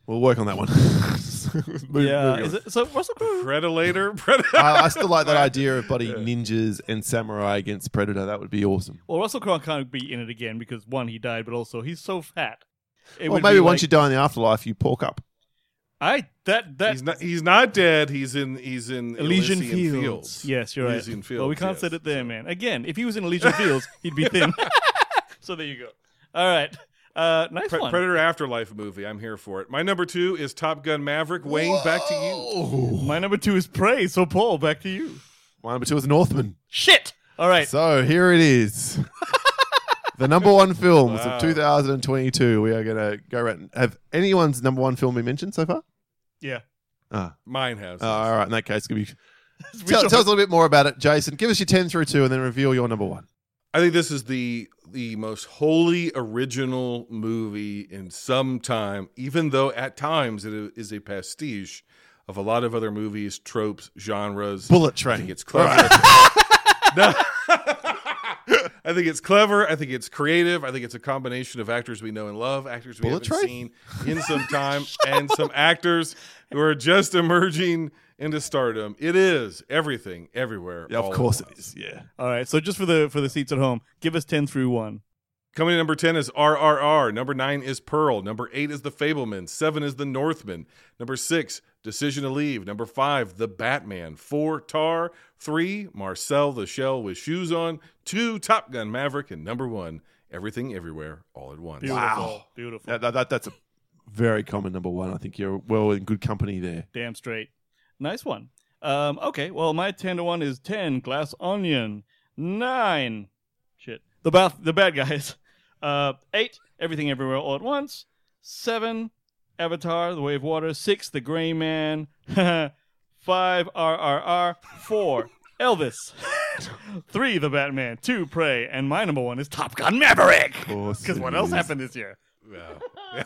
We'll 0.07 0.19
work 0.19 0.39
on 0.39 0.47
that 0.47 0.57
one. 0.57 0.67
Move- 1.89 2.05
yeah. 2.05 2.31
moving 2.31 2.45
Is 2.45 2.53
it, 2.53 2.71
so 2.71 2.85
Russell 2.87 3.15
Crowe. 3.15 3.43
Predator? 3.43 4.13
Predator. 4.13 4.57
I, 4.57 4.85
I 4.85 4.87
still 4.89 5.07
like 5.07 5.25
that 5.27 5.37
idea 5.37 5.77
of 5.77 5.87
buddy 5.87 6.13
ninjas 6.13 6.81
and 6.87 7.03
samurai 7.03 7.57
against 7.57 7.91
predator. 7.91 8.25
That 8.25 8.39
would 8.39 8.49
be 8.49 8.65
awesome. 8.65 8.99
Well, 9.07 9.19
Russell 9.19 9.39
Crowe 9.39 9.59
can't 9.59 9.91
be 9.91 10.11
in 10.11 10.19
it 10.19 10.29
again 10.29 10.57
because 10.57 10.87
one, 10.87 11.07
he 11.07 11.19
died, 11.19 11.45
but 11.45 11.53
also 11.53 11.81
he's 11.81 11.99
so 11.99 12.21
fat. 12.21 12.63
It 13.19 13.29
well, 13.29 13.41
maybe 13.41 13.59
once 13.59 13.79
like- 13.79 13.83
you 13.83 13.87
die 13.89 14.05
in 14.05 14.11
the 14.11 14.17
afterlife, 14.17 14.65
you 14.65 14.75
pork 14.75 15.03
up. 15.03 15.21
I 16.01 16.27
that 16.45 16.79
that 16.79 16.93
he's 16.93 17.03
not. 17.03 17.21
He's 17.21 17.43
not 17.43 17.73
dead. 17.75 18.09
He's 18.09 18.33
in. 18.33 18.55
He's 18.55 18.89
in 18.89 19.15
Elysian, 19.17 19.59
Elysian 19.59 20.01
Fields. 20.01 20.43
Yes, 20.43 20.75
you're 20.75 20.87
Elysian 20.87 21.19
right. 21.19 21.25
Fields, 21.25 21.39
well, 21.39 21.47
we 21.47 21.55
can't 21.55 21.73
yes. 21.73 21.81
set 21.81 21.93
it 21.93 22.03
there, 22.03 22.23
man. 22.23 22.47
Again, 22.47 22.85
if 22.87 22.97
he 22.97 23.05
was 23.05 23.17
in 23.17 23.23
Elysian 23.23 23.53
Fields, 23.53 23.87
he'd 24.01 24.15
be 24.15 24.25
thin. 24.25 24.51
so 25.41 25.55
there 25.55 25.67
you 25.67 25.77
go. 25.77 25.89
All 26.33 26.47
right. 26.47 26.75
Uh, 27.15 27.47
nice 27.51 27.67
Pre- 27.69 27.79
one. 27.79 27.91
Predator 27.91 28.17
Afterlife 28.17 28.73
movie. 28.73 29.05
I'm 29.05 29.19
here 29.19 29.37
for 29.37 29.61
it. 29.61 29.69
My 29.69 29.81
number 29.81 30.05
two 30.05 30.35
is 30.37 30.53
Top 30.53 30.83
Gun 30.83 31.03
Maverick. 31.03 31.43
Wayne, 31.45 31.83
back 31.83 32.01
to 32.07 32.13
you. 32.13 32.67
you. 32.99 32.99
My 33.03 33.19
number 33.19 33.37
two 33.37 33.55
is 33.55 33.67
Prey. 33.67 34.07
So 34.07 34.25
Paul, 34.25 34.57
back 34.57 34.81
to 34.81 34.89
you. 34.89 35.15
My 35.63 35.71
number 35.71 35.85
two 35.85 35.97
is 35.97 36.07
Northman. 36.07 36.55
Shit. 36.69 37.13
All 37.37 37.49
right. 37.49 37.67
So 37.67 38.03
here 38.03 38.31
it 38.31 38.39
is. 38.39 38.97
the 40.17 40.27
number 40.27 40.51
one 40.53 40.73
films 40.73 41.19
Wow. 41.19 41.35
of 41.35 41.41
2022. 41.41 42.61
We 42.61 42.71
are 42.71 42.83
going 42.83 42.97
to 42.97 43.19
go 43.29 43.39
around. 43.39 43.69
Have 43.73 43.97
anyone's 44.13 44.61
number 44.63 44.81
one 44.81 44.95
film 44.95 45.15
been 45.15 45.25
mentioned 45.25 45.53
so 45.53 45.65
far? 45.65 45.81
Yeah. 46.39 46.59
Ah, 47.11 47.35
Mine 47.45 47.77
has. 47.77 48.01
oh, 48.01 48.07
all 48.07 48.31
right. 48.37 48.45
In 48.45 48.51
that 48.51 48.63
case, 48.65 48.87
give 48.87 48.97
me, 48.97 49.05
Which 49.73 49.85
tell, 49.87 50.01
tell 50.03 50.19
us 50.21 50.25
a 50.25 50.29
little 50.29 50.37
bit 50.37 50.49
more 50.49 50.65
about 50.65 50.85
it, 50.87 50.97
Jason. 50.97 51.35
Give 51.35 51.49
us 51.49 51.59
your 51.59 51.65
10 51.65 51.89
through 51.89 52.05
2 52.05 52.23
and 52.23 52.31
then 52.31 52.39
reveal 52.39 52.73
your 52.73 52.87
number 52.87 53.05
one. 53.05 53.27
I 53.73 53.79
think 53.79 53.93
this 53.93 54.11
is 54.11 54.25
the 54.25 54.69
the 54.89 55.15
most 55.15 55.45
wholly 55.45 56.11
original 56.15 57.07
movie 57.09 57.81
in 57.81 58.09
some 58.11 58.59
time, 58.59 59.09
even 59.15 59.51
though 59.51 59.71
at 59.71 59.95
times 59.95 60.43
it 60.43 60.73
is 60.75 60.91
a 60.91 60.99
pastiche 60.99 61.83
of 62.27 62.35
a 62.35 62.41
lot 62.41 62.63
of 62.65 62.75
other 62.75 62.91
movies, 62.91 63.39
tropes, 63.39 63.89
genres. 63.97 64.67
Bullet 64.67 64.95
Train. 64.95 65.13
I 65.15 65.17
think 65.19 65.29
it's 65.29 65.43
clever. 65.43 65.89
No. 66.97 67.13
I 68.83 68.93
think 68.93 69.07
it's 69.07 69.21
clever. 69.21 69.65
I 69.69 69.75
think 69.77 69.91
it's 69.91 70.09
creative. 70.09 70.65
I 70.65 70.71
think 70.71 70.83
it's 70.83 70.95
a 70.95 70.99
combination 70.99 71.61
of 71.61 71.69
actors 71.69 72.01
we 72.01 72.11
know 72.11 72.27
and 72.27 72.37
love, 72.37 72.67
actors 72.67 72.99
we 72.99 73.07
Bullet 73.07 73.25
haven't 73.25 73.39
Train? 73.47 73.71
seen 74.03 74.11
in 74.17 74.21
some 74.23 74.43
time, 74.47 74.83
and 75.07 75.29
some 75.31 75.49
actors 75.53 76.17
who 76.51 76.59
are 76.59 76.75
just 76.75 77.15
emerging 77.15 77.91
into 78.21 78.39
stardom. 78.39 78.95
It 78.99 79.15
is 79.15 79.63
everything, 79.69 80.29
everywhere. 80.33 80.87
Yeah, 80.89 80.99
of 80.99 81.13
course 81.13 81.41
it 81.41 81.47
is. 81.57 81.75
Yeah. 81.77 82.03
All 82.17 82.27
right. 82.27 82.47
So 82.47 82.59
just 82.59 82.77
for 82.77 82.85
the 82.85 83.09
for 83.09 83.19
the 83.19 83.29
seats 83.29 83.51
at 83.51 83.57
home, 83.57 83.81
give 83.99 84.15
us 84.15 84.23
ten 84.25 84.47
through 84.47 84.69
one. 84.69 85.01
Coming 85.53 85.73
in 85.73 85.79
number 85.79 85.95
10 85.95 86.15
is 86.15 86.29
RRR. 86.29 87.13
Number 87.13 87.33
9 87.33 87.61
is 87.61 87.81
Pearl. 87.81 88.21
Number 88.21 88.49
8 88.53 88.71
is 88.71 88.83
The 88.83 88.89
Fabelman. 88.89 89.49
7 89.49 89.83
is 89.83 89.95
The 89.95 90.05
Northman. 90.05 90.65
Number 90.97 91.17
6, 91.17 91.61
Decision 91.83 92.23
to 92.23 92.29
Leave. 92.29 92.65
Number 92.65 92.85
5, 92.85 93.35
The 93.35 93.49
Batman. 93.49 94.15
4, 94.15 94.61
Tar. 94.61 95.11
3, 95.39 95.89
Marcel 95.93 96.53
the 96.53 96.65
Shell 96.65 97.03
with 97.03 97.17
Shoes 97.17 97.51
On. 97.51 97.81
2, 98.05 98.39
Top 98.39 98.71
Gun 98.71 98.89
Maverick. 98.91 99.29
And 99.29 99.43
number 99.43 99.67
1, 99.67 99.99
Everything 100.31 100.73
Everywhere 100.73 101.23
All 101.33 101.51
at 101.51 101.59
Once. 101.59 101.81
Beautiful. 101.81 102.01
Wow. 102.01 102.45
Beautiful. 102.55 102.89
That, 102.89 103.01
that, 103.01 103.13
that- 103.13 103.29
that's 103.29 103.47
a 103.47 103.53
very 104.09 104.43
common 104.43 104.71
number 104.71 104.89
one. 104.89 105.13
I 105.13 105.17
think 105.17 105.37
you're 105.37 105.57
well 105.57 105.91
in 105.91 106.05
good 106.05 106.21
company 106.21 106.59
there. 106.61 106.85
Damn 106.93 107.13
straight. 107.13 107.49
Nice 108.01 108.25
one. 108.25 108.49
Um, 108.81 109.19
okay, 109.21 109.51
well, 109.51 109.73
my 109.73 109.91
10 109.91 110.17
to 110.17 110.23
1 110.23 110.41
is 110.41 110.57
10 110.57 111.01
Glass 111.01 111.35
Onion. 111.39 112.03
Nine. 112.35 113.27
Shit. 113.77 114.01
The 114.23 114.31
bad 114.31 114.53
the 114.59 114.73
bad 114.73 114.95
guys. 114.95 115.35
Uh, 115.83 116.13
eight. 116.35 116.59
Everything 116.79 117.09
Everywhere 117.09 117.37
All 117.37 117.55
at 117.55 117.61
Once. 117.63 118.05
Seven. 118.39 119.09
Avatar: 119.57 120.13
The 120.13 120.21
Way 120.21 120.35
of 120.35 120.43
Water. 120.43 120.75
Six. 120.75 121.09
The 121.09 121.19
Gray 121.21 121.53
Man. 121.53 122.05
Five. 122.27 122.71
RRR. 123.75 124.55
Four. 124.81 125.31
Elvis. 125.59 125.95
Three. 127.07 127.39
The 127.39 127.49
Batman. 127.49 127.97
Two. 127.99 128.27
Prey. 128.27 128.67
And 128.67 128.89
my 128.89 129.05
number 129.05 129.21
one 129.21 129.39
is 129.39 129.47
Top 129.47 129.73
Gun 129.75 129.97
Maverick. 129.97 130.53
Because 130.67 131.19
what 131.19 131.33
else 131.33 131.49
happened 131.49 131.81
this 131.81 131.95
year? 131.95 132.19
Yeah. 132.47 133.23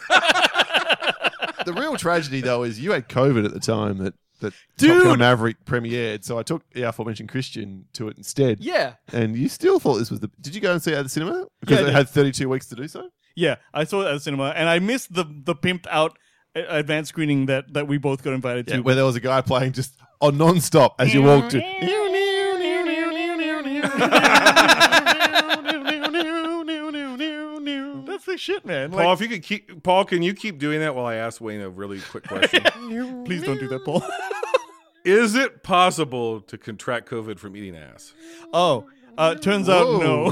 The 1.65 1.73
real 1.73 1.97
tragedy, 1.97 2.39
though, 2.39 2.63
is 2.63 2.79
you 2.79 2.91
had 2.91 3.09
COVID 3.09 3.43
at 3.43 3.53
the 3.53 3.59
time 3.59 3.97
that 3.97 4.13
that 4.45 4.53
Dude! 4.77 4.95
Top 4.97 5.03
Gun 5.03 5.19
Maverick 5.19 5.63
premiered. 5.65 6.23
So 6.23 6.39
I 6.39 6.43
took 6.43 6.67
the 6.71 6.83
aforementioned 6.83 7.29
Christian 7.29 7.85
to 7.93 8.07
it 8.07 8.17
instead. 8.17 8.59
Yeah. 8.61 8.93
And 9.13 9.35
you 9.35 9.49
still 9.49 9.79
thought 9.79 9.95
this 9.97 10.09
was 10.11 10.19
the. 10.21 10.29
Did 10.41 10.55
you 10.55 10.61
go 10.61 10.71
and 10.73 10.81
see 10.81 10.91
it 10.91 10.95
at 10.97 11.03
the 11.03 11.09
cinema? 11.09 11.45
Because 11.59 11.79
Yeah, 11.79 11.79
I 11.79 11.83
it 11.83 11.91
did. 11.91 11.95
had 11.95 12.09
32 12.09 12.49
weeks 12.49 12.67
to 12.67 12.75
do 12.75 12.87
so. 12.87 13.09
Yeah, 13.35 13.55
I 13.73 13.83
saw 13.83 14.01
it 14.01 14.07
at 14.07 14.13
the 14.13 14.19
cinema, 14.21 14.53
and 14.55 14.69
I 14.69 14.79
missed 14.79 15.13
the 15.13 15.25
the 15.25 15.55
pimped 15.55 15.87
out 15.91 16.17
uh, 16.55 16.61
advanced 16.69 17.09
screening 17.09 17.47
that 17.47 17.73
that 17.73 17.87
we 17.87 17.97
both 17.97 18.23
got 18.23 18.33
invited 18.33 18.67
to. 18.67 18.79
where 18.81 18.95
there 18.95 19.05
was 19.05 19.17
a 19.17 19.19
guy 19.19 19.41
playing 19.41 19.73
just 19.73 19.93
on 20.21 20.37
non-stop 20.37 20.95
as 20.99 21.13
you 21.13 21.21
walked 21.21 21.51
to. 21.51 21.61
That's 28.35 28.45
the 28.47 28.53
shit, 28.53 28.65
man. 28.65 28.91
Paul, 28.91 28.99
Like, 28.99 29.13
if 29.13 29.21
you 29.21 29.29
could 29.29 29.43
keep 29.43 29.81
Paul, 29.83 30.03
can 30.03 30.21
you 30.21 30.33
keep 30.33 30.59
doing 30.59 30.81
that 30.81 30.93
while 30.93 31.05
I 31.05 31.15
ask 31.15 31.39
Wayne 31.39 31.61
a 31.61 31.69
really 31.69 32.01
quick 32.01 32.27
question? 32.27 32.63
please 33.25 33.43
don't 33.43 33.59
do 33.59 33.69
that, 33.69 33.85
Paul. 33.85 34.03
Is 35.05 35.35
it 35.35 35.63
possible 35.63 36.41
to 36.41 36.57
contract 36.57 37.07
COVID 37.09 37.39
from 37.39 37.55
eating 37.55 37.77
ass? 37.77 38.13
oh, 38.51 38.89
uh, 39.17 39.35
turns 39.35 39.69
out 39.69 40.01
no. 40.01 40.31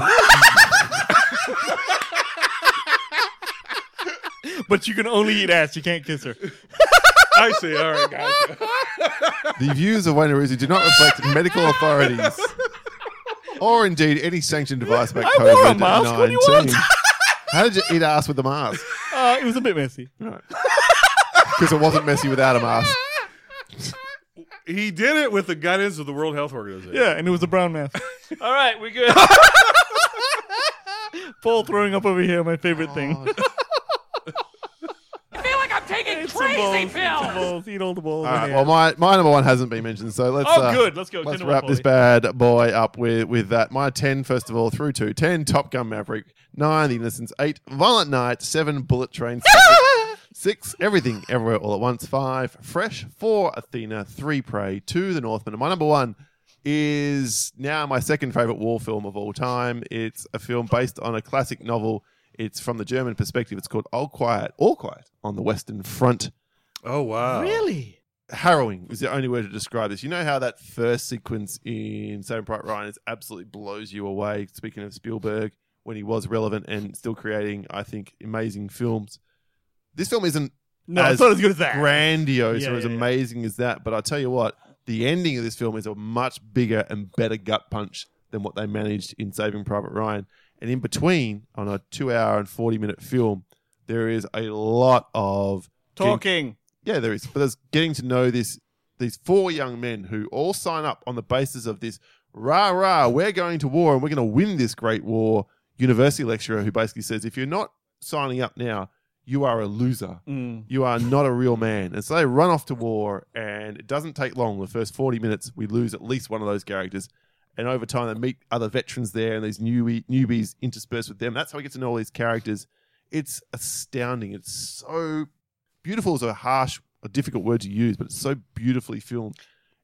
but 4.68 4.86
you 4.86 4.92
can 4.94 5.06
only 5.06 5.34
eat 5.36 5.48
ass. 5.48 5.74
You 5.74 5.80
can't 5.82 6.04
kiss 6.04 6.24
her. 6.24 6.36
I 7.36 7.52
see. 7.52 7.74
All 7.74 7.92
right, 7.92 8.10
gotcha. 8.10 8.58
The 9.60 9.72
views 9.72 10.06
of 10.06 10.16
Wayne 10.16 10.30
Aruzzi 10.30 10.58
do 10.58 10.66
not 10.66 10.84
reflect 10.84 11.24
medical 11.34 11.64
authorities 11.66 12.38
or 13.60 13.86
indeed 13.86 14.18
any 14.18 14.42
sanctioned 14.42 14.80
device 14.80 15.12
about 15.12 15.24
I 15.24 15.42
wore 15.42 15.48
a 15.48 15.54
COVID 15.54 15.78
mask. 15.78 16.18
What 16.18 16.26
do 16.26 16.32
you 16.32 16.40
want? 16.42 16.70
How 17.54 17.62
did 17.62 17.76
you 17.76 17.82
eat 17.92 18.02
ass 18.02 18.26
with 18.26 18.36
the 18.36 18.42
mask? 18.42 18.84
Uh, 19.14 19.36
it 19.40 19.44
was 19.44 19.54
a 19.54 19.60
bit 19.60 19.76
messy. 19.76 20.08
Because 20.18 20.42
it 21.72 21.78
wasn't 21.78 22.04
messy 22.04 22.28
without 22.28 22.56
a 22.56 22.60
mask. 22.60 22.92
He 24.66 24.90
did 24.90 25.16
it 25.16 25.30
with 25.30 25.46
the 25.46 25.54
guidance 25.54 26.00
of 26.00 26.06
the 26.06 26.12
World 26.12 26.34
Health 26.34 26.52
Organization. 26.52 26.96
Yeah, 26.96 27.10
and 27.10 27.28
it 27.28 27.30
was 27.30 27.44
a 27.44 27.46
brown 27.46 27.72
mask. 27.72 28.02
All 28.40 28.52
right, 28.52 28.80
we 28.80 28.90
good. 28.90 29.14
Paul 31.44 31.64
throwing 31.64 31.94
up 31.94 32.04
over 32.04 32.22
here, 32.22 32.42
my 32.42 32.56
favorite 32.56 32.92
thing. 32.92 33.24
I 36.16 36.26
feel 36.26 36.26
like 36.26 36.26
I'm 36.26 36.26
taking 36.26 36.26
Eat 36.26 36.30
some 36.30 36.38
crazy 36.40 36.56
balls, 36.56 36.76
eat 36.76 36.92
pills. 36.92 37.64
balls, 37.66 37.80
all 37.82 37.94
the 37.94 38.00
balls. 38.00 38.26
All 38.26 38.32
right. 38.32 38.50
Well, 38.50 38.64
my, 38.64 38.94
my 38.98 39.16
number 39.16 39.30
one 39.30 39.44
hasn't 39.44 39.70
been 39.70 39.82
mentioned, 39.84 40.12
so 40.14 40.30
let's. 40.30 40.48
Oh, 40.52 40.62
uh, 40.62 40.72
good. 40.74 40.96
Let's 40.96 41.10
go. 41.10 41.20
Let's 41.20 41.38
10 41.38 41.40
to 41.40 41.44
one, 41.46 41.54
wrap 41.54 41.66
this 41.66 41.80
Paulie. 41.80 41.82
bad 41.82 42.38
boy 42.38 42.68
up 42.68 42.96
with 42.98 43.24
with 43.28 43.48
that. 43.48 43.70
My 43.72 43.90
ten, 43.90 44.24
first 44.24 44.50
of 44.50 44.56
all, 44.56 44.70
through 44.70 44.92
to 44.92 45.12
ten. 45.14 45.44
Top 45.44 45.70
Gun 45.70 45.88
Maverick. 45.88 46.26
Nine, 46.56 46.88
The 46.90 46.96
Innocents. 46.96 47.32
Eight, 47.40 47.60
Violent 47.68 48.10
Night. 48.10 48.40
Seven, 48.42 48.82
Bullet 48.82 49.10
Train. 49.12 49.40
Six, 50.36 50.72
six, 50.72 50.74
Everything, 50.80 51.24
Everywhere, 51.28 51.56
All 51.56 51.74
at 51.74 51.80
Once. 51.80 52.06
Five, 52.06 52.56
Fresh. 52.60 53.06
Four, 53.16 53.52
Athena. 53.56 54.04
Three, 54.04 54.40
Prey. 54.42 54.80
Two, 54.86 55.12
The 55.14 55.20
Northman. 55.20 55.54
And 55.54 55.60
my 55.60 55.68
number 55.68 55.84
one 55.86 56.14
is 56.64 57.52
now 57.58 57.86
my 57.86 58.00
second 58.00 58.32
favorite 58.32 58.58
war 58.58 58.80
film 58.80 59.04
of 59.04 59.16
all 59.16 59.32
time. 59.32 59.82
It's 59.90 60.26
a 60.32 60.38
film 60.38 60.66
based 60.70 60.98
on 61.00 61.14
a 61.14 61.20
classic 61.22 61.62
novel. 61.62 62.04
It's 62.38 62.60
from 62.60 62.78
the 62.78 62.84
German 62.84 63.14
perspective. 63.14 63.58
It's 63.58 63.68
called 63.68 63.86
All 63.92 64.08
Quiet, 64.08 64.52
All 64.58 64.76
Quiet 64.76 65.10
on 65.22 65.36
the 65.36 65.42
Western 65.42 65.82
Front 65.82 66.30
Oh 66.84 67.02
wow. 67.02 67.40
Really? 67.42 68.00
harrowing 68.30 68.86
is 68.90 69.00
the 69.00 69.10
only 69.12 69.28
word 69.28 69.42
to 69.42 69.48
describe 69.50 69.90
this. 69.90 70.02
You 70.02 70.08
know 70.08 70.24
how 70.24 70.38
that 70.38 70.58
first 70.58 71.08
sequence 71.08 71.60
in 71.64 72.22
Saving 72.22 72.44
Private 72.46 72.64
Ryan 72.66 72.88
is 72.88 72.98
absolutely 73.06 73.44
blows 73.44 73.92
you 73.92 74.06
away. 74.06 74.46
Speaking 74.52 74.82
of 74.82 74.92
Spielberg, 74.94 75.52
when 75.84 75.96
he 75.96 76.02
was 76.02 76.26
relevant 76.26 76.64
and 76.68 76.96
still 76.96 77.14
creating, 77.14 77.66
I 77.70 77.82
think, 77.82 78.14
amazing 78.22 78.70
films. 78.70 79.18
This 79.94 80.08
film 80.08 80.24
isn't 80.24 80.52
No, 80.88 81.02
As 81.04 81.12
it's 81.12 81.20
not 81.20 81.32
as 81.32 81.40
good 81.40 81.50
as 81.52 81.58
that. 81.58 81.76
grandiose 81.76 82.62
Yeah, 82.62 82.70
or 82.70 82.74
as 82.76 82.84
yeah, 82.84 82.90
yeah. 82.90 82.96
amazing 82.96 83.44
as 83.44 83.56
that, 83.56 83.84
but 83.84 83.92
I 83.94 84.00
tell 84.00 84.18
you 84.18 84.30
what, 84.30 84.56
the 84.86 85.06
ending 85.06 85.36
of 85.38 85.44
this 85.44 85.54
film 85.56 85.76
is 85.76 85.86
a 85.86 85.94
much 85.94 86.40
bigger 86.52 86.84
and 86.90 87.10
better 87.16 87.36
gut 87.36 87.70
punch 87.70 88.06
than 88.30 88.42
what 88.42 88.54
they 88.54 88.66
managed 88.66 89.14
in 89.18 89.32
Saving 89.32 89.64
Private 89.64 89.92
Ryan. 89.92 90.26
And 90.60 90.70
in 90.70 90.80
between, 90.80 91.46
on 91.54 91.68
a 91.68 91.80
two-hour 91.90 92.38
and 92.38 92.48
forty-minute 92.48 93.00
film, 93.02 93.44
there 93.86 94.08
is 94.08 94.26
a 94.32 94.42
lot 94.42 95.08
of 95.14 95.68
getting 95.94 96.12
Talking. 96.12 96.56
yeah, 96.84 97.00
there 97.00 97.12
is. 97.12 97.26
But 97.26 97.40
there's 97.40 97.56
getting 97.70 97.92
to 97.94 98.04
know 98.04 98.30
this 98.30 98.58
these 98.98 99.16
four 99.16 99.50
young 99.50 99.80
men 99.80 100.04
who 100.04 100.26
all 100.32 100.54
sign 100.54 100.84
up 100.84 101.02
on 101.06 101.16
the 101.16 101.22
basis 101.22 101.66
of 101.66 101.80
this 101.80 101.98
rah 102.32 102.70
rah, 102.70 103.08
we're 103.08 103.32
going 103.32 103.58
to 103.60 103.68
war 103.68 103.94
and 103.94 104.02
we're 104.02 104.08
going 104.08 104.16
to 104.16 104.22
win 104.22 104.56
this 104.56 104.74
great 104.74 105.04
war. 105.04 105.46
University 105.76 106.22
lecturer 106.22 106.62
who 106.62 106.70
basically 106.70 107.02
says, 107.02 107.24
if 107.24 107.36
you're 107.36 107.46
not 107.46 107.72
signing 108.00 108.40
up 108.40 108.56
now, 108.56 108.90
you 109.24 109.44
are 109.44 109.60
a 109.60 109.66
loser. 109.66 110.20
Mm. 110.28 110.64
You 110.68 110.84
are 110.84 110.98
not 110.98 111.26
a 111.26 111.32
real 111.32 111.56
man. 111.56 111.94
And 111.94 112.04
so 112.04 112.14
they 112.14 112.26
run 112.26 112.50
off 112.50 112.66
to 112.66 112.74
war, 112.74 113.26
and 113.34 113.76
it 113.78 113.86
doesn't 113.86 114.12
take 114.14 114.36
long. 114.36 114.60
The 114.60 114.66
first 114.66 114.94
40 114.94 115.18
minutes, 115.18 115.50
we 115.56 115.66
lose 115.66 115.94
at 115.94 116.04
least 116.04 116.30
one 116.30 116.42
of 116.42 116.46
those 116.46 116.62
characters. 116.62 117.08
And 117.56 117.68
over 117.68 117.86
time, 117.86 118.08
they 118.12 118.18
meet 118.18 118.36
other 118.50 118.68
veterans 118.68 119.12
there, 119.12 119.34
and 119.36 119.44
these 119.44 119.58
newbie, 119.58 120.04
newbies 120.10 120.54
interspersed 120.60 121.08
with 121.08 121.18
them. 121.18 121.34
That's 121.34 121.52
how 121.52 121.58
we 121.58 121.62
get 121.62 121.72
to 121.72 121.78
know 121.78 121.90
all 121.90 121.96
these 121.96 122.10
characters. 122.10 122.66
It's 123.10 123.42
astounding. 123.52 124.32
It's 124.32 124.50
so 124.52 125.26
beautiful 125.82 126.14
is 126.16 126.22
a 126.22 126.32
harsh, 126.34 126.80
a 127.04 127.08
difficult 127.08 127.44
word 127.44 127.60
to 127.60 127.70
use, 127.70 127.96
but 127.96 128.06
it's 128.06 128.18
so 128.20 128.34
beautifully 128.54 128.98
filmed. 128.98 129.36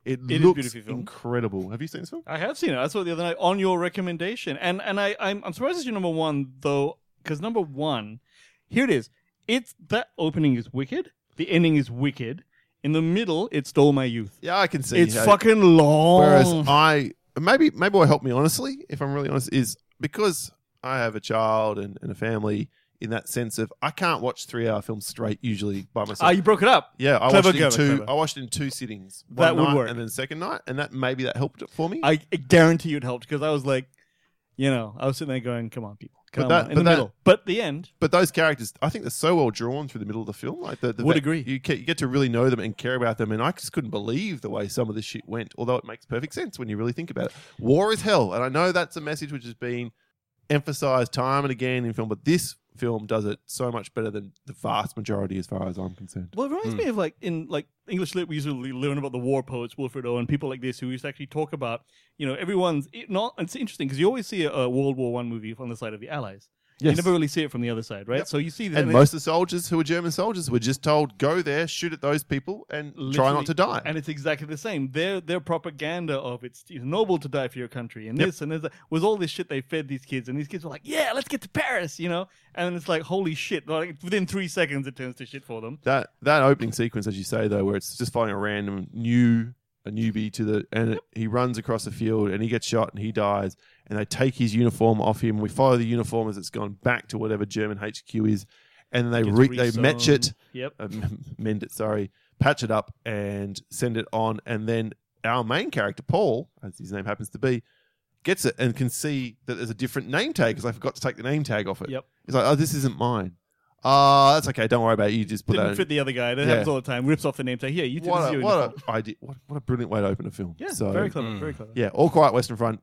It, 0.05 0.19
It 0.29 0.41
looks 0.41 0.75
incredible. 0.75 1.69
Have 1.71 1.81
you 1.83 1.87
seen 1.87 2.01
this 2.01 2.11
film? 2.11 2.23
I 2.27 2.39
have 2.39 2.57
seen 2.59 2.71
it. 2.71 2.79
I 2.79 2.87
saw 2.89 3.03
it 3.03 3.05
the 3.05 3.13
other 3.13 3.23
night 3.23 3.37
on 3.39 3.59
your 3.59 3.79
recommendation, 3.79 4.57
and 4.57 4.81
and 4.83 4.99
I 4.99 5.15
I'm, 5.21 5.43
I'm 5.45 5.53
surprised 5.53 5.77
it's 5.77 5.85
your 5.85 5.93
number 5.93 6.09
one 6.09 6.53
though, 6.61 6.97
because 7.23 7.41
number 7.41 7.61
one, 7.61 8.21
here 8.67 8.85
it 8.85 8.91
is. 8.91 9.11
It's 9.47 9.75
that 9.89 10.09
opening 10.17 10.55
is 10.57 10.73
wicked. 10.73 11.13
The 11.37 11.51
ending 11.51 11.77
is 11.77 11.91
wicked. 11.91 12.45
In 12.83 12.93
the 12.93 13.03
middle, 13.03 13.51
it 13.53 13.67
stole 13.67 13.93
my 13.93 14.05
youth. 14.05 14.39
Yeah, 14.41 14.59
I 14.59 14.67
can 14.67 14.83
see. 14.83 14.99
It. 14.99 15.03
It's 15.09 15.15
how- 15.17 15.27
fucking 15.27 15.61
long. 15.61 16.21
Whereas 16.21 16.67
I 16.67 17.13
maybe 17.41 17.71
maybe 17.71 17.97
what 17.99 18.09
helped 18.09 18.25
me 18.25 18.31
honestly, 18.31 18.85
if 18.89 19.01
I'm 19.03 19.13
really 19.13 19.29
honest, 19.29 19.53
is 19.53 19.77
because 20.01 20.51
I 20.83 20.99
have 20.99 21.15
a 21.17 21.21
child 21.21 21.79
and, 21.79 21.99
and 22.03 22.11
a 22.11 22.15
family. 22.15 22.69
In 23.03 23.09
that 23.09 23.31
sense 23.31 23.59
of 23.59 23.73
I 23.81 23.93
can't 23.93 24.21
watch 24.21 24.45
three 24.45 24.69
hour 24.69 24.83
films 24.83 25.07
straight 25.07 25.39
usually 25.41 25.87
by 25.95 26.03
myself. 26.03 26.19
Ah, 26.21 26.29
you 26.33 26.43
broke 26.43 26.61
it 26.61 26.69
up. 26.69 26.93
yeah, 26.99 27.17
I 27.19 27.31
Clever 27.31 27.49
watched 27.49 27.59
it 27.59 27.65
in 27.65 27.71
two. 27.71 27.97
clever. 27.97 28.11
I 28.11 28.13
watched 28.13 28.37
it 28.37 28.41
in 28.43 28.49
two 28.51 28.69
sittings. 28.69 29.25
That 29.31 29.57
would 29.57 29.75
work. 29.75 29.89
and 29.89 29.99
then 29.99 30.05
the 30.05 30.13
second 30.13 30.41
night, 30.41 30.61
and 30.67 30.79
that 30.79 30.93
maybe 30.93 31.25
that 31.25 31.35
helped 31.39 31.63
it 31.63 31.71
for 31.71 31.89
me. 31.89 32.01
I 32.03 32.17
guarantee 32.17 32.91
you 32.91 32.99
it 32.99 33.03
helped 33.03 33.27
because 33.27 33.41
I 33.41 33.49
was 33.49 33.65
like, 33.65 33.87
you 34.59 34.69
know, 34.71 34.95
I 34.99 35.07
was 35.07 35.17
sitting 35.17 35.31
there 35.33 35.41
going, 35.41 35.71
"Come 35.71 35.83
on, 35.87 35.97
people, 35.97 36.20
come 36.33 36.49
that- 36.49 36.63
In 36.65 36.69
but 36.69 36.75
the 36.77 36.83
that- 36.85 36.91
middle, 36.91 37.13
but 37.25 37.47
the 37.47 37.61
end. 37.63 37.91
but 38.01 38.13
those 38.13 38.31
characters, 38.31 38.73
I 38.81 38.89
think 38.89 39.05
they're 39.05 39.11
so 39.11 39.37
well 39.37 39.51
drawn 39.51 39.89
through 39.89 39.99
the 40.01 40.07
middle 40.07 40.21
of 40.23 40.27
the 40.27 40.33
film. 40.33 40.61
Like 40.61 40.81
the, 40.81 40.93
the 40.93 41.05
Would 41.05 41.15
vet- 41.15 41.23
agree. 41.23 41.45
You 41.47 41.59
get, 41.59 41.79
you 41.79 41.85
get 41.85 41.99
to 41.99 42.07
really 42.07 42.29
know 42.29 42.49
them 42.51 42.61
and 42.61 42.77
care 42.77 42.95
about 42.95 43.19
them, 43.19 43.33
and 43.33 43.43
I 43.43 43.51
just 43.53 43.73
couldn't 43.73 43.91
believe 43.91 44.41
the 44.41 44.51
way 44.51 44.69
some 44.69 44.89
of 44.89 44.95
this 44.95 45.05
shit 45.05 45.29
went. 45.29 45.55
Although 45.59 45.77
it 45.77 45.85
makes 45.85 46.07
perfect 46.07 46.35
sense 46.35 46.59
when 46.59 46.69
you 46.69 46.77
really 46.77 46.93
think 46.93 47.11
about 47.11 47.27
it. 47.27 47.33
War 47.59 47.93
is 47.93 48.03
hell, 48.03 48.33
and 48.33 48.43
I 48.45 48.49
know 48.49 48.73
that's 48.73 48.97
a 48.97 49.01
message 49.01 49.33
which 49.33 49.45
has 49.45 49.55
been 49.55 49.91
emphasized 50.49 51.13
time 51.13 51.45
and 51.45 51.51
again 51.53 51.85
in 51.85 51.93
film, 51.93 52.09
but 52.09 52.25
this 52.25 52.57
film 52.77 53.07
does 53.07 53.25
it 53.25 53.39
so 53.47 53.71
much 53.71 53.93
better 53.95 54.11
than 54.11 54.33
the 54.47 54.53
vast 54.53 54.97
majority, 54.97 55.39
as 55.39 55.47
far 55.47 55.69
as 55.69 55.79
I'm 55.79 55.95
concerned. 55.95 56.31
Well, 56.35 56.47
it 56.47 56.51
reminds 56.51 56.75
me 56.75 56.85
hmm. 56.85 56.91
of 56.91 56.97
like 56.97 57.17
in 57.21 57.47
like 57.49 57.67
English 57.89 58.15
lit, 58.15 58.29
we 58.29 58.37
usually 58.37 58.73
learn 58.73 58.99
about 58.99 59.13
the 59.13 59.19
war 59.19 59.43
poets, 59.43 59.77
Wilfred 59.77 60.07
Owen, 60.07 60.27
people 60.27 60.49
like 60.49 60.61
this 60.61 60.79
who 60.81 60.89
used 60.89 61.03
to 61.03 61.09
actually 61.09 61.27
talk 61.27 61.53
about, 61.53 61.83
you 62.19 62.27
know, 62.27 62.35
everyone's 62.35 62.89
it 62.93 63.11
not. 63.11 63.35
It's 63.39 63.57
interesting 63.57 63.89
because 63.89 63.99
you 63.99 64.07
always 64.07 64.27
see 64.27 64.45
a, 64.45 64.51
a 64.51 64.69
World 64.69 64.97
War 64.97 65.13
One 65.13 65.29
movie 65.29 65.55
on 65.59 65.69
the 65.69 65.77
side 65.77 65.95
of 65.95 66.01
the 66.01 66.09
Allies. 66.09 66.49
You 66.81 66.93
never 66.93 67.13
really 67.13 67.29
see 67.29 67.43
it 67.43 67.51
from 67.51 67.61
the 67.61 67.71
other 67.71 67.83
side, 67.83 68.09
right? 68.09 68.27
So 68.27 68.39
you 68.39 68.51
see 68.51 68.69
that 68.69 68.83
And 68.83 68.93
most 68.93 69.09
of 69.09 69.19
the 69.19 69.21
soldiers 69.21 69.69
who 69.69 69.77
were 69.77 69.85
German 69.85 70.11
soldiers 70.11 70.51
were 70.51 70.59
just 70.59 70.83
told, 70.83 71.19
go 71.19 71.43
there, 71.43 71.67
shoot 71.69 71.93
at 71.93 72.01
those 72.01 72.25
people, 72.25 72.67
and 72.71 72.95
try 73.13 73.33
not 73.33 73.47
to 73.47 73.55
die. 73.55 73.83
And 73.85 73.99
it's 73.99 74.09
exactly 74.09 74.47
the 74.47 74.57
same. 74.57 74.91
Their 74.93 75.21
their 75.21 75.41
propaganda 75.41 76.19
of 76.19 76.45
it's, 76.45 76.65
it's 76.69 76.85
noble 76.85 77.19
to 77.19 77.29
die 77.29 77.49
for 77.49 77.59
your 77.59 77.69
country 77.69 78.09
and 78.09 78.19
this 78.19 78.41
and 78.41 78.51
this 78.51 78.65
was 78.91 79.05
all 79.05 79.17
this 79.17 79.31
shit 79.31 79.49
they 79.49 79.61
fed 79.61 79.89
these 79.89 80.05
kids, 80.05 80.29
and 80.29 80.39
these 80.39 80.49
kids 80.49 80.65
were 80.65 80.71
like, 80.71 80.83
yeah, 80.85 81.13
let's 81.15 81.29
get 81.29 81.41
to 81.43 81.49
Paris, 81.49 81.99
you 82.01 82.09
know. 82.09 82.29
And 82.55 82.75
it's 82.77 82.89
like, 82.89 83.03
holy 83.03 83.35
shit! 83.35 83.69
Like 83.69 83.97
within 84.03 84.27
three 84.27 84.49
seconds, 84.49 84.87
it 84.87 84.97
turns 84.97 85.17
to 85.17 85.27
shit 85.27 85.45
for 85.45 85.61
them. 85.61 85.79
that 85.85 86.11
that 86.23 86.43
opening 86.43 86.73
sequence, 86.73 87.07
as 87.07 87.17
you 87.17 87.25
say, 87.25 87.49
though, 87.49 87.65
where 87.65 87.77
it's 87.77 87.97
just 87.97 88.13
following 88.13 88.33
a 88.33 88.37
random 88.39 88.89
new 88.93 89.55
a 89.87 89.91
newbie 89.91 90.33
to 90.33 90.45
the 90.45 90.67
and 90.73 90.95
it, 90.95 91.01
he 91.15 91.27
runs 91.27 91.59
across 91.59 91.85
the 91.85 91.91
field 91.91 92.31
and 92.31 92.43
he 92.43 92.49
gets 92.49 92.67
shot 92.67 92.91
and 92.93 93.03
he 93.03 93.13
dies 93.13 93.57
and 93.87 93.99
they 93.99 94.05
take 94.05 94.35
his 94.35 94.55
uniform 94.55 95.01
off 95.01 95.21
him. 95.21 95.39
We 95.39 95.49
follow 95.49 95.77
the 95.77 95.87
uniform 95.87 96.29
as 96.29 96.37
it's 96.37 96.51
gone 96.51 96.77
back 96.83 97.09
to 97.09 97.19
whatever 97.19 97.45
German 97.45 97.79
HQ 97.79 98.15
is, 98.27 98.47
and 98.93 99.13
they 99.13 99.23
re- 99.23 99.57
they 99.57 99.71
match 99.73 100.09
it. 100.09 100.33
Yep. 100.53 100.75
uh, 100.79 100.89
mend 101.39 101.63
it, 101.63 101.73
sorry, 101.73 102.11
patch 102.39 102.63
it 102.63 102.71
up 102.71 102.95
and 103.05 103.61
send 103.71 103.97
it 103.97 104.07
on, 104.13 104.41
and 104.47 104.69
then 104.69 104.93
our 105.25 105.45
main 105.45 105.71
character 105.71 106.03
Paul, 106.03 106.49
as 106.63 106.79
his 106.79 106.93
name 106.93 107.05
happens 107.05 107.31
to 107.31 107.39
be, 107.39 107.63
gets 108.23 108.45
it 108.45 108.55
and 108.59 108.77
can 108.77 108.91
see 108.91 109.37
that 109.47 109.55
there's 109.55 109.71
a 109.71 109.75
different 109.75 110.09
name 110.09 110.33
tag 110.33 110.57
because 110.57 110.67
I 110.67 110.73
forgot 110.73 110.95
to 110.95 111.01
take 111.01 111.17
the 111.17 111.23
name 111.23 111.43
tag 111.43 111.67
off 111.67 111.83
it. 111.83 111.91
Yep. 111.91 112.05
He's 112.27 112.35
like, 112.35 112.45
oh, 112.45 112.55
this 112.55 112.75
isn't 112.75 112.99
mine. 112.99 113.37
Oh, 113.83 114.35
that's 114.35 114.47
okay. 114.49 114.67
Don't 114.69 114.83
worry 114.85 114.93
about 114.95 115.09
it. 115.11 115.15
You 115.15 115.25
just 115.25 115.47
put 115.47 115.55
Didn't 115.55 115.69
that. 115.69 115.77
fit 115.77 115.89
the 115.89 116.01
other 116.01 116.13
guy. 116.13 116.35
That 116.35 116.43
Yeah. 116.43 116.49
happens 116.49 116.69
all 116.69 116.75
the 116.77 116.83
time. 116.83 117.07
Rips 117.07 117.25
off 117.25 117.37
the 117.37 117.45
name 117.45 117.57
tag. 117.59 117.73
Here, 117.73 117.85
you 117.87 117.99
in. 117.99 118.05
two 118.05 118.11
What 118.11 118.29
a, 118.29 118.33
your 118.33 118.43
what 118.43 118.75
a 118.87 118.91
idea! 118.91 119.15
What, 119.21 119.37
what 119.47 119.57
a 119.57 119.61
brilliant 119.61 119.91
way 119.91 120.01
to 120.01 120.07
open 120.07 120.27
a 120.27 120.31
film. 120.31 120.55
Yeah, 120.59 120.69
so, 120.73 120.93
very 120.93 121.09
clever. 121.11 121.29
Mm. 121.29 121.41
Very 121.41 121.55
clever. 121.55 121.73
Yeah, 121.75 121.89
All 121.89 122.11
Quiet 122.11 122.35
Western 122.35 122.57
Front 122.59 122.81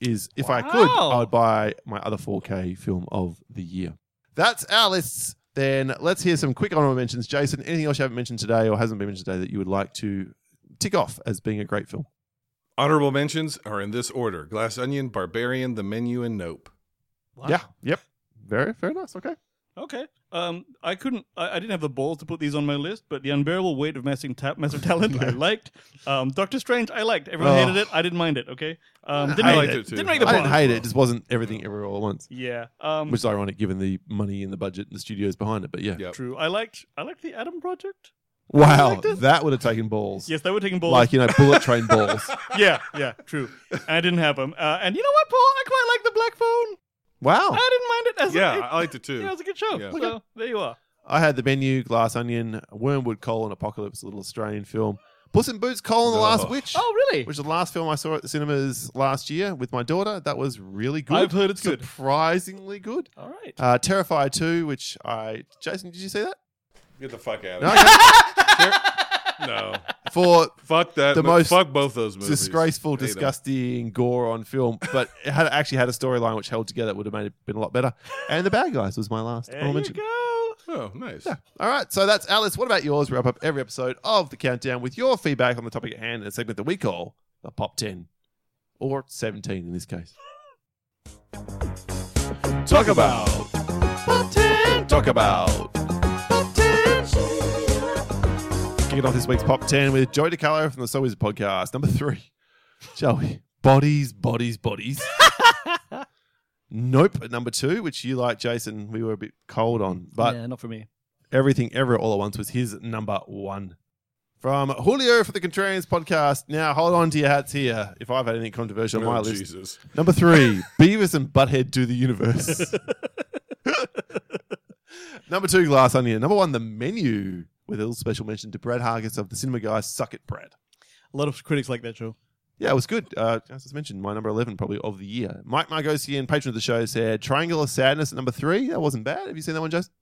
is, 0.00 0.28
if 0.36 0.50
I 0.50 0.62
could, 0.62 0.88
Wow. 0.88 1.10
I 1.12 1.18
would 1.18 1.30
buy 1.30 1.74
my 1.84 1.98
other 2.00 2.16
4K 2.16 2.76
film 2.76 3.06
of 3.12 3.40
the 3.48 3.62
year. 3.62 3.94
That's 4.34 4.64
our 4.64 4.90
lists. 4.90 5.36
Then 5.54 5.94
let's 6.00 6.22
hear 6.22 6.36
some 6.36 6.54
quick 6.54 6.74
honorable 6.74 6.94
mentions. 6.94 7.26
Jason, 7.26 7.62
anything 7.64 7.84
else 7.86 7.98
you 7.98 8.02
haven't 8.04 8.14
mentioned 8.16 8.38
today 8.38 8.68
or 8.68 8.78
hasn't 8.78 8.98
been 8.98 9.08
mentioned 9.08 9.26
today 9.26 9.38
that 9.38 9.50
you 9.50 9.58
would 9.58 9.66
like 9.68 9.92
to 9.94 10.32
tick 10.78 10.94
off 10.94 11.20
as 11.26 11.40
being 11.40 11.60
a 11.60 11.64
great 11.64 11.88
film? 11.88 12.04
Honorable 12.78 13.10
mentions 13.10 13.58
are 13.66 13.80
in 13.80 13.90
this 13.90 14.10
order: 14.10 14.46
Glass 14.46 14.78
Onion, 14.78 15.08
Barbarian, 15.10 15.74
The 15.74 15.82
Menu, 15.82 16.22
and 16.22 16.38
Nope. 16.38 16.70
Wow. 17.34 17.46
Yeah, 17.48 17.60
yep. 17.82 18.00
Very, 18.46 18.72
very 18.72 18.94
nice. 18.94 19.14
Okay. 19.16 19.34
Okay. 19.80 20.06
Um, 20.32 20.64
I 20.82 20.94
couldn't. 20.94 21.26
I, 21.36 21.50
I 21.50 21.54
didn't 21.54 21.70
have 21.72 21.80
the 21.80 21.88
balls 21.88 22.18
to 22.18 22.26
put 22.26 22.38
these 22.38 22.54
on 22.54 22.64
my 22.66 22.76
list, 22.76 23.04
but 23.08 23.22
the 23.22 23.30
unbearable 23.30 23.74
weight 23.76 23.96
of 23.96 24.04
massive, 24.04 24.36
ta- 24.36 24.54
massive 24.56 24.82
talent, 24.82 25.20
I 25.22 25.28
liked. 25.30 25.72
Um, 26.06 26.28
Doctor 26.28 26.60
Strange, 26.60 26.90
I 26.90 27.02
liked. 27.02 27.26
Everyone 27.28 27.54
Oh. 27.54 27.66
hated 27.66 27.76
it. 27.76 27.88
I 27.92 28.02
didn't 28.02 28.18
mind 28.18 28.36
it. 28.38 28.48
Okay. 28.48 28.78
Um, 29.04 29.30
didn't 29.30 29.46
I 29.46 29.54
liked 29.56 29.72
it 29.72 29.86
too. 29.88 29.96
Didn't 29.96 30.06
make 30.06 30.20
the 30.20 30.28
I 30.28 30.32
didn't 30.32 30.50
hate 30.50 30.70
it. 30.70 30.76
It 30.76 30.82
just 30.84 30.94
wasn't 30.94 31.24
everything 31.30 31.64
everywhere 31.64 31.86
all 31.86 31.96
at 31.96 32.02
once. 32.02 32.28
Yeah. 32.30 32.66
Um, 32.80 33.10
Which 33.10 33.20
is 33.22 33.24
ironic 33.24 33.56
given 33.58 33.78
the 33.78 33.98
money 34.08 34.42
and 34.44 34.52
the 34.52 34.56
budget 34.56 34.86
and 34.88 34.94
the 34.94 35.00
studios 35.00 35.34
behind 35.34 35.64
it. 35.64 35.72
But 35.72 35.80
yeah. 35.80 35.96
Yep. 35.98 36.12
true. 36.12 36.36
I 36.36 36.46
liked. 36.46 36.84
I 36.96 37.02
liked 37.02 37.22
the 37.22 37.34
Adam 37.34 37.60
Project. 37.60 38.12
Wow. 38.52 39.00
That 39.00 39.44
would 39.44 39.52
have 39.52 39.62
taken 39.62 39.88
balls. 39.88 40.28
Yes, 40.28 40.42
they 40.42 40.50
were 40.50 40.58
taking 40.60 40.80
balls. 40.80 40.92
Like, 40.92 41.12
you 41.12 41.20
know, 41.20 41.28
bullet 41.36 41.62
train 41.62 41.86
balls. 41.86 42.28
yeah, 42.58 42.80
yeah, 42.98 43.12
true. 43.24 43.48
And 43.70 43.80
I 43.88 44.00
didn't 44.00 44.18
have 44.18 44.34
them. 44.36 44.54
Uh, 44.58 44.78
and 44.82 44.96
you 44.96 45.02
know 45.02 45.08
what, 45.12 45.30
Paul? 45.30 45.38
I 45.38 45.62
quite 45.66 45.84
like 45.88 46.02
the 46.04 46.10
Black 46.18 46.36
Phone. 46.36 46.76
Wow. 47.20 47.50
I 47.52 47.68
didn't 47.70 47.88
mind 47.88 48.06
it. 48.06 48.14
As 48.28 48.34
Yeah, 48.34 48.56
a, 48.56 48.60
I 48.72 48.74
liked 48.76 48.94
it 48.94 49.02
too. 49.02 49.20
yeah, 49.20 49.28
it 49.28 49.30
was 49.32 49.40
a 49.40 49.44
good 49.44 49.58
show. 49.58 49.78
Yeah. 49.78 49.90
So 49.90 50.22
there 50.36 50.46
you 50.46 50.58
are. 50.58 50.76
I 51.06 51.18
had 51.20 51.36
the 51.36 51.42
menu, 51.42 51.82
Glass 51.82 52.14
Onion, 52.16 52.60
Wyrmwood, 52.72 53.20
Colon, 53.20 53.50
Apocalypse, 53.52 54.02
a 54.02 54.06
little 54.06 54.20
Australian 54.20 54.64
film. 54.64 54.98
Puss 55.32 55.48
in 55.48 55.58
Boots, 55.58 55.80
Colon, 55.80 56.14
The 56.14 56.20
Last 56.20 56.46
Oh. 56.46 56.50
Witch. 56.50 56.74
Oh, 56.76 56.92
really? 57.12 57.24
Which 57.24 57.38
is 57.38 57.42
the 57.44 57.48
last 57.48 57.72
film 57.72 57.88
I 57.88 57.94
saw 57.94 58.16
at 58.16 58.22
the 58.22 58.28
cinemas 58.28 58.90
last 58.94 59.30
year 59.30 59.54
with 59.54 59.72
my 59.72 59.82
daughter. 59.84 60.18
That 60.20 60.36
was 60.36 60.58
really 60.58 61.02
good. 61.02 61.16
I've 61.16 61.32
heard 61.32 61.50
it's 61.50 61.62
good. 61.62 61.80
Surprisingly 61.82 62.78
good. 62.80 63.10
All 63.16 63.28
right. 63.30 63.54
Uh, 63.58 63.78
Terrifier 63.78 64.30
2, 64.30 64.66
which 64.66 64.96
I. 65.04 65.44
Jason, 65.60 65.90
did 65.90 66.00
you 66.00 66.08
see 66.08 66.22
that? 66.22 66.34
Get 67.00 67.10
the 67.12 67.18
fuck 67.18 67.44
out 67.44 67.62
No, 67.62 67.68
of 67.68 67.78
here. 68.58 68.72
okay. 69.42 69.46
No, 69.46 69.74
For 70.12 70.48
fuck 70.64 70.94
that. 70.94 71.14
The 71.14 71.22
mo- 71.22 71.30
most 71.38 71.48
fuck 71.48 71.72
both 71.72 71.94
those 71.94 72.16
movies. 72.16 72.28
disgraceful, 72.28 72.92
Hate 72.92 73.00
'em. 73.02 73.06
disgusting 73.06 73.90
gore 73.90 74.30
on 74.32 74.44
film, 74.44 74.78
but 74.92 75.08
it 75.24 75.30
had 75.32 75.46
actually 75.48 75.78
had 75.78 75.88
a 75.88 75.92
storyline 75.92 76.36
which 76.36 76.48
held 76.48 76.68
together. 76.68 76.90
It 76.90 76.96
would 76.96 77.06
have 77.06 77.12
made 77.12 77.26
it 77.26 77.32
been 77.46 77.56
a 77.56 77.60
lot 77.60 77.72
better. 77.72 77.92
And 78.28 78.44
the 78.44 78.50
bad 78.50 78.72
guys 78.72 78.96
was 78.96 79.10
my 79.10 79.20
last. 79.20 79.50
there 79.50 79.66
you 79.66 79.72
mention. 79.72 79.94
go. 79.94 80.02
Oh, 80.68 80.92
nice. 80.94 81.26
Yeah. 81.26 81.36
All 81.58 81.68
right. 81.68 81.92
So 81.92 82.06
that's 82.06 82.28
Alice. 82.28 82.56
What 82.56 82.66
about 82.66 82.84
yours? 82.84 83.10
We 83.10 83.16
wrap 83.16 83.26
up 83.26 83.38
every 83.42 83.60
episode 83.60 83.96
of 84.04 84.30
the 84.30 84.36
countdown 84.36 84.82
with 84.82 84.96
your 84.96 85.16
feedback 85.18 85.56
on 85.58 85.64
the 85.64 85.70
topic 85.70 85.92
at 85.94 85.98
hand 85.98 86.22
in 86.22 86.28
a 86.28 86.30
segment 86.30 86.58
that 86.58 86.62
we 86.64 86.76
call 86.76 87.16
the 87.42 87.50
Pop 87.50 87.76
10 87.76 88.06
or 88.78 89.04
17 89.08 89.56
in 89.66 89.72
this 89.72 89.84
case. 89.86 90.14
Talk 92.66 92.86
about 92.88 93.26
Pop 94.04 94.30
10. 94.30 94.86
Talk 94.86 95.06
about 95.08 95.72
Pop 95.74 96.54
10. 96.54 97.39
Kicking 99.00 99.08
off 99.08 99.14
this 99.14 99.26
week's 99.26 99.42
Pop 99.42 99.66
10 99.66 99.92
with 99.92 100.12
Joey 100.12 100.28
DiCarlo 100.28 100.70
from 100.70 100.82
the 100.82 100.86
So 100.86 101.02
Is 101.06 101.16
podcast. 101.16 101.72
Number 101.72 101.88
three. 101.88 102.32
Joey. 102.96 103.40
Bodies, 103.62 104.12
bodies, 104.12 104.58
bodies. 104.58 105.02
nope. 106.70 107.16
At 107.22 107.30
number 107.30 107.50
two, 107.50 107.82
which 107.82 108.04
you 108.04 108.16
like, 108.16 108.38
Jason, 108.38 108.92
we 108.92 109.02
were 109.02 109.14
a 109.14 109.16
bit 109.16 109.32
cold 109.48 109.80
on. 109.80 110.08
But 110.14 110.34
yeah, 110.34 110.46
not 110.48 110.60
for 110.60 110.68
me. 110.68 110.88
Everything 111.32 111.72
Ever 111.72 111.98
All 111.98 112.12
at 112.12 112.18
Once 112.18 112.36
was 112.36 112.50
his 112.50 112.78
number 112.82 113.18
one. 113.24 113.76
From 114.38 114.68
Julio 114.68 115.24
for 115.24 115.32
the 115.32 115.40
Contrarians 115.40 115.86
podcast. 115.86 116.42
Now, 116.48 116.74
hold 116.74 116.92
on 116.92 117.08
to 117.08 117.18
your 117.20 117.30
hats 117.30 117.52
here 117.52 117.94
if 118.02 118.10
I've 118.10 118.26
had 118.26 118.34
anything 118.34 118.52
controversial 118.52 119.00
on 119.00 119.06
my 119.06 119.18
Oh, 119.20 119.22
list. 119.22 119.38
Jesus. 119.38 119.78
Number 119.96 120.12
three, 120.12 120.60
Beavis 120.78 121.14
and 121.14 121.28
Butthead 121.28 121.70
do 121.70 121.86
the 121.86 121.94
universe. 121.94 122.66
number 125.30 125.48
two, 125.48 125.64
Glass 125.64 125.94
Onion. 125.94 126.20
Number 126.20 126.36
one, 126.36 126.52
The 126.52 126.60
Menu, 126.60 127.44
with 127.70 127.78
a 127.78 127.82
little 127.82 127.94
special 127.94 128.26
mention 128.26 128.50
to 128.50 128.58
Brad 128.58 128.80
Hargis 128.80 129.16
of 129.16 129.28
the 129.28 129.36
Cinema 129.36 129.60
Guys. 129.60 129.86
Suck 129.86 130.12
it, 130.12 130.26
Brad. 130.26 130.50
A 131.14 131.16
lot 131.16 131.28
of 131.28 131.42
critics 131.44 131.68
like 131.68 131.82
that 131.82 131.96
show. 131.96 132.16
Yeah, 132.58 132.70
it 132.70 132.74
was 132.74 132.86
good. 132.86 133.06
Uh, 133.16 133.40
as 133.48 133.66
I 133.70 133.74
mentioned, 133.74 134.02
my 134.02 134.12
number 134.12 134.28
11 134.28 134.56
probably 134.58 134.78
of 134.84 134.98
the 134.98 135.06
year. 135.06 135.40
Mike 135.44 135.68
Margosian, 135.68 136.28
patron 136.28 136.50
of 136.50 136.54
the 136.54 136.60
show, 136.60 136.84
said 136.84 137.22
Triangle 137.22 137.62
of 137.62 137.70
Sadness 137.70 138.12
at 138.12 138.16
number 138.16 138.32
three. 138.32 138.68
That 138.68 138.80
wasn't 138.82 139.04
bad. 139.04 139.26
Have 139.28 139.36
you 139.36 139.42
seen 139.42 139.54
that 139.54 139.62
one, 139.62 139.70
Jason? 139.70 139.92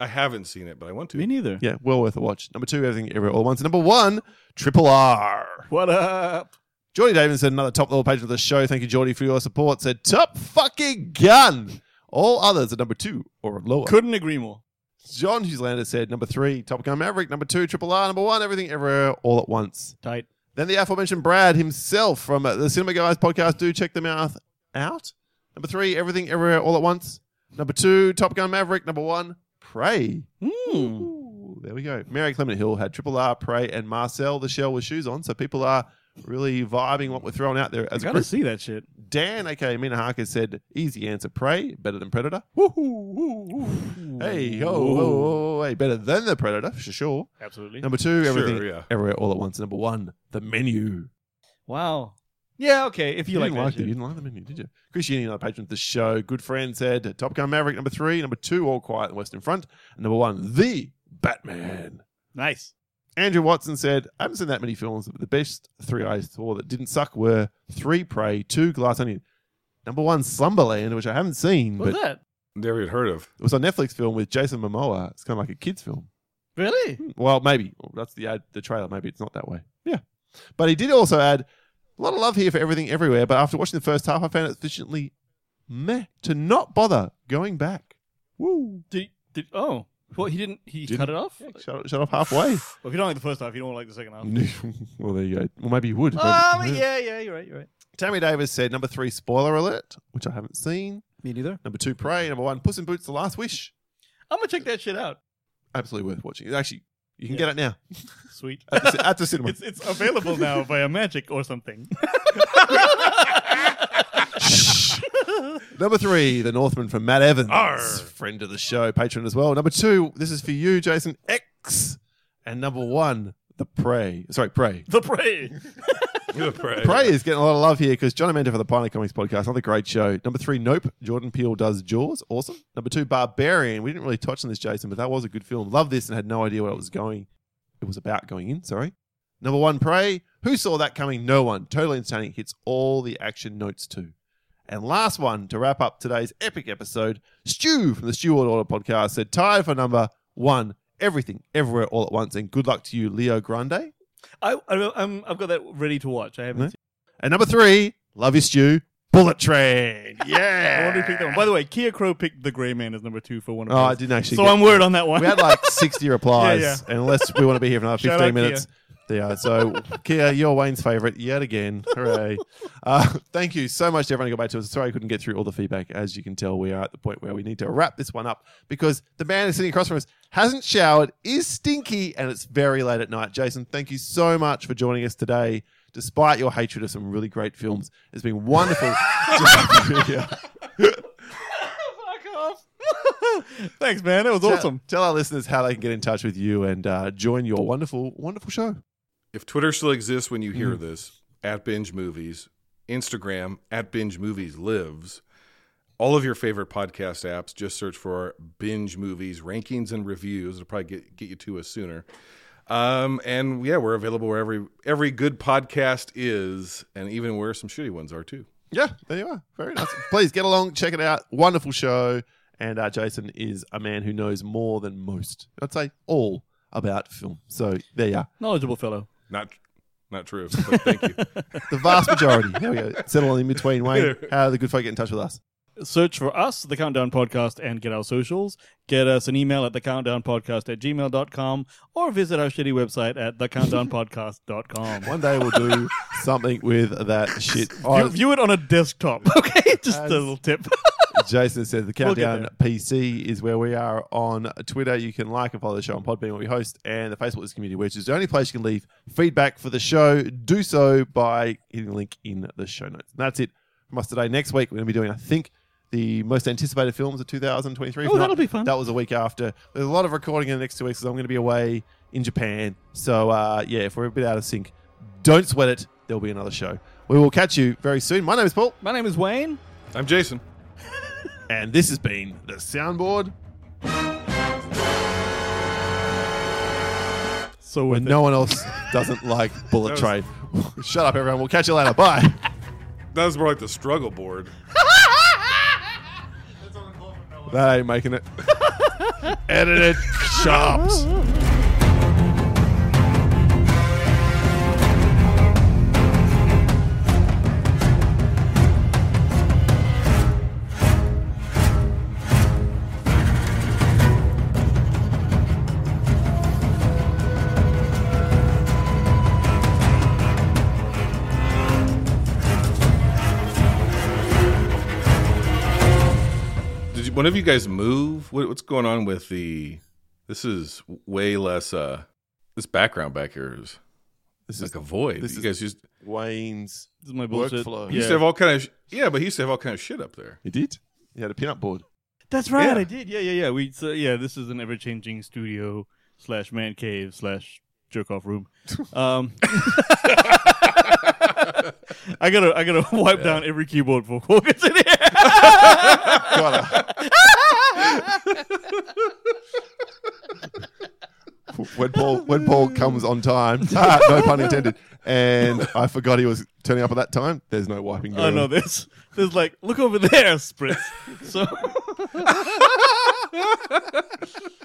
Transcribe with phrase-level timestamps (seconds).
[0.00, 1.16] I haven't seen it, but I want to.
[1.16, 1.58] Me neither.
[1.62, 2.50] Yeah, well worth a watch.
[2.52, 3.62] Number two, Everything Ever All at Once.
[3.62, 4.20] Number one,
[4.56, 5.46] Triple R.
[5.70, 6.56] What up?
[6.94, 8.66] Geordie Davidson, another top level patron of the show.
[8.66, 9.80] Thank you, Geordie, for your support.
[9.80, 11.80] Said top fucking gun.
[12.08, 13.86] All others are number two or lower.
[13.86, 14.62] Couldn't agree more.
[15.12, 17.30] John Hugheslander said number three, Top Gun Maverick.
[17.30, 18.06] Number two, Triple R.
[18.06, 19.96] Number one, Everything Everywhere All at Once.
[20.02, 20.26] Tight.
[20.54, 23.58] Then the aforementioned Brad himself from uh, the Cinema Guys podcast.
[23.58, 24.32] Do check them out.
[24.74, 25.12] Out.
[25.56, 27.20] Number three, Everything Everywhere All at Once.
[27.56, 28.86] Number two, Top Gun Maverick.
[28.86, 30.22] Number one, Prey.
[30.42, 30.50] Mm.
[30.74, 32.02] Ooh, there we go.
[32.08, 35.22] Mary Clement Hill had Triple R, Prey, and Marcel the Shell with shoes on.
[35.22, 35.84] So people are
[36.26, 38.24] really vibing what we're throwing out there I as a gotta group.
[38.24, 38.84] see that shit.
[39.10, 42.42] Dan, aka Mina Harker, said, easy answer, Prey, better than Predator.
[42.56, 44.22] Woohoo!
[44.22, 47.28] Hey, ho, ho, ho, hey, better than the Predator, for sure.
[47.40, 47.80] Absolutely.
[47.80, 48.82] Number two, Sure, everything, yeah.
[48.90, 49.58] everywhere, all at once.
[49.58, 51.08] Number one, the menu.
[51.66, 52.14] Wow.
[52.56, 53.16] Yeah, okay.
[53.16, 53.80] If you, You, like didn't that like shit.
[53.80, 53.88] it.
[53.88, 54.68] You didn't like the menu, did you?
[54.92, 56.22] Chris Yini, another patron of the show.
[56.22, 58.20] Good friend said Top Gun Maverick, number three.
[58.20, 59.66] Number two, All Quiet on the Western Front.
[59.96, 62.02] And number one, The Batman.
[62.34, 62.74] Nice.
[63.16, 66.54] Andrew Watson said, I haven't seen that many films, but the best three I saw
[66.54, 69.22] that didn't suck were Three Prey, Two Glass Onion.
[69.86, 72.20] Number one, Slumberland, which I haven't seen, What but that?
[72.56, 73.28] Never even heard of.
[73.38, 75.10] it was a Netflix film with Jason Momoa.
[75.10, 76.08] It's kind of like a kid's film.
[76.56, 76.94] Really?
[76.94, 77.10] Hmm.
[77.16, 77.72] Well, maybe.
[77.78, 78.88] Well, that's the ad, the trailer.
[78.88, 79.60] Maybe it's not that way.
[79.84, 79.98] Yeah.
[80.56, 81.44] But he did also add
[81.98, 83.26] a lot of love here for everything everywhere.
[83.26, 85.12] But after watching the first half, I found it sufficiently
[85.68, 87.96] meh to not bother going back.
[88.38, 88.82] Woo.
[88.90, 89.86] Did, did oh.
[90.16, 90.60] Well, he didn't.
[90.66, 91.40] He Didn't- cut it off.
[91.60, 92.38] Shut, shut off halfway.
[92.56, 94.64] Well, if you don't like the first half, you don't like the second half.
[94.98, 95.48] well, there you go.
[95.60, 96.14] Well, maybe you would.
[96.18, 97.46] Oh, maybe- but yeah, yeah, you're right.
[97.46, 97.68] You're right.
[97.96, 101.02] Tammy Davis said number three, spoiler alert, which I haven't seen.
[101.22, 101.58] Me neither.
[101.64, 102.28] Number two, Prey.
[102.28, 103.72] Number one, Puss in Boots, The Last Wish.
[104.30, 105.20] I'm gonna check that shit out.
[105.74, 106.46] Absolutely worth watching.
[106.48, 106.82] It's Actually,
[107.18, 107.38] you can Yeah.
[107.38, 107.76] get it now
[108.32, 108.64] Sweet.
[108.72, 109.50] at the, at the cinema.
[109.50, 111.88] It's it's available now via Magic or something.
[115.80, 117.78] Number three, The Northman from Matt Evans, Arr.
[117.78, 119.54] friend of the show, patron as well.
[119.54, 121.98] Number two, this is for you, Jason X.
[122.46, 124.26] And number one, The Prey.
[124.30, 124.84] Sorry, Prey.
[124.88, 125.50] the prey.
[126.52, 126.82] Prey.
[126.84, 129.12] Prey is getting a lot of love here because John Amanda for the Pioneer Comics
[129.12, 130.18] podcast, another great show.
[130.24, 130.92] Number three, Nope.
[131.00, 132.56] Jordan Peele does Jaws, awesome.
[132.74, 133.84] Number two, Barbarian.
[133.84, 135.70] We didn't really touch on this, Jason, but that was a good film.
[135.70, 137.28] Love this and had no idea what it was going.
[137.80, 138.64] It was about going in.
[138.64, 138.94] Sorry.
[139.40, 140.22] Number one, Prey.
[140.42, 141.24] Who saw that coming?
[141.24, 141.66] No one.
[141.66, 142.32] Totally entertaining.
[142.32, 144.08] Hits all the action notes too.
[144.68, 149.10] And last one to wrap up today's epic episode, Stu from the Stewart Order podcast
[149.10, 152.34] said, tied for number one, everything, everywhere, all at once.
[152.34, 153.92] And good luck to you, Leo Grande.
[154.40, 156.38] I, I I've got that ready to watch.
[156.38, 156.62] I haven't.
[156.62, 156.68] No?
[156.68, 156.74] Seen
[157.20, 158.80] And number three, love you, Stu,
[159.12, 160.16] Bullet Train.
[160.26, 160.78] Yeah.
[160.82, 161.34] I wanted to pick that one.
[161.34, 163.76] By the way, Kia Crow picked the Grey Man as number two for one of
[163.76, 164.38] Oh, I didn't actually.
[164.38, 165.20] So I'm word on that one.
[165.20, 166.62] We had like 60 replies.
[166.62, 168.34] Yeah, And unless we want to be here for another Shout 15
[169.08, 169.74] Yeah, so
[170.04, 171.84] Kia, you're Wayne's favorite yet again.
[171.94, 172.38] Hooray.
[172.82, 174.70] Uh, thank you so much to everyone who got back to us.
[174.70, 175.90] Sorry I couldn't get through all the feedback.
[175.90, 178.14] As you can tell, we are at the point where we need to wrap this
[178.14, 182.30] one up because the man is sitting across from us, hasn't showered, is stinky, and
[182.30, 183.32] it's very late at night.
[183.32, 185.62] Jason, thank you so much for joining us today.
[185.92, 188.88] Despite your hatred of some really great films, it's been wonderful.
[188.88, 190.28] to have you here.
[190.78, 192.66] Fuck off.
[193.78, 194.26] Thanks, man.
[194.26, 194.80] It was Tell- awesome.
[194.88, 197.64] Tell our listeners how they can get in touch with you and uh, join your
[197.64, 198.76] wonderful, wonderful show.
[199.34, 200.80] If Twitter still exists when you hear Mm.
[200.80, 202.48] this, at Binge Movies,
[202.88, 205.22] Instagram, at Binge Movies lives.
[205.98, 210.56] All of your favorite podcast apps, just search for Binge Movies rankings and reviews.
[210.56, 212.04] It'll probably get, get you to us sooner.
[212.68, 217.68] Um, and yeah, we're available where every every good podcast is, and even where some
[217.68, 218.46] shitty ones are too.
[218.70, 219.42] Yeah, there you are.
[219.56, 219.92] Very nice.
[220.10, 221.24] Please get along, check it out.
[221.30, 222.22] Wonderful show.
[222.58, 225.48] And uh, Jason is a man who knows more than most.
[225.60, 227.40] I'd say all about film.
[227.48, 228.28] So there you are.
[228.40, 229.08] Knowledgeable fellow.
[229.34, 229.48] Not
[230.12, 231.08] not true, but thank you.
[231.72, 232.50] The vast majority.
[232.60, 232.92] there we go.
[233.06, 234.14] Settle in between, Wayne.
[234.30, 235.40] How do the good folk get in touch with us?
[235.82, 238.56] Search for us, The Countdown Podcast, and get our socials.
[238.86, 245.02] Get us an email at thecountdownpodcast at gmail.com or visit our shitty website at thecountdownpodcast.com.
[245.06, 245.88] One day we'll do
[246.22, 247.72] something with that shit.
[247.72, 249.76] View, view it on a desktop, okay?
[249.82, 250.66] Just a little tip.
[251.26, 254.96] Jason said the We'll Countdown PC is where we are on Twitter.
[254.96, 257.44] You can like and follow the show on Podbean where we host, and the Facebook
[257.44, 260.22] is community, which is the only place you can leave feedback for the show.
[260.22, 263.10] Do so by hitting the link in the show notes.
[263.12, 263.50] And that's it
[263.88, 264.28] from us today.
[264.28, 265.50] Next week, we're going to be doing, I think,
[265.94, 268.06] the most anticipated films of 2023.
[268.06, 268.64] Oh, not, that'll be fun.
[268.64, 269.54] That was a week after.
[269.72, 271.36] There's a lot of recording in the next two weeks because I'm going to be
[271.36, 272.74] away in Japan.
[272.92, 274.72] So, uh, yeah, if we're a bit out of sync,
[275.22, 275.86] don't sweat it.
[276.08, 276.80] There'll be another show.
[277.06, 278.24] We will catch you very soon.
[278.24, 278.74] My name is Paul.
[278.82, 279.56] My name is Wayne.
[279.94, 280.40] I'm Jason.
[281.50, 283.30] And this has been the soundboard
[287.60, 290.24] So when no one else doesn't like Bullet Train.
[290.84, 291.40] Shut up, everyone.
[291.40, 291.92] We'll catch you later.
[291.92, 292.32] Bye.
[293.14, 294.48] That was more like the struggle board.
[297.54, 298.22] That ain't making it.
[299.48, 299.96] Edited
[300.42, 301.02] sharps.
[301.04, 301.23] Did
[327.14, 328.32] one of you guys move?
[328.32, 329.78] What, what's going on with the?
[330.26, 331.72] This is way less.
[331.74, 332.02] uh
[332.56, 333.78] This background back here is
[334.46, 335.20] This is like a void.
[335.22, 336.88] this you is- guys used Wayne's.
[337.00, 337.64] This is my bullshit.
[337.66, 337.88] Workflow.
[337.90, 338.08] he used Yeah.
[338.08, 339.80] to have all kind of sh- yeah, but he used to have all kind of
[339.80, 340.40] shit up there.
[340.42, 340.78] He did.
[341.14, 341.82] He had a pin-up board.
[342.30, 342.74] That's right, Yeah.
[342.78, 343.08] I did.
[343.08, 343.50] Yeah, yeah, yeah.
[343.50, 345.86] We so, yeah, this is an ever changing studio
[346.18, 347.60] slash man cave slash
[347.90, 348.46] jerk off room.
[348.92, 349.32] Um,
[352.20, 354.84] I gotta I gotta wipe down every keyboard before Cole gets in here.
[356.36, 356.94] Gotta.
[361.76, 366.26] when Paul when Paul comes on time, ah, no pun intended, and I forgot he
[366.26, 367.42] was turning up at that time.
[367.50, 368.14] There's no wiping.
[368.14, 368.50] oh going no, on.
[368.50, 370.78] there's there's like look over there, spritz.
[371.22, 371.46] So